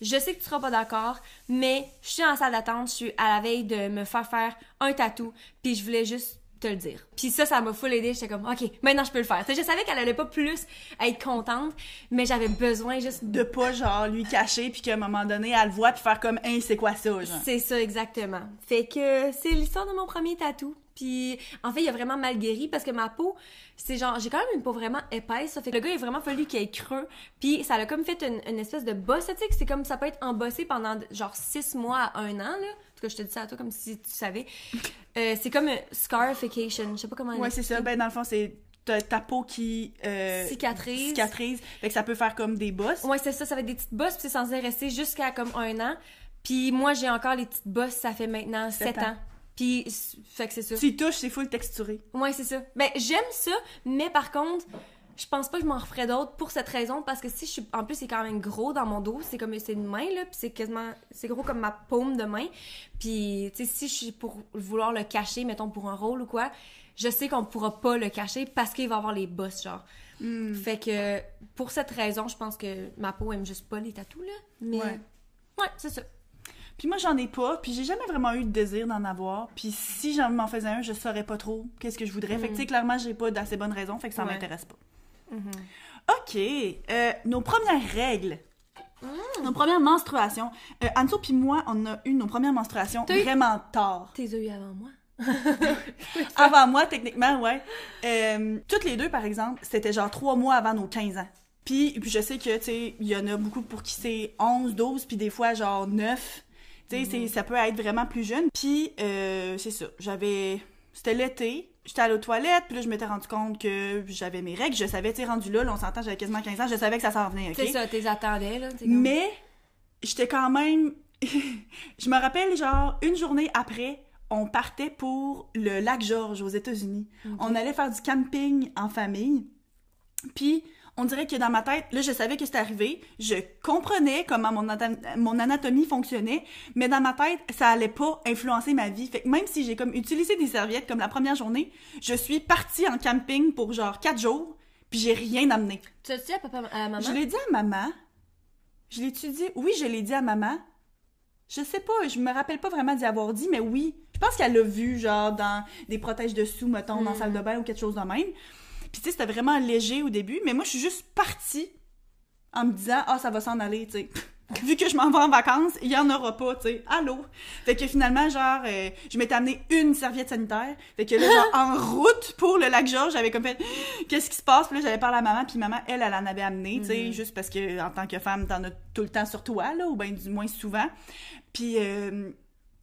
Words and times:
je 0.00 0.18
sais 0.18 0.34
que 0.34 0.38
tu 0.38 0.44
seras 0.44 0.60
pas 0.60 0.70
d'accord, 0.70 1.18
mais 1.48 1.86
je 2.02 2.08
suis 2.08 2.24
en 2.24 2.36
salle 2.36 2.52
d'attente, 2.52 2.88
je 2.88 2.94
suis 2.94 3.12
à 3.18 3.36
la 3.36 3.40
veille 3.40 3.64
de 3.64 3.88
me 3.88 4.04
faire 4.04 4.28
faire 4.28 4.56
un 4.80 4.92
tatou, 4.92 5.32
puis 5.62 5.74
je 5.74 5.84
voulais 5.84 6.04
juste 6.04 6.39
te 6.60 6.68
le 6.68 6.76
dire. 6.76 7.06
Puis 7.16 7.30
ça, 7.30 7.46
ça 7.46 7.60
m'a 7.60 7.72
full 7.72 7.92
aidé. 7.92 8.14
J'étais 8.14 8.28
comme, 8.28 8.46
OK, 8.46 8.70
maintenant 8.82 9.04
je 9.04 9.10
peux 9.10 9.18
le 9.18 9.24
faire. 9.24 9.44
Je 9.48 9.62
savais 9.62 9.82
qu'elle 9.84 9.98
allait 9.98 10.14
pas 10.14 10.26
plus 10.26 10.66
être 11.00 11.22
contente, 11.22 11.72
mais 12.10 12.26
j'avais 12.26 12.48
besoin 12.48 13.00
juste 13.00 13.24
De 13.24 13.42
pas, 13.42 13.72
genre, 13.72 14.06
lui 14.06 14.24
cacher, 14.24 14.70
puis 14.70 14.82
qu'à 14.82 14.94
un 14.94 14.96
moment 14.96 15.24
donné, 15.24 15.50
elle 15.50 15.68
le 15.68 15.74
voit, 15.74 15.92
puis 15.92 16.02
faire 16.02 16.20
comme, 16.20 16.38
hein, 16.44 16.58
c'est 16.60 16.76
quoi 16.76 16.94
ça, 16.94 17.10
genre? 17.10 17.38
C'est 17.44 17.58
ça, 17.58 17.80
exactement. 17.80 18.42
Fait 18.66 18.86
que 18.86 19.32
c'est 19.32 19.50
l'histoire 19.50 19.86
de 19.86 19.92
mon 19.92 20.06
premier 20.06 20.36
tatou. 20.36 20.74
Puis, 20.94 21.38
en 21.62 21.72
fait, 21.72 21.82
il 21.82 21.88
a 21.88 21.92
vraiment 21.92 22.18
mal 22.18 22.36
guéri 22.36 22.68
parce 22.68 22.84
que 22.84 22.90
ma 22.90 23.08
peau, 23.08 23.34
c'est 23.76 23.96
genre, 23.96 24.18
j'ai 24.18 24.28
quand 24.28 24.36
même 24.36 24.48
une 24.56 24.62
peau 24.62 24.72
vraiment 24.72 25.00
épaisse. 25.10 25.52
Ça 25.52 25.62
fait 25.62 25.70
que 25.70 25.76
le 25.76 25.82
gars, 25.82 25.88
il 25.88 25.94
a 25.94 25.98
vraiment 25.98 26.20
fallu 26.20 26.44
qu'il 26.44 26.60
ait 26.60 26.70
creux. 26.70 27.08
Puis, 27.40 27.64
ça 27.64 27.78
l'a 27.78 27.86
comme 27.86 28.04
fait 28.04 28.22
une, 28.22 28.40
une 28.46 28.58
espèce 28.58 28.84
de 28.84 28.92
bosse. 28.92 29.26
Tu 29.26 29.32
sais, 29.32 29.46
c'est 29.56 29.64
comme 29.64 29.84
ça 29.86 29.96
peut 29.96 30.06
être 30.06 30.18
embossé 30.20 30.66
pendant 30.66 30.98
genre 31.10 31.34
six 31.34 31.74
mois 31.74 32.00
à 32.00 32.20
un 32.20 32.34
an, 32.34 32.56
là. 32.60 32.74
Tout 33.00 33.06
cas, 33.06 33.08
je 33.08 33.16
te 33.16 33.22
dis 33.22 33.32
ça 33.32 33.42
à 33.42 33.46
toi 33.46 33.56
comme 33.56 33.70
si 33.70 33.98
tu 33.98 34.10
savais. 34.10 34.46
Euh, 35.16 35.34
c'est 35.42 35.50
comme 35.50 35.66
un 35.66 35.76
scarification. 35.90 36.92
Je 36.96 37.00
sais 37.00 37.08
pas 37.08 37.16
comment 37.16 37.36
Ouais, 37.36 37.50
c'est 37.50 37.64
ça. 37.64 37.80
Ben, 37.80 37.98
dans 37.98 38.04
le 38.04 38.12
fond, 38.12 38.22
c'est 38.22 38.54
ta, 38.84 39.00
ta 39.00 39.20
peau 39.20 39.42
qui. 39.42 39.92
euh, 40.04 40.46
Cicatrise. 40.46 41.08
Cicatrise. 41.08 41.60
Fait 41.80 41.88
que 41.88 41.94
ça 41.94 42.04
peut 42.04 42.14
faire 42.14 42.36
comme 42.36 42.56
des 42.56 42.70
bosses. 42.70 43.02
Ouais, 43.02 43.18
c'est 43.18 43.32
ça, 43.32 43.44
ça 43.44 43.56
va 43.56 43.60
être 43.62 43.66
des 43.66 43.74
petites 43.74 43.92
bosses, 43.92 44.12
puis 44.12 44.20
c'est 44.22 44.28
censé 44.28 44.60
rester 44.60 44.88
jusqu'à 44.88 45.32
comme 45.32 45.50
un 45.56 45.78
an. 45.80 45.96
Puis 46.44 46.70
moi, 46.70 46.94
j'ai 46.94 47.10
encore 47.10 47.34
les 47.34 47.44
petites 47.46 47.66
bosses, 47.66 47.94
ça 47.94 48.12
fait 48.12 48.28
maintenant 48.28 48.70
Sept 48.70 48.86
sept 48.94 48.98
ans. 48.98 49.08
ans. 49.08 49.16
Puis, 49.56 49.84
fait 50.32 50.46
que 50.46 50.54
c'est 50.54 50.62
ça. 50.62 50.76
Tu 50.76 50.86
y 50.86 50.96
touches, 50.96 51.16
c'est 51.16 51.28
full 51.28 51.48
texturé. 51.48 52.00
Ouais, 52.14 52.32
c'est 52.32 52.44
ça. 52.44 52.62
Ben, 52.76 52.88
j'aime 52.94 53.18
ça, 53.32 53.50
mais 53.84 54.10
par 54.10 54.30
contre, 54.30 54.64
je 55.20 55.26
pense 55.26 55.50
pas 55.50 55.58
que 55.58 55.64
je 55.64 55.68
m'en 55.68 55.78
referais 55.78 56.06
d'autres 56.06 56.32
pour 56.32 56.50
cette 56.50 56.68
raison, 56.68 57.02
parce 57.02 57.20
que 57.20 57.28
si 57.28 57.44
je 57.44 57.50
suis. 57.50 57.68
En 57.74 57.84
plus, 57.84 57.94
c'est 57.96 58.06
quand 58.08 58.22
même 58.22 58.40
gros 58.40 58.72
dans 58.72 58.86
mon 58.86 59.00
dos, 59.00 59.20
c'est 59.22 59.36
comme. 59.36 59.58
C'est 59.58 59.74
une 59.74 59.84
main, 59.84 60.04
là, 60.14 60.24
puis 60.24 60.32
c'est 60.32 60.50
quasiment. 60.50 60.92
C'est 61.10 61.28
gros 61.28 61.42
comme 61.42 61.58
ma 61.58 61.72
paume 61.72 62.16
de 62.16 62.24
main. 62.24 62.46
Puis, 62.98 63.50
tu 63.54 63.64
sais, 63.66 63.70
si 63.70 63.88
je 63.88 63.94
suis 63.94 64.12
pour 64.12 64.38
vouloir 64.54 64.92
le 64.92 65.04
cacher, 65.04 65.44
mettons 65.44 65.68
pour 65.68 65.90
un 65.90 65.94
rôle 65.94 66.22
ou 66.22 66.26
quoi, 66.26 66.50
je 66.96 67.10
sais 67.10 67.28
qu'on 67.28 67.44
pourra 67.44 67.80
pas 67.80 67.98
le 67.98 68.08
cacher 68.08 68.46
parce 68.46 68.72
qu'il 68.72 68.88
va 68.88 68.96
avoir 68.96 69.12
les 69.12 69.26
bosses, 69.26 69.62
genre. 69.62 69.84
Hmm. 70.20 70.54
Fait 70.54 70.78
que, 70.78 71.20
pour 71.54 71.70
cette 71.70 71.90
raison, 71.90 72.26
je 72.28 72.36
pense 72.36 72.56
que 72.56 72.88
ma 72.98 73.12
peau 73.12 73.32
aime 73.32 73.44
juste 73.44 73.68
pas 73.68 73.78
les 73.80 73.92
tatous, 73.92 74.22
là. 74.22 74.32
Mais. 74.62 74.78
Ouais. 74.78 75.00
Ouais, 75.58 75.68
c'est 75.76 75.90
ça. 75.90 76.02
Puis 76.78 76.88
moi, 76.88 76.96
j'en 76.96 77.14
ai 77.18 77.28
pas, 77.28 77.58
puis 77.58 77.74
j'ai 77.74 77.84
jamais 77.84 78.06
vraiment 78.08 78.32
eu 78.32 78.42
de 78.44 78.48
désir 78.48 78.86
d'en 78.86 79.04
avoir. 79.04 79.48
Puis 79.54 79.70
si 79.70 80.14
j'en 80.14 80.30
m'en 80.30 80.46
faisais 80.46 80.68
un, 80.68 80.80
je 80.80 80.94
saurais 80.94 81.24
pas 81.24 81.36
trop 81.36 81.66
qu'est-ce 81.78 81.98
que 81.98 82.06
je 82.06 82.12
voudrais. 82.12 82.38
Fait 82.38 82.46
que, 82.48 82.52
tu 82.54 82.60
sais, 82.60 82.66
clairement, 82.66 82.96
j'ai 82.96 83.12
pas 83.12 83.30
d'assez 83.30 83.58
bonnes 83.58 83.74
raisons, 83.74 83.98
fait 83.98 84.08
que 84.08 84.14
ça 84.14 84.24
Ouais. 84.24 84.32
m'intéresse 84.32 84.64
pas. 84.64 84.76
OK. 85.32 86.36
euh, 86.36 87.12
nos 87.24 87.40
premières 87.40 87.88
règles. 87.94 88.38
Nos 89.42 89.52
premières 89.52 89.80
menstruations. 89.80 90.50
Euh, 90.84 90.88
Anso 90.96 91.18
puis 91.18 91.32
moi, 91.32 91.64
on 91.66 91.86
a 91.86 92.00
eu 92.04 92.12
nos 92.12 92.26
premières 92.26 92.52
menstruations 92.52 93.04
vraiment 93.06 93.58
tard. 93.72 94.10
T'es 94.14 94.24
eu 94.26 94.48
avant 94.50 94.74
moi. 94.74 94.88
Avant 96.36 96.66
moi, 96.66 96.86
techniquement, 96.86 97.40
ouais. 97.40 97.62
Euh, 98.04 98.58
toutes 98.68 98.84
les 98.84 98.96
deux, 98.96 99.08
par 99.10 99.24
exemple, 99.24 99.60
c'était 99.62 99.92
genre 99.92 100.10
trois 100.10 100.34
mois 100.36 100.54
avant 100.54 100.72
nos 100.74 100.86
15 100.86 101.18
ans. 101.18 101.28
Puis, 101.64 101.92
puis 102.00 102.08
je 102.10 102.20
sais 102.20 102.38
que, 102.38 102.56
tu 102.56 102.64
sais, 102.64 102.94
il 102.98 103.06
y 103.06 103.14
en 103.16 103.26
a 103.26 103.36
beaucoup 103.36 103.60
pour 103.62 103.82
qui 103.82 103.92
c'est 103.92 104.34
11, 104.38 104.74
12, 104.74 105.04
puis 105.04 105.16
des 105.18 105.28
fois, 105.30 105.52
genre 105.54 105.86
9. 105.86 106.44
Tu 106.88 106.96
sais, 106.96 107.10
c'est- 107.10 107.28
ça 107.28 107.42
peut 107.42 107.54
être 107.54 107.76
vraiment 107.76 108.06
plus 108.06 108.24
jeune. 108.24 108.48
Puis, 108.52 108.92
euh, 109.00 109.58
c'est 109.58 109.70
ça. 109.70 109.86
J'avais... 109.98 110.60
C'était 110.92 111.14
l'été. 111.14 111.69
J'étais 111.86 112.02
allée 112.02 112.14
aux 112.14 112.18
toilettes, 112.18 112.64
puis 112.66 112.76
là, 112.76 112.82
je 112.82 112.88
m'étais 112.88 113.06
rendu 113.06 113.26
compte 113.26 113.58
que 113.60 114.04
j'avais 114.06 114.42
mes 114.42 114.54
règles. 114.54 114.76
Je 114.76 114.86
savais, 114.86 115.12
tu 115.14 115.24
rendu 115.24 115.50
là, 115.50 115.64
là, 115.64 115.72
on 115.72 115.76
s'entend, 115.78 116.02
j'avais 116.02 116.16
quasiment 116.16 116.42
15 116.42 116.60
ans, 116.60 116.66
je 116.68 116.76
savais 116.76 116.96
que 116.96 117.02
ça 117.02 117.10
s'en 117.10 117.28
venait, 117.30 117.48
OK? 117.50 117.56
C'est 117.56 117.68
ça, 117.68 117.86
t'es 117.86 118.06
attendais, 118.06 118.58
là. 118.58 118.68
comme- 118.78 118.88
Mais 118.88 119.30
j'étais 120.02 120.28
quand 120.28 120.50
même. 120.50 120.92
je 121.98 122.08
me 122.10 122.20
rappelle, 122.20 122.56
genre, 122.56 122.98
une 123.02 123.16
journée 123.16 123.50
après, 123.54 124.02
on 124.30 124.46
partait 124.46 124.90
pour 124.90 125.50
le 125.54 125.80
lac 125.80 126.02
George 126.02 126.42
aux 126.42 126.48
États-Unis. 126.48 127.08
On 127.38 127.54
allait 127.54 127.72
faire 127.72 127.90
du 127.90 128.00
camping 128.02 128.70
en 128.76 128.88
famille. 128.88 129.46
Puis, 130.34 130.62
on 130.96 131.04
dirait 131.04 131.26
que 131.26 131.36
dans 131.36 131.50
ma 131.50 131.62
tête, 131.62 131.84
là, 131.92 132.00
je 132.02 132.12
savais 132.12 132.36
que 132.36 132.44
c'était 132.44 132.58
arrivé. 132.58 133.00
Je 133.18 133.36
comprenais 133.62 134.24
comment 134.28 134.52
mon, 134.52 134.68
atom- 134.68 134.98
mon 135.16 135.38
anatomie 135.38 135.86
fonctionnait, 135.86 136.44
mais 136.74 136.88
dans 136.88 137.00
ma 137.00 137.12
tête, 137.14 137.38
ça 137.56 137.68
allait 137.68 137.88
pas 137.88 138.20
influencer 138.26 138.74
ma 138.74 138.88
vie. 138.90 139.06
Fait 139.06 139.22
que 139.22 139.28
même 139.28 139.46
si 139.46 139.64
j'ai 139.64 139.76
comme 139.76 139.94
utilisé 139.94 140.36
des 140.36 140.46
serviettes 140.48 140.86
comme 140.86 140.98
la 140.98 141.08
première 141.08 141.36
journée, 141.36 141.72
je 142.02 142.14
suis 142.14 142.40
partie 142.40 142.86
en 142.88 142.98
camping 142.98 143.52
pour 143.54 143.72
genre 143.72 143.98
quatre 144.00 144.18
jours. 144.20 144.56
Puis 144.90 144.98
j'ai 144.98 145.12
rien 145.14 145.48
amené. 145.50 145.80
Tu 146.02 146.12
as-tu 146.12 146.26
dit 146.26 146.32
à 146.32 146.38
papa, 146.40 146.62
à 146.72 146.88
maman? 146.88 147.00
Je 147.00 147.12
l'ai 147.12 147.24
dit 147.26 147.36
à 147.48 147.52
maman. 147.52 147.92
Je 148.90 149.00
l'ai-tu 149.02 149.28
dit? 149.28 149.48
Oui, 149.54 149.70
je 149.78 149.84
l'ai 149.86 150.02
dit 150.02 150.12
à 150.14 150.20
maman. 150.20 150.58
Je 151.48 151.62
sais 151.62 151.80
pas, 151.80 152.08
je 152.08 152.18
me 152.18 152.32
rappelle 152.32 152.58
pas 152.58 152.68
vraiment 152.68 152.94
d'y 152.94 153.04
avoir 153.04 153.32
dit, 153.32 153.48
mais 153.50 153.60
oui. 153.60 153.94
Je 154.14 154.18
pense 154.18 154.36
qu'elle 154.36 154.52
l'a 154.52 154.62
vu, 154.62 154.98
genre, 154.98 155.32
dans 155.32 155.64
des 155.88 155.98
protèges 155.98 156.34
dessous, 156.34 156.68
mettons, 156.68 157.02
dans 157.02 157.12
la 157.12 157.16
salle 157.16 157.32
de 157.32 157.40
bain 157.40 157.58
ou 157.58 157.62
quelque 157.62 157.78
chose 157.80 157.94
de 157.94 158.00
même. 158.00 158.26
Puis 158.92 159.00
tu 159.00 159.10
sais, 159.10 159.12
c'était 159.12 159.32
vraiment 159.32 159.58
léger 159.58 160.02
au 160.02 160.10
début, 160.10 160.40
mais 160.44 160.54
moi, 160.54 160.64
je 160.64 160.70
suis 160.70 160.80
juste 160.80 161.04
partie 161.14 161.70
en 162.52 162.66
me 162.66 162.72
disant, 162.72 163.02
ah, 163.06 163.18
ça 163.18 163.30
va 163.30 163.40
s'en 163.40 163.60
aller, 163.60 163.86
tu 163.86 163.92
sais. 163.92 164.08
Vu 164.64 164.74
que 164.74 164.88
je 164.88 164.96
m'en 164.96 165.10
vais 165.10 165.18
en 165.18 165.28
vacances, 165.28 165.74
il 165.80 165.92
y 165.92 165.96
en 165.96 166.10
aura 166.10 166.36
pas, 166.36 166.56
tu 166.56 166.62
sais. 166.62 166.84
Allô? 166.88 167.24
Fait 167.64 167.76
que 167.76 167.86
finalement, 167.86 168.28
genre, 168.28 168.62
euh, 168.66 168.90
je 169.08 169.16
m'étais 169.16 169.34
amené 169.34 169.62
une 169.70 169.94
serviette 169.94 170.30
sanitaire. 170.30 170.74
Fait 170.96 171.06
que 171.06 171.14
là, 171.14 171.26
genre, 171.26 171.50
en 171.54 171.76
route 171.76 172.34
pour 172.36 172.58
le 172.58 172.68
lac 172.68 172.86
Georges, 172.88 173.12
j'avais 173.12 173.30
comme 173.30 173.44
fait, 173.44 173.58
qu'est-ce 174.08 174.28
qui 174.28 174.36
se 174.36 174.42
passe? 174.42 174.66
Puis 174.66 174.78
là, 174.78 174.82
j'avais 174.82 174.98
parlé 174.98 175.18
à 175.18 175.22
maman, 175.22 175.44
puis 175.44 175.58
maman, 175.58 175.76
elle, 175.86 176.02
elle 176.02 176.14
en 176.14 176.26
avait 176.26 176.42
amené, 176.42 176.80
tu 176.80 176.86
sais, 176.86 177.12
juste 177.12 177.32
parce 177.32 177.48
que, 177.48 177.80
en 177.80 177.90
tant 177.90 178.08
que 178.08 178.18
femme, 178.18 178.48
t'en 178.48 178.64
as 178.64 178.70
tout 178.92 179.02
le 179.02 179.08
temps 179.08 179.26
sur 179.26 179.44
toi, 179.44 179.72
là, 179.74 179.86
ou 179.86 179.94
bien 179.94 180.10
du 180.10 180.28
moins 180.28 180.48
souvent. 180.48 180.86
Puis, 181.52 181.76
euh, 181.78 182.30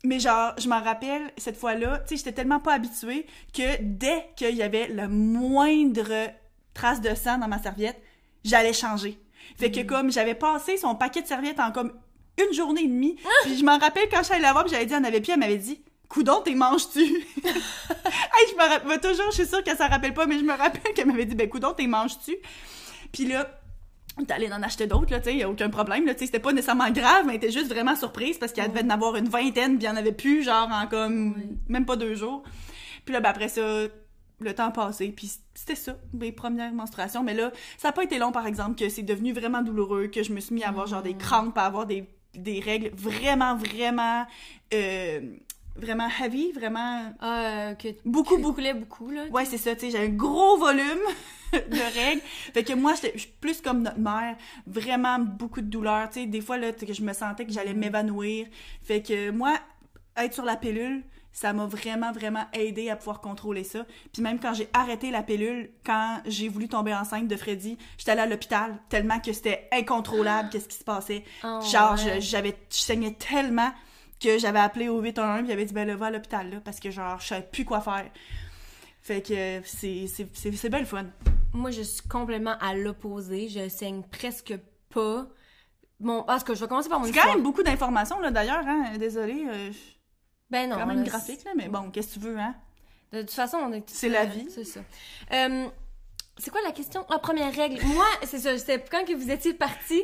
mais 0.04 0.20
genre, 0.20 0.54
je 0.58 0.68
m'en 0.70 0.82
rappelle, 0.82 1.32
cette 1.38 1.58
fois-là, 1.58 2.00
tu 2.00 2.10
sais, 2.10 2.18
j'étais 2.18 2.32
tellement 2.32 2.60
pas 2.60 2.74
habituée 2.74 3.26
que 3.54 3.82
dès 3.82 4.30
qu'il 4.36 4.56
y 4.56 4.62
avait 4.62 4.88
le 4.88 5.08
moindre 5.08 6.32
trace 6.74 7.02
de 7.02 7.14
sang 7.16 7.38
dans 7.40 7.48
ma 7.48 7.62
serviette, 7.62 8.02
j'allais 8.44 8.74
changer. 8.74 9.20
Fait 9.58 9.72
que 9.72 9.82
comme 9.82 10.12
j'avais 10.12 10.36
passé 10.36 10.78
son 10.78 10.96
paquet 10.96 11.22
de 11.22 11.28
serviettes 11.28 11.60
en 11.60 11.72
comme 11.72 11.94
une 12.38 12.54
journée 12.54 12.84
et 12.84 12.88
demie, 12.88 13.16
puis 13.44 13.58
je 13.58 13.66
m'en 13.66 13.80
rappelle 13.80 14.08
quand 14.12 14.22
j'allais 14.24 14.42
la 14.42 14.54
voir, 14.54 14.68
j'avais 14.68 14.86
dit, 14.86 14.94
elle 14.94 15.02
en 15.02 15.04
avait 15.06 15.22
plus, 15.22 15.34
elle 15.34 15.40
m'avait 15.40 15.58
dit, 15.58 15.82
Coudon, 16.08 16.42
t'es 16.42 16.56
manges-tu? 16.56 17.02
hey, 17.44 18.46
je 18.50 18.56
me 18.56 18.70
rappelle 18.70 19.00
toujours, 19.02 19.32
je 19.32 19.36
suis 19.36 19.46
sûre 19.46 19.64
qu'elle 19.64 19.78
s'en 19.78 19.90
rappelle 19.90 20.14
pas, 20.14 20.26
mais 20.26 20.38
je 20.38 20.44
me 20.44 20.54
rappelle 20.54 20.94
qu'elle 20.94 21.08
m'avait 21.08 21.26
dit, 21.26 21.36
ben, 21.36 21.50
Coudon, 21.50 21.74
t'es 21.74 21.88
manges-tu? 21.88 22.38
Puis 23.12 23.26
là, 23.26 23.50
t'es 24.26 24.34
allée 24.34 24.52
en 24.52 24.64
acheter 24.64 24.88
d'autres, 24.88 25.12
là, 25.12 25.20
tu 25.20 25.32
sais, 25.32 25.46
aucun 25.46 25.70
problème, 25.70 26.06
là, 26.06 26.14
tu 26.14 26.22
sais, 26.22 26.26
c'était 26.28 26.40
pas 26.40 26.54
nécessairement 26.54 26.90
grave, 26.92 27.26
mais 27.26 27.36
était 27.36 27.52
juste 27.52 27.68
vraiment 27.68 27.96
surprise 27.96 28.38
parce 28.38 28.52
qu'elle 28.52 28.70
devait 28.72 28.84
en 28.84 28.90
avoir 28.90 29.16
une 29.16 29.30
vingtaine, 29.30 29.78
puis 29.78 29.86
il 29.86 29.90
y 29.90 29.92
en 29.92 29.96
avait 29.96 30.12
plus, 30.12 30.44
genre, 30.44 30.70
en 30.72 30.88
comme, 30.88 31.36
même 31.68 31.86
pas 31.86 31.96
deux 31.96 32.16
jours. 32.16 32.44
Puis 33.06 33.14
là, 33.14 33.20
ben, 33.22 33.30
après 33.30 33.48
ça, 33.48 33.62
le 34.40 34.54
temps 34.54 34.72
passé, 34.72 35.14
puis 35.16 35.32
c'était 35.54 35.76
ça, 35.76 35.96
mes 36.14 36.32
premières 36.32 36.74
menstruations. 36.74 37.24
Mais 37.24 37.34
là, 37.34 37.52
ça 37.78 37.90
a 37.90 37.92
pas 37.92 38.04
été 38.04 38.20
long, 38.20 38.32
par 38.32 38.46
exemple, 38.48 38.76
que 38.76 38.90
c'est 38.90 39.02
devenu 39.04 39.34
vraiment 39.34 39.62
douloureux, 39.62 40.08
que 40.08 40.24
je 40.24 40.32
me 40.34 40.40
suis 40.40 40.54
mis 40.56 40.64
à 40.64 40.70
avoir, 40.70 40.88
genre, 40.88 41.02
des 41.02 41.16
crampes, 41.16 41.58
à 41.58 41.64
avoir 41.66 41.86
des, 41.86 42.06
des 42.36 42.60
règles 42.60 42.92
vraiment, 42.96 43.56
vraiment, 43.56 44.26
euh, 44.74 45.22
vraiment 45.76 46.08
heavy, 46.22 46.52
vraiment 46.52 47.14
Ah, 47.20 47.74
que 47.80 47.88
beaucoup, 48.06 48.38
beaucoup. 48.38 48.62
beaucoup, 48.62 49.10
là. 49.10 49.26
Ouais, 49.32 49.46
c'est 49.46 49.58
ça, 49.58 49.76
tu 49.76 49.86
sais, 49.86 49.92
j'ai 49.92 50.06
un 50.06 50.10
gros 50.10 50.58
volume 50.58 51.00
de 51.54 52.00
règles. 52.00 52.22
Fait 52.54 52.64
que 52.64 52.74
moi, 52.74 52.94
je 52.96 53.18
suis 53.18 53.30
plus 53.40 53.62
comme 53.62 53.82
notre 53.82 54.00
mère, 54.00 54.36
vraiment 54.66 55.20
beaucoup 55.20 55.62
de 55.62 55.68
douleur, 55.68 56.10
tu 56.10 56.22
sais, 56.22 56.26
des 56.26 56.42
fois 56.42 56.58
là 56.58 56.72
que 56.72 56.94
je 56.94 57.02
me 57.02 57.14
sentais 57.14 57.46
que 57.46 57.52
j'allais 57.52 57.74
m'évanouir. 57.74 58.48
Fait 58.84 59.02
que 59.02 59.32
moi 59.32 59.58
être 60.16 60.34
sur 60.34 60.44
la 60.46 60.56
pilule, 60.56 61.04
ça 61.32 61.54
m'a 61.54 61.68
vraiment 61.68 62.12
vraiment 62.12 62.46
aidé 62.52 62.90
à 62.90 62.96
pouvoir 62.96 63.22
contrôler 63.22 63.64
ça. 63.64 63.86
Puis 64.12 64.24
même 64.24 64.40
quand 64.40 64.54
j'ai 64.56 64.68
arrêté 64.74 65.12
la 65.12 65.22
pilule, 65.22 65.70
quand 65.86 66.20
j'ai 66.26 66.50
voulu 66.50 66.68
tomber 66.68 66.96
enceinte 66.96 67.28
de 67.28 67.36
Freddy, 67.36 67.78
j'étais 67.98 68.12
allée 68.12 68.22
à 68.22 68.26
l'hôpital 68.26 68.80
tellement 68.90 69.20
que 69.20 69.32
c'était 69.34 69.70
incontrôlable 69.72 70.50
qu'est-ce 70.52 70.68
qui 70.68 70.78
se 70.78 70.84
passait. 70.84 71.24
Oh, 71.44 71.60
Genre 71.62 71.94
ouais. 71.94 72.22
j'avais 72.22 72.58
je 72.72 72.78
saignais 72.78 73.14
tellement 73.14 73.72
que 74.20 74.40
j'avais 74.40 74.60
appelé 74.60 74.90
au 74.90 75.00
811 75.00 75.42
puis 75.42 75.50
il 75.50 75.52
avait 75.52 75.66
dit 75.66 75.74
ben 75.76 75.88
là 75.88 75.96
va 75.96 76.08
à 76.08 76.12
l'hôpital 76.12 76.50
là 76.50 76.58
parce 76.66 76.80
que 76.80 76.90
genre 76.90 77.20
je 77.20 77.28
savais 77.28 77.48
plus 77.52 77.66
quoi 77.66 77.82
faire. 77.82 78.10
Fait 79.04 79.22
que 79.22 79.62
c'est 79.64 80.08
c'est 80.08 80.28
c'est 80.34 80.52
c'est 80.56 80.70
bien 80.70 80.80
le 80.80 80.86
fun. 80.86 81.06
Moi, 81.58 81.72
je 81.72 81.82
suis 81.82 82.08
complètement 82.08 82.56
à 82.62 82.74
l'opposé. 82.74 83.50
Je 83.50 83.68
saigne 83.70 84.04
presque 84.04 84.56
pas. 84.90 85.28
Bon, 86.00 86.24
parce 86.24 86.44
que 86.44 86.54
je 86.54 86.62
vais 86.62 86.68
commencer 86.68 86.90
par 86.90 87.00
mon 87.00 87.06
C'est 87.06 87.12
quand 87.12 87.26
même 87.26 87.42
beaucoup 87.42 87.64
d'informations 87.64 88.20
là 88.20 88.30
d'ailleurs 88.30 88.64
hein, 88.68 88.98
désolé 89.00 89.48
euh, 89.50 89.72
Ben 90.52 90.70
non. 90.70 90.78
quand 90.78 90.86
même 90.86 91.00
là, 91.00 91.06
graphique 91.06 91.44
là 91.44 91.54
mais 91.58 91.70
bon, 91.70 91.90
qu'est-ce 91.90 92.10
que 92.10 92.14
tu 92.14 92.20
veux 92.20 92.38
hein? 92.38 92.54
De 93.12 93.22
toute 93.22 93.32
façon, 93.32 93.58
on 93.58 93.72
est. 93.74 93.90
C'est 93.90 94.10
la 94.10 94.26
vie. 94.26 94.48
C'est 94.50 94.66
ça. 94.66 94.82
Euh, 95.32 95.68
c'est 96.38 96.52
quoi 96.52 96.62
la 96.64 96.72
question? 96.72 97.06
La 97.10 97.20
première 97.20 97.54
règle. 97.54 97.84
Moi, 97.86 98.06
c'est 98.24 98.40
ça. 98.40 98.58
C'était 98.58 98.84
quand 98.84 99.06
que 99.06 99.14
vous 99.14 99.32
étiez 99.32 99.54
partis 99.54 100.04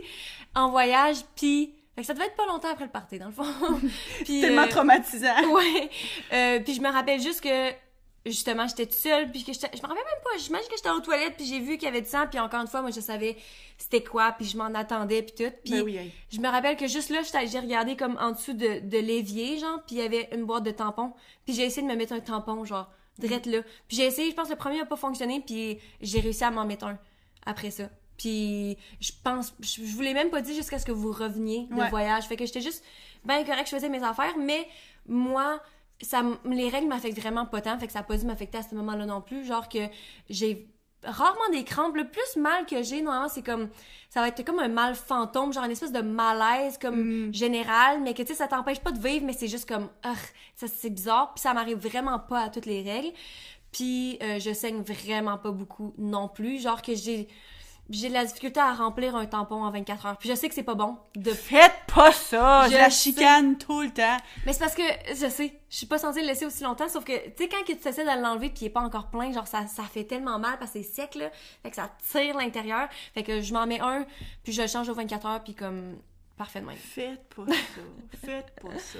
en 0.55 0.69
voyage, 0.69 1.17
puis. 1.35 1.75
Fait 1.95 2.01
que 2.01 2.07
ça 2.07 2.15
devait 2.15 2.25
être 2.25 2.35
pas 2.35 2.47
longtemps 2.47 2.71
après 2.71 2.85
le 2.85 2.91
party, 2.91 3.19
dans 3.19 3.27
le 3.27 3.33
fond. 3.33 3.43
puis, 4.25 4.41
Tellement 4.41 4.63
euh, 4.63 4.67
traumatisant. 4.67 5.35
Ouais. 5.53 5.89
Euh, 6.33 6.59
puis 6.59 6.73
je 6.73 6.81
me 6.81 6.91
rappelle 6.91 7.21
juste 7.21 7.41
que 7.41 7.69
justement 8.25 8.67
j'étais 8.67 8.85
toute 8.85 8.95
seule 8.95 9.29
puis 9.31 9.43
que 9.43 9.51
j'étais- 9.51 9.69
je 9.75 9.81
me 9.81 9.87
rappelle 9.87 9.97
même 10.03 10.23
pas 10.23 10.37
j'imagine 10.39 10.67
que 10.69 10.75
j'étais 10.77 10.89
aux 10.89 11.01
toilettes 11.01 11.35
puis 11.35 11.45
j'ai 11.45 11.59
vu 11.59 11.73
qu'il 11.77 11.83
y 11.83 11.87
avait 11.87 12.01
du 12.01 12.07
sang 12.09 12.25
puis 12.29 12.39
encore 12.39 12.61
une 12.61 12.67
fois 12.67 12.81
moi 12.81 12.89
je 12.91 13.01
savais 13.01 13.35
c'était 13.77 14.01
quoi 14.03 14.31
puis 14.31 14.45
je 14.45 14.55
m'en 14.57 14.73
attendais 14.75 15.23
puis 15.23 15.33
tout 15.45 15.53
puis 15.63 15.73
Ben 15.73 15.81
oui, 15.81 15.97
hey. 15.97 16.11
je 16.31 16.39
me 16.39 16.47
rappelle 16.47 16.77
que 16.77 16.87
juste 16.87 17.09
là 17.09 17.21
j'étais- 17.23 17.47
j'ai 17.47 17.59
regardé 17.59 17.97
comme 17.97 18.17
en 18.21 18.31
dessous 18.31 18.53
de, 18.53 18.79
de 18.79 18.97
l'évier 18.97 19.57
genre 19.59 19.79
puis 19.85 19.97
il 19.97 19.99
y 19.99 20.01
avait 20.05 20.29
une 20.33 20.45
boîte 20.45 20.63
de 20.63 20.71
tampons 20.71 21.11
puis 21.45 21.53
j'ai 21.53 21.63
essayé 21.63 21.85
de 21.85 21.91
me 21.91 21.97
mettre 21.97 22.13
un 22.13 22.21
tampon 22.21 22.63
genre 22.63 22.89
direct 23.19 23.45
là 23.45 23.61
puis 23.87 23.97
j'ai 23.97 24.05
essayé 24.05 24.29
je 24.31 24.35
pense 24.35 24.47
que 24.47 24.53
le 24.53 24.57
premier 24.57 24.79
a 24.79 24.85
pas 24.85 24.95
fonctionné 24.95 25.41
puis 25.45 25.79
j'ai 26.01 26.21
réussi 26.21 26.43
à 26.45 26.51
m'en 26.51 26.65
mettre 26.65 26.85
un 26.85 26.97
après 27.45 27.71
ça 27.71 27.89
puis 28.17 28.77
je 29.01 29.11
pense 29.21 29.53
je, 29.59 29.83
je 29.83 29.95
vous 29.95 30.01
l'ai 30.01 30.13
même 30.13 30.29
pas 30.29 30.39
dit 30.41 30.55
jusqu'à 30.55 30.79
ce 30.79 30.85
que 30.85 30.91
vous 30.93 31.11
reveniez 31.11 31.67
de 31.69 31.75
Ouais. 31.75 31.89
voyage 31.89 32.23
fait 32.25 32.37
que 32.37 32.45
j'étais 32.45 32.61
juste 32.61 32.85
ben 33.25 33.43
correct 33.45 33.65
je 33.69 33.75
faisais 33.75 33.89
mes 33.89 34.01
affaires 34.03 34.37
mais 34.37 34.65
moi 35.07 35.61
ça 36.01 36.21
les 36.45 36.69
règles 36.69 36.87
m'affectent 36.87 37.19
vraiment 37.19 37.45
pas 37.45 37.61
tant 37.61 37.77
fait 37.79 37.87
que 37.87 37.93
ça 37.93 37.99
a 37.99 38.03
pas 38.03 38.17
dû 38.17 38.25
m'affecter 38.25 38.57
à 38.57 38.63
ce 38.63 38.75
moment-là 38.75 39.05
non 39.05 39.21
plus. 39.21 39.45
Genre 39.45 39.69
que 39.69 39.79
j'ai 40.29 40.67
rarement 41.03 41.49
des 41.51 41.63
crampes. 41.63 41.95
Le 41.95 42.07
plus 42.09 42.37
mal 42.37 42.65
que 42.65 42.81
j'ai 42.81 43.01
normalement 43.01 43.29
c'est 43.29 43.43
comme 43.43 43.69
ça 44.09 44.21
va 44.21 44.29
être 44.29 44.45
comme 44.45 44.59
un 44.59 44.69
mal 44.69 44.95
fantôme 44.95 45.51
genre 45.53 45.65
une 45.65 45.71
espèce 45.71 45.91
de 45.91 46.01
malaise 46.01 46.77
comme 46.77 47.27
Mm. 47.27 47.33
général 47.33 48.01
mais 48.01 48.13
que 48.13 48.21
tu 48.21 48.29
sais 48.29 48.35
ça 48.35 48.47
t'empêche 48.47 48.79
pas 48.79 48.91
de 48.91 48.99
vivre 48.99 49.25
mais 49.25 49.33
c'est 49.33 49.47
juste 49.47 49.67
comme 49.67 49.89
ça 50.55 50.67
c'est 50.67 50.89
bizarre. 50.89 51.33
Puis 51.33 51.41
ça 51.41 51.53
m'arrive 51.53 51.77
vraiment 51.77 52.19
pas 52.19 52.41
à 52.43 52.49
toutes 52.49 52.65
les 52.65 52.81
règles. 52.81 53.11
Puis 53.71 54.17
euh, 54.21 54.39
je 54.39 54.53
saigne 54.53 54.81
vraiment 54.81 55.37
pas 55.37 55.51
beaucoup 55.51 55.93
non 55.97 56.27
plus. 56.27 56.61
Genre 56.61 56.81
que 56.81 56.95
j'ai 56.95 57.27
j'ai 57.89 58.07
de 58.09 58.13
la 58.13 58.25
difficulté 58.25 58.59
à 58.59 58.73
remplir 58.73 59.15
un 59.15 59.25
tampon 59.25 59.63
en 59.63 59.69
24 59.71 60.05
heures 60.05 60.17
puis 60.17 60.29
je 60.29 60.35
sais 60.35 60.47
que 60.49 60.55
c'est 60.55 60.63
pas 60.63 60.75
bon 60.75 60.97
de 61.15 61.31
Faites 61.33 61.73
pas 61.93 62.11
ça, 62.11 62.63
Je 62.67 62.71
je 62.71 62.77
la 62.77 62.89
sais. 62.89 63.11
chicane 63.11 63.57
tout 63.57 63.81
le 63.81 63.91
temps. 63.91 64.17
mais 64.45 64.53
c'est 64.53 64.59
parce 64.59 64.73
que, 64.75 64.81
je 65.09 65.29
sais, 65.29 65.59
je 65.69 65.75
suis 65.77 65.85
pas 65.85 65.97
censée 65.97 66.21
le 66.21 66.27
laisser 66.27 66.45
aussi 66.45 66.63
longtemps, 66.63 66.87
sauf 66.87 67.03
que, 67.03 67.11
tu 67.29 67.43
sais, 67.43 67.49
quand 67.49 67.63
tu 67.65 67.73
essaies 67.73 68.03
de 68.03 68.21
l'enlever 68.21 68.49
pis 68.49 68.61
il 68.61 68.67
est 68.67 68.69
pas 68.69 68.81
encore 68.81 69.07
plein, 69.07 69.31
genre, 69.31 69.47
ça, 69.47 69.67
ça 69.67 69.83
fait 69.83 70.05
tellement 70.05 70.39
mal 70.39 70.57
parce 70.59 70.71
que 70.71 70.81
c'est 70.81 71.01
sec, 71.01 71.15
là. 71.15 71.29
Fait 71.61 71.69
que 71.69 71.75
ça 71.75 71.89
tire 72.11 72.37
l'intérieur. 72.37 72.87
Fait 73.13 73.23
que 73.23 73.41
je 73.41 73.53
m'en 73.53 73.65
mets 73.67 73.79
un, 73.81 74.05
puis 74.43 74.53
je 74.53 74.61
le 74.61 74.67
change 74.67 74.87
aux 74.89 74.93
24 74.93 75.25
heures, 75.27 75.43
puis 75.43 75.53
comme, 75.53 75.97
parfait 76.37 76.61
de 76.61 76.65
même. 76.65 76.77
Faites 76.77 77.27
pas 77.35 77.45
ça. 77.47 78.17
Faites 78.25 78.53
pas 78.61 78.79
ça. 78.79 78.99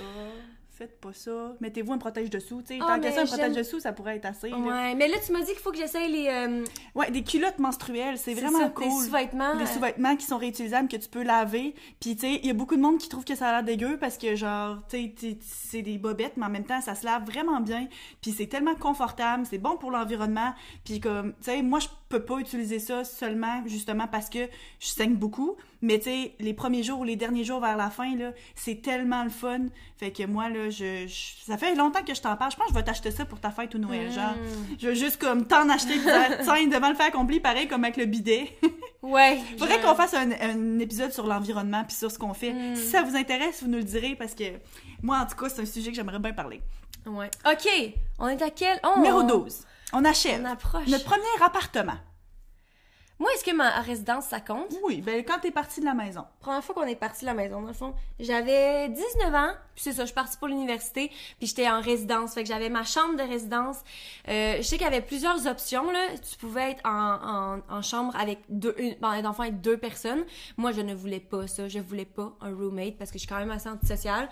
Faites 0.83 0.99
pas 0.99 1.13
ça. 1.13 1.55
Mettez-vous 1.61 1.93
un 1.93 1.97
protège 1.97 2.29
dessous, 2.29 2.61
tu 2.61 2.73
sais. 2.75 2.79
Ah, 2.81 2.95
Tant 2.97 3.01
que 3.01 3.09
ça, 3.13 3.21
un 3.21 3.25
protège 3.25 3.55
dessous, 3.55 3.79
ça 3.79 3.93
pourrait 3.93 4.17
être 4.17 4.25
assez. 4.25 4.49
là. 4.49 4.57
Ouais, 4.57 4.95
mais 4.95 5.07
là, 5.07 5.15
tu 5.25 5.31
m'as 5.31 5.39
dit 5.39 5.51
qu'il 5.51 5.59
faut 5.59 5.71
que 5.71 5.77
j'essaye 5.77 6.11
les, 6.11 6.27
euh, 6.27 6.65
Ouais, 6.93 7.09
des 7.09 7.23
culottes 7.23 7.57
menstruelles, 7.59 8.17
c'est 8.17 8.33
vraiment 8.33 8.59
ça, 8.59 8.69
cool. 8.69 8.83
des 8.83 8.89
sous-vêtements. 9.05 9.55
Des 9.55 9.65
sous-vêtements 9.65 10.17
qui 10.17 10.25
sont 10.25 10.37
réutilisables, 10.37 10.89
que 10.89 10.97
tu 10.97 11.07
peux 11.07 11.23
laver. 11.23 11.73
Puis, 12.01 12.15
tu 12.17 12.27
sais, 12.27 12.39
il 12.43 12.45
y 12.47 12.49
a 12.49 12.53
beaucoup 12.53 12.75
de 12.75 12.81
monde 12.81 12.97
qui 12.97 13.07
trouve 13.07 13.23
que 13.23 13.35
ça 13.35 13.47
a 13.47 13.51
l'air 13.53 13.63
dégueu 13.63 13.97
parce 13.97 14.17
que, 14.17 14.35
genre, 14.35 14.79
tu 14.89 15.13
sais, 15.17 15.37
c'est 15.41 15.81
des 15.83 15.97
bobettes, 15.97 16.33
mais 16.35 16.47
en 16.47 16.49
même 16.49 16.65
temps, 16.65 16.81
ça 16.81 16.95
se 16.95 17.05
lave 17.05 17.23
vraiment 17.25 17.61
bien. 17.61 17.87
Puis, 18.21 18.31
c'est 18.31 18.47
tellement 18.47 18.75
confortable, 18.75 19.45
c'est 19.49 19.57
bon 19.59 19.77
pour 19.77 19.89
l'environnement. 19.89 20.53
Puis, 20.83 20.99
comme, 20.99 21.31
tu 21.35 21.43
sais, 21.43 21.61
moi, 21.61 21.79
je 21.79 21.87
peux 22.17 22.23
pas 22.23 22.37
utiliser 22.39 22.79
ça 22.79 23.03
seulement, 23.03 23.61
justement, 23.65 24.07
parce 24.07 24.29
que 24.29 24.39
je 24.79 24.87
saigne 24.87 25.15
beaucoup. 25.15 25.55
Mais, 25.81 25.97
tu 25.99 26.05
sais, 26.05 26.33
les 26.39 26.53
premiers 26.53 26.81
jours 26.83 26.99
ou 26.99 27.03
les 27.03 27.15
derniers 27.17 27.43
jours 27.43 27.59
vers 27.59 27.75
la 27.75 27.89
fin, 27.89 28.15
là, 28.15 28.31
c'est 28.55 28.81
tellement 28.81 29.23
le 29.23 29.29
fun. 29.29 29.65
Fait 29.97 30.11
que 30.11 30.23
moi, 30.25 30.47
là, 30.49 30.69
je, 30.69 31.07
je- 31.07 31.45
ça 31.45 31.57
fait 31.57 31.75
longtemps 31.75 32.03
que 32.03 32.13
je 32.13 32.21
t'en 32.21 32.35
parle. 32.37 32.51
Je 32.51 32.55
pense 32.57 32.67
que 32.67 32.73
je 32.73 32.77
vais 32.79 32.83
t'acheter 32.85 33.11
ça 33.11 33.25
pour 33.25 33.39
ta 33.41 33.51
fête 33.51 33.75
ou 33.75 33.77
Noël, 33.79 34.07
Mm. 34.07 34.11
genre. 34.11 34.33
Je 34.79 34.87
veux 34.87 34.93
juste, 34.93 35.17
comme, 35.17 35.45
t'en 35.45 35.67
acheter, 35.69 35.97
dire, 35.99 36.03
tiens, 36.43 36.67
devant 36.67 36.89
le 36.89 36.95
fait 36.95 37.03
accompli, 37.03 37.39
pareil 37.41 37.67
comme 37.67 37.83
avec 37.83 37.97
le 37.97 38.05
bidet. 38.05 38.49
Ouais. 39.03 39.37
Faudrait 39.59 39.81
je- 39.81 39.85
qu'on 39.85 39.95
fasse 39.95 40.13
un, 40.13 40.31
un 40.31 40.79
épisode 40.79 41.11
sur 41.11 41.27
l'environnement 41.27 41.83
puis 41.85 41.93
sur 41.93 42.09
ce 42.09 42.17
qu'on 42.17 42.33
fait. 42.33 42.53
Mm. 42.53 42.75
Si 42.77 42.85
ça 42.87 43.01
vous 43.01 43.17
intéresse, 43.17 43.61
vous 43.61 43.67
nous 43.67 43.79
le 43.79 43.83
direz 43.83 44.15
parce 44.15 44.33
que 44.33 44.45
moi, 45.01 45.17
en 45.17 45.25
tout 45.25 45.35
cas, 45.35 45.49
c'est 45.49 45.61
un 45.61 45.65
sujet 45.65 45.89
que 45.89 45.97
j'aimerais 45.97 46.19
bien 46.19 46.31
parler. 46.31 46.61
Ouais. 47.05 47.29
Ok, 47.45 47.67
on 48.17 48.29
est 48.29 48.41
à 48.41 48.49
quel? 48.49 48.79
Oh, 48.85 48.93
Numéro 48.95 49.19
on- 49.19 49.27
12. 49.27 49.65
On 49.93 50.03
achève. 50.05 50.41
On 50.41 50.45
approche. 50.45 50.87
Notre 50.87 51.05
premier 51.05 51.23
appartement. 51.41 51.97
Moi, 53.19 53.29
est-ce 53.35 53.43
que 53.43 53.55
ma 53.55 53.69
résidence, 53.81 54.25
ça 54.25 54.41
compte? 54.41 54.73
Oui, 54.83 55.01
ben 55.01 55.23
quand 55.23 55.39
t'es 55.39 55.51
parti 55.51 55.79
de 55.79 55.85
la 55.85 55.93
maison. 55.93 56.25
première 56.39 56.63
fois 56.63 56.73
qu'on 56.73 56.83
est 56.87 56.95
parti 56.95 57.21
de 57.21 57.27
la 57.27 57.35
maison, 57.35 57.61
dans 57.61 57.67
le 57.67 57.73
fond, 57.73 57.93
j'avais 58.19 58.89
19 58.89 59.35
ans, 59.35 59.53
puis 59.75 59.83
c'est 59.83 59.93
ça, 59.93 60.01
je 60.01 60.07
suis 60.07 60.15
partie 60.15 60.35
pour 60.35 60.47
l'université, 60.47 61.09
puis 61.37 61.47
j'étais 61.47 61.69
en 61.69 61.79
résidence, 61.79 62.33
fait 62.33 62.41
que 62.41 62.49
j'avais 62.49 62.69
ma 62.69 62.83
chambre 62.83 63.15
de 63.15 63.21
résidence. 63.21 63.77
Euh, 64.27 64.57
je 64.57 64.61
sais 64.63 64.77
qu'il 64.77 64.85
y 64.85 64.89
avait 64.89 65.01
plusieurs 65.01 65.45
options, 65.45 65.91
là. 65.91 66.17
Tu 66.17 66.37
pouvais 66.37 66.71
être 66.71 66.81
en, 66.85 67.59
en, 67.69 67.77
en 67.77 67.81
chambre 67.83 68.13
avec 68.19 68.39
deux, 68.49 68.75
une, 68.79 68.95
ben, 68.95 69.11
avec 69.11 69.61
deux 69.61 69.77
personnes. 69.77 70.25
Moi, 70.57 70.71
je 70.71 70.81
ne 70.81 70.95
voulais 70.95 71.19
pas 71.19 71.47
ça, 71.47 71.67
je 71.67 71.79
voulais 71.79 72.05
pas 72.05 72.33
un 72.41 72.53
roommate, 72.53 72.97
parce 72.97 73.11
que 73.11 73.19
je 73.19 73.19
suis 73.19 73.29
quand 73.29 73.39
même 73.39 73.51
assez 73.51 73.69
antisociale. 73.69 74.27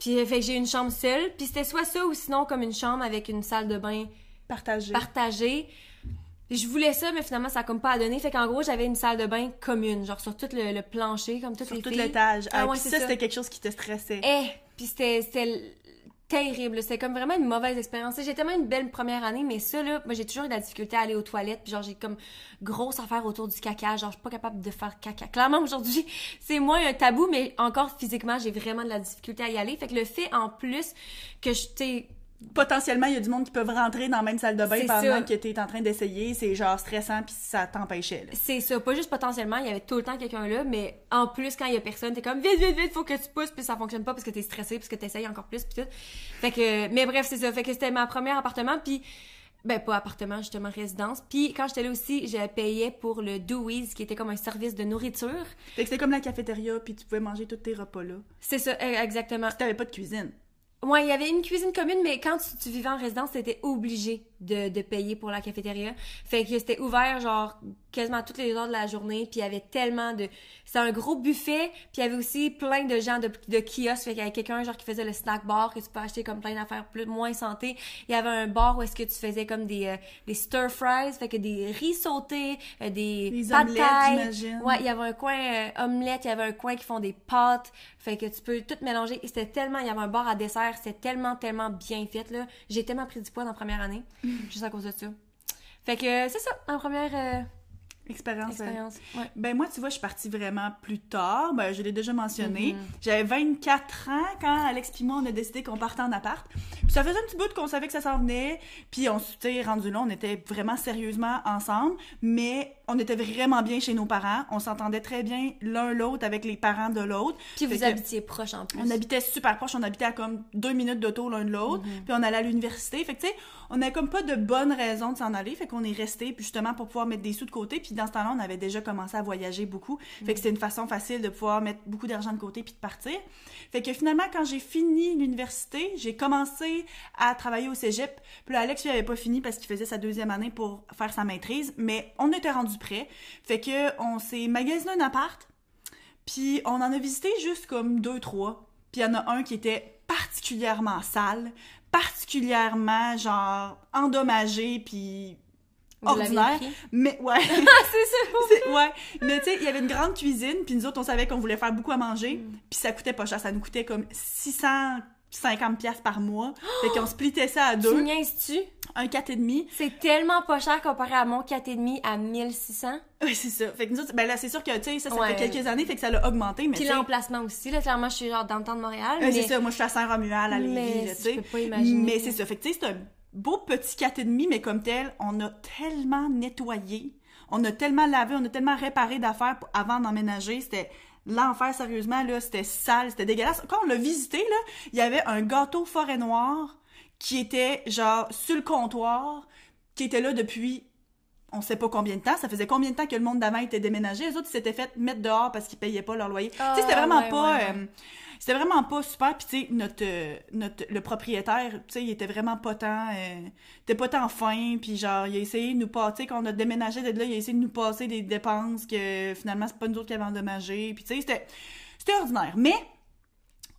Puis, 0.00 0.18
euh, 0.18 0.26
fait 0.26 0.40
que 0.40 0.46
j'ai 0.46 0.56
une 0.56 0.66
chambre 0.66 0.90
seule, 0.90 1.32
puis 1.36 1.46
c'était 1.46 1.64
soit 1.64 1.84
ça 1.84 2.04
ou 2.04 2.12
sinon 2.12 2.44
comme 2.44 2.62
une 2.62 2.74
chambre 2.74 3.04
avec 3.04 3.28
une 3.28 3.44
salle 3.44 3.68
de 3.68 3.78
bain 3.78 4.06
Partagé. 4.50 4.92
partagée. 4.92 5.68
Je 6.50 6.66
voulais 6.66 6.92
ça, 6.92 7.12
mais 7.12 7.22
finalement, 7.22 7.48
ça 7.48 7.60
a 7.60 7.62
comme 7.62 7.80
pas 7.80 7.92
à 7.92 7.98
donner. 7.98 8.18
Fait 8.18 8.32
qu'en 8.32 8.46
gros, 8.48 8.62
j'avais 8.62 8.84
une 8.84 8.96
salle 8.96 9.16
de 9.16 9.26
bain 9.26 9.50
commune, 9.60 10.04
genre 10.04 10.20
sur 10.20 10.36
tout 10.36 10.48
le, 10.52 10.72
le 10.72 10.82
plancher, 10.82 11.40
comme 11.40 11.56
toutes 11.56 11.68
Sur 11.68 11.76
les 11.76 11.82
tout 11.82 11.90
l'étage. 11.90 12.48
Ah 12.52 12.62
Ah, 12.62 12.66
ouais, 12.66 12.76
ça, 12.76 12.90
ça. 12.90 12.98
c'était 12.98 13.16
quelque 13.16 13.34
chose 13.34 13.48
qui 13.48 13.60
te 13.60 13.70
stressait. 13.70 14.20
Eh, 14.24 14.48
puis 14.76 14.86
c'était 14.86 15.22
c'était 15.22 15.62
terrible, 16.26 16.80
c'était 16.82 16.98
comme 16.98 17.12
vraiment 17.12 17.36
une 17.36 17.46
mauvaise 17.46 17.76
expérience. 17.78 18.14
J'ai 18.24 18.34
tellement 18.34 18.54
une 18.54 18.66
belle 18.66 18.90
première 18.90 19.24
année, 19.24 19.42
mais 19.44 19.58
ça 19.58 19.82
là, 19.82 20.00
moi 20.06 20.14
j'ai 20.14 20.24
toujours 20.24 20.44
eu 20.44 20.48
de 20.48 20.52
la 20.54 20.60
difficulté 20.60 20.96
à 20.96 21.00
aller 21.00 21.14
aux 21.16 21.22
toilettes, 21.22 21.60
puis 21.64 21.72
genre 21.72 21.82
j'ai 21.82 21.94
comme 21.96 22.16
grosse 22.62 22.98
affaire 23.00 23.26
autour 23.26 23.46
du 23.48 23.60
caca, 23.60 23.96
genre 23.96 24.10
je 24.10 24.16
suis 24.16 24.22
pas 24.22 24.30
capable 24.30 24.60
de 24.60 24.70
faire 24.70 24.98
caca. 25.00 25.26
Clairement 25.26 25.60
aujourd'hui, 25.60 26.06
c'est 26.40 26.58
moins 26.60 26.84
un 26.86 26.94
tabou, 26.94 27.28
mais 27.30 27.54
encore 27.58 27.96
physiquement, 27.98 28.38
j'ai 28.38 28.50
vraiment 28.52 28.82
de 28.84 28.88
la 28.88 28.98
difficulté 29.00 29.42
à 29.44 29.48
y 29.50 29.58
aller. 29.58 29.76
Fait 29.76 29.86
que 29.88 29.94
le 29.94 30.04
fait 30.04 30.32
en 30.34 30.48
plus 30.48 30.94
que 31.40 31.52
je 31.52 31.66
t'ai 31.68 32.08
Potentiellement, 32.54 33.06
il 33.06 33.14
y 33.14 33.16
a 33.16 33.20
du 33.20 33.28
monde 33.28 33.44
qui 33.44 33.50
peuvent 33.50 33.68
rentrer 33.68 34.08
dans 34.08 34.16
la 34.16 34.22
même 34.22 34.38
salle 34.38 34.56
de 34.56 34.64
bain 34.64 34.80
pendant 34.86 35.02
ça. 35.02 35.22
que 35.22 35.34
t'es 35.34 35.58
en 35.58 35.66
train 35.66 35.82
d'essayer. 35.82 36.34
C'est 36.34 36.54
genre 36.54 36.78
stressant, 36.80 37.22
puis 37.22 37.34
ça 37.38 37.66
t'empêchait. 37.66 38.26
C'est 38.32 38.60
ça, 38.60 38.80
pas 38.80 38.94
juste 38.94 39.10
potentiellement, 39.10 39.58
il 39.58 39.66
y 39.66 39.70
avait 39.70 39.80
tout 39.80 39.96
le 39.96 40.02
temps 40.02 40.16
quelqu'un 40.16 40.48
là, 40.48 40.64
mais 40.64 41.02
en 41.10 41.26
plus, 41.26 41.54
quand 41.54 41.66
il 41.66 41.74
y 41.74 41.76
a 41.76 41.80
personne, 41.80 42.14
t'es 42.14 42.22
comme 42.22 42.40
vite, 42.40 42.58
vite, 42.58 42.78
vite, 42.78 42.92
faut 42.92 43.04
que 43.04 43.14
tu 43.14 43.28
pousses, 43.34 43.50
puis 43.50 43.62
ça 43.62 43.76
fonctionne 43.76 44.04
pas 44.04 44.14
parce 44.14 44.24
que 44.24 44.30
t'es 44.30 44.42
stressé, 44.42 44.78
parce 44.78 44.88
que 44.88 44.96
t'essayes 44.96 45.28
encore 45.28 45.44
plus, 45.44 45.64
puis 45.64 45.82
tout. 45.82 45.88
Fait 46.40 46.50
que, 46.50 46.88
mais 46.88 47.06
bref, 47.06 47.26
c'est 47.28 47.36
ça. 47.38 47.52
Fait 47.52 47.62
que 47.62 47.72
c'était 47.72 47.90
ma 47.90 48.06
première 48.06 48.38
appartement, 48.38 48.78
puis 48.82 49.02
ben 49.64 49.78
pas 49.78 49.96
appartement, 49.96 50.38
justement 50.38 50.70
résidence. 50.70 51.22
Puis 51.28 51.52
quand 51.52 51.68
j'étais 51.68 51.82
là 51.82 51.90
aussi, 51.90 52.26
je 52.26 52.46
payais 52.48 52.90
pour 52.90 53.22
le 53.22 53.38
Dewey's, 53.38 53.94
qui 53.94 54.02
était 54.02 54.14
comme 54.14 54.30
un 54.30 54.36
service 54.36 54.74
de 54.74 54.84
nourriture. 54.84 55.28
Fait 55.76 55.82
que 55.82 55.88
c'était 55.88 55.98
comme 55.98 56.10
la 56.10 56.20
cafétéria, 56.20 56.80
puis 56.80 56.94
tu 56.94 57.04
pouvais 57.04 57.20
manger 57.20 57.46
tous 57.46 57.56
tes 57.56 57.74
repas 57.74 58.02
là. 58.02 58.14
C'est 58.40 58.58
ça, 58.58 58.72
euh, 58.80 59.02
exactement. 59.02 59.48
Puis 59.48 59.56
t'avais 59.58 59.74
pas 59.74 59.84
de 59.84 59.90
cuisine. 59.90 60.30
Ouais, 60.82 61.04
il 61.04 61.08
y 61.08 61.12
avait 61.12 61.28
une 61.28 61.42
cuisine 61.42 61.74
commune, 61.74 61.98
mais 62.02 62.20
quand 62.20 62.38
tu, 62.38 62.70
vivais 62.70 62.88
en 62.88 62.96
résidence, 62.96 63.32
t'étais 63.32 63.58
obligé 63.62 64.24
de, 64.40 64.70
de 64.70 64.80
payer 64.80 65.14
pour 65.14 65.30
la 65.30 65.42
cafétéria. 65.42 65.92
Fait 66.24 66.42
que 66.42 66.58
c'était 66.58 66.80
ouvert, 66.80 67.20
genre, 67.20 67.60
quasiment 67.92 68.22
toutes 68.22 68.38
les 68.38 68.54
heures 68.54 68.66
de 68.66 68.72
la 68.72 68.86
journée, 68.86 69.28
puis 69.30 69.40
il 69.40 69.42
y 69.42 69.46
avait 69.46 69.60
tellement 69.60 70.14
de... 70.14 70.26
C'était 70.70 70.86
un 70.86 70.92
gros 70.92 71.16
buffet, 71.16 71.72
puis 71.92 71.94
il 71.96 72.00
y 72.00 72.02
avait 72.04 72.14
aussi 72.14 72.48
plein 72.48 72.84
de 72.84 73.00
gens 73.00 73.18
de, 73.18 73.26
de 73.26 73.58
kiosques, 73.58 74.04
fait 74.04 74.10
qu'il 74.10 74.18
y 74.18 74.20
avait 74.20 74.30
quelqu'un, 74.30 74.62
genre, 74.62 74.76
qui 74.76 74.86
faisait 74.86 75.02
le 75.02 75.12
snack 75.12 75.44
bar, 75.44 75.74
que 75.74 75.80
tu 75.80 75.88
peux 75.92 75.98
acheter 75.98 76.22
comme 76.22 76.38
plein 76.38 76.54
d'affaires 76.54 76.86
plus, 76.86 77.06
moins 77.06 77.32
santé. 77.32 77.76
Il 78.08 78.12
y 78.12 78.14
avait 78.14 78.28
un 78.28 78.46
bar 78.46 78.78
où 78.78 78.82
est-ce 78.82 78.94
que 78.94 79.02
tu 79.02 79.16
faisais 79.16 79.46
comme 79.46 79.66
des, 79.66 79.86
euh, 79.86 79.96
des 80.28 80.34
stir 80.34 80.70
fries, 80.70 81.12
fait 81.18 81.28
que 81.28 81.38
des 81.38 81.72
riz 81.72 81.94
sautés, 81.94 82.56
euh, 82.82 82.88
des 82.88 83.30
Des 83.32 83.50
j'imagine. 84.16 84.62
Ouais, 84.62 84.76
il 84.78 84.86
y 84.86 84.88
avait 84.88 85.08
un 85.08 85.12
coin 85.12 85.34
euh, 85.36 85.84
omelette, 85.84 86.20
il 86.26 86.28
y 86.28 86.30
avait 86.30 86.44
un 86.44 86.52
coin 86.52 86.76
qui 86.76 86.84
font 86.84 87.00
des 87.00 87.14
pâtes, 87.14 87.72
fait 87.98 88.16
que 88.16 88.26
tu 88.26 88.40
peux 88.40 88.60
tout 88.60 88.76
mélanger. 88.80 89.18
Et 89.24 89.26
C'était 89.26 89.46
tellement, 89.46 89.80
il 89.80 89.88
y 89.88 89.90
avait 89.90 89.98
un 89.98 90.06
bar 90.06 90.28
à 90.28 90.36
dessert, 90.36 90.76
c'était 90.76 90.92
tellement, 90.96 91.34
tellement 91.34 91.70
bien 91.70 92.06
fait, 92.06 92.30
là. 92.30 92.46
J'ai 92.68 92.84
tellement 92.84 93.06
pris 93.06 93.20
du 93.20 93.30
poids 93.32 93.42
dans 93.42 93.50
la 93.50 93.56
première 93.56 93.80
année, 93.80 94.04
juste 94.48 94.62
à 94.62 94.70
cause 94.70 94.84
de 94.84 94.92
ça. 94.92 95.06
Fait 95.84 95.96
que 95.96 96.06
euh, 96.06 96.28
c'est 96.28 96.38
ça, 96.38 96.52
en 96.68 96.78
première 96.78 97.48
Expérience. 98.10 98.60
euh. 98.60 99.18
Ouais. 99.18 99.30
Ben 99.36 99.56
moi, 99.56 99.66
tu 99.72 99.80
vois, 99.80 99.88
je 99.88 99.94
suis 99.94 100.00
partie 100.00 100.28
vraiment 100.28 100.70
plus 100.82 100.98
tard. 100.98 101.54
Ben, 101.54 101.72
je 101.72 101.82
l'ai 101.82 101.92
déjà 101.92 102.12
mentionné. 102.12 102.72
Mhm. 102.74 102.78
J'avais 103.00 103.22
24 103.22 104.08
ans 104.08 104.24
quand 104.40 104.66
Alex 104.66 104.92
et 105.00 105.04
moi, 105.04 105.20
on 105.22 105.26
a 105.26 105.32
décidé 105.32 105.62
qu'on 105.62 105.76
partait 105.76 106.02
en 106.02 106.12
appart. 106.12 106.46
Puis 106.82 106.90
ça 106.90 107.02
faisait 107.04 107.18
un 107.18 107.22
petit 107.28 107.36
bout 107.36 107.52
qu'on 107.54 107.66
savait 107.66 107.86
que 107.86 107.92
ça 107.92 108.00
s'en 108.00 108.18
venait. 108.18 108.60
Puis 108.90 109.08
on 109.08 109.18
s'était 109.18 109.62
rendu 109.62 109.90
là, 109.90 110.00
on 110.00 110.10
était 110.10 110.42
vraiment 110.46 110.76
sérieusement 110.76 111.40
ensemble. 111.44 111.96
Mais 112.22 112.76
on 112.90 112.98
était 112.98 113.14
vraiment 113.14 113.62
bien 113.62 113.78
chez 113.80 113.94
nos 113.94 114.06
parents. 114.06 114.44
On 114.50 114.58
s'entendait 114.58 115.00
très 115.00 115.22
bien 115.22 115.52
l'un 115.62 115.92
l'autre 115.92 116.26
avec 116.26 116.44
les 116.44 116.56
parents 116.56 116.90
de 116.90 117.00
l'autre. 117.00 117.38
Puis 117.56 117.66
Fait 117.66 117.76
vous 117.76 117.84
habitiez 117.84 118.20
proche 118.20 118.54
en 118.54 118.66
plus. 118.66 118.80
On 118.80 118.90
habitait 118.90 119.20
super 119.20 119.56
proche, 119.56 119.74
on 119.74 119.82
habitait 119.82 120.06
à 120.06 120.12
comme 120.12 120.42
deux 120.54 120.72
minutes 120.72 120.98
d'auto 120.98 121.28
l'un 121.30 121.44
de 121.44 121.50
l'autre, 121.50 121.82
puis 121.82 122.12
on 122.12 122.22
allait 122.22 122.38
à 122.38 122.42
l'université. 122.42 123.04
Fait 123.04 123.14
que 123.14 123.20
tu 123.20 123.28
sais, 123.28 123.34
on 123.70 123.76
n'avait 123.76 123.92
comme 123.92 124.08
pas 124.08 124.22
de 124.22 124.34
bonne 124.34 124.72
raison 124.72 125.12
de 125.12 125.18
s'en 125.18 125.32
aller, 125.34 125.54
fait 125.54 125.68
qu'on 125.68 125.84
est 125.84 125.92
resté 125.92 126.34
justement 126.38 126.74
pour 126.74 126.88
pouvoir 126.88 127.06
mettre 127.06 127.22
des 127.22 127.32
sous 127.32 127.46
de 127.46 127.50
côté. 127.50 127.78
Puis 127.80 127.94
dans 127.94 128.06
ce 128.06 128.12
temps-là, 128.12 128.34
on 128.36 128.40
avait 128.40 128.56
déjà 128.56 128.80
commencé 128.80 129.16
à 129.16 129.22
voyager 129.22 129.66
beaucoup, 129.66 129.98
fait 130.24 130.32
que 130.32 130.38
c'était 130.38 130.50
une 130.50 130.56
façon 130.56 130.88
facile 130.88 131.22
de 131.22 131.28
pouvoir 131.28 131.60
mettre 131.60 131.80
beaucoup 131.86 132.08
d'argent 132.08 132.32
de 132.32 132.38
côté 132.38 132.62
puis 132.62 132.72
de 132.72 132.78
partir. 132.78 133.12
Fait 133.70 133.82
que 133.82 133.92
finalement, 133.92 134.24
quand 134.32 134.44
j'ai 134.44 134.58
fini 134.58 135.16
l'université, 135.16 135.92
j'ai 135.96 136.16
commencé 136.16 136.84
à 137.16 137.34
travailler 137.36 137.68
au 137.68 137.74
cégep. 137.74 138.20
Puis 138.44 138.54
là, 138.54 138.62
Alex, 138.62 138.82
lui, 138.82 138.90
avait 138.90 139.04
pas 139.04 139.14
fini 139.14 139.40
parce 139.40 139.58
qu'il 139.58 139.68
faisait 139.68 139.84
sa 139.84 139.98
deuxième 139.98 140.32
année 140.32 140.50
pour 140.50 140.82
faire 140.92 141.12
sa 141.12 141.22
maîtrise, 141.22 141.72
mais 141.76 142.12
on 142.18 142.32
était 142.32 142.50
rendu 142.50 142.76
près. 142.80 143.08
Fait 143.44 143.60
que 143.60 144.00
on 144.00 144.18
s'est 144.18 144.48
magasiné 144.48 144.92
un 144.98 145.04
appart, 145.04 145.48
puis 146.26 146.60
on 146.64 146.80
en 146.80 146.92
a 146.92 146.98
visité 146.98 147.28
juste 147.42 147.66
comme 147.66 148.00
deux, 148.00 148.18
trois. 148.18 148.66
Puis 148.90 149.02
il 149.02 149.04
y 149.04 149.06
en 149.06 149.14
a 149.14 149.30
un 149.30 149.42
qui 149.44 149.54
était 149.54 150.00
particulièrement 150.08 151.02
sale, 151.02 151.52
particulièrement 151.92 153.16
genre 153.16 153.78
endommagé, 153.92 154.80
puis 154.80 155.36
ordinaire. 156.02 156.58
Mais 156.92 157.18
ouais. 157.20 157.38
Ah, 157.40 157.84
c'est 157.90 158.64
ça. 158.64 158.70
ouais. 158.74 158.90
Mais 159.22 159.38
tu 159.38 159.46
sais, 159.46 159.56
il 159.56 159.62
y 159.62 159.68
avait 159.68 159.78
une 159.78 159.86
grande 159.86 160.14
cuisine, 160.14 160.56
puis 160.66 160.74
nous 160.74 160.86
autres, 160.86 161.00
on 161.00 161.04
savait 161.04 161.26
qu'on 161.26 161.38
voulait 161.38 161.56
faire 161.56 161.72
beaucoup 161.72 161.92
à 161.92 161.96
manger, 161.96 162.36
mm. 162.36 162.58
puis 162.70 162.78
ça 162.78 162.92
coûtait 162.92 163.12
pas 163.12 163.26
cher. 163.26 163.40
Ça 163.40 163.52
nous 163.52 163.60
coûtait 163.60 163.84
comme 163.84 164.06
600 164.10 164.98
50$ 165.32 166.02
par 166.02 166.20
mois. 166.20 166.52
Fait 166.82 166.88
qu'on 166.88 167.06
splitait 167.06 167.48
ça 167.48 167.66
à 167.66 167.76
deux. 167.76 168.04
Tu 168.04 168.54
tu 168.54 168.58
Un 168.94 169.06
4,5. 169.06 169.66
C'est 169.70 169.98
tellement 169.98 170.42
pas 170.42 170.58
cher 170.58 170.80
comparé 170.82 171.14
à 171.14 171.24
mon 171.24 171.42
4,5 171.42 172.00
à 172.02 172.16
1600. 172.16 172.88
Oui, 173.22 173.34
c'est 173.34 173.50
ça. 173.50 173.70
Fait 173.72 173.86
que 173.86 173.92
nous 173.92 174.00
autres, 174.00 174.14
ben 174.14 174.26
là, 174.26 174.36
c'est 174.36 174.48
sûr 174.48 174.62
que, 174.62 174.76
tu 174.78 174.84
sais, 174.84 174.98
ça, 174.98 175.10
ça 175.10 175.26
fait 175.26 175.50
quelques 175.50 175.66
années, 175.66 175.84
fait 175.84 175.94
que 175.94 176.00
ça 176.00 176.10
l'a 176.10 176.26
augmenté, 176.26 176.66
mais 176.68 176.76
Puis 176.76 176.88
l'emplacement 176.88 177.40
aussi, 177.40 177.70
là, 177.70 177.80
clairement, 177.80 178.08
je 178.08 178.16
suis 178.16 178.28
genre 178.28 178.46
dans 178.46 178.58
le 178.58 178.64
temps 178.64 178.76
de 178.76 178.80
Montréal. 178.80 179.18
Euh. 179.22 179.30
C'est 179.30 179.42
ça, 179.42 179.60
moi, 179.60 179.70
je 179.70 179.74
suis 179.74 179.84
à 179.84 179.88
Saint-Romuald, 179.88 180.52
à 180.52 180.58
Lévis, 180.58 181.14
tu 181.16 181.22
sais. 181.22 181.70
Mais 181.84 182.18
c'est 182.18 182.32
ça. 182.32 182.46
Fait 182.46 182.56
que, 182.56 182.62
tu 182.62 182.72
sais, 182.72 182.78
c'est 182.80 182.86
un 182.88 182.96
beau 183.32 183.58
petit 183.58 183.96
4,5, 183.96 184.48
mais 184.48 184.60
comme 184.60 184.82
tel, 184.82 185.14
on 185.20 185.38
a 185.40 185.50
tellement 185.78 186.28
nettoyé, 186.28 187.14
on 187.50 187.64
a 187.64 187.72
tellement 187.72 188.06
lavé, 188.06 188.34
on 188.38 188.44
a 188.44 188.48
tellement 188.48 188.76
réparé 188.76 189.18
d'affaires 189.18 189.58
avant 189.74 190.00
d'emménager. 190.00 190.60
C'était 190.60 190.90
l'enfer, 191.26 191.74
sérieusement, 191.74 192.22
là. 192.22 192.40
C'était 192.40 192.64
sale, 192.64 193.10
c'était 193.10 193.26
dégueulasse. 193.26 193.62
Quand 193.68 193.78
on 193.84 193.86
l'a 193.86 193.96
visité, 193.96 194.38
là, 194.38 194.56
il 194.92 194.98
y 194.98 195.02
avait 195.02 195.22
un 195.26 195.42
gâteau 195.42 195.84
forêt 195.84 196.18
noire 196.18 196.76
qui 197.18 197.38
était, 197.38 197.82
genre, 197.86 198.26
sur 198.30 198.56
le 198.56 198.62
comptoir, 198.62 199.46
qui 199.94 200.04
était 200.04 200.20
là 200.20 200.32
depuis 200.32 200.84
on 201.52 201.60
sait 201.60 201.76
pas 201.76 201.88
combien 201.88 202.16
de 202.16 202.20
temps. 202.20 202.36
Ça 202.36 202.48
faisait 202.48 202.66
combien 202.66 202.90
de 202.90 202.94
temps 202.94 203.06
que 203.06 203.16
le 203.16 203.22
monde 203.22 203.40
d'avant 203.40 203.58
était 203.58 203.80
déménagé? 203.80 204.30
Les 204.30 204.36
autres, 204.36 204.46
ils 204.48 204.52
s'étaient 204.52 204.72
fait 204.72 204.96
mettre 204.96 205.20
dehors 205.20 205.50
parce 205.52 205.66
qu'ils 205.66 205.78
payaient 205.78 206.02
pas 206.02 206.16
leur 206.16 206.28
loyer. 206.28 206.50
Ah, 206.58 206.72
tu 206.74 206.80
sais, 206.80 206.86
c'était 206.86 206.98
vraiment 206.98 207.20
ouais, 207.20 207.28
pas... 207.28 207.54
ouais, 207.54 207.66
euh, 207.74 207.86
c'était 208.40 208.54
vraiment 208.54 208.82
pas 208.82 209.02
super. 209.02 209.36
Puis, 209.36 209.46
tu 209.46 209.60
sais, 209.60 209.68
notre, 209.70 210.02
euh, 210.02 210.36
notre, 210.52 210.84
le 210.88 211.00
propriétaire, 211.02 211.72
tu 211.72 211.80
sais, 211.88 212.02
il 212.02 212.08
était 212.08 212.26
vraiment 212.26 212.56
pas 212.56 212.74
tant... 212.74 213.08
Euh, 213.10 213.46
était 213.82 213.94
pas 213.94 214.08
tant 214.08 214.30
fin. 214.30 214.78
Puis, 214.80 214.96
genre, 214.96 215.26
il 215.26 215.36
a 215.36 215.40
essayé 215.40 215.74
de 215.74 215.78
nous 215.78 215.88
passer... 215.88 216.26
Quand 216.26 216.42
on 216.42 216.46
a 216.46 216.52
déménagé 216.52 217.02
de 217.02 217.18
là, 217.18 217.24
il 217.24 217.34
a 217.34 217.36
essayé 217.36 217.52
de 217.52 217.62
nous 217.62 217.68
passer 217.68 218.06
des 218.06 218.22
dépenses 218.22 218.86
que, 218.86 219.34
finalement, 219.34 219.66
c'est 219.68 219.78
pas 219.78 219.88
nous 219.88 219.98
autres 219.98 220.06
qui 220.06 220.14
avons 220.14 220.24
endommagé. 220.24 220.94
Puis, 220.94 221.04
tu 221.04 221.14
sais, 221.14 221.20
c'était... 221.20 221.46
C'était 221.98 222.14
ordinaire. 222.14 222.54
Mais... 222.56 222.74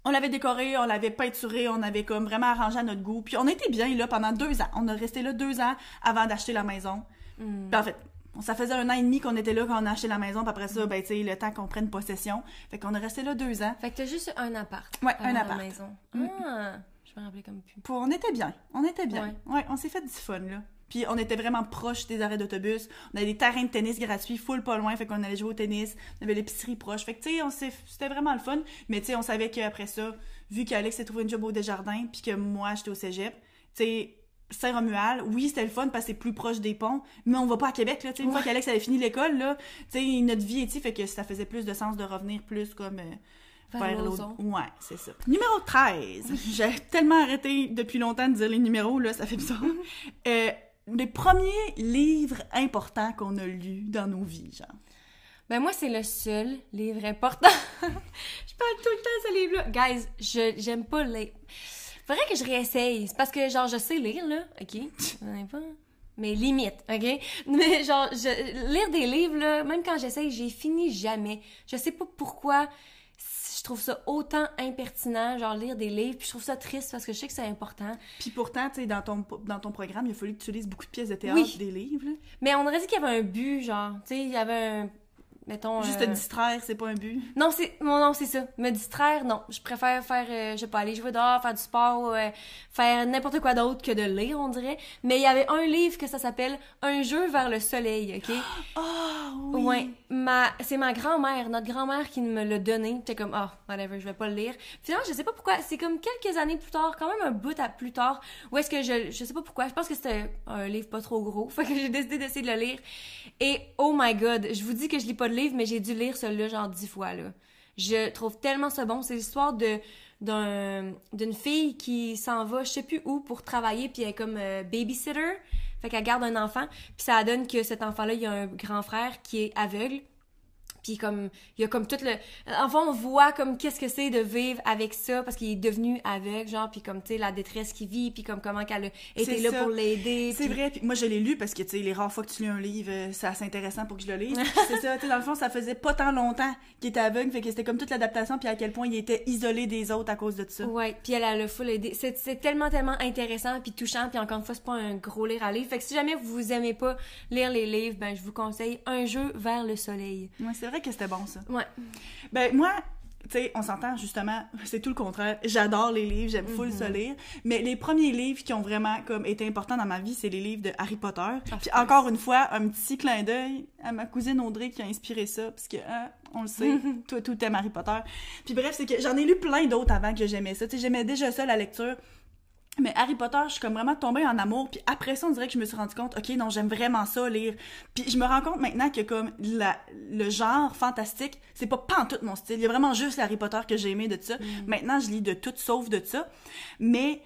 On 0.05 0.11
l'avait 0.11 0.29
décoré, 0.29 0.77
on 0.77 0.85
l'avait 0.85 1.11
peinturé, 1.11 1.67
on 1.67 1.81
avait 1.81 2.03
comme 2.03 2.25
vraiment 2.25 2.47
arrangé 2.47 2.77
à 2.77 2.83
notre 2.83 3.01
goût. 3.01 3.21
Puis 3.21 3.37
on 3.37 3.47
était 3.47 3.69
bien 3.69 3.95
là 3.95 4.07
pendant 4.07 4.31
deux 4.31 4.59
ans. 4.59 4.67
On 4.75 4.87
a 4.87 4.93
resté 4.93 5.21
là 5.21 5.31
deux 5.31 5.59
ans 5.59 5.75
avant 6.01 6.25
d'acheter 6.25 6.53
la 6.53 6.63
maison. 6.63 7.03
Hmm. 7.37 7.69
Puis 7.69 7.79
en 7.79 7.83
fait, 7.83 7.95
ça 8.39 8.55
faisait 8.55 8.73
un 8.73 8.89
an 8.89 8.93
et 8.93 9.01
demi 9.01 9.19
qu'on 9.19 9.35
était 9.35 9.53
là 9.53 9.65
quand 9.65 9.81
on 9.81 9.85
a 9.85 9.91
acheté 9.91 10.07
la 10.07 10.17
maison. 10.17 10.41
Puis 10.41 10.49
après 10.49 10.67
ça, 10.67 10.85
ben 10.85 11.01
tu 11.01 11.09
sais, 11.09 11.23
le 11.23 11.35
temps 11.35 11.51
qu'on 11.51 11.67
prenne 11.67 11.89
possession. 11.89 12.43
Fait 12.69 12.79
qu'on 12.79 12.93
est 12.93 12.99
resté 12.99 13.23
là 13.23 13.35
deux 13.35 13.61
ans. 13.61 13.75
Fait 13.81 13.91
que 13.91 13.97
t'as 13.97 14.05
juste 14.05 14.33
un 14.37 14.55
appart. 14.55 14.97
Ouais, 15.03 15.15
un 15.19 15.33
la 15.33 15.41
appart. 15.41 15.59
maison. 15.59 15.89
Mm. 16.13 16.27
Ah, 16.45 16.73
je 17.03 17.19
me 17.19 17.25
rappelais 17.25 17.43
comme 17.43 17.61
plus. 17.61 17.75
On 17.89 18.09
était 18.09 18.31
bien. 18.31 18.53
On 18.73 18.83
était 18.85 19.07
bien. 19.07 19.35
Ouais. 19.45 19.55
Ouais, 19.55 19.65
on 19.69 19.75
s'est 19.75 19.89
fait 19.89 20.01
du 20.01 20.07
fun 20.07 20.39
là. 20.39 20.61
Puis 20.89 21.05
on 21.07 21.17
était 21.17 21.37
vraiment 21.37 21.63
proche 21.63 22.05
des 22.07 22.21
arrêts 22.21 22.37
d'autobus. 22.37 22.89
On 23.13 23.17
avait 23.17 23.25
des 23.25 23.37
terrains 23.37 23.63
de 23.63 23.69
tennis 23.69 23.97
gratuits, 23.97 24.37
full 24.37 24.61
pas 24.61 24.77
loin, 24.77 24.93
fait 24.97 25.05
qu'on 25.05 25.23
allait 25.23 25.37
jouer 25.37 25.51
au 25.51 25.53
tennis. 25.53 25.95
On 26.19 26.25
avait 26.25 26.33
l'épicerie 26.33 26.75
proche. 26.75 27.05
Fait 27.05 27.13
que 27.13 27.23
tu 27.23 27.29
sais, 27.37 27.41
on 27.41 27.49
s'est 27.49 27.71
c'était 27.85 28.09
vraiment 28.09 28.33
le 28.33 28.39
fun, 28.39 28.59
mais 28.89 28.99
tu 28.99 29.07
sais, 29.07 29.15
on 29.15 29.21
savait 29.21 29.49
qu'après 29.49 29.87
ça, 29.87 30.13
vu 30.49 30.65
qu'Alex 30.65 30.97
s'est 30.97 31.05
trouvé 31.05 31.23
une 31.23 31.29
job 31.29 31.43
au 31.45 31.53
Desjardins, 31.53 32.07
puis 32.11 32.21
que 32.21 32.31
moi 32.35 32.75
j'étais 32.75 32.89
au 32.89 32.95
cégep, 32.95 33.33
tu 33.33 33.83
sais, 33.83 34.15
Saint-Romuald, 34.51 35.23
oui, 35.33 35.49
c'était 35.49 35.63
le 35.63 35.69
fun 35.69 35.87
parce 35.87 36.05
que 36.05 36.11
c'est 36.11 36.17
plus 36.17 36.33
proche 36.33 36.59
des 36.59 36.75
ponts, 36.75 37.01
mais 37.25 37.37
on 37.37 37.45
va 37.45 37.57
pas 37.57 37.69
à 37.69 37.71
Québec 37.71 38.03
là, 38.03 38.13
tu 38.13 38.21
sais, 38.21 38.23
une 38.23 38.31
fois 38.31 38.43
qu'Alex 38.43 38.67
avait 38.67 38.79
fini 38.79 38.97
l'école 38.97 39.37
là, 39.37 39.57
tu 39.91 39.99
sais, 39.99 40.21
notre 40.21 40.45
vie 40.45 40.61
est 40.61 40.79
fait 40.79 40.93
que 40.93 41.05
ça 41.05 41.23
faisait 41.23 41.45
plus 41.45 41.65
de 41.65 41.73
sens 41.73 41.97
de 41.97 42.03
revenir 42.03 42.41
plus 42.43 42.73
comme 42.73 42.99
euh, 42.99 43.15
Vers 43.73 44.03
l'autre. 44.03 44.29
Ouais, 44.39 44.67
c'est 44.79 44.97
ça. 44.97 45.11
Numéro 45.27 45.59
13. 45.65 46.33
J'ai 46.53 46.79
tellement 46.91 47.23
arrêté 47.23 47.67
depuis 47.67 47.99
longtemps 47.99 48.27
de 48.27 48.33
dire 48.33 48.49
les 48.49 48.59
numéros, 48.59 48.99
là, 48.99 49.13
ça 49.13 49.25
fait 49.25 49.37
bizarre. 49.37 49.61
Euh, 50.27 50.51
les 50.93 51.07
premiers 51.07 51.73
livres 51.77 52.41
importants 52.51 53.13
qu'on 53.13 53.37
a 53.37 53.45
lus 53.45 53.83
dans 53.83 54.07
nos 54.07 54.23
vies, 54.23 54.51
genre. 54.51 54.75
Ben 55.49 55.59
moi, 55.59 55.73
c'est 55.73 55.89
le 55.89 56.03
seul 56.03 56.57
livre 56.73 57.05
important. 57.05 57.49
je 57.81 57.87
parle 57.87 58.77
tout 58.83 58.89
le 58.89 59.01
temps 59.01 59.17
de 59.17 59.27
ce 59.27 59.33
livre-là. 59.33 59.69
Guys, 59.69 60.07
je 60.19 60.53
j'aime 60.57 60.85
pas 60.85 61.03
lire. 61.03 61.31
Faudrait 62.11 62.29
que 62.29 62.37
je 62.37 62.43
réessaye. 62.43 63.07
C'est 63.07 63.17
parce 63.17 63.31
que, 63.31 63.47
genre, 63.49 63.67
je 63.67 63.77
sais 63.77 63.97
lire, 63.97 64.27
là. 64.27 64.43
OK? 64.59 64.77
Pas. 65.49 65.59
Mais 66.17 66.35
limite, 66.35 66.75
OK? 66.89 67.19
Mais 67.47 67.83
genre, 67.83 68.09
je, 68.11 68.67
lire 68.71 68.89
des 68.89 69.07
livres, 69.07 69.37
là, 69.37 69.63
même 69.63 69.81
quand 69.83 69.97
j'essaye, 69.97 70.29
j'ai 70.31 70.49
fini 70.49 70.91
jamais. 70.91 71.41
Je 71.67 71.77
sais 71.77 71.91
pas 71.91 72.05
pourquoi. 72.17 72.67
Je 73.17 73.57
je 73.61 73.63
trouve 73.63 73.79
ça 73.79 74.01
autant 74.07 74.47
impertinent, 74.57 75.37
genre 75.37 75.55
lire 75.55 75.75
des 75.75 75.89
livres, 75.89 76.17
puis 76.17 76.25
je 76.25 76.31
trouve 76.31 76.41
ça 76.41 76.55
triste 76.57 76.89
parce 76.91 77.05
que 77.05 77.13
je 77.13 77.19
sais 77.19 77.27
que 77.27 77.33
c'est 77.33 77.45
important. 77.45 77.91
Puis 78.19 78.31
pourtant, 78.31 78.67
tu 78.69 78.81
sais, 78.81 78.87
dans 78.87 79.03
ton, 79.03 79.23
dans 79.45 79.59
ton 79.59 79.71
programme, 79.71 80.07
il 80.07 80.13
a 80.13 80.15
fallu 80.15 80.35
que 80.35 80.43
tu 80.43 80.51
lises 80.51 80.67
beaucoup 80.67 80.85
de 80.85 80.89
pièces 80.89 81.09
de 81.09 81.15
théâtre, 81.15 81.39
Oui. 81.39 81.55
des 81.59 81.69
livres. 81.69 82.05
là. 82.05 82.11
Mais 82.41 82.55
on 82.55 82.65
aurait 82.65 82.79
dit 82.79 82.87
qu'il 82.87 82.99
y 82.99 83.05
avait 83.05 83.19
un 83.19 83.21
but, 83.21 83.61
genre, 83.61 83.91
tu 84.07 84.15
sais, 84.15 84.19
il 84.23 84.29
y 84.29 84.35
avait 84.35 84.53
un. 84.65 84.89
Mettons. 85.47 85.81
Juste 85.81 86.01
euh, 86.01 86.05
te 86.05 86.11
distraire, 86.11 86.61
c'est 86.63 86.75
pas 86.75 86.87
un 86.89 86.93
but. 86.93 87.19
Non, 87.35 87.49
c'est 87.49 87.73
non, 87.81 87.99
non, 87.99 88.13
c'est 88.13 88.27
ça. 88.27 88.45
Me 88.57 88.69
distraire, 88.69 89.25
non. 89.25 89.41
Je 89.49 89.59
préfère 89.59 90.03
faire, 90.03 90.27
euh, 90.29 90.51
je 90.53 90.57
sais 90.57 90.67
pas, 90.67 90.79
aller 90.79 90.93
jouer 90.93 91.11
dehors, 91.11 91.41
faire 91.41 91.53
du 91.53 91.61
sport, 91.61 92.13
euh, 92.13 92.29
faire 92.71 93.07
n'importe 93.07 93.39
quoi 93.39 93.55
d'autre 93.55 93.81
que 93.81 93.91
de 93.91 94.03
lire, 94.03 94.39
on 94.39 94.49
dirait. 94.49 94.77
Mais 95.03 95.17
il 95.17 95.23
y 95.23 95.25
avait 95.25 95.47
un 95.47 95.65
livre 95.65 95.97
que 95.97 96.05
ça 96.05 96.19
s'appelle 96.19 96.59
Un 96.83 97.01
jeu 97.01 97.27
vers 97.29 97.49
le 97.49 97.59
soleil, 97.59 98.15
ok? 98.17 98.35
Ah 98.75 99.33
oui! 99.53 99.63
Ouais, 99.63 99.89
ma, 100.09 100.47
c'est 100.59 100.77
ma 100.77 100.93
grand-mère, 100.93 101.49
notre 101.49 101.67
grand-mère 101.67 102.09
qui 102.09 102.21
me 102.21 102.43
l'a 102.43 102.59
donné. 102.59 102.95
J'étais 102.97 103.15
comme, 103.15 103.33
ah, 103.33 103.53
whatever, 103.67 103.99
je 103.99 104.05
vais 104.05 104.13
pas 104.13 104.27
le 104.27 104.35
lire. 104.35 104.53
Finalement, 104.83 105.05
je 105.07 105.13
sais 105.13 105.23
pas 105.23 105.33
pourquoi. 105.33 105.57
C'est 105.61 105.77
comme 105.77 105.99
quelques 105.99 106.37
années 106.37 106.57
plus 106.57 106.71
tard, 106.71 106.95
quand 106.97 107.07
même 107.07 107.27
un 107.27 107.31
bout 107.31 107.59
à 107.59 107.69
plus 107.69 107.91
tard, 107.91 108.21
où 108.51 108.57
est-ce 108.57 108.69
que 108.69 108.81
je, 108.83 109.11
je 109.11 109.25
sais 109.25 109.33
pas 109.33 109.41
pourquoi. 109.41 109.67
Je 109.67 109.73
pense 109.73 109.87
que 109.87 109.95
c'était 109.95 110.31
un 110.47 110.67
livre 110.67 110.89
pas 110.89 111.01
trop 111.01 111.21
gros. 111.21 111.49
Fait 111.49 111.63
que 111.63 111.73
j'ai 111.73 111.89
décidé 111.89 112.17
d'essayer 112.17 112.41
de 112.41 112.51
le 112.51 112.59
lire. 112.59 112.79
Et 113.39 113.59
oh 113.77 113.95
my 113.97 114.13
god, 114.13 114.47
je 114.53 114.63
vous 114.63 114.73
dis 114.73 114.87
que 114.87 114.99
je 114.99 115.05
lis 115.05 115.13
pas 115.13 115.27
livre, 115.31 115.55
mais 115.55 115.65
j'ai 115.65 115.79
dû 115.79 115.93
lire 115.93 116.17
celui-là 116.17 116.47
genre 116.47 116.69
dix 116.69 116.87
fois, 116.87 117.13
là. 117.13 117.31
Je 117.77 118.09
trouve 118.09 118.37
tellement 118.39 118.69
ça 118.69 118.85
bon. 118.85 119.01
C'est 119.01 119.15
l'histoire 119.15 119.53
de 119.53 119.79
d'un 120.21 120.93
d'une 121.13 121.33
fille 121.33 121.75
qui 121.77 122.15
s'en 122.15 122.45
va 122.45 122.63
je 122.63 122.69
sais 122.69 122.83
plus 122.83 123.01
où 123.05 123.21
pour 123.21 123.41
travailler 123.41 123.89
puis 123.89 124.03
elle 124.03 124.09
est 124.09 124.13
comme 124.13 124.37
euh, 124.37 124.61
babysitter 124.63 125.33
fait 125.81 125.89
qu'elle 125.89 126.03
garde 126.03 126.23
un 126.23 126.35
enfant 126.35 126.67
puis 126.69 127.03
ça 127.05 127.23
donne 127.23 127.47
que 127.47 127.63
cet 127.63 127.81
enfant 127.81 128.05
là 128.05 128.13
il 128.13 128.23
a 128.27 128.31
un 128.31 128.45
grand 128.45 128.83
frère 128.83 129.21
qui 129.23 129.45
est 129.45 129.51
aveugle 129.55 130.01
puis 130.83 130.97
comme 130.97 131.29
il 131.57 131.61
y 131.61 131.65
a 131.65 131.67
comme 131.67 131.87
tout 131.87 131.97
le 132.01 132.11
enfin 132.63 132.79
on 132.87 132.91
voit 132.91 133.31
comme 133.31 133.57
qu'est-ce 133.57 133.79
que 133.79 133.87
c'est 133.87 134.09
de 134.09 134.19
vivre 134.19 134.61
avec 134.65 134.93
ça 134.93 135.23
parce 135.23 135.35
qu'il 135.35 135.49
est 135.51 135.55
devenu 135.55 135.99
aveugle 136.03 136.49
genre 136.49 136.69
puis 136.71 136.81
comme 136.81 137.01
tu 137.01 137.13
sais 137.13 137.17
la 137.17 137.31
détresse 137.31 137.73
qu'il 137.73 137.87
vit 137.87 138.11
puis 138.11 138.23
comme 138.23 138.41
comment 138.41 138.65
qu'elle 138.65 138.85
a 138.85 138.89
été 139.15 139.39
là 139.39 139.51
ça. 139.51 139.59
pour 139.59 139.69
l'aider 139.69 140.33
C'est 140.35 140.47
vrai, 140.47 140.69
puis 140.71 140.81
moi 140.83 140.95
je 140.95 141.05
l'ai 141.05 141.19
lu 141.19 141.37
parce 141.37 141.53
que 141.53 141.63
tu 141.63 141.69
sais, 141.69 141.79
les 141.79 141.93
rares 141.93 142.11
fois 142.11 142.23
que 142.23 142.31
tu 142.31 142.43
lis 142.43 142.49
un 142.49 142.59
livre, 142.59 142.91
euh, 142.91 143.09
c'est 143.11 143.27
assez 143.27 143.45
intéressant 143.45 143.85
pour 143.85 143.97
que 143.97 144.03
je 144.03 144.07
le 144.07 144.15
lise. 144.15 144.37
C'est 144.67 144.81
ça, 144.81 144.95
tu 144.95 145.01
sais, 145.01 145.07
dans 145.07 145.17
le 145.17 145.21
fond, 145.21 145.35
ça 145.35 145.49
faisait 145.49 145.75
pas 145.75 145.93
tant 145.93 146.11
longtemps 146.11 146.53
qu'il 146.79 146.89
était 146.89 146.99
aveugle, 146.99 147.31
fait 147.31 147.41
que 147.41 147.49
c'était 147.49 147.63
comme 147.63 147.77
toute 147.77 147.89
l'adaptation, 147.89 148.37
puis 148.37 148.47
à 148.47 148.55
quel 148.55 148.71
point 148.71 148.87
il 148.87 148.95
était 148.95 149.23
isolé 149.25 149.67
des 149.67 149.91
autres 149.91 150.11
à 150.11 150.15
cause 150.15 150.35
de 150.35 150.45
ça. 150.47 150.65
Ouais, 150.65 150.95
puis 151.03 151.13
elle 151.13 151.23
a 151.23 151.35
le 151.35 151.47
full 151.47 151.69
aidé. 151.69 151.93
C'est, 151.93 152.17
c'est 152.17 152.35
tellement, 152.35 152.69
tellement 152.69 152.95
intéressant 152.99 153.59
puis 153.61 153.71
touchant. 153.71 154.09
Puis 154.09 154.19
encore 154.19 154.39
une 154.39 154.43
fois, 154.43 154.55
c'est 154.55 154.63
pas 154.63 154.73
un 154.73 154.95
gros 154.95 155.25
lire 155.25 155.43
à 155.43 155.51
lire. 155.51 155.65
Fait 155.67 155.77
que 155.77 155.83
si 155.83 155.93
jamais 155.93 156.15
vous 156.15 156.51
aimez 156.51 156.73
pas 156.73 156.97
lire 157.29 157.49
les 157.49 157.65
livres, 157.65 157.97
ben 157.99 158.15
je 158.15 158.21
vous 158.21 158.31
conseille 158.31 158.79
Un 158.85 159.05
jeu 159.05 159.31
vers 159.35 159.63
le 159.63 159.75
soleil. 159.75 160.29
Ouais, 160.39 160.53
vrai 160.71 160.81
que 160.81 160.91
c'était 160.91 161.07
bon 161.07 161.25
ça. 161.27 161.41
Ouais. 161.49 161.67
Ben 162.31 162.55
moi, 162.55 162.71
tu 163.23 163.29
sais, 163.29 163.51
on 163.55 163.61
s'entend 163.61 163.95
justement, 163.97 164.43
c'est 164.65 164.79
tout 164.79 164.89
le 164.89 164.95
contraire. 164.95 165.37
J'adore 165.43 165.91
les 165.91 166.05
livres, 166.05 166.31
j'aime 166.31 166.47
full 166.47 166.71
ça 166.71 166.89
lire, 166.89 167.15
mais 167.43 167.59
les 167.59 167.75
premiers 167.75 168.11
livres 168.11 168.43
qui 168.43 168.53
ont 168.53 168.61
vraiment 168.61 168.97
comme 169.05 169.25
été 169.25 169.45
importants 169.45 169.77
dans 169.77 169.85
ma 169.85 169.99
vie, 169.99 170.13
c'est 170.13 170.29
les 170.29 170.41
livres 170.41 170.63
de 170.63 170.71
Harry 170.77 170.95
Potter. 170.95 171.31
Puis 171.45 171.69
encore 171.73 172.07
une 172.09 172.17
fois, 172.17 172.47
un 172.51 172.67
petit 172.67 172.97
clin 172.97 173.23
d'œil 173.23 173.67
à 173.83 173.91
ma 173.91 174.05
cousine 174.05 174.39
Audrey 174.39 174.69
qui 174.69 174.81
a 174.81 174.85
inspiré 174.85 175.25
ça 175.25 175.51
parce 175.51 175.67
que 175.67 175.77
hein, 175.77 176.09
on 176.33 176.43
le 176.43 176.47
sait, 176.47 176.79
toi 177.07 177.21
tout 177.21 177.35
t'aimes 177.35 177.55
Harry 177.55 177.69
Potter. 177.69 177.99
Puis 178.45 178.53
bref, 178.53 178.73
c'est 178.73 178.85
que 178.85 178.99
j'en 179.01 179.15
ai 179.17 179.25
lu 179.25 179.35
plein 179.35 179.65
d'autres 179.65 179.93
avant 179.93 180.13
que 180.13 180.25
j'aimais 180.25 180.55
ça. 180.55 180.67
Tu 180.67 180.77
sais, 180.77 180.81
j'aimais 180.81 181.03
déjà 181.03 181.31
ça 181.31 181.45
la 181.45 181.57
lecture. 181.57 181.95
Mais 182.79 182.93
Harry 182.95 183.15
Potter, 183.15 183.37
je 183.47 183.53
suis 183.53 183.59
comme 183.59 183.73
vraiment 183.73 183.95
tombée 183.95 184.25
en 184.25 184.37
amour. 184.37 184.69
Puis 184.71 184.79
après 184.85 185.15
ça, 185.15 185.27
on 185.27 185.31
dirait 185.31 185.47
que 185.47 185.53
je 185.53 185.59
me 185.59 185.65
suis 185.65 185.75
rendu 185.75 185.93
compte, 185.93 186.17
ok, 186.17 186.29
non, 186.37 186.49
j'aime 186.49 186.69
vraiment 186.69 187.05
ça 187.05 187.29
lire. 187.29 187.53
Puis 187.93 188.09
je 188.09 188.17
me 188.17 188.25
rends 188.25 188.41
compte 188.41 188.61
maintenant 188.61 188.89
que 188.89 189.01
comme 189.01 189.31
la, 189.39 189.77
le 190.09 190.29
genre 190.29 190.75
fantastique, 190.75 191.39
c'est 191.53 191.67
pas 191.67 191.77
pantoute 191.77 192.21
mon 192.21 192.35
style. 192.35 192.57
Il 192.57 192.61
y 192.61 192.65
a 192.65 192.69
vraiment 192.69 192.93
juste 192.93 193.19
Harry 193.19 193.35
Potter 193.35 193.59
que 193.67 193.75
j'ai 193.75 193.89
aimé 193.91 194.07
de 194.07 194.17
ça. 194.21 194.35
Maintenant, 194.67 194.99
je 194.99 195.09
lis 195.09 195.21
de 195.21 195.33
tout 195.33 195.53
sauf 195.55 195.89
de 195.89 196.01
ça. 196.03 196.27
Mais 196.79 197.21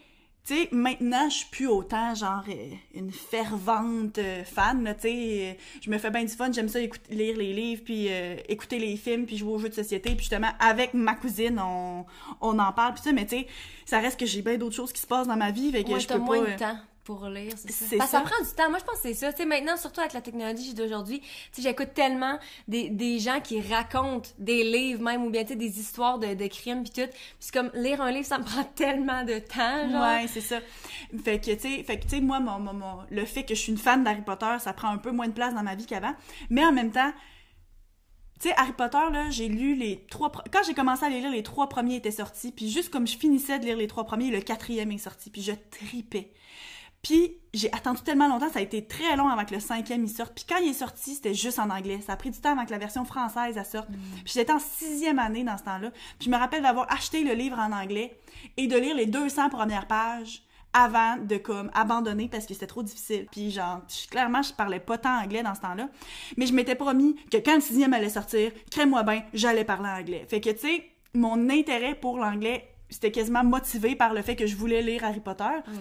tu 0.46 0.54
sais, 0.54 0.70
maintenant, 0.72 1.28
je 1.30 1.38
suis 1.38 1.48
plus 1.50 1.68
autant, 1.68 2.14
genre, 2.14 2.44
euh, 2.48 2.70
une 2.94 3.12
fervente 3.12 4.18
euh, 4.20 4.44
fan, 4.44 4.94
tu 4.96 5.02
sais. 5.02 5.40
euh, 5.42 5.54
je 5.82 5.90
me 5.90 5.98
fais 5.98 6.12
bien 6.12 6.24
du 6.24 6.34
fun, 6.34 6.52
j'aime 6.52 6.70
ça 6.70 6.80
écouter, 6.80 7.16
lire 7.16 7.36
les 7.38 7.52
livres, 7.54 7.82
puis 7.84 8.08
euh, 8.10 8.36
écouter 8.48 8.78
les 8.78 8.96
films, 8.96 9.26
puis 9.26 9.38
jouer 9.38 9.54
aux 9.54 9.58
jeux 9.60 9.70
de 9.70 9.74
société. 9.74 10.10
Puis 10.12 10.20
justement, 10.20 10.52
avec 10.60 10.94
ma 10.94 11.16
cousine, 11.16 11.60
on, 11.60 12.06
on 12.42 12.60
en 12.60 12.72
parle, 12.74 12.94
puis 12.94 13.04
ça, 13.04 13.12
mais 13.12 13.26
tu 13.26 13.38
sais, 13.38 13.48
ça 13.86 14.00
reste 14.00 14.20
que 14.20 14.26
j'ai 14.26 14.42
bien 14.44 14.58
d'autres 14.58 14.76
choses 14.76 14.94
qui 14.94 15.02
se 15.02 15.08
passent 15.08 15.28
dans 15.28 15.36
ma 15.38 15.52
vie, 15.52 15.72
fait 15.72 15.84
que 15.84 15.92
Ouais, 15.92 16.00
je 16.00 16.08
peux 16.08 16.18
moins 16.20 16.44
pas... 16.44 16.52
de 16.52 16.58
temps 16.60 16.78
pour 17.06 17.28
lire, 17.28 17.54
c'est 17.56 17.72
ça. 17.72 17.86
Parce 17.98 18.12
que 18.12 18.18
ça 18.18 18.20
ça. 18.20 18.22
prend 18.22 18.44
du 18.44 18.52
temps. 18.52 18.70
Moi, 18.70 18.80
je 18.80 18.84
pense 18.84 18.96
que 18.96 19.04
c'est 19.04 19.14
ça. 19.14 19.32
Tu 19.32 19.44
sais, 19.44 19.46
maintenant, 19.46 19.78
surtout 19.78 20.02
avec 20.02 20.14
la 20.14 20.22
technologie 20.22 20.74
d'aujourd'hui, 20.74 21.22
tu 21.22 21.28
sais, 21.54 21.62
j'écoute 21.62 21.94
tellement 21.94 22.38
des, 22.68 22.90
des 22.90 23.20
gens 23.20 23.40
qui 23.42 23.62
racontent 23.62 24.30
des 24.40 24.64
livres 24.64 25.02
même, 25.04 25.24
ou 25.24 25.30
bien, 25.30 25.44
tu 25.44 25.50
sais, 25.50 25.56
des 25.56 25.80
histoires 25.80 26.20
de, 26.20 26.34
de 26.34 26.48
crimes 26.48 26.84
pis 26.84 26.92
tout. 26.92 27.08
Puis 27.08 27.20
c'est 27.40 27.54
comme, 27.54 27.72
lire 27.76 28.02
un 28.02 28.12
livre, 28.12 28.26
ça 28.26 28.40
me 28.40 28.44
prend 28.52 28.64
tellement 28.64 29.24
de 29.24 29.40
temps, 29.40 29.90
genre. 29.90 30.02
Ouais, 30.02 30.26
c'est 30.28 30.42
ça. 30.42 30.60
Fait 31.24 31.40
que, 31.40 31.52
tu 31.54 31.60
sais, 31.62 31.84
fait 31.84 32.00
que, 32.00 32.04
tu 32.04 32.10
sais, 32.10 32.22
moi, 32.22 32.40
mon, 32.42 32.60
mon- 32.60 32.74
mon- 32.74 33.04
le 33.10 33.24
fait 33.26 33.44
que 33.46 33.56
je 33.56 33.60
suis 33.62 33.72
une 33.72 33.78
fan 33.78 34.04
d'Harry 34.04 34.24
Potter, 34.24 34.58
ça 34.60 34.74
prend 34.74 34.90
un 34.90 34.98
peu 34.98 35.12
moins 35.12 35.28
de 35.28 35.34
place 35.34 35.54
dans 35.54 35.64
ma 35.64 35.76
vie 35.76 35.86
qu'avant. 35.86 36.14
Mais 36.50 36.66
en 36.66 36.72
même 36.72 36.92
temps, 36.92 37.12
tu 38.42 38.50
sais, 38.50 38.56
Harry 38.58 38.74
Potter, 38.74 38.98
là, 39.14 39.30
j'ai 39.30 39.48
lu 39.48 39.76
les 39.76 40.06
trois... 40.10 40.30
Quand 40.52 40.60
j'ai 40.68 40.74
commencé 40.74 41.06
à 41.06 41.10
les 41.10 41.22
lire, 41.22 41.32
les 41.32 41.44
trois 41.44 41.70
premiers 41.70 41.96
étaient 41.96 42.12
sortis. 42.12 42.52
Puis 42.52 42.70
juste 42.70 42.90
comme 42.92 43.08
je 43.08 43.18
finissais 43.18 43.60
de 43.60 43.66
lire 43.66 43.78
les 43.78 43.88
trois 43.88 44.04
premiers, 44.04 44.30
le 44.30 44.42
quatrième 44.42 44.92
est 44.92 44.98
sorti. 44.98 45.30
Puis 45.30 45.42
je 45.42 45.54
tripais. 45.72 46.34
Puis 47.08 47.38
j'ai 47.54 47.72
attendu 47.72 48.02
tellement 48.02 48.28
longtemps, 48.28 48.50
ça 48.52 48.58
a 48.58 48.62
été 48.64 48.84
très 48.84 49.16
long 49.16 49.30
avant 49.30 49.46
que 49.46 49.54
le 49.54 49.60
cinquième 49.60 50.04
il 50.04 50.10
sorte. 50.10 50.34
Puis 50.34 50.44
quand 50.50 50.58
il 50.58 50.70
est 50.70 50.74
sorti, 50.74 51.14
c'était 51.14 51.36
juste 51.36 51.60
en 51.60 51.70
anglais. 51.70 52.00
Ça 52.02 52.14
a 52.14 52.18
pris 52.18 52.32
du 52.32 52.40
temps 52.42 52.54
avant 52.54 52.66
que 52.66 52.72
la 52.72 52.80
version 52.80 53.06
française 53.06 53.56
elle 53.58 53.64
sorte. 53.66 53.88
Puis 54.24 54.34
j'étais 54.34 54.52
en 54.52 54.58
sixième 54.60 55.20
année 55.20 55.44
dans 55.44 55.56
ce 55.58 55.64
temps-là. 55.64 55.92
Puis 55.92 56.26
je 56.26 56.30
me 56.32 56.36
rappelle 56.38 56.64
d'avoir 56.64 56.92
acheté 56.92 57.24
le 57.24 57.34
livre 57.34 57.60
en 57.60 57.72
anglais 57.72 58.18
et 58.58 58.66
de 58.66 58.76
lire 58.76 58.96
les 58.96 59.06
200 59.06 59.50
premières 59.50 59.86
pages 59.88 60.42
avant 60.74 61.18
de 61.18 61.38
comme 61.38 61.70
abandonner 61.76 62.28
parce 62.28 62.48
que 62.48 62.54
c'était 62.56 62.66
trop 62.68 62.82
difficile. 62.82 63.28
Puis 63.32 63.52
genre, 63.52 63.82
je- 63.88 64.10
clairement, 64.10 64.42
je 64.42 64.52
parlais 64.52 64.80
pas 64.80 64.98
tant 64.98 65.22
anglais 65.22 65.44
dans 65.44 65.54
ce 65.54 65.62
temps-là. 65.62 65.88
Mais 66.38 66.48
je 66.48 66.54
m'étais 66.54 66.76
promis 66.76 67.16
que 67.32 67.38
quand 67.38 67.54
le 67.56 67.62
sixième 67.62 67.94
allait 67.94 68.10
sortir, 68.10 68.52
crée-moi 68.72 69.04
bien, 69.04 69.24
j'allais 69.32 69.64
parler 69.64 69.90
anglais. 69.90 70.26
Fait 70.28 70.42
que 70.42 70.50
tu 70.50 70.58
sais, 70.68 70.90
mon 71.14 71.50
intérêt 71.52 71.94
pour 71.94 72.18
l'anglais, 72.18 72.68
c'était 72.90 73.12
quasiment 73.12 73.44
motivé 73.44 73.96
par 73.96 74.14
le 74.16 74.22
fait 74.24 74.36
que 74.36 74.48
je 74.48 74.56
voulais 74.56 74.82
lire 74.82 75.04
Harry 75.06 75.22
Potter. 75.22 75.44
Ah. 75.44 75.72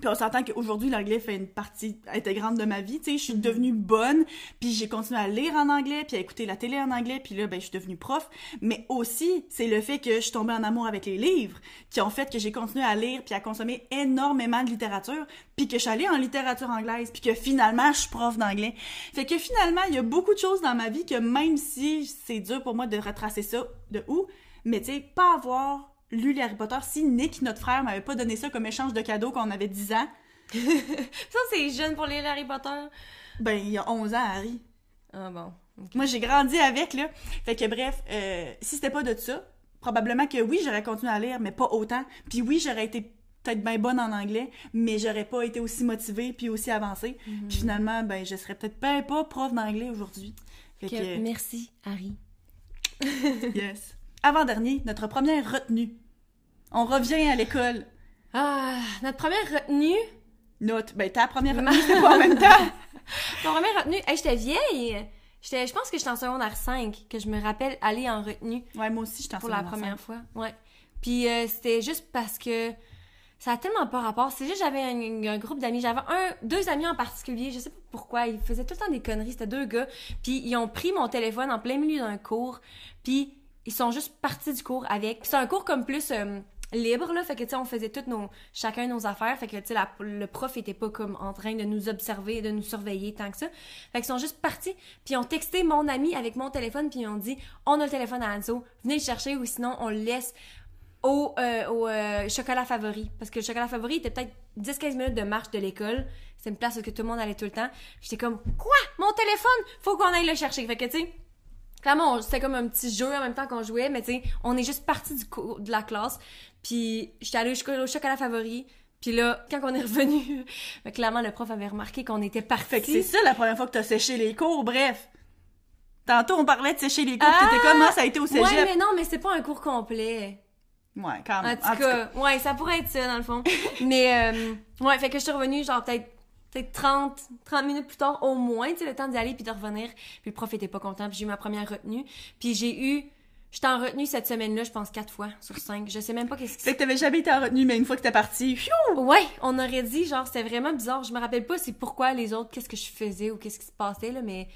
Puis 0.00 0.08
on 0.08 0.14
s'entend 0.14 0.42
qu'aujourd'hui, 0.42 0.90
l'anglais 0.90 1.18
fait 1.18 1.36
une 1.36 1.46
partie 1.46 1.98
intégrante 2.12 2.56
de 2.56 2.64
ma 2.64 2.80
vie. 2.80 2.98
Tu 2.98 3.12
sais, 3.12 3.18
je 3.18 3.22
suis 3.24 3.34
devenue 3.34 3.72
bonne, 3.72 4.24
puis 4.60 4.72
j'ai 4.72 4.88
continué 4.88 5.20
à 5.20 5.28
lire 5.28 5.54
en 5.54 5.68
anglais, 5.68 6.04
puis 6.06 6.16
à 6.16 6.20
écouter 6.20 6.46
la 6.46 6.56
télé 6.56 6.78
en 6.78 6.90
anglais, 6.90 7.20
puis 7.22 7.34
là, 7.34 7.46
ben, 7.46 7.60
je 7.60 7.66
suis 7.66 7.78
devenue 7.78 7.96
prof. 7.96 8.28
Mais 8.60 8.86
aussi, 8.88 9.44
c'est 9.48 9.66
le 9.66 9.80
fait 9.80 9.98
que 9.98 10.16
je 10.16 10.20
suis 10.20 10.32
tombée 10.32 10.52
en 10.52 10.62
amour 10.62 10.86
avec 10.86 11.06
les 11.06 11.18
livres 11.18 11.58
qui 11.90 12.00
ont 12.00 12.10
fait 12.10 12.30
que 12.30 12.38
j'ai 12.38 12.52
continué 12.52 12.84
à 12.84 12.94
lire, 12.94 13.22
puis 13.24 13.34
à 13.34 13.40
consommer 13.40 13.86
énormément 13.90 14.62
de 14.62 14.70
littérature, 14.70 15.26
puis 15.56 15.66
que 15.66 15.76
je 15.76 15.82
suis 15.82 15.90
allée 15.90 16.08
en 16.08 16.16
littérature 16.16 16.70
anglaise, 16.70 17.10
puis 17.10 17.20
que 17.20 17.34
finalement, 17.34 17.92
je 17.92 18.00
suis 18.00 18.10
prof 18.10 18.38
d'anglais. 18.38 18.74
Fait 19.14 19.26
que 19.26 19.38
finalement, 19.38 19.82
il 19.88 19.94
y 19.94 19.98
a 19.98 20.02
beaucoup 20.02 20.34
de 20.34 20.38
choses 20.38 20.60
dans 20.60 20.74
ma 20.74 20.88
vie 20.88 21.04
que 21.04 21.16
même 21.16 21.56
si 21.56 22.06
c'est 22.06 22.40
dur 22.40 22.62
pour 22.62 22.74
moi 22.74 22.86
de 22.86 22.96
retracer 22.98 23.42
ça 23.42 23.64
de 23.90 24.04
où, 24.06 24.26
mais 24.64 24.80
tu 24.80 24.92
sais, 24.92 25.00
pas 25.14 25.34
avoir 25.34 25.87
lu 26.10 26.32
les 26.32 26.42
Harry 26.42 26.56
Potter, 26.56 26.78
si 26.82 27.04
Nick, 27.04 27.42
notre 27.42 27.60
frère, 27.60 27.82
m'avait 27.84 28.00
pas 28.00 28.14
donné 28.14 28.36
ça 28.36 28.50
comme 28.50 28.66
échange 28.66 28.92
de 28.92 29.00
cadeaux 29.00 29.30
quand 29.30 29.46
on 29.46 29.50
avait 29.50 29.68
10 29.68 29.92
ans, 29.92 30.08
Ça, 30.52 31.38
c'est 31.50 31.68
jeune 31.70 31.94
pour 31.94 32.06
lire 32.06 32.24
Harry 32.26 32.46
Potter. 32.46 32.70
ben, 33.40 33.52
il 33.58 33.68
y 33.68 33.76
a 33.78 33.90
11 33.90 34.14
ans, 34.14 34.24
Harry. 34.24 34.60
Ah 35.12 35.30
bon. 35.30 35.52
Moi, 35.94 36.06
j'ai 36.06 36.20
grandi 36.20 36.58
avec, 36.58 36.94
là. 36.94 37.10
Fait 37.44 37.54
que 37.54 37.66
bref, 37.66 38.02
euh, 38.10 38.52
si 38.62 38.76
c'était 38.76 38.90
pas 38.90 39.02
de 39.02 39.14
ça, 39.14 39.46
probablement 39.80 40.26
que 40.26 40.40
oui, 40.40 40.58
j'aurais 40.64 40.82
continué 40.82 41.12
à 41.12 41.18
lire, 41.18 41.38
mais 41.38 41.52
pas 41.52 41.66
autant. 41.70 42.02
Puis 42.30 42.40
oui, 42.40 42.60
j'aurais 42.64 42.86
été 42.86 43.02
peut-être 43.42 43.62
bien 43.62 43.78
bonne 43.78 44.00
en 44.00 44.10
anglais, 44.10 44.50
mais 44.72 44.98
j'aurais 44.98 45.26
pas 45.26 45.42
été 45.42 45.60
aussi 45.60 45.84
motivée 45.84 46.32
puis 46.32 46.48
aussi 46.48 46.70
avancée. 46.70 47.18
Mhm. 47.26 47.48
Puis 47.48 47.58
finalement, 47.58 48.02
ben, 48.02 48.24
je 48.24 48.34
serais 48.34 48.54
peut-être 48.54 48.78
pas 48.80 49.24
prof 49.24 49.52
d'anglais 49.52 49.90
aujourd'hui. 49.90 50.34
Fait 50.80 50.88
que, 50.88 51.18
Merci, 51.18 51.70
Harry. 51.84 52.14
yes. 53.54 53.97
Avant-dernier, 54.22 54.82
notre 54.84 55.06
première 55.06 55.50
retenue. 55.50 55.94
On 56.72 56.84
revient 56.84 57.28
à 57.28 57.36
l'école. 57.36 57.86
Ah, 58.32 58.78
notre 59.02 59.16
première 59.16 59.50
retenue? 59.52 59.96
Notre, 60.60 60.94
ben, 60.94 61.10
ta 61.10 61.28
première 61.28 61.56
retenue, 61.56 61.80
c'était 61.80 61.98
en 61.98 62.18
même 62.18 62.38
temps? 62.38 62.64
Mon 63.44 63.52
première 63.52 63.84
retenue. 63.84 64.00
Hey, 64.06 64.16
j'étais 64.16 64.36
vieille. 64.36 65.06
J'étais, 65.40 65.66
je 65.66 65.72
pense 65.72 65.90
que 65.90 65.98
j'étais 65.98 66.10
en 66.10 66.16
secondaire 66.16 66.56
5, 66.56 67.06
que 67.08 67.18
je 67.18 67.28
me 67.28 67.40
rappelle 67.40 67.78
aller 67.80 68.10
en 68.10 68.22
retenue 68.22 68.64
Ouais, 68.74 68.90
moi 68.90 69.04
aussi, 69.04 69.22
je 69.22 69.28
t'en 69.28 69.38
pour 69.38 69.48
la 69.48 69.62
première 69.62 69.98
fois. 69.98 70.16
Ouais. 70.34 70.54
Puis 71.00 71.28
euh, 71.28 71.46
c'était 71.46 71.80
juste 71.80 72.06
parce 72.12 72.38
que 72.38 72.72
ça 73.38 73.52
a 73.52 73.56
tellement 73.56 73.86
pas 73.86 74.00
rapport. 74.00 74.32
C'est 74.32 74.46
juste 74.46 74.58
j'avais 74.58 74.82
un, 74.82 75.32
un 75.32 75.38
groupe 75.38 75.60
d'amis, 75.60 75.80
j'avais 75.80 76.00
un 76.00 76.34
deux 76.42 76.68
amis 76.68 76.88
en 76.88 76.96
particulier, 76.96 77.52
je 77.52 77.60
sais 77.60 77.70
pas 77.70 77.76
pourquoi, 77.92 78.26
ils 78.26 78.40
faisaient 78.40 78.64
tout 78.64 78.74
le 78.74 78.84
temps 78.84 78.90
des 78.90 79.00
conneries, 79.00 79.30
c'était 79.30 79.46
deux 79.46 79.64
gars, 79.64 79.86
puis 80.24 80.42
ils 80.44 80.56
ont 80.56 80.66
pris 80.66 80.92
mon 80.92 81.08
téléphone 81.08 81.52
en 81.52 81.60
plein 81.60 81.78
milieu 81.78 82.00
d'un 82.00 82.18
cours, 82.18 82.60
puis 83.04 83.37
ils 83.68 83.72
sont 83.72 83.90
juste 83.90 84.14
partis 84.22 84.54
du 84.54 84.62
cours 84.62 84.86
avec. 84.88 85.20
C'est 85.24 85.36
un 85.36 85.46
cours 85.46 85.66
comme 85.66 85.84
plus 85.84 86.10
euh, 86.10 86.40
libre 86.72 87.12
là. 87.12 87.22
Fait 87.22 87.36
que 87.36 87.42
tu 87.42 87.50
sais 87.50 87.56
on 87.56 87.66
faisait 87.66 87.90
toutes 87.90 88.06
nos 88.06 88.30
chacun 88.54 88.86
nos 88.86 89.06
affaires. 89.06 89.36
Fait 89.36 89.46
que 89.46 89.58
tu 89.58 89.74
sais 89.74 89.80
le 90.00 90.26
prof 90.26 90.56
était 90.56 90.72
pas 90.72 90.88
comme 90.88 91.18
en 91.20 91.34
train 91.34 91.54
de 91.54 91.64
nous 91.64 91.90
observer 91.90 92.40
de 92.40 92.50
nous 92.50 92.62
surveiller 92.62 93.12
tant 93.12 93.30
que 93.30 93.36
ça. 93.36 93.48
Fait 93.92 93.98
qu'ils 93.98 94.06
sont 94.06 94.16
juste 94.16 94.40
partis. 94.40 94.74
Puis 95.04 95.18
ont 95.18 95.24
texté 95.24 95.64
mon 95.64 95.86
ami 95.86 96.14
avec 96.14 96.34
mon 96.36 96.48
téléphone 96.48 96.88
puis 96.88 97.00
ils 97.00 97.06
ont 97.06 97.18
dit 97.18 97.36
on 97.66 97.78
a 97.78 97.84
le 97.84 97.90
téléphone 97.90 98.22
à 98.22 98.34
Anzo 98.34 98.64
venez 98.84 98.94
le 98.94 99.02
chercher 99.02 99.36
ou 99.36 99.44
sinon 99.44 99.76
on 99.80 99.90
le 99.90 99.98
laisse 99.98 100.32
au, 101.02 101.34
euh, 101.38 101.68
au 101.68 101.88
euh, 101.88 102.26
chocolat 102.30 102.64
favori 102.64 103.10
parce 103.18 103.30
que 103.30 103.40
le 103.40 103.44
chocolat 103.44 103.68
favori 103.68 103.96
était 103.96 104.10
peut-être 104.10 104.32
10-15 104.58 104.96
minutes 104.96 105.14
de 105.14 105.24
marche 105.24 105.50
de 105.50 105.58
l'école. 105.58 106.06
C'est 106.38 106.48
une 106.48 106.56
place 106.56 106.78
où 106.78 106.80
tout 106.80 107.02
le 107.02 107.04
monde 107.04 107.18
allait 107.18 107.34
tout 107.34 107.44
le 107.44 107.50
temps. 107.50 107.68
J'étais 108.00 108.16
comme 108.16 108.38
quoi? 108.56 108.76
Mon 108.98 109.12
téléphone? 109.12 109.60
Faut 109.82 109.98
qu'on 109.98 110.06
aille 110.06 110.26
le 110.26 110.34
chercher 110.34 110.66
fait 110.66 110.76
que 110.76 110.86
tu 110.86 111.00
sais 111.00 111.12
Clairement, 111.82 112.20
c'était 112.22 112.40
comme 112.40 112.54
un 112.54 112.66
petit 112.66 112.90
jeu 112.92 113.06
en 113.06 113.20
même 113.20 113.34
temps 113.34 113.46
qu'on 113.46 113.62
jouait, 113.62 113.88
mais 113.88 114.02
tu 114.02 114.12
sais, 114.12 114.22
on 114.44 114.56
est 114.56 114.64
juste 114.64 114.84
parti 114.84 115.14
du 115.14 115.24
cours- 115.26 115.60
de 115.60 115.70
la 115.70 115.82
classe. 115.82 116.18
Puis 116.62 117.12
j'étais 117.20 117.38
allée 117.38 117.52
au, 117.52 117.54
choc- 117.54 117.80
au 117.82 117.86
chocolat 117.86 118.16
favori. 118.16 118.66
Puis 119.00 119.12
là, 119.12 119.44
quand 119.48 119.60
on 119.62 119.72
est 119.74 119.82
revenu, 119.82 120.44
ben, 120.84 120.92
clairement, 120.92 121.20
le 121.20 121.30
prof 121.30 121.48
avait 121.52 121.68
remarqué 121.68 122.04
qu'on 122.04 122.20
était 122.20 122.42
parti. 122.42 122.64
Fait 122.64 122.80
que 122.80 122.86
c'est 122.88 123.02
ça 123.02 123.18
la 123.24 123.34
première 123.34 123.56
fois 123.56 123.66
que 123.66 123.72
t'as 123.72 123.84
séché 123.84 124.16
les 124.16 124.34
cours, 124.34 124.64
bref. 124.64 125.08
Tantôt, 126.04 126.34
on 126.38 126.44
parlait 126.44 126.74
de 126.74 126.78
sécher 126.80 127.04
les 127.04 127.16
cours, 127.18 127.28
Ah! 127.30 127.46
t'étais 127.48 127.62
comme, 127.62 127.82
ah, 127.86 127.92
ça 127.92 128.00
a 128.00 128.04
été 128.06 128.18
au 128.18 128.26
cégep. 128.26 128.44
Ouais, 128.44 128.64
mais 128.64 128.76
non, 128.76 128.86
mais 128.96 129.04
c'est 129.04 129.18
pas 129.18 129.34
un 129.34 129.40
cours 129.42 129.60
complet. 129.60 130.42
Ouais, 130.96 131.22
quand 131.24 131.40
En 131.40 131.42
même. 131.42 131.58
tout, 131.58 131.76
cas, 131.78 132.10
ouais, 132.16 132.38
ça 132.40 132.54
pourrait 132.54 132.78
être 132.80 132.88
ça, 132.88 133.06
dans 133.06 133.18
le 133.18 133.22
fond. 133.22 133.44
mais, 133.84 134.32
euh, 134.34 134.54
ouais, 134.80 134.98
fait 134.98 135.10
que 135.10 135.18
je 135.18 135.22
suis 135.22 135.32
revenue, 135.32 135.62
genre, 135.62 135.84
peut-être 135.84 136.10
peut-être 136.50 136.72
30, 136.72 137.20
30 137.44 137.66
minutes 137.66 137.86
plus 137.86 137.96
tard, 137.96 138.22
au 138.22 138.34
moins, 138.34 138.70
tu 138.72 138.78
sais, 138.78 138.86
le 138.86 138.94
temps 138.94 139.08
d'y 139.08 139.16
aller 139.16 139.34
puis 139.34 139.44
de 139.44 139.50
revenir. 139.50 139.88
Puis 140.22 140.30
le 140.30 140.32
prof 140.32 140.52
était 140.54 140.68
pas 140.68 140.80
content, 140.80 141.08
puis 141.08 141.18
j'ai 141.18 141.24
eu 141.24 141.28
ma 141.28 141.36
première 141.36 141.68
retenue. 141.68 142.04
Puis 142.38 142.54
j'ai 142.54 142.96
eu... 142.96 143.04
J'étais 143.50 143.66
en 143.66 143.78
retenue 143.78 144.04
cette 144.04 144.26
semaine-là, 144.26 144.64
je 144.64 144.70
pense, 144.70 144.90
quatre 144.90 145.10
fois 145.10 145.30
sur 145.40 145.56
cinq. 145.56 145.88
Je 145.88 146.00
sais 146.00 146.12
même 146.12 146.28
pas 146.28 146.36
qu'est-ce 146.36 146.58
qui 146.58 146.64
Fait 146.64 146.74
que 146.74 146.78
t'avais 146.80 146.98
jamais 146.98 147.20
été 147.20 147.32
en 147.32 147.40
retenue, 147.40 147.64
mais 147.64 147.78
une 147.78 147.86
fois 147.86 147.96
que 147.96 148.02
t'es 148.02 148.12
parti, 148.12 148.54
pfiou! 148.54 148.72
Ouais, 148.96 149.26
on 149.40 149.58
aurait 149.58 149.82
dit, 149.82 150.04
genre, 150.04 150.26
c'était 150.26 150.42
vraiment 150.42 150.74
bizarre. 150.74 151.02
Je 151.02 151.14
me 151.14 151.18
rappelle 151.18 151.46
pas 151.46 151.56
c'est 151.56 151.72
pourquoi 151.72 152.12
les 152.12 152.34
autres, 152.34 152.50
qu'est-ce 152.50 152.68
que 152.68 152.76
je 152.76 152.90
faisais 152.90 153.30
ou 153.30 153.38
qu'est-ce 153.38 153.58
qui 153.58 153.66
se 153.66 153.72
passait, 153.72 154.12
là, 154.12 154.20
mais... 154.20 154.48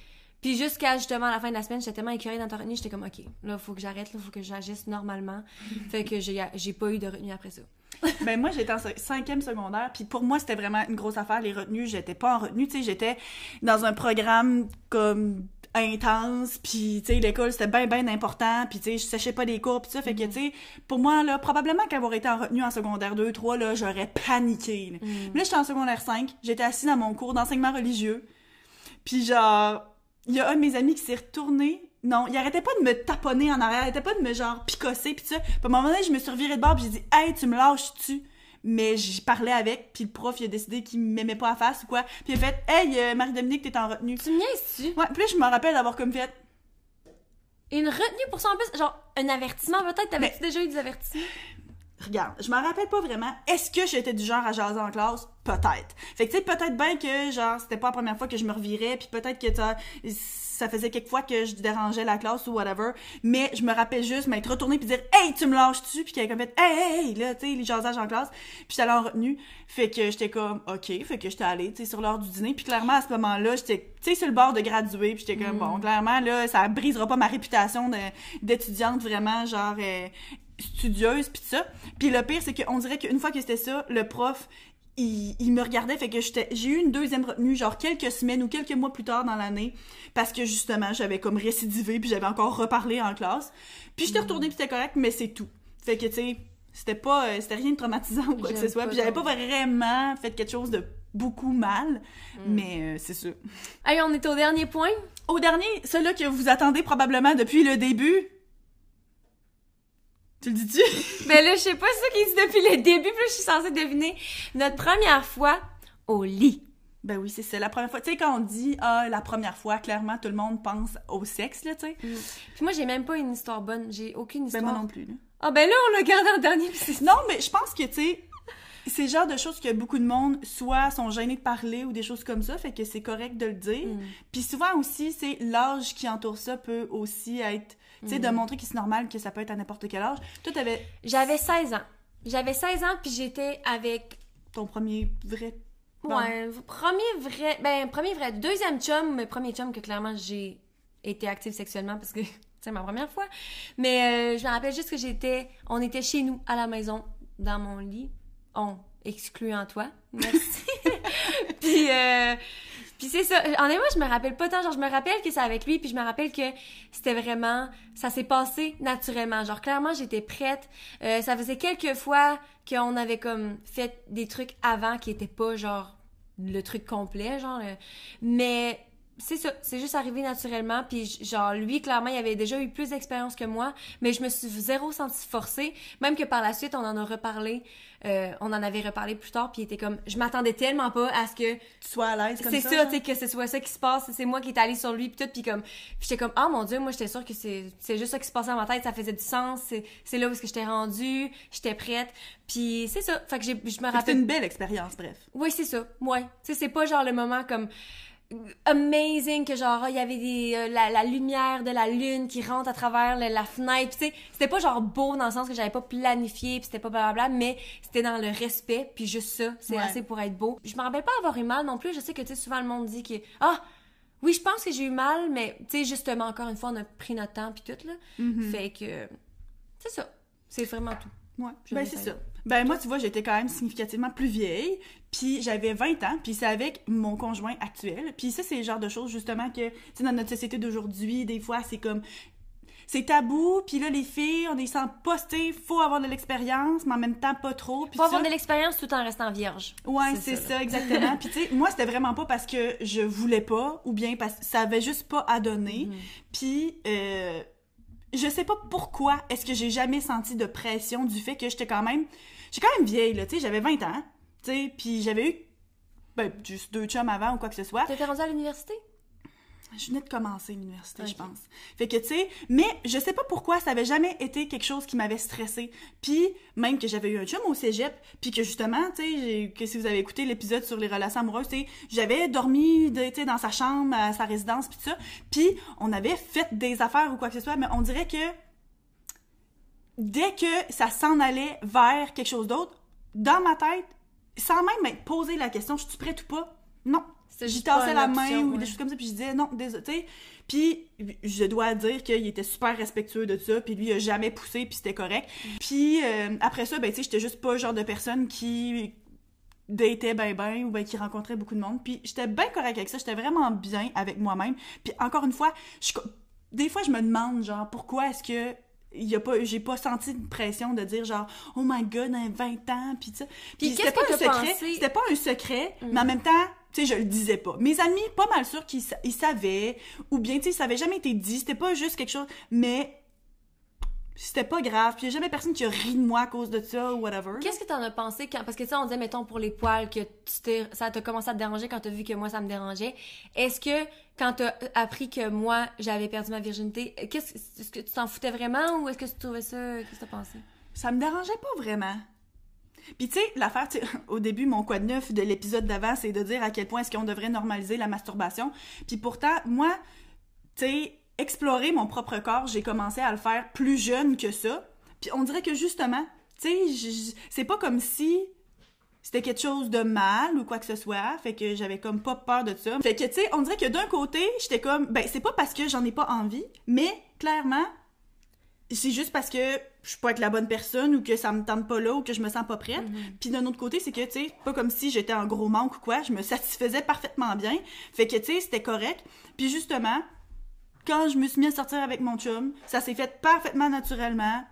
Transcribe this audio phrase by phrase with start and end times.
[0.42, 2.90] Puis jusqu'à, justement, la fin de la semaine, j'étais tellement écœurée dans ta retenue, j'étais
[2.90, 5.42] comme, OK, là, faut que j'arrête, là, faut que j'agisse normalement.
[5.90, 7.62] fait que j'ai j'ai pas eu de retenue après ça.
[8.24, 11.52] Ben moi j'étais en cinquième secondaire, puis pour moi c'était vraiment une grosse affaire les
[11.52, 11.86] retenues.
[11.86, 13.16] J'étais pas en retenue, tu sais, j'étais
[13.62, 18.84] dans un programme comme intense, puis tu sais l'école c'était bien bien important, puis tu
[18.84, 20.52] sais je séchais pas des cours, puis ça fait que tu sais
[20.86, 24.90] pour moi là probablement qu'avoir été en retenue en secondaire 2 3 là, j'aurais paniqué.
[24.92, 24.98] Là,
[25.32, 28.24] Mais là j'étais en secondaire 5, j'étais assise dans mon cours d'enseignement religieux.
[29.04, 29.82] Puis genre
[30.26, 31.91] il y a un de mes amis qui s'est retourné.
[32.04, 34.64] Non, il arrêtait pas de me taponner en arrière, il arrêtait pas de me genre
[34.64, 35.38] picosser pis ça.
[35.38, 37.32] Puis à un moment donné, je me suis revirée de bord pis j'ai dit "Hey,
[37.34, 38.22] tu me lâches-tu?
[38.64, 41.82] Mais j'y parlais avec, puis le prof il a décidé qu'il m'aimait pas à face
[41.84, 42.02] ou quoi.
[42.24, 44.98] Puis il a fait "Hey, euh, Marie-Dominique, t'es en retenue." Tu me niaises-tu?
[44.98, 46.32] Ouais, puis là, je me rappelle d'avoir comme fait
[47.70, 50.10] Une retenue pour ça en plus, genre, un avertissement peut-être?
[50.10, 51.22] T'avais-tu déjà eu des avertissements?
[52.04, 53.32] Regarde, je me rappelle pas vraiment.
[53.46, 55.28] Est-ce que j'étais du genre à jaser en classe?
[55.44, 55.94] Peut-être.
[56.16, 58.44] Fait que tu sais, peut-être bien que genre c'était pas la première fois que je
[58.44, 59.76] me revirais, puis peut-être que ça,
[60.62, 62.92] ça faisait quelques fois que je dérangeais la classe ou whatever.
[63.24, 66.04] Mais je me rappelle juste m'être retournée puis dire Hey, tu me lâches-tu?
[66.04, 68.28] Puis quelqu'un fait Hey, hey, hey, là, tu sais, les jasages en classe.
[68.30, 69.38] Puis j'étais allée en retenue.
[69.66, 72.54] Fait que j'étais comme OK, fait que j'étais allée, tu sais, sur l'heure du dîner.
[72.54, 75.14] Puis clairement, à ce moment-là, j'étais, tu sais, sur le bord de graduer.
[75.14, 77.90] Puis j'étais comme Bon, clairement, là, ça brisera pas ma réputation
[78.40, 80.06] d'étudiante vraiment, genre, euh,
[80.60, 81.66] studieuse puis ça.
[81.98, 84.48] Puis le pire c'est qu'on dirait qu'une fois que c'était ça, le prof
[85.02, 88.42] il, il me regardait fait que j'étais j'ai eu une deuxième retenue genre quelques semaines
[88.42, 89.74] ou quelques mois plus tard dans l'année
[90.14, 93.52] parce que justement j'avais comme récidivé puis j'avais encore reparlé en classe.
[93.96, 95.48] Puis j'étais retournée puis c'était correct mais c'est tout.
[95.84, 96.36] Fait que tu sais
[96.72, 98.86] c'était pas euh, c'était rien de traumatisant ou quoi que ce soit.
[98.86, 100.84] Puis j'avais pas vraiment fait quelque chose de
[101.14, 102.00] beaucoup mal
[102.46, 103.28] mais euh, c'est ça.
[103.84, 104.88] Hey, on est au dernier point?
[105.28, 108.28] Au dernier, celui que vous attendez probablement depuis le début.
[110.42, 110.80] Tu le dis-tu?
[111.28, 113.70] Ben là, je sais pas ça qui dit depuis le début, puis je suis censée
[113.70, 114.16] deviner
[114.54, 115.60] notre première fois
[116.06, 116.62] au lit.
[117.04, 117.58] Ben oui, c'est ça.
[117.58, 120.34] La première fois, tu sais, quand on dit ah la première fois, clairement tout le
[120.34, 121.96] monde pense au sexe là, tu sais.
[122.00, 123.92] Puis moi, j'ai même pas une histoire bonne.
[123.92, 124.64] J'ai aucune Ben histoire.
[124.64, 125.04] moi non plus.
[125.06, 125.14] Là.
[125.40, 127.94] Ah ben là, on l'a gardé en dernier, puis Non, mais je pense que tu
[127.94, 128.24] sais,
[128.86, 131.92] c'est le genre de choses que beaucoup de monde soit sont gênés de parler ou
[131.92, 133.86] des choses comme ça, fait que c'est correct de le dire.
[133.86, 134.00] Mm.
[134.30, 138.34] Puis souvent aussi, c'est l'âge qui entoure ça peut aussi être, tu sais, de Mm.
[138.34, 140.18] montrer que c'est normal que ça peut être à n'importe quel âge.
[140.42, 141.82] Toi, t'avais J'avais 16 ans.
[142.24, 144.18] J'avais 16 ans, puis j'étais avec...
[144.52, 145.54] ton premier vrai.
[146.02, 146.16] Bon.
[146.16, 147.58] Ouais, premier vrai...
[147.62, 148.32] Ben, premier vrai...
[148.32, 150.60] Deuxième chum, mais premier chum que clairement j'ai
[151.04, 152.20] été active sexuellement parce que
[152.60, 153.24] c'est ma première fois.
[153.78, 155.48] Mais euh, je me rappelle juste que j'étais...
[155.68, 157.04] On était chez nous, à la maison,
[157.38, 158.10] dans mon lit.
[158.54, 159.86] On, excluant toi.
[160.12, 160.64] Merci.
[161.60, 161.90] puis...
[161.90, 162.34] Euh,
[163.02, 163.42] puis c'est ça.
[163.58, 164.62] Honnêtement, je me rappelle pas tant.
[164.62, 166.42] Genre, je me rappelle que c'est avec lui, puis je me rappelle que
[166.92, 167.68] c'était vraiment...
[167.96, 169.44] Ça s'est passé naturellement.
[169.44, 170.68] Genre, clairement, j'étais prête.
[171.02, 172.38] Euh, ça faisait quelques fois
[172.68, 175.96] qu'on avait comme fait des trucs avant qui étaient pas, genre,
[176.38, 177.58] le truc complet, genre.
[177.60, 177.74] euh,
[178.20, 178.78] Mais
[179.22, 179.52] c'est ça.
[179.62, 180.84] C'est juste arrivé naturellement.
[180.88, 183.72] Puis, genre, lui, clairement, il avait déjà eu plus d'expérience que moi.
[184.00, 185.72] Mais je me suis zéro sentie forcée.
[186.00, 187.62] Même que par la suite, on en a reparlé.
[188.04, 189.52] euh, on en avait reparlé plus tard.
[189.52, 189.96] Puis, il était comme...
[190.08, 192.70] Je m'attendais tellement pas à ce que Tu sois à l'aise comme c'est ça.
[192.70, 192.86] ça, genre?
[192.88, 194.10] tu sais, que ce soit ça qui se passe.
[194.12, 195.62] C'est moi qui est allée sur lui, puis tout, puis comme...
[196.00, 198.32] J'étais comme, ah mon Dieu, moi, j'étais sûre que c'est c'est juste ça qui se
[198.32, 200.64] passait dans ma tête, ça faisait du sens, c'est c'est là où est-ce que j'étais
[200.64, 202.08] rendue, j'étais prête.
[202.48, 204.00] Puis c'est ça, fait que j'ai- je me rappelle...
[204.00, 205.16] C'était une belle expérience, bref.
[205.32, 206.22] Oui, c'est ça, ouais.
[206.22, 207.68] Tu sais, c'est pas genre le moment comme
[208.64, 212.42] amazing que genre, il y avait des, euh, la, la lumière de la lune qui
[212.42, 214.12] rentre à travers le- la fenêtre, tu sais.
[214.32, 217.28] C'était pas genre beau dans le sens que j'avais pas planifié, puis c'était pas blablabla,
[217.28, 219.82] mais c'était dans le respect, puis juste ça, c'est Ouais.
[219.82, 220.58] assez pour être beau.
[220.64, 222.60] Je me rappelle pas avoir eu mal non plus, je sais que, tu sais, souvent
[222.60, 223.60] le monde dit que, ah,
[224.22, 226.76] oui, je pense que j'ai eu mal, mais, tu sais, justement, encore une fois, on
[226.76, 227.94] a pris notre temps, puis tout, là.
[228.20, 228.50] Mm-hmm.
[228.50, 229.08] Fait que,
[229.78, 230.08] c'est ça.
[230.48, 231.08] C'est vraiment tout.
[231.42, 232.12] Ouais, ben c'est ça.
[232.44, 234.78] Ben moi, tu vois, j'étais quand même significativement plus vieille,
[235.10, 238.12] puis j'avais 20 ans, puis c'est avec mon conjoint actuel.
[238.16, 241.24] Puis ça, c'est le genre de choses, justement, que, tu sais, dans notre société d'aujourd'hui,
[241.24, 242.02] des fois, c'est comme...
[242.88, 246.94] C'est tabou, puis là, les filles, on est sans poster, faut avoir de l'expérience, mais
[246.94, 247.86] en même temps, pas trop.
[247.86, 249.74] Puis Faut avoir de l'expérience tout en restant vierge.
[249.86, 251.16] Ouais, C'est ça, ça, exactement.
[251.20, 254.34] Puis tu sais, moi, c'était vraiment pas parce que je voulais pas, ou bien parce
[254.34, 255.86] que ça avait juste pas à donner.
[255.86, 255.96] Mhm.
[256.32, 257.42] Puis, euh,
[258.12, 261.66] je sais pas pourquoi est-ce que j'ai jamais senti de pression du fait que j'étais
[261.66, 262.06] quand même...
[262.50, 264.02] J'étais quand même vieille, là, tu sais, j'avais 20 ans,
[264.42, 265.34] tu sais, puis j'avais eu,
[266.16, 267.86] ben, juste deux chums avant ou quoi que ce soit.
[267.86, 268.74] T'étais rendue à l'université?
[269.76, 271.38] Je venais de commencer l'université, je pense.
[271.76, 274.84] Fait que, tu sais, mais je sais pas pourquoi ça avait jamais été quelque chose
[274.86, 275.70] qui m'avait stressée.
[276.02, 279.64] Puis, même que j'avais eu un chum au cégep, puis que justement, tu sais, que
[279.66, 283.24] si vous avez écouté l'épisode sur les relations amoureuses, tu sais, j'avais dormi, tu sais,
[283.24, 284.98] dans sa chambre, à sa résidence, puis tout ça.
[285.30, 288.16] Puis, on avait fait des affaires ou quoi que ce soit, mais on dirait que
[289.98, 292.82] dès que ça s'en allait vers quelque chose d'autre,
[293.14, 293.86] dans ma tête,
[294.36, 296.56] sans même m'être posé la question, je suis prête ou pas?
[296.84, 297.04] Non.
[297.46, 298.58] J'y pas tassais la main option, ou ouais.
[298.58, 300.06] des choses comme ça, puis je disais non, désolé, tu sais.
[300.48, 300.86] Puis
[301.22, 304.66] je dois dire qu'il était super respectueux de ça, puis lui il a jamais poussé,
[304.66, 305.28] puis c'était correct.
[305.60, 308.94] Puis euh, après ça, ben tu sais, j'étais juste pas le genre de personne qui
[309.68, 311.78] datait ben ben ou ben qui rencontrait beaucoup de monde.
[311.82, 314.54] Puis j'étais bien correct avec ça, j'étais vraiment bien avec moi-même.
[314.84, 315.92] Puis encore une fois, je,
[316.52, 318.56] des fois je me demande genre pourquoi est-ce que
[318.94, 322.30] y a pas j'ai pas senti de pression de dire genre oh my god dans
[322.30, 323.24] 20 ans puis ça
[323.58, 324.52] Puis c'était pas que un secret?
[324.52, 324.74] Mm.
[324.74, 326.30] c'était pas un secret mais en même temps
[326.72, 329.76] tu sais je le disais pas mes amis pas mal sûrs qu'ils sa- ils savaient
[330.10, 332.98] ou bien tu sais ça avait jamais été dit c'était pas juste quelque chose mais
[334.14, 336.50] c'était pas grave puis y a jamais personne qui a ri de moi à cause
[336.50, 338.44] de ça ou whatever Qu'est-ce que t'en as pensé quand.
[338.44, 341.32] Parce que sais, on disait, mettons, pour les poils, que tu ça t'a commencé à
[341.32, 342.94] te déranger quand t'as vu que moi, ça me dérangeait.
[343.34, 343.88] Est-ce que
[344.18, 348.30] quand t'as appris que moi, j'avais perdu ma virginité, qu'est-ce est-ce que tu t'en foutais
[348.30, 349.78] vraiment ou est-ce que tu trouvais ça.
[349.78, 350.38] Qu'est-ce que t'as pensé?
[350.74, 351.96] ça me dérangeait pas vraiment.
[352.98, 353.68] Puis tu sais, l'affaire,
[354.08, 356.80] au début, mon quoi de neuf de l'épisode d'avant, c'est de dire à quel point
[356.80, 358.52] est-ce qu'on devrait normaliser la masturbation.
[358.86, 359.76] Puis pourtant, moi,
[360.56, 364.68] tu sais, explorer mon propre corps, j'ai commencé à le faire plus jeune que ça.
[365.00, 366.04] Puis on dirait que justement,
[366.40, 368.20] tu sais, c'est pas comme si
[369.02, 372.14] c'était quelque chose de mal ou quoi que ce soit, fait que j'avais comme pas
[372.14, 372.78] peur de ça.
[372.80, 375.54] Fait que tu sais, on dirait que d'un côté, j'étais comme ben c'est pas parce
[375.54, 377.66] que j'en ai pas envie, mais clairement
[378.74, 379.38] c'est juste parce que
[379.82, 382.02] je suis pas avec la bonne personne ou que ça me tente pas là ou
[382.02, 382.84] que je me sens pas prête.
[383.20, 385.76] Puis d'un autre côté, c'est que tu sais, pas comme si j'étais en gros manque
[385.76, 387.56] ou quoi, je me satisfaisais parfaitement bien.
[387.92, 389.04] Fait que tu sais, c'était correct.
[389.36, 390.00] Puis justement,
[390.86, 394.44] quand je me suis mis à sortir avec mon chum, ça s'est fait parfaitement naturellement.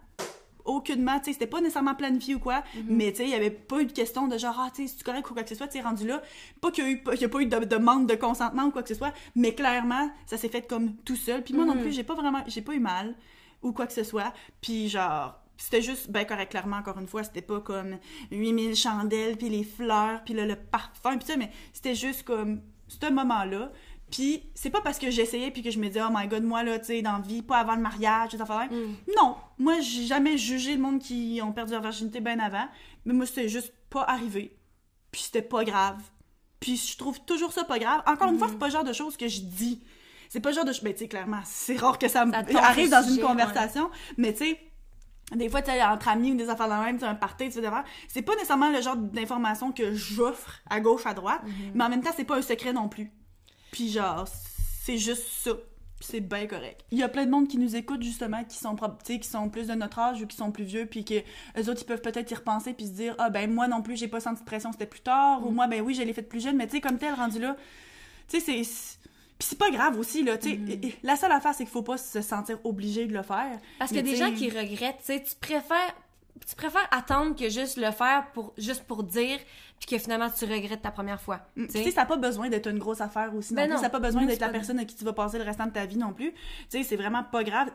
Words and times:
Aucunement, 0.66 1.18
tu 1.18 1.24
sais, 1.26 1.32
c'était 1.32 1.46
pas 1.46 1.60
nécessairement 1.62 1.94
planifié 1.94 2.34
ou 2.34 2.38
quoi, 2.38 2.62
mais 2.86 3.10
tu 3.12 3.18
sais, 3.18 3.24
il 3.24 3.30
y 3.30 3.34
avait 3.34 3.50
pas 3.50 3.80
eu 3.80 3.86
de 3.86 3.92
question 3.92 4.28
de 4.28 4.36
genre, 4.36 4.54
ah, 4.60 4.70
tu 4.72 4.86
sais, 4.86 4.94
c'est 4.94 5.02
correct 5.02 5.28
ou 5.30 5.32
quoi 5.34 5.42
que 5.42 5.48
ce 5.48 5.54
soit, 5.54 5.66
tu 5.68 5.80
rendu 5.80 6.06
là. 6.06 6.20
Pas 6.60 6.70
qu'il 6.70 6.84
y 6.84 6.86
a 6.86 6.90
eu, 6.90 7.02
il 7.14 7.20
y 7.20 7.24
a 7.24 7.28
pas 7.30 7.40
eu 7.40 7.46
de 7.46 7.58
demande 7.64 8.06
de 8.06 8.14
consentement 8.14 8.64
ou 8.64 8.70
quoi 8.70 8.82
que 8.82 8.88
ce 8.90 8.94
soit, 8.94 9.12
mais 9.34 9.54
clairement, 9.54 10.10
ça 10.26 10.36
s'est 10.36 10.50
fait 10.50 10.62
comme 10.68 10.94
tout 10.98 11.16
seul. 11.16 11.42
Puis 11.42 11.54
moi 11.54 11.64
non 11.64 11.74
Mhm. 11.76 11.80
plus, 11.80 11.92
j'ai 11.92 12.04
pas 12.04 12.14
vraiment, 12.14 12.40
j'ai 12.46 12.60
pas 12.60 12.74
eu 12.74 12.78
mal 12.78 13.14
ou 13.62 13.72
quoi 13.72 13.86
que 13.86 13.92
ce 13.92 14.04
soit. 14.04 14.32
Puis 14.60 14.88
genre, 14.88 15.38
c'était 15.56 15.82
juste 15.82 16.10
ben 16.10 16.24
correct 16.24 16.50
clairement 16.50 16.76
encore 16.76 16.98
une 16.98 17.06
fois, 17.06 17.22
c'était 17.22 17.42
pas 17.42 17.60
comme 17.60 17.98
8000 18.30 18.76
chandelles 18.76 19.36
puis 19.36 19.48
les 19.48 19.64
fleurs 19.64 20.22
puis 20.24 20.34
là, 20.34 20.46
le 20.46 20.56
parfum 20.56 21.18
puis 21.18 21.26
ça 21.26 21.36
mais 21.36 21.50
c'était 21.72 21.94
juste 21.94 22.22
comme 22.24 22.60
ce 22.88 23.10
moment-là. 23.12 23.70
Puis 24.10 24.42
c'est 24.54 24.70
pas 24.70 24.80
parce 24.80 24.98
que 24.98 25.10
j'essayais 25.10 25.50
puis 25.52 25.62
que 25.62 25.70
je 25.70 25.78
me 25.78 25.86
disais 25.86 26.02
oh 26.02 26.12
my 26.12 26.26
god 26.26 26.42
moi 26.42 26.64
là 26.64 26.78
tu 26.78 26.86
sais 26.86 27.02
dans 27.02 27.12
la 27.12 27.20
vie 27.20 27.42
pas 27.42 27.58
avant 27.58 27.76
le 27.76 27.82
mariage 27.82 28.32
des 28.32 28.40
affaires. 28.40 28.68
Mm. 28.70 28.94
Non, 29.16 29.36
moi 29.58 29.80
j'ai 29.80 30.06
jamais 30.06 30.36
jugé 30.36 30.74
le 30.74 30.80
monde 30.80 30.98
qui 30.98 31.40
ont 31.42 31.52
perdu 31.52 31.72
leur 31.72 31.82
virginité 31.82 32.20
bien 32.20 32.38
avant, 32.38 32.66
mais 33.04 33.12
moi 33.12 33.26
c'était 33.26 33.48
juste 33.48 33.72
pas 33.88 34.02
arrivé. 34.02 34.56
Puis 35.12 35.22
c'était 35.22 35.42
pas 35.42 35.64
grave. 35.64 36.00
Puis 36.60 36.76
je 36.76 36.96
trouve 36.96 37.18
toujours 37.20 37.52
ça 37.52 37.64
pas 37.64 37.78
grave. 37.78 38.02
Encore 38.06 38.30
une 38.30 38.38
fois, 38.38 38.48
c'est 38.48 38.58
pas 38.58 38.66
le 38.66 38.72
genre 38.72 38.84
de 38.84 38.92
choses 38.92 39.16
que 39.16 39.26
je 39.26 39.40
dis. 39.40 39.82
C'est 40.30 40.38
pas 40.38 40.50
le 40.50 40.54
genre 40.54 40.64
de... 40.64 40.72
Ben, 40.82 40.92
tu 40.92 41.00
sais, 41.00 41.08
clairement, 41.08 41.40
c'est 41.44 41.76
rare 41.76 41.98
que 41.98 42.06
ça, 42.06 42.22
arrive 42.22 42.88
dans 42.88 43.02
sujet, 43.02 43.20
une 43.20 43.26
conversation, 43.26 43.90
mais 44.16 44.32
tu 44.32 44.44
sais, 44.44 44.60
des 45.34 45.48
fois, 45.48 45.60
tu 45.60 45.72
entre 45.72 46.08
amis 46.08 46.30
ou 46.30 46.36
des 46.36 46.48
affaires 46.48 46.68
de 46.68 46.84
même, 46.84 46.98
tu 46.98 47.04
un 47.04 47.16
party, 47.16 47.50
tu 47.50 47.60
sais, 47.60 47.68
c'est 48.06 48.22
pas 48.22 48.34
nécessairement 48.36 48.70
le 48.70 48.80
genre 48.80 48.96
d'information 48.96 49.72
que 49.72 49.92
j'offre 49.92 50.60
à 50.70 50.78
gauche, 50.78 51.04
à 51.04 51.14
droite, 51.14 51.42
mais 51.74 51.82
en 51.82 51.88
même 51.88 52.00
temps, 52.00 52.12
c'est 52.16 52.24
pas 52.24 52.36
un 52.36 52.42
secret 52.42 52.72
non 52.72 52.88
plus. 52.88 53.10
Puis 53.72 53.90
genre, 53.90 54.24
c'est 54.84 54.98
juste 54.98 55.26
ça. 55.26 55.50
Puis 55.98 56.08
c'est 56.12 56.20
bien 56.20 56.46
correct. 56.46 56.84
Il 56.92 56.98
y 56.98 57.02
a 57.02 57.08
plein 57.08 57.26
de 57.26 57.30
monde 57.30 57.48
qui 57.48 57.58
nous 57.58 57.74
écoute 57.74 58.02
justement, 58.02 58.42
qui 58.44 58.56
sont, 58.56 58.76
qui 59.04 59.28
sont 59.28 59.50
plus 59.50 59.66
de 59.66 59.74
notre 59.74 59.98
âge 59.98 60.22
ou 60.22 60.26
qui 60.28 60.36
sont 60.36 60.52
plus 60.52 60.64
vieux, 60.64 60.86
puis 60.86 61.04
que 61.04 61.14
eux 61.58 61.68
autres, 61.68 61.82
ils 61.82 61.86
peuvent 61.86 62.00
peut-être 62.00 62.30
y 62.30 62.34
repenser 62.34 62.72
puis 62.72 62.86
se 62.86 62.92
dire 62.92 63.16
Ah 63.18 63.30
ben 63.30 63.52
moi 63.52 63.66
non 63.66 63.82
plus, 63.82 63.96
j'ai 63.96 64.08
pas 64.08 64.20
senti 64.20 64.40
de 64.40 64.46
pression, 64.46 64.70
c'était 64.70 64.86
plus 64.86 65.00
tard, 65.00 65.44
ou 65.44 65.50
moi, 65.50 65.66
ben 65.66 65.80
oui, 65.82 65.94
je 65.94 66.02
l'ai 66.02 66.12
fait 66.12 66.22
plus 66.22 66.42
jeune, 66.42 66.56
mais 66.56 66.66
tu 66.66 66.76
sais, 66.76 66.80
comme 66.80 66.98
tel, 66.98 67.14
rendu 67.14 67.40
là, 67.40 67.56
tu 68.28 68.40
sais, 68.40 68.62
c'est. 68.62 68.99
Puis 69.40 69.48
c'est 69.48 69.58
pas 69.58 69.70
grave 69.70 69.98
aussi, 69.98 70.22
là, 70.22 70.36
tu 70.36 70.50
sais. 70.50 70.60
La 71.02 71.16
seule 71.16 71.32
affaire, 71.32 71.54
c'est 71.54 71.64
qu'il 71.64 71.72
faut 71.72 71.80
pas 71.80 71.96
se 71.96 72.20
sentir 72.20 72.58
obligé 72.62 73.06
de 73.06 73.14
le 73.14 73.22
faire. 73.22 73.58
Parce 73.78 73.90
qu'il 73.90 73.96
y 73.96 74.00
a 74.00 74.02
Mais 74.02 74.10
des 74.10 74.16
gens 74.16 74.34
qui 74.34 74.50
regrettent, 74.50 74.98
tu 74.98 75.14
sais, 75.14 75.22
tu 75.22 75.34
préfères 75.34 75.94
tu 76.46 76.54
préfères 76.54 76.86
attendre 76.90 77.36
que 77.36 77.48
juste 77.48 77.76
le 77.76 77.90
faire 77.90 78.30
pour 78.32 78.52
juste 78.56 78.84
pour 78.84 79.02
dire 79.02 79.38
puis 79.80 79.88
que 79.96 79.98
finalement 79.98 80.28
tu 80.30 80.44
regrettes 80.44 80.82
ta 80.82 80.90
première 80.90 81.20
fois. 81.20 81.40
Mm. 81.56 81.66
tu 81.66 81.72
Tu 81.78 81.84
sais, 81.84 81.90
ça 81.90 82.02
n'a 82.02 82.06
pas 82.06 82.16
besoin 82.18 82.48
d'être 82.50 82.68
une 82.68 82.78
grosse 82.78 83.00
affaire 83.00 83.34
aussi. 83.34 83.54
Ben 83.54 83.62
non 83.62 83.70
plus. 83.70 83.76
Ça 83.78 83.82
n'a 83.84 83.90
pas 83.90 83.98
besoin 83.98 84.26
d'être 84.26 84.40
la 84.40 84.48
pas- 84.48 84.52
personne 84.52 84.78
à 84.78 84.84
qui 84.84 84.94
tu 84.94 85.04
vas 85.04 85.14
passer 85.14 85.38
le 85.38 85.44
restant 85.44 85.66
de 85.66 85.72
ta 85.72 85.86
vie 85.86 85.96
non 85.96 86.12
plus. 86.12 86.32
Tu 86.32 86.38
sais, 86.68 86.82
c'est 86.82 86.96
vraiment 86.96 87.24
pas 87.24 87.42
grave. 87.42 87.70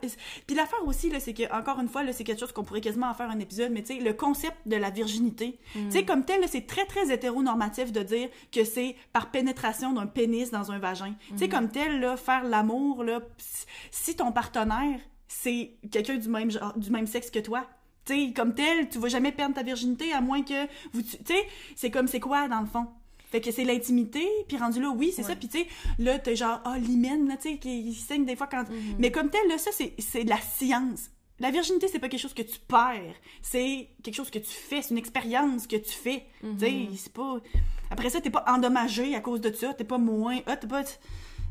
Puis 0.45 0.55
l'affaire 0.55 0.85
aussi, 0.85 1.09
là, 1.09 1.19
c'est 1.19 1.33
que, 1.33 1.51
encore 1.51 1.79
une 1.79 1.89
fois, 1.89 2.03
là, 2.03 2.13
c'est 2.13 2.23
quelque 2.23 2.39
chose 2.39 2.51
qu'on 2.51 2.63
pourrait 2.63 2.81
quasiment 2.81 3.09
en 3.09 3.13
faire 3.15 3.29
un 3.31 3.39
épisode, 3.39 3.71
mais 3.71 3.81
tu 3.81 3.95
sais, 3.97 3.99
le 4.01 4.13
concept 4.13 4.55
de 4.67 4.75
la 4.75 4.91
virginité. 4.91 5.59
Tu 5.73 5.79
Mm. 5.79 5.91
sais, 5.91 6.05
comme 6.05 6.23
tel, 6.25 6.41
là, 6.41 6.47
c'est 6.47 6.67
très, 6.67 6.85
très 6.85 7.11
hétéronormatif 7.11 7.91
de 7.91 8.03
dire 8.03 8.29
que 8.51 8.63
c'est 8.63 8.95
par 9.11 9.31
pénétration 9.31 9.91
d'un 9.93 10.05
pénis 10.05 10.51
dans 10.51 10.71
un 10.71 10.77
vagin. 10.77 11.15
Tu 11.29 11.33
Mm. 11.33 11.37
sais, 11.39 11.49
comme 11.49 11.69
tel, 11.69 11.99
là, 11.99 12.17
faire 12.17 12.43
l'amour, 12.43 13.03
là, 13.03 13.19
si 13.91 14.15
ton 14.15 14.31
partenaire, 14.31 14.99
c'est 15.27 15.71
quelqu'un 15.91 16.17
du 16.17 16.29
même 16.29 16.51
genre, 16.51 16.77
du 16.77 16.91
même 16.91 17.07
sexe 17.07 17.31
que 17.31 17.39
toi, 17.39 17.65
tu 18.05 18.13
sais, 18.27 18.33
comme 18.33 18.53
tel, 18.53 18.87
tu 18.89 18.99
vas 18.99 19.07
jamais 19.07 19.31
perdre 19.31 19.55
ta 19.55 19.63
virginité 19.63 20.13
à 20.13 20.21
moins 20.21 20.41
que 20.43 20.65
vous, 20.93 21.01
tu 21.01 21.17
sais, 21.25 21.47
c'est 21.75 21.89
comme 21.91 22.07
c'est 22.07 22.19
quoi 22.19 22.47
dans 22.47 22.61
le 22.61 22.67
fond? 22.67 22.87
Fait 23.31 23.41
que 23.41 23.51
c'est 23.51 23.63
l'intimité, 23.65 24.25
puis 24.47 24.57
rendu 24.57 24.79
là, 24.81 24.89
oui, 24.91 25.11
c'est 25.13 25.23
Ouais. 25.23 25.29
ça. 25.29 25.35
Puis 25.35 25.47
tu 25.49 25.59
sais, 25.59 25.67
là, 25.99 26.19
t'es 26.19 26.35
genre, 26.35 26.61
ah, 26.63 26.77
l'hymen, 26.77 27.27
là, 27.27 27.35
tu 27.37 27.49
sais, 27.53 27.57
qui 27.57 27.83
qui 27.89 27.93
saigne 27.95 28.23
des 28.25 28.35
fois 28.35 28.47
quand... 28.47 28.69
Mhm. 28.69 28.95
Mais 28.99 29.11
comme 29.11 29.29
tel, 29.29 29.47
là, 29.49 29.57
ça, 29.57 29.71
c'est 29.73 29.93
c'est 29.97 30.23
de 30.23 30.29
la 30.29 30.39
science. 30.39 31.09
La 31.39 31.51
virginité, 31.51 31.87
c'est 31.89 31.99
pas 31.99 32.07
quelque 32.07 32.21
chose 32.21 32.33
que 32.33 32.43
tu 32.43 32.57
perds. 32.65 33.15
C'est 33.41 33.89
quelque 34.03 34.15
chose 34.15 34.29
que 34.29 34.39
tu 34.39 34.51
fais. 34.51 34.81
C'est 34.81 34.91
une 34.91 34.97
expérience 34.97 35.67
que 35.67 35.75
tu 35.75 35.91
fais. 35.91 36.23
Mhm. 36.43 36.57
Tu 36.57 36.65
sais, 36.65 36.87
c'est 36.95 37.11
pas... 37.13 37.37
Après 37.89 38.09
ça, 38.09 38.21
t'es 38.21 38.29
pas 38.29 38.45
endommagé 38.47 39.15
à 39.15 39.19
cause 39.19 39.41
de 39.41 39.51
ça. 39.51 39.73
T'es 39.73 39.83
pas 39.83 39.97
moins... 39.97 40.39
Ah, 40.45 40.55
t'es 40.55 40.67
pas... 40.67 40.83
Tu 40.85 40.91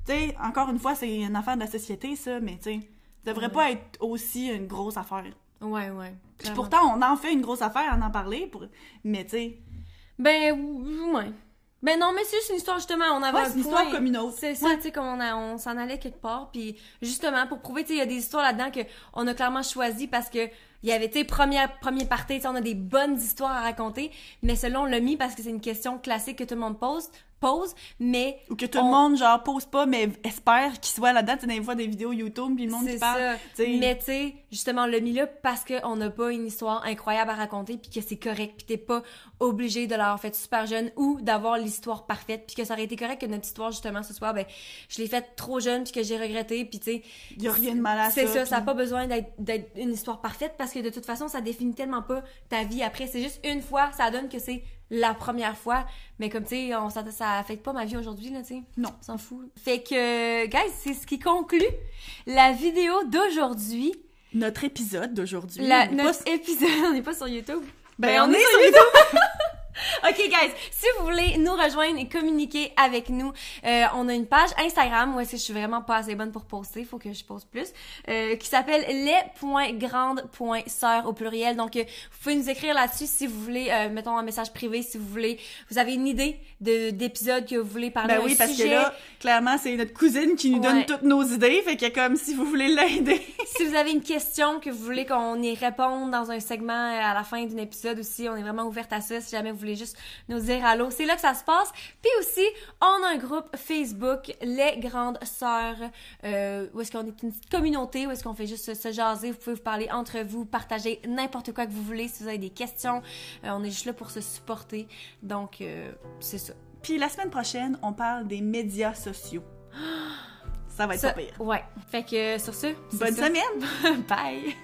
sais, 0.06 0.34
encore 0.42 0.70
une 0.70 0.78
fois, 0.78 0.94
c'est 0.94 1.14
une 1.20 1.36
affaire 1.36 1.56
de 1.56 1.60
la 1.60 1.66
société, 1.70 2.16
ça, 2.16 2.40
mais 2.40 2.56
tu 2.56 2.62
sais, 2.62 2.80
ça 3.26 3.32
devrait 3.32 3.46
Ouais. 3.48 3.52
pas 3.52 3.70
être 3.72 4.00
aussi 4.00 4.46
une 4.48 4.66
grosse 4.66 4.96
affaire. 4.96 5.24
Ouais, 5.64 5.90
ouais. 5.90 6.14
Puis 6.38 6.50
pourtant, 6.54 6.94
on 6.96 7.02
en 7.02 7.16
fait 7.16 7.32
une 7.32 7.40
grosse 7.40 7.62
affaire 7.62 7.92
à 7.92 7.96
en 8.06 8.10
parler, 8.10 8.46
pour... 8.46 8.64
mais 9.04 9.24
tu 9.24 9.30
sais, 9.30 9.58
Ben, 10.18 10.52
ouais. 11.14 11.30
Ben 11.82 12.00
non, 12.00 12.12
mais 12.14 12.22
c'est 12.24 12.36
juste 12.36 12.48
une 12.50 12.56
histoire, 12.56 12.78
justement, 12.78 13.04
on 13.14 13.22
avait 13.22 13.36
ouais, 13.38 13.44
un 13.44 13.50
c'est 13.50 13.56
une 13.58 13.62
point. 13.64 13.72
histoire 13.82 13.90
comme 13.94 14.06
une 14.06 14.16
autre. 14.16 14.36
C'est 14.38 14.54
ça, 14.54 14.68
Ouais. 14.68 14.76
tu 14.76 14.82
sais, 14.84 14.92
comme 14.92 15.04
on, 15.04 15.20
a- 15.20 15.36
on 15.36 15.58
s'en 15.58 15.76
allait 15.76 15.98
quelque 15.98 16.20
part, 16.20 16.50
puis 16.50 16.76
justement, 17.02 17.46
pour 17.46 17.58
prouver, 17.58 17.82
tu 17.82 17.88
sais, 17.88 17.94
il 17.94 17.98
y 17.98 18.02
a 18.02 18.06
des 18.06 18.14
histoires 18.16 18.42
là-dedans 18.42 18.70
que 18.70 18.80
on 19.12 19.26
a 19.26 19.34
clairement 19.34 19.62
choisi 19.62 20.06
parce 20.06 20.30
que 20.30 20.48
il 20.82 20.88
y 20.88 20.92
avait, 20.92 21.08
tu 21.10 21.18
sais, 21.18 21.24
première, 21.24 21.78
premier 21.80 22.06
partie, 22.06 22.36
tu 22.36 22.40
sais, 22.42 22.48
on 22.48 22.54
a 22.54 22.60
des 22.62 22.74
bonnes 22.74 23.16
histoires 23.16 23.52
à 23.52 23.60
raconter, 23.60 24.10
mais 24.42 24.56
selon 24.56 24.82
on 24.82 24.84
l'a 24.86 25.00
mis 25.00 25.16
parce 25.18 25.34
que 25.34 25.42
c'est 25.42 25.50
une 25.50 25.60
question 25.60 25.98
classique 25.98 26.38
que 26.38 26.44
tout 26.44 26.54
le 26.54 26.60
monde 26.60 26.78
pose, 26.78 27.10
pose, 27.44 27.74
mais 28.00 28.38
Ou 28.50 28.56
que 28.56 28.66
tout 28.66 28.78
on- 28.78 28.84
le 28.86 28.90
monde, 28.90 29.16
genre, 29.18 29.42
pose 29.42 29.66
pas, 29.66 29.84
mais 29.86 30.08
espère 30.24 30.72
qu'il 30.80 30.94
soit 30.94 31.12
là-dedans. 31.12 31.34
Tu 31.34 31.40
sais, 31.40 31.46
des 31.58 31.62
fois, 31.62 31.74
des 31.74 31.86
vidéos 31.86 32.12
YouTube, 32.12 32.54
puis 32.56 32.66
le 32.66 32.72
monde 32.72 32.86
qui 32.88 32.98
parle. 32.98 33.36
Mais 33.58 33.98
tu 33.98 34.04
sais, 34.06 34.34
justement, 34.50 34.86
l'a 34.86 35.00
mis 35.00 35.12
là 35.12 35.26
parce 35.26 35.64
qu'on 35.64 35.96
n'a 35.96 36.10
pas 36.10 36.32
une 36.32 36.46
histoire 36.46 36.84
incroyable 36.86 37.30
à 37.30 37.34
raconter, 37.34 37.76
puis 37.76 37.90
que 37.90 38.00
c'est 38.06 38.16
correct, 38.16 38.54
puis 38.56 38.66
t'es 38.66 38.76
pas 38.76 39.02
obligé 39.40 39.86
de 39.86 39.94
l'avoir 39.94 40.18
fait 40.20 40.34
super 40.34 40.66
jeune 40.66 40.90
ou 40.96 41.20
d'avoir 41.20 41.58
l'histoire 41.58 42.06
parfaite, 42.06 42.44
puis 42.46 42.56
que 42.56 42.64
ça 42.64 42.74
aurait 42.74 42.84
été 42.84 42.96
correct 42.96 43.20
que 43.20 43.26
notre 43.26 43.44
histoire, 43.44 43.70
justement, 43.72 44.02
ce 44.02 44.14
soir, 44.14 44.32
ben, 44.32 44.44
je 44.88 45.02
l'ai 45.02 45.08
faite 45.08 45.32
trop 45.36 45.60
jeune, 45.60 45.84
puis 45.84 45.92
que 45.92 46.02
j'ai 46.02 46.16
regretté, 46.16 46.64
puis 46.64 46.78
tu 46.78 46.92
sais, 46.92 47.02
Il 47.36 47.42
y 47.42 47.48
a 47.48 47.52
rien 47.52 47.74
de 47.74 47.80
mal 47.80 47.98
à 47.98 48.04
ça. 48.04 48.12
c'est 48.12 48.26
ça, 48.26 48.46
ça 48.46 48.56
n'a 48.56 48.62
pas 48.62 48.74
besoin 48.74 49.06
d'être 49.06 49.32
d'être 49.38 49.70
une 49.76 49.92
histoire 49.92 50.20
parfaite 50.20 50.54
parce 50.56 50.72
que 50.72 50.78
de 50.78 50.88
toute 50.90 51.04
façon, 51.04 51.28
ça 51.28 51.40
définit 51.40 51.74
tellement 51.74 52.02
pas 52.02 52.22
ta 52.48 52.62
vie 52.64 52.82
après. 52.82 53.06
C'est 53.06 53.20
juste 53.22 53.40
une 53.44 53.60
fois, 53.60 53.90
ça 53.92 54.10
donne 54.10 54.28
que 54.28 54.38
c'est 54.38 54.62
la 54.90 55.14
première 55.14 55.56
fois. 55.56 55.86
Mais 56.18 56.28
comme 56.28 56.44
tu 56.44 56.50
sais, 56.50 56.74
on- 56.76 56.90
ça, 56.90 57.04
ça 57.10 57.38
affecte 57.38 57.62
pas 57.64 57.72
ma 57.72 57.84
vie 57.84 57.96
aujourd'hui, 57.96 58.30
là, 58.30 58.40
tu 58.42 58.48
sais. 58.48 58.62
Non. 58.76 58.90
On 59.00 59.02
s'en 59.02 59.18
fout. 59.18 59.50
Fait 59.62 59.82
que, 59.82 60.46
guys, 60.46 60.72
c'est 60.78 60.94
ce 60.94 61.06
qui 61.06 61.18
conclut 61.18 61.62
la 62.26 62.52
vidéo 62.52 62.92
d'aujourd'hui. 63.04 63.94
Notre 64.32 64.64
épisode 64.64 65.14
d'aujourd'hui. 65.14 65.66
Pas- 65.68 65.86
notre 65.88 66.26
épisode, 66.28 66.68
on 66.86 66.92
n'est 66.92 67.02
pas 67.02 67.14
sur 67.14 67.28
YouTube. 67.28 67.62
Ben, 67.98 68.22
on 68.22 68.32
est 68.32 68.40
sur 68.40 68.60
YouTube. 68.60 69.20
Ok, 70.08 70.16
guys, 70.16 70.52
si 70.70 70.86
vous 70.98 71.04
voulez 71.04 71.36
nous 71.38 71.52
rejoindre 71.52 71.98
et 71.98 72.08
communiquer 72.08 72.72
avec 72.76 73.08
nous, 73.08 73.32
euh, 73.64 73.84
on 73.94 74.08
a 74.08 74.14
une 74.14 74.26
page 74.26 74.50
Instagram 74.58 75.14
où 75.16 75.20
est-ce 75.20 75.32
que 75.32 75.36
je 75.36 75.42
suis 75.42 75.52
vraiment 75.52 75.82
pas 75.82 75.96
assez 75.96 76.14
bonne 76.14 76.30
pour 76.32 76.44
poster, 76.44 76.84
faut 76.84 76.98
que 76.98 77.12
je 77.12 77.24
poste 77.24 77.48
plus, 77.50 77.68
euh, 78.08 78.36
qui 78.36 78.48
s'appelle 78.48 78.84
les.grandes.sœurs 78.88 81.06
au 81.06 81.12
pluriel. 81.12 81.56
Donc, 81.56 81.76
euh, 81.76 81.82
vous 81.82 82.18
pouvez 82.22 82.36
nous 82.36 82.48
écrire 82.48 82.74
là-dessus 82.74 83.06
si 83.06 83.26
vous 83.26 83.40
voulez, 83.40 83.68
euh, 83.70 83.88
mettons 83.90 84.16
un 84.16 84.22
message 84.22 84.52
privé, 84.52 84.82
si 84.82 84.98
vous 84.98 85.08
voulez, 85.08 85.38
vous 85.70 85.78
avez 85.78 85.94
une 85.94 86.06
idée 86.06 86.38
de 86.60 86.90
d'épisode 86.90 87.46
que 87.46 87.56
vous 87.56 87.68
voulez 87.68 87.90
parler 87.90 88.14
Ben 88.14 88.22
oui, 88.24 88.34
parce 88.36 88.50
sujet. 88.50 88.64
que 88.64 88.70
là, 88.70 88.94
clairement, 89.20 89.56
c'est 89.58 89.74
notre 89.76 89.92
cousine 89.92 90.36
qui 90.36 90.50
nous 90.50 90.60
donne 90.60 90.84
toutes 90.86 91.02
nos 91.02 91.22
idées. 91.22 91.62
Fait 91.62 91.76
que 91.76 91.88
comme 91.88 92.16
si 92.16 92.34
vous 92.34 92.44
voulez 92.44 92.68
l'aider. 92.68 93.20
Si 93.56 93.64
vous 93.64 93.76
avez 93.76 93.92
une 93.92 94.02
question 94.02 94.58
que 94.58 94.68
vous 94.70 94.82
voulez 94.82 95.06
qu'on 95.06 95.40
y 95.40 95.54
réponde 95.54 96.10
dans 96.10 96.32
un 96.32 96.40
segment 96.40 96.72
à 96.72 97.14
la 97.14 97.22
fin 97.22 97.44
d'un 97.44 97.58
épisode 97.58 98.00
aussi, 98.00 98.28
on 98.28 98.34
est 98.34 98.42
vraiment 98.42 98.64
ouverte 98.64 98.92
à 98.92 99.00
ça. 99.00 99.20
Si 99.20 99.30
jamais 99.30 99.52
vous 99.52 99.58
voulez 99.64 99.76
juste 99.76 99.96
nous 100.28 100.40
dire 100.40 100.64
allô, 100.64 100.90
c'est 100.90 101.06
là 101.06 101.14
que 101.14 101.20
ça 101.20 101.34
se 101.34 101.44
passe. 101.44 101.72
Puis 102.02 102.10
aussi, 102.20 102.46
on 102.80 103.04
a 103.04 103.08
un 103.14 103.16
groupe 103.16 103.56
Facebook, 103.56 104.34
Les 104.42 104.78
Grandes 104.78 105.18
Sœurs, 105.24 105.90
euh, 106.24 106.68
où 106.74 106.80
est-ce 106.80 106.92
qu'on 106.92 107.06
est 107.06 107.22
une 107.22 107.32
communauté, 107.50 108.06
où 108.06 108.10
est-ce 108.10 108.22
qu'on 108.22 108.34
fait 108.34 108.46
juste 108.46 108.74
se 108.74 108.92
jaser, 108.92 109.30
vous 109.30 109.38
pouvez 109.38 109.56
vous 109.56 109.62
parler 109.62 109.88
entre 109.90 110.20
vous, 110.20 110.44
partager 110.44 111.00
n'importe 111.06 111.52
quoi 111.52 111.66
que 111.66 111.72
vous 111.72 111.82
voulez, 111.82 112.08
si 112.08 112.22
vous 112.22 112.28
avez 112.28 112.38
des 112.38 112.50
questions, 112.50 113.02
euh, 113.44 113.50
on 113.50 113.64
est 113.64 113.70
juste 113.70 113.86
là 113.86 113.92
pour 113.92 114.10
se 114.10 114.20
supporter. 114.20 114.86
Donc, 115.22 115.60
euh, 115.60 115.92
c'est 116.20 116.38
ça. 116.38 116.52
Puis 116.82 116.98
la 116.98 117.08
semaine 117.08 117.30
prochaine, 117.30 117.78
on 117.82 117.92
parle 117.92 118.26
des 118.26 118.40
médias 118.40 118.94
sociaux. 118.94 119.44
Ça 120.68 120.88
va 120.88 120.94
être 120.94 121.02
ça, 121.02 121.12
pas 121.12 121.20
pire. 121.20 121.40
Ouais. 121.40 121.62
Fait 121.88 122.02
que 122.02 122.36
sur 122.42 122.52
ce, 122.52 122.74
bonne 122.96 123.14
semaine. 123.14 124.02
Bye. 124.08 124.56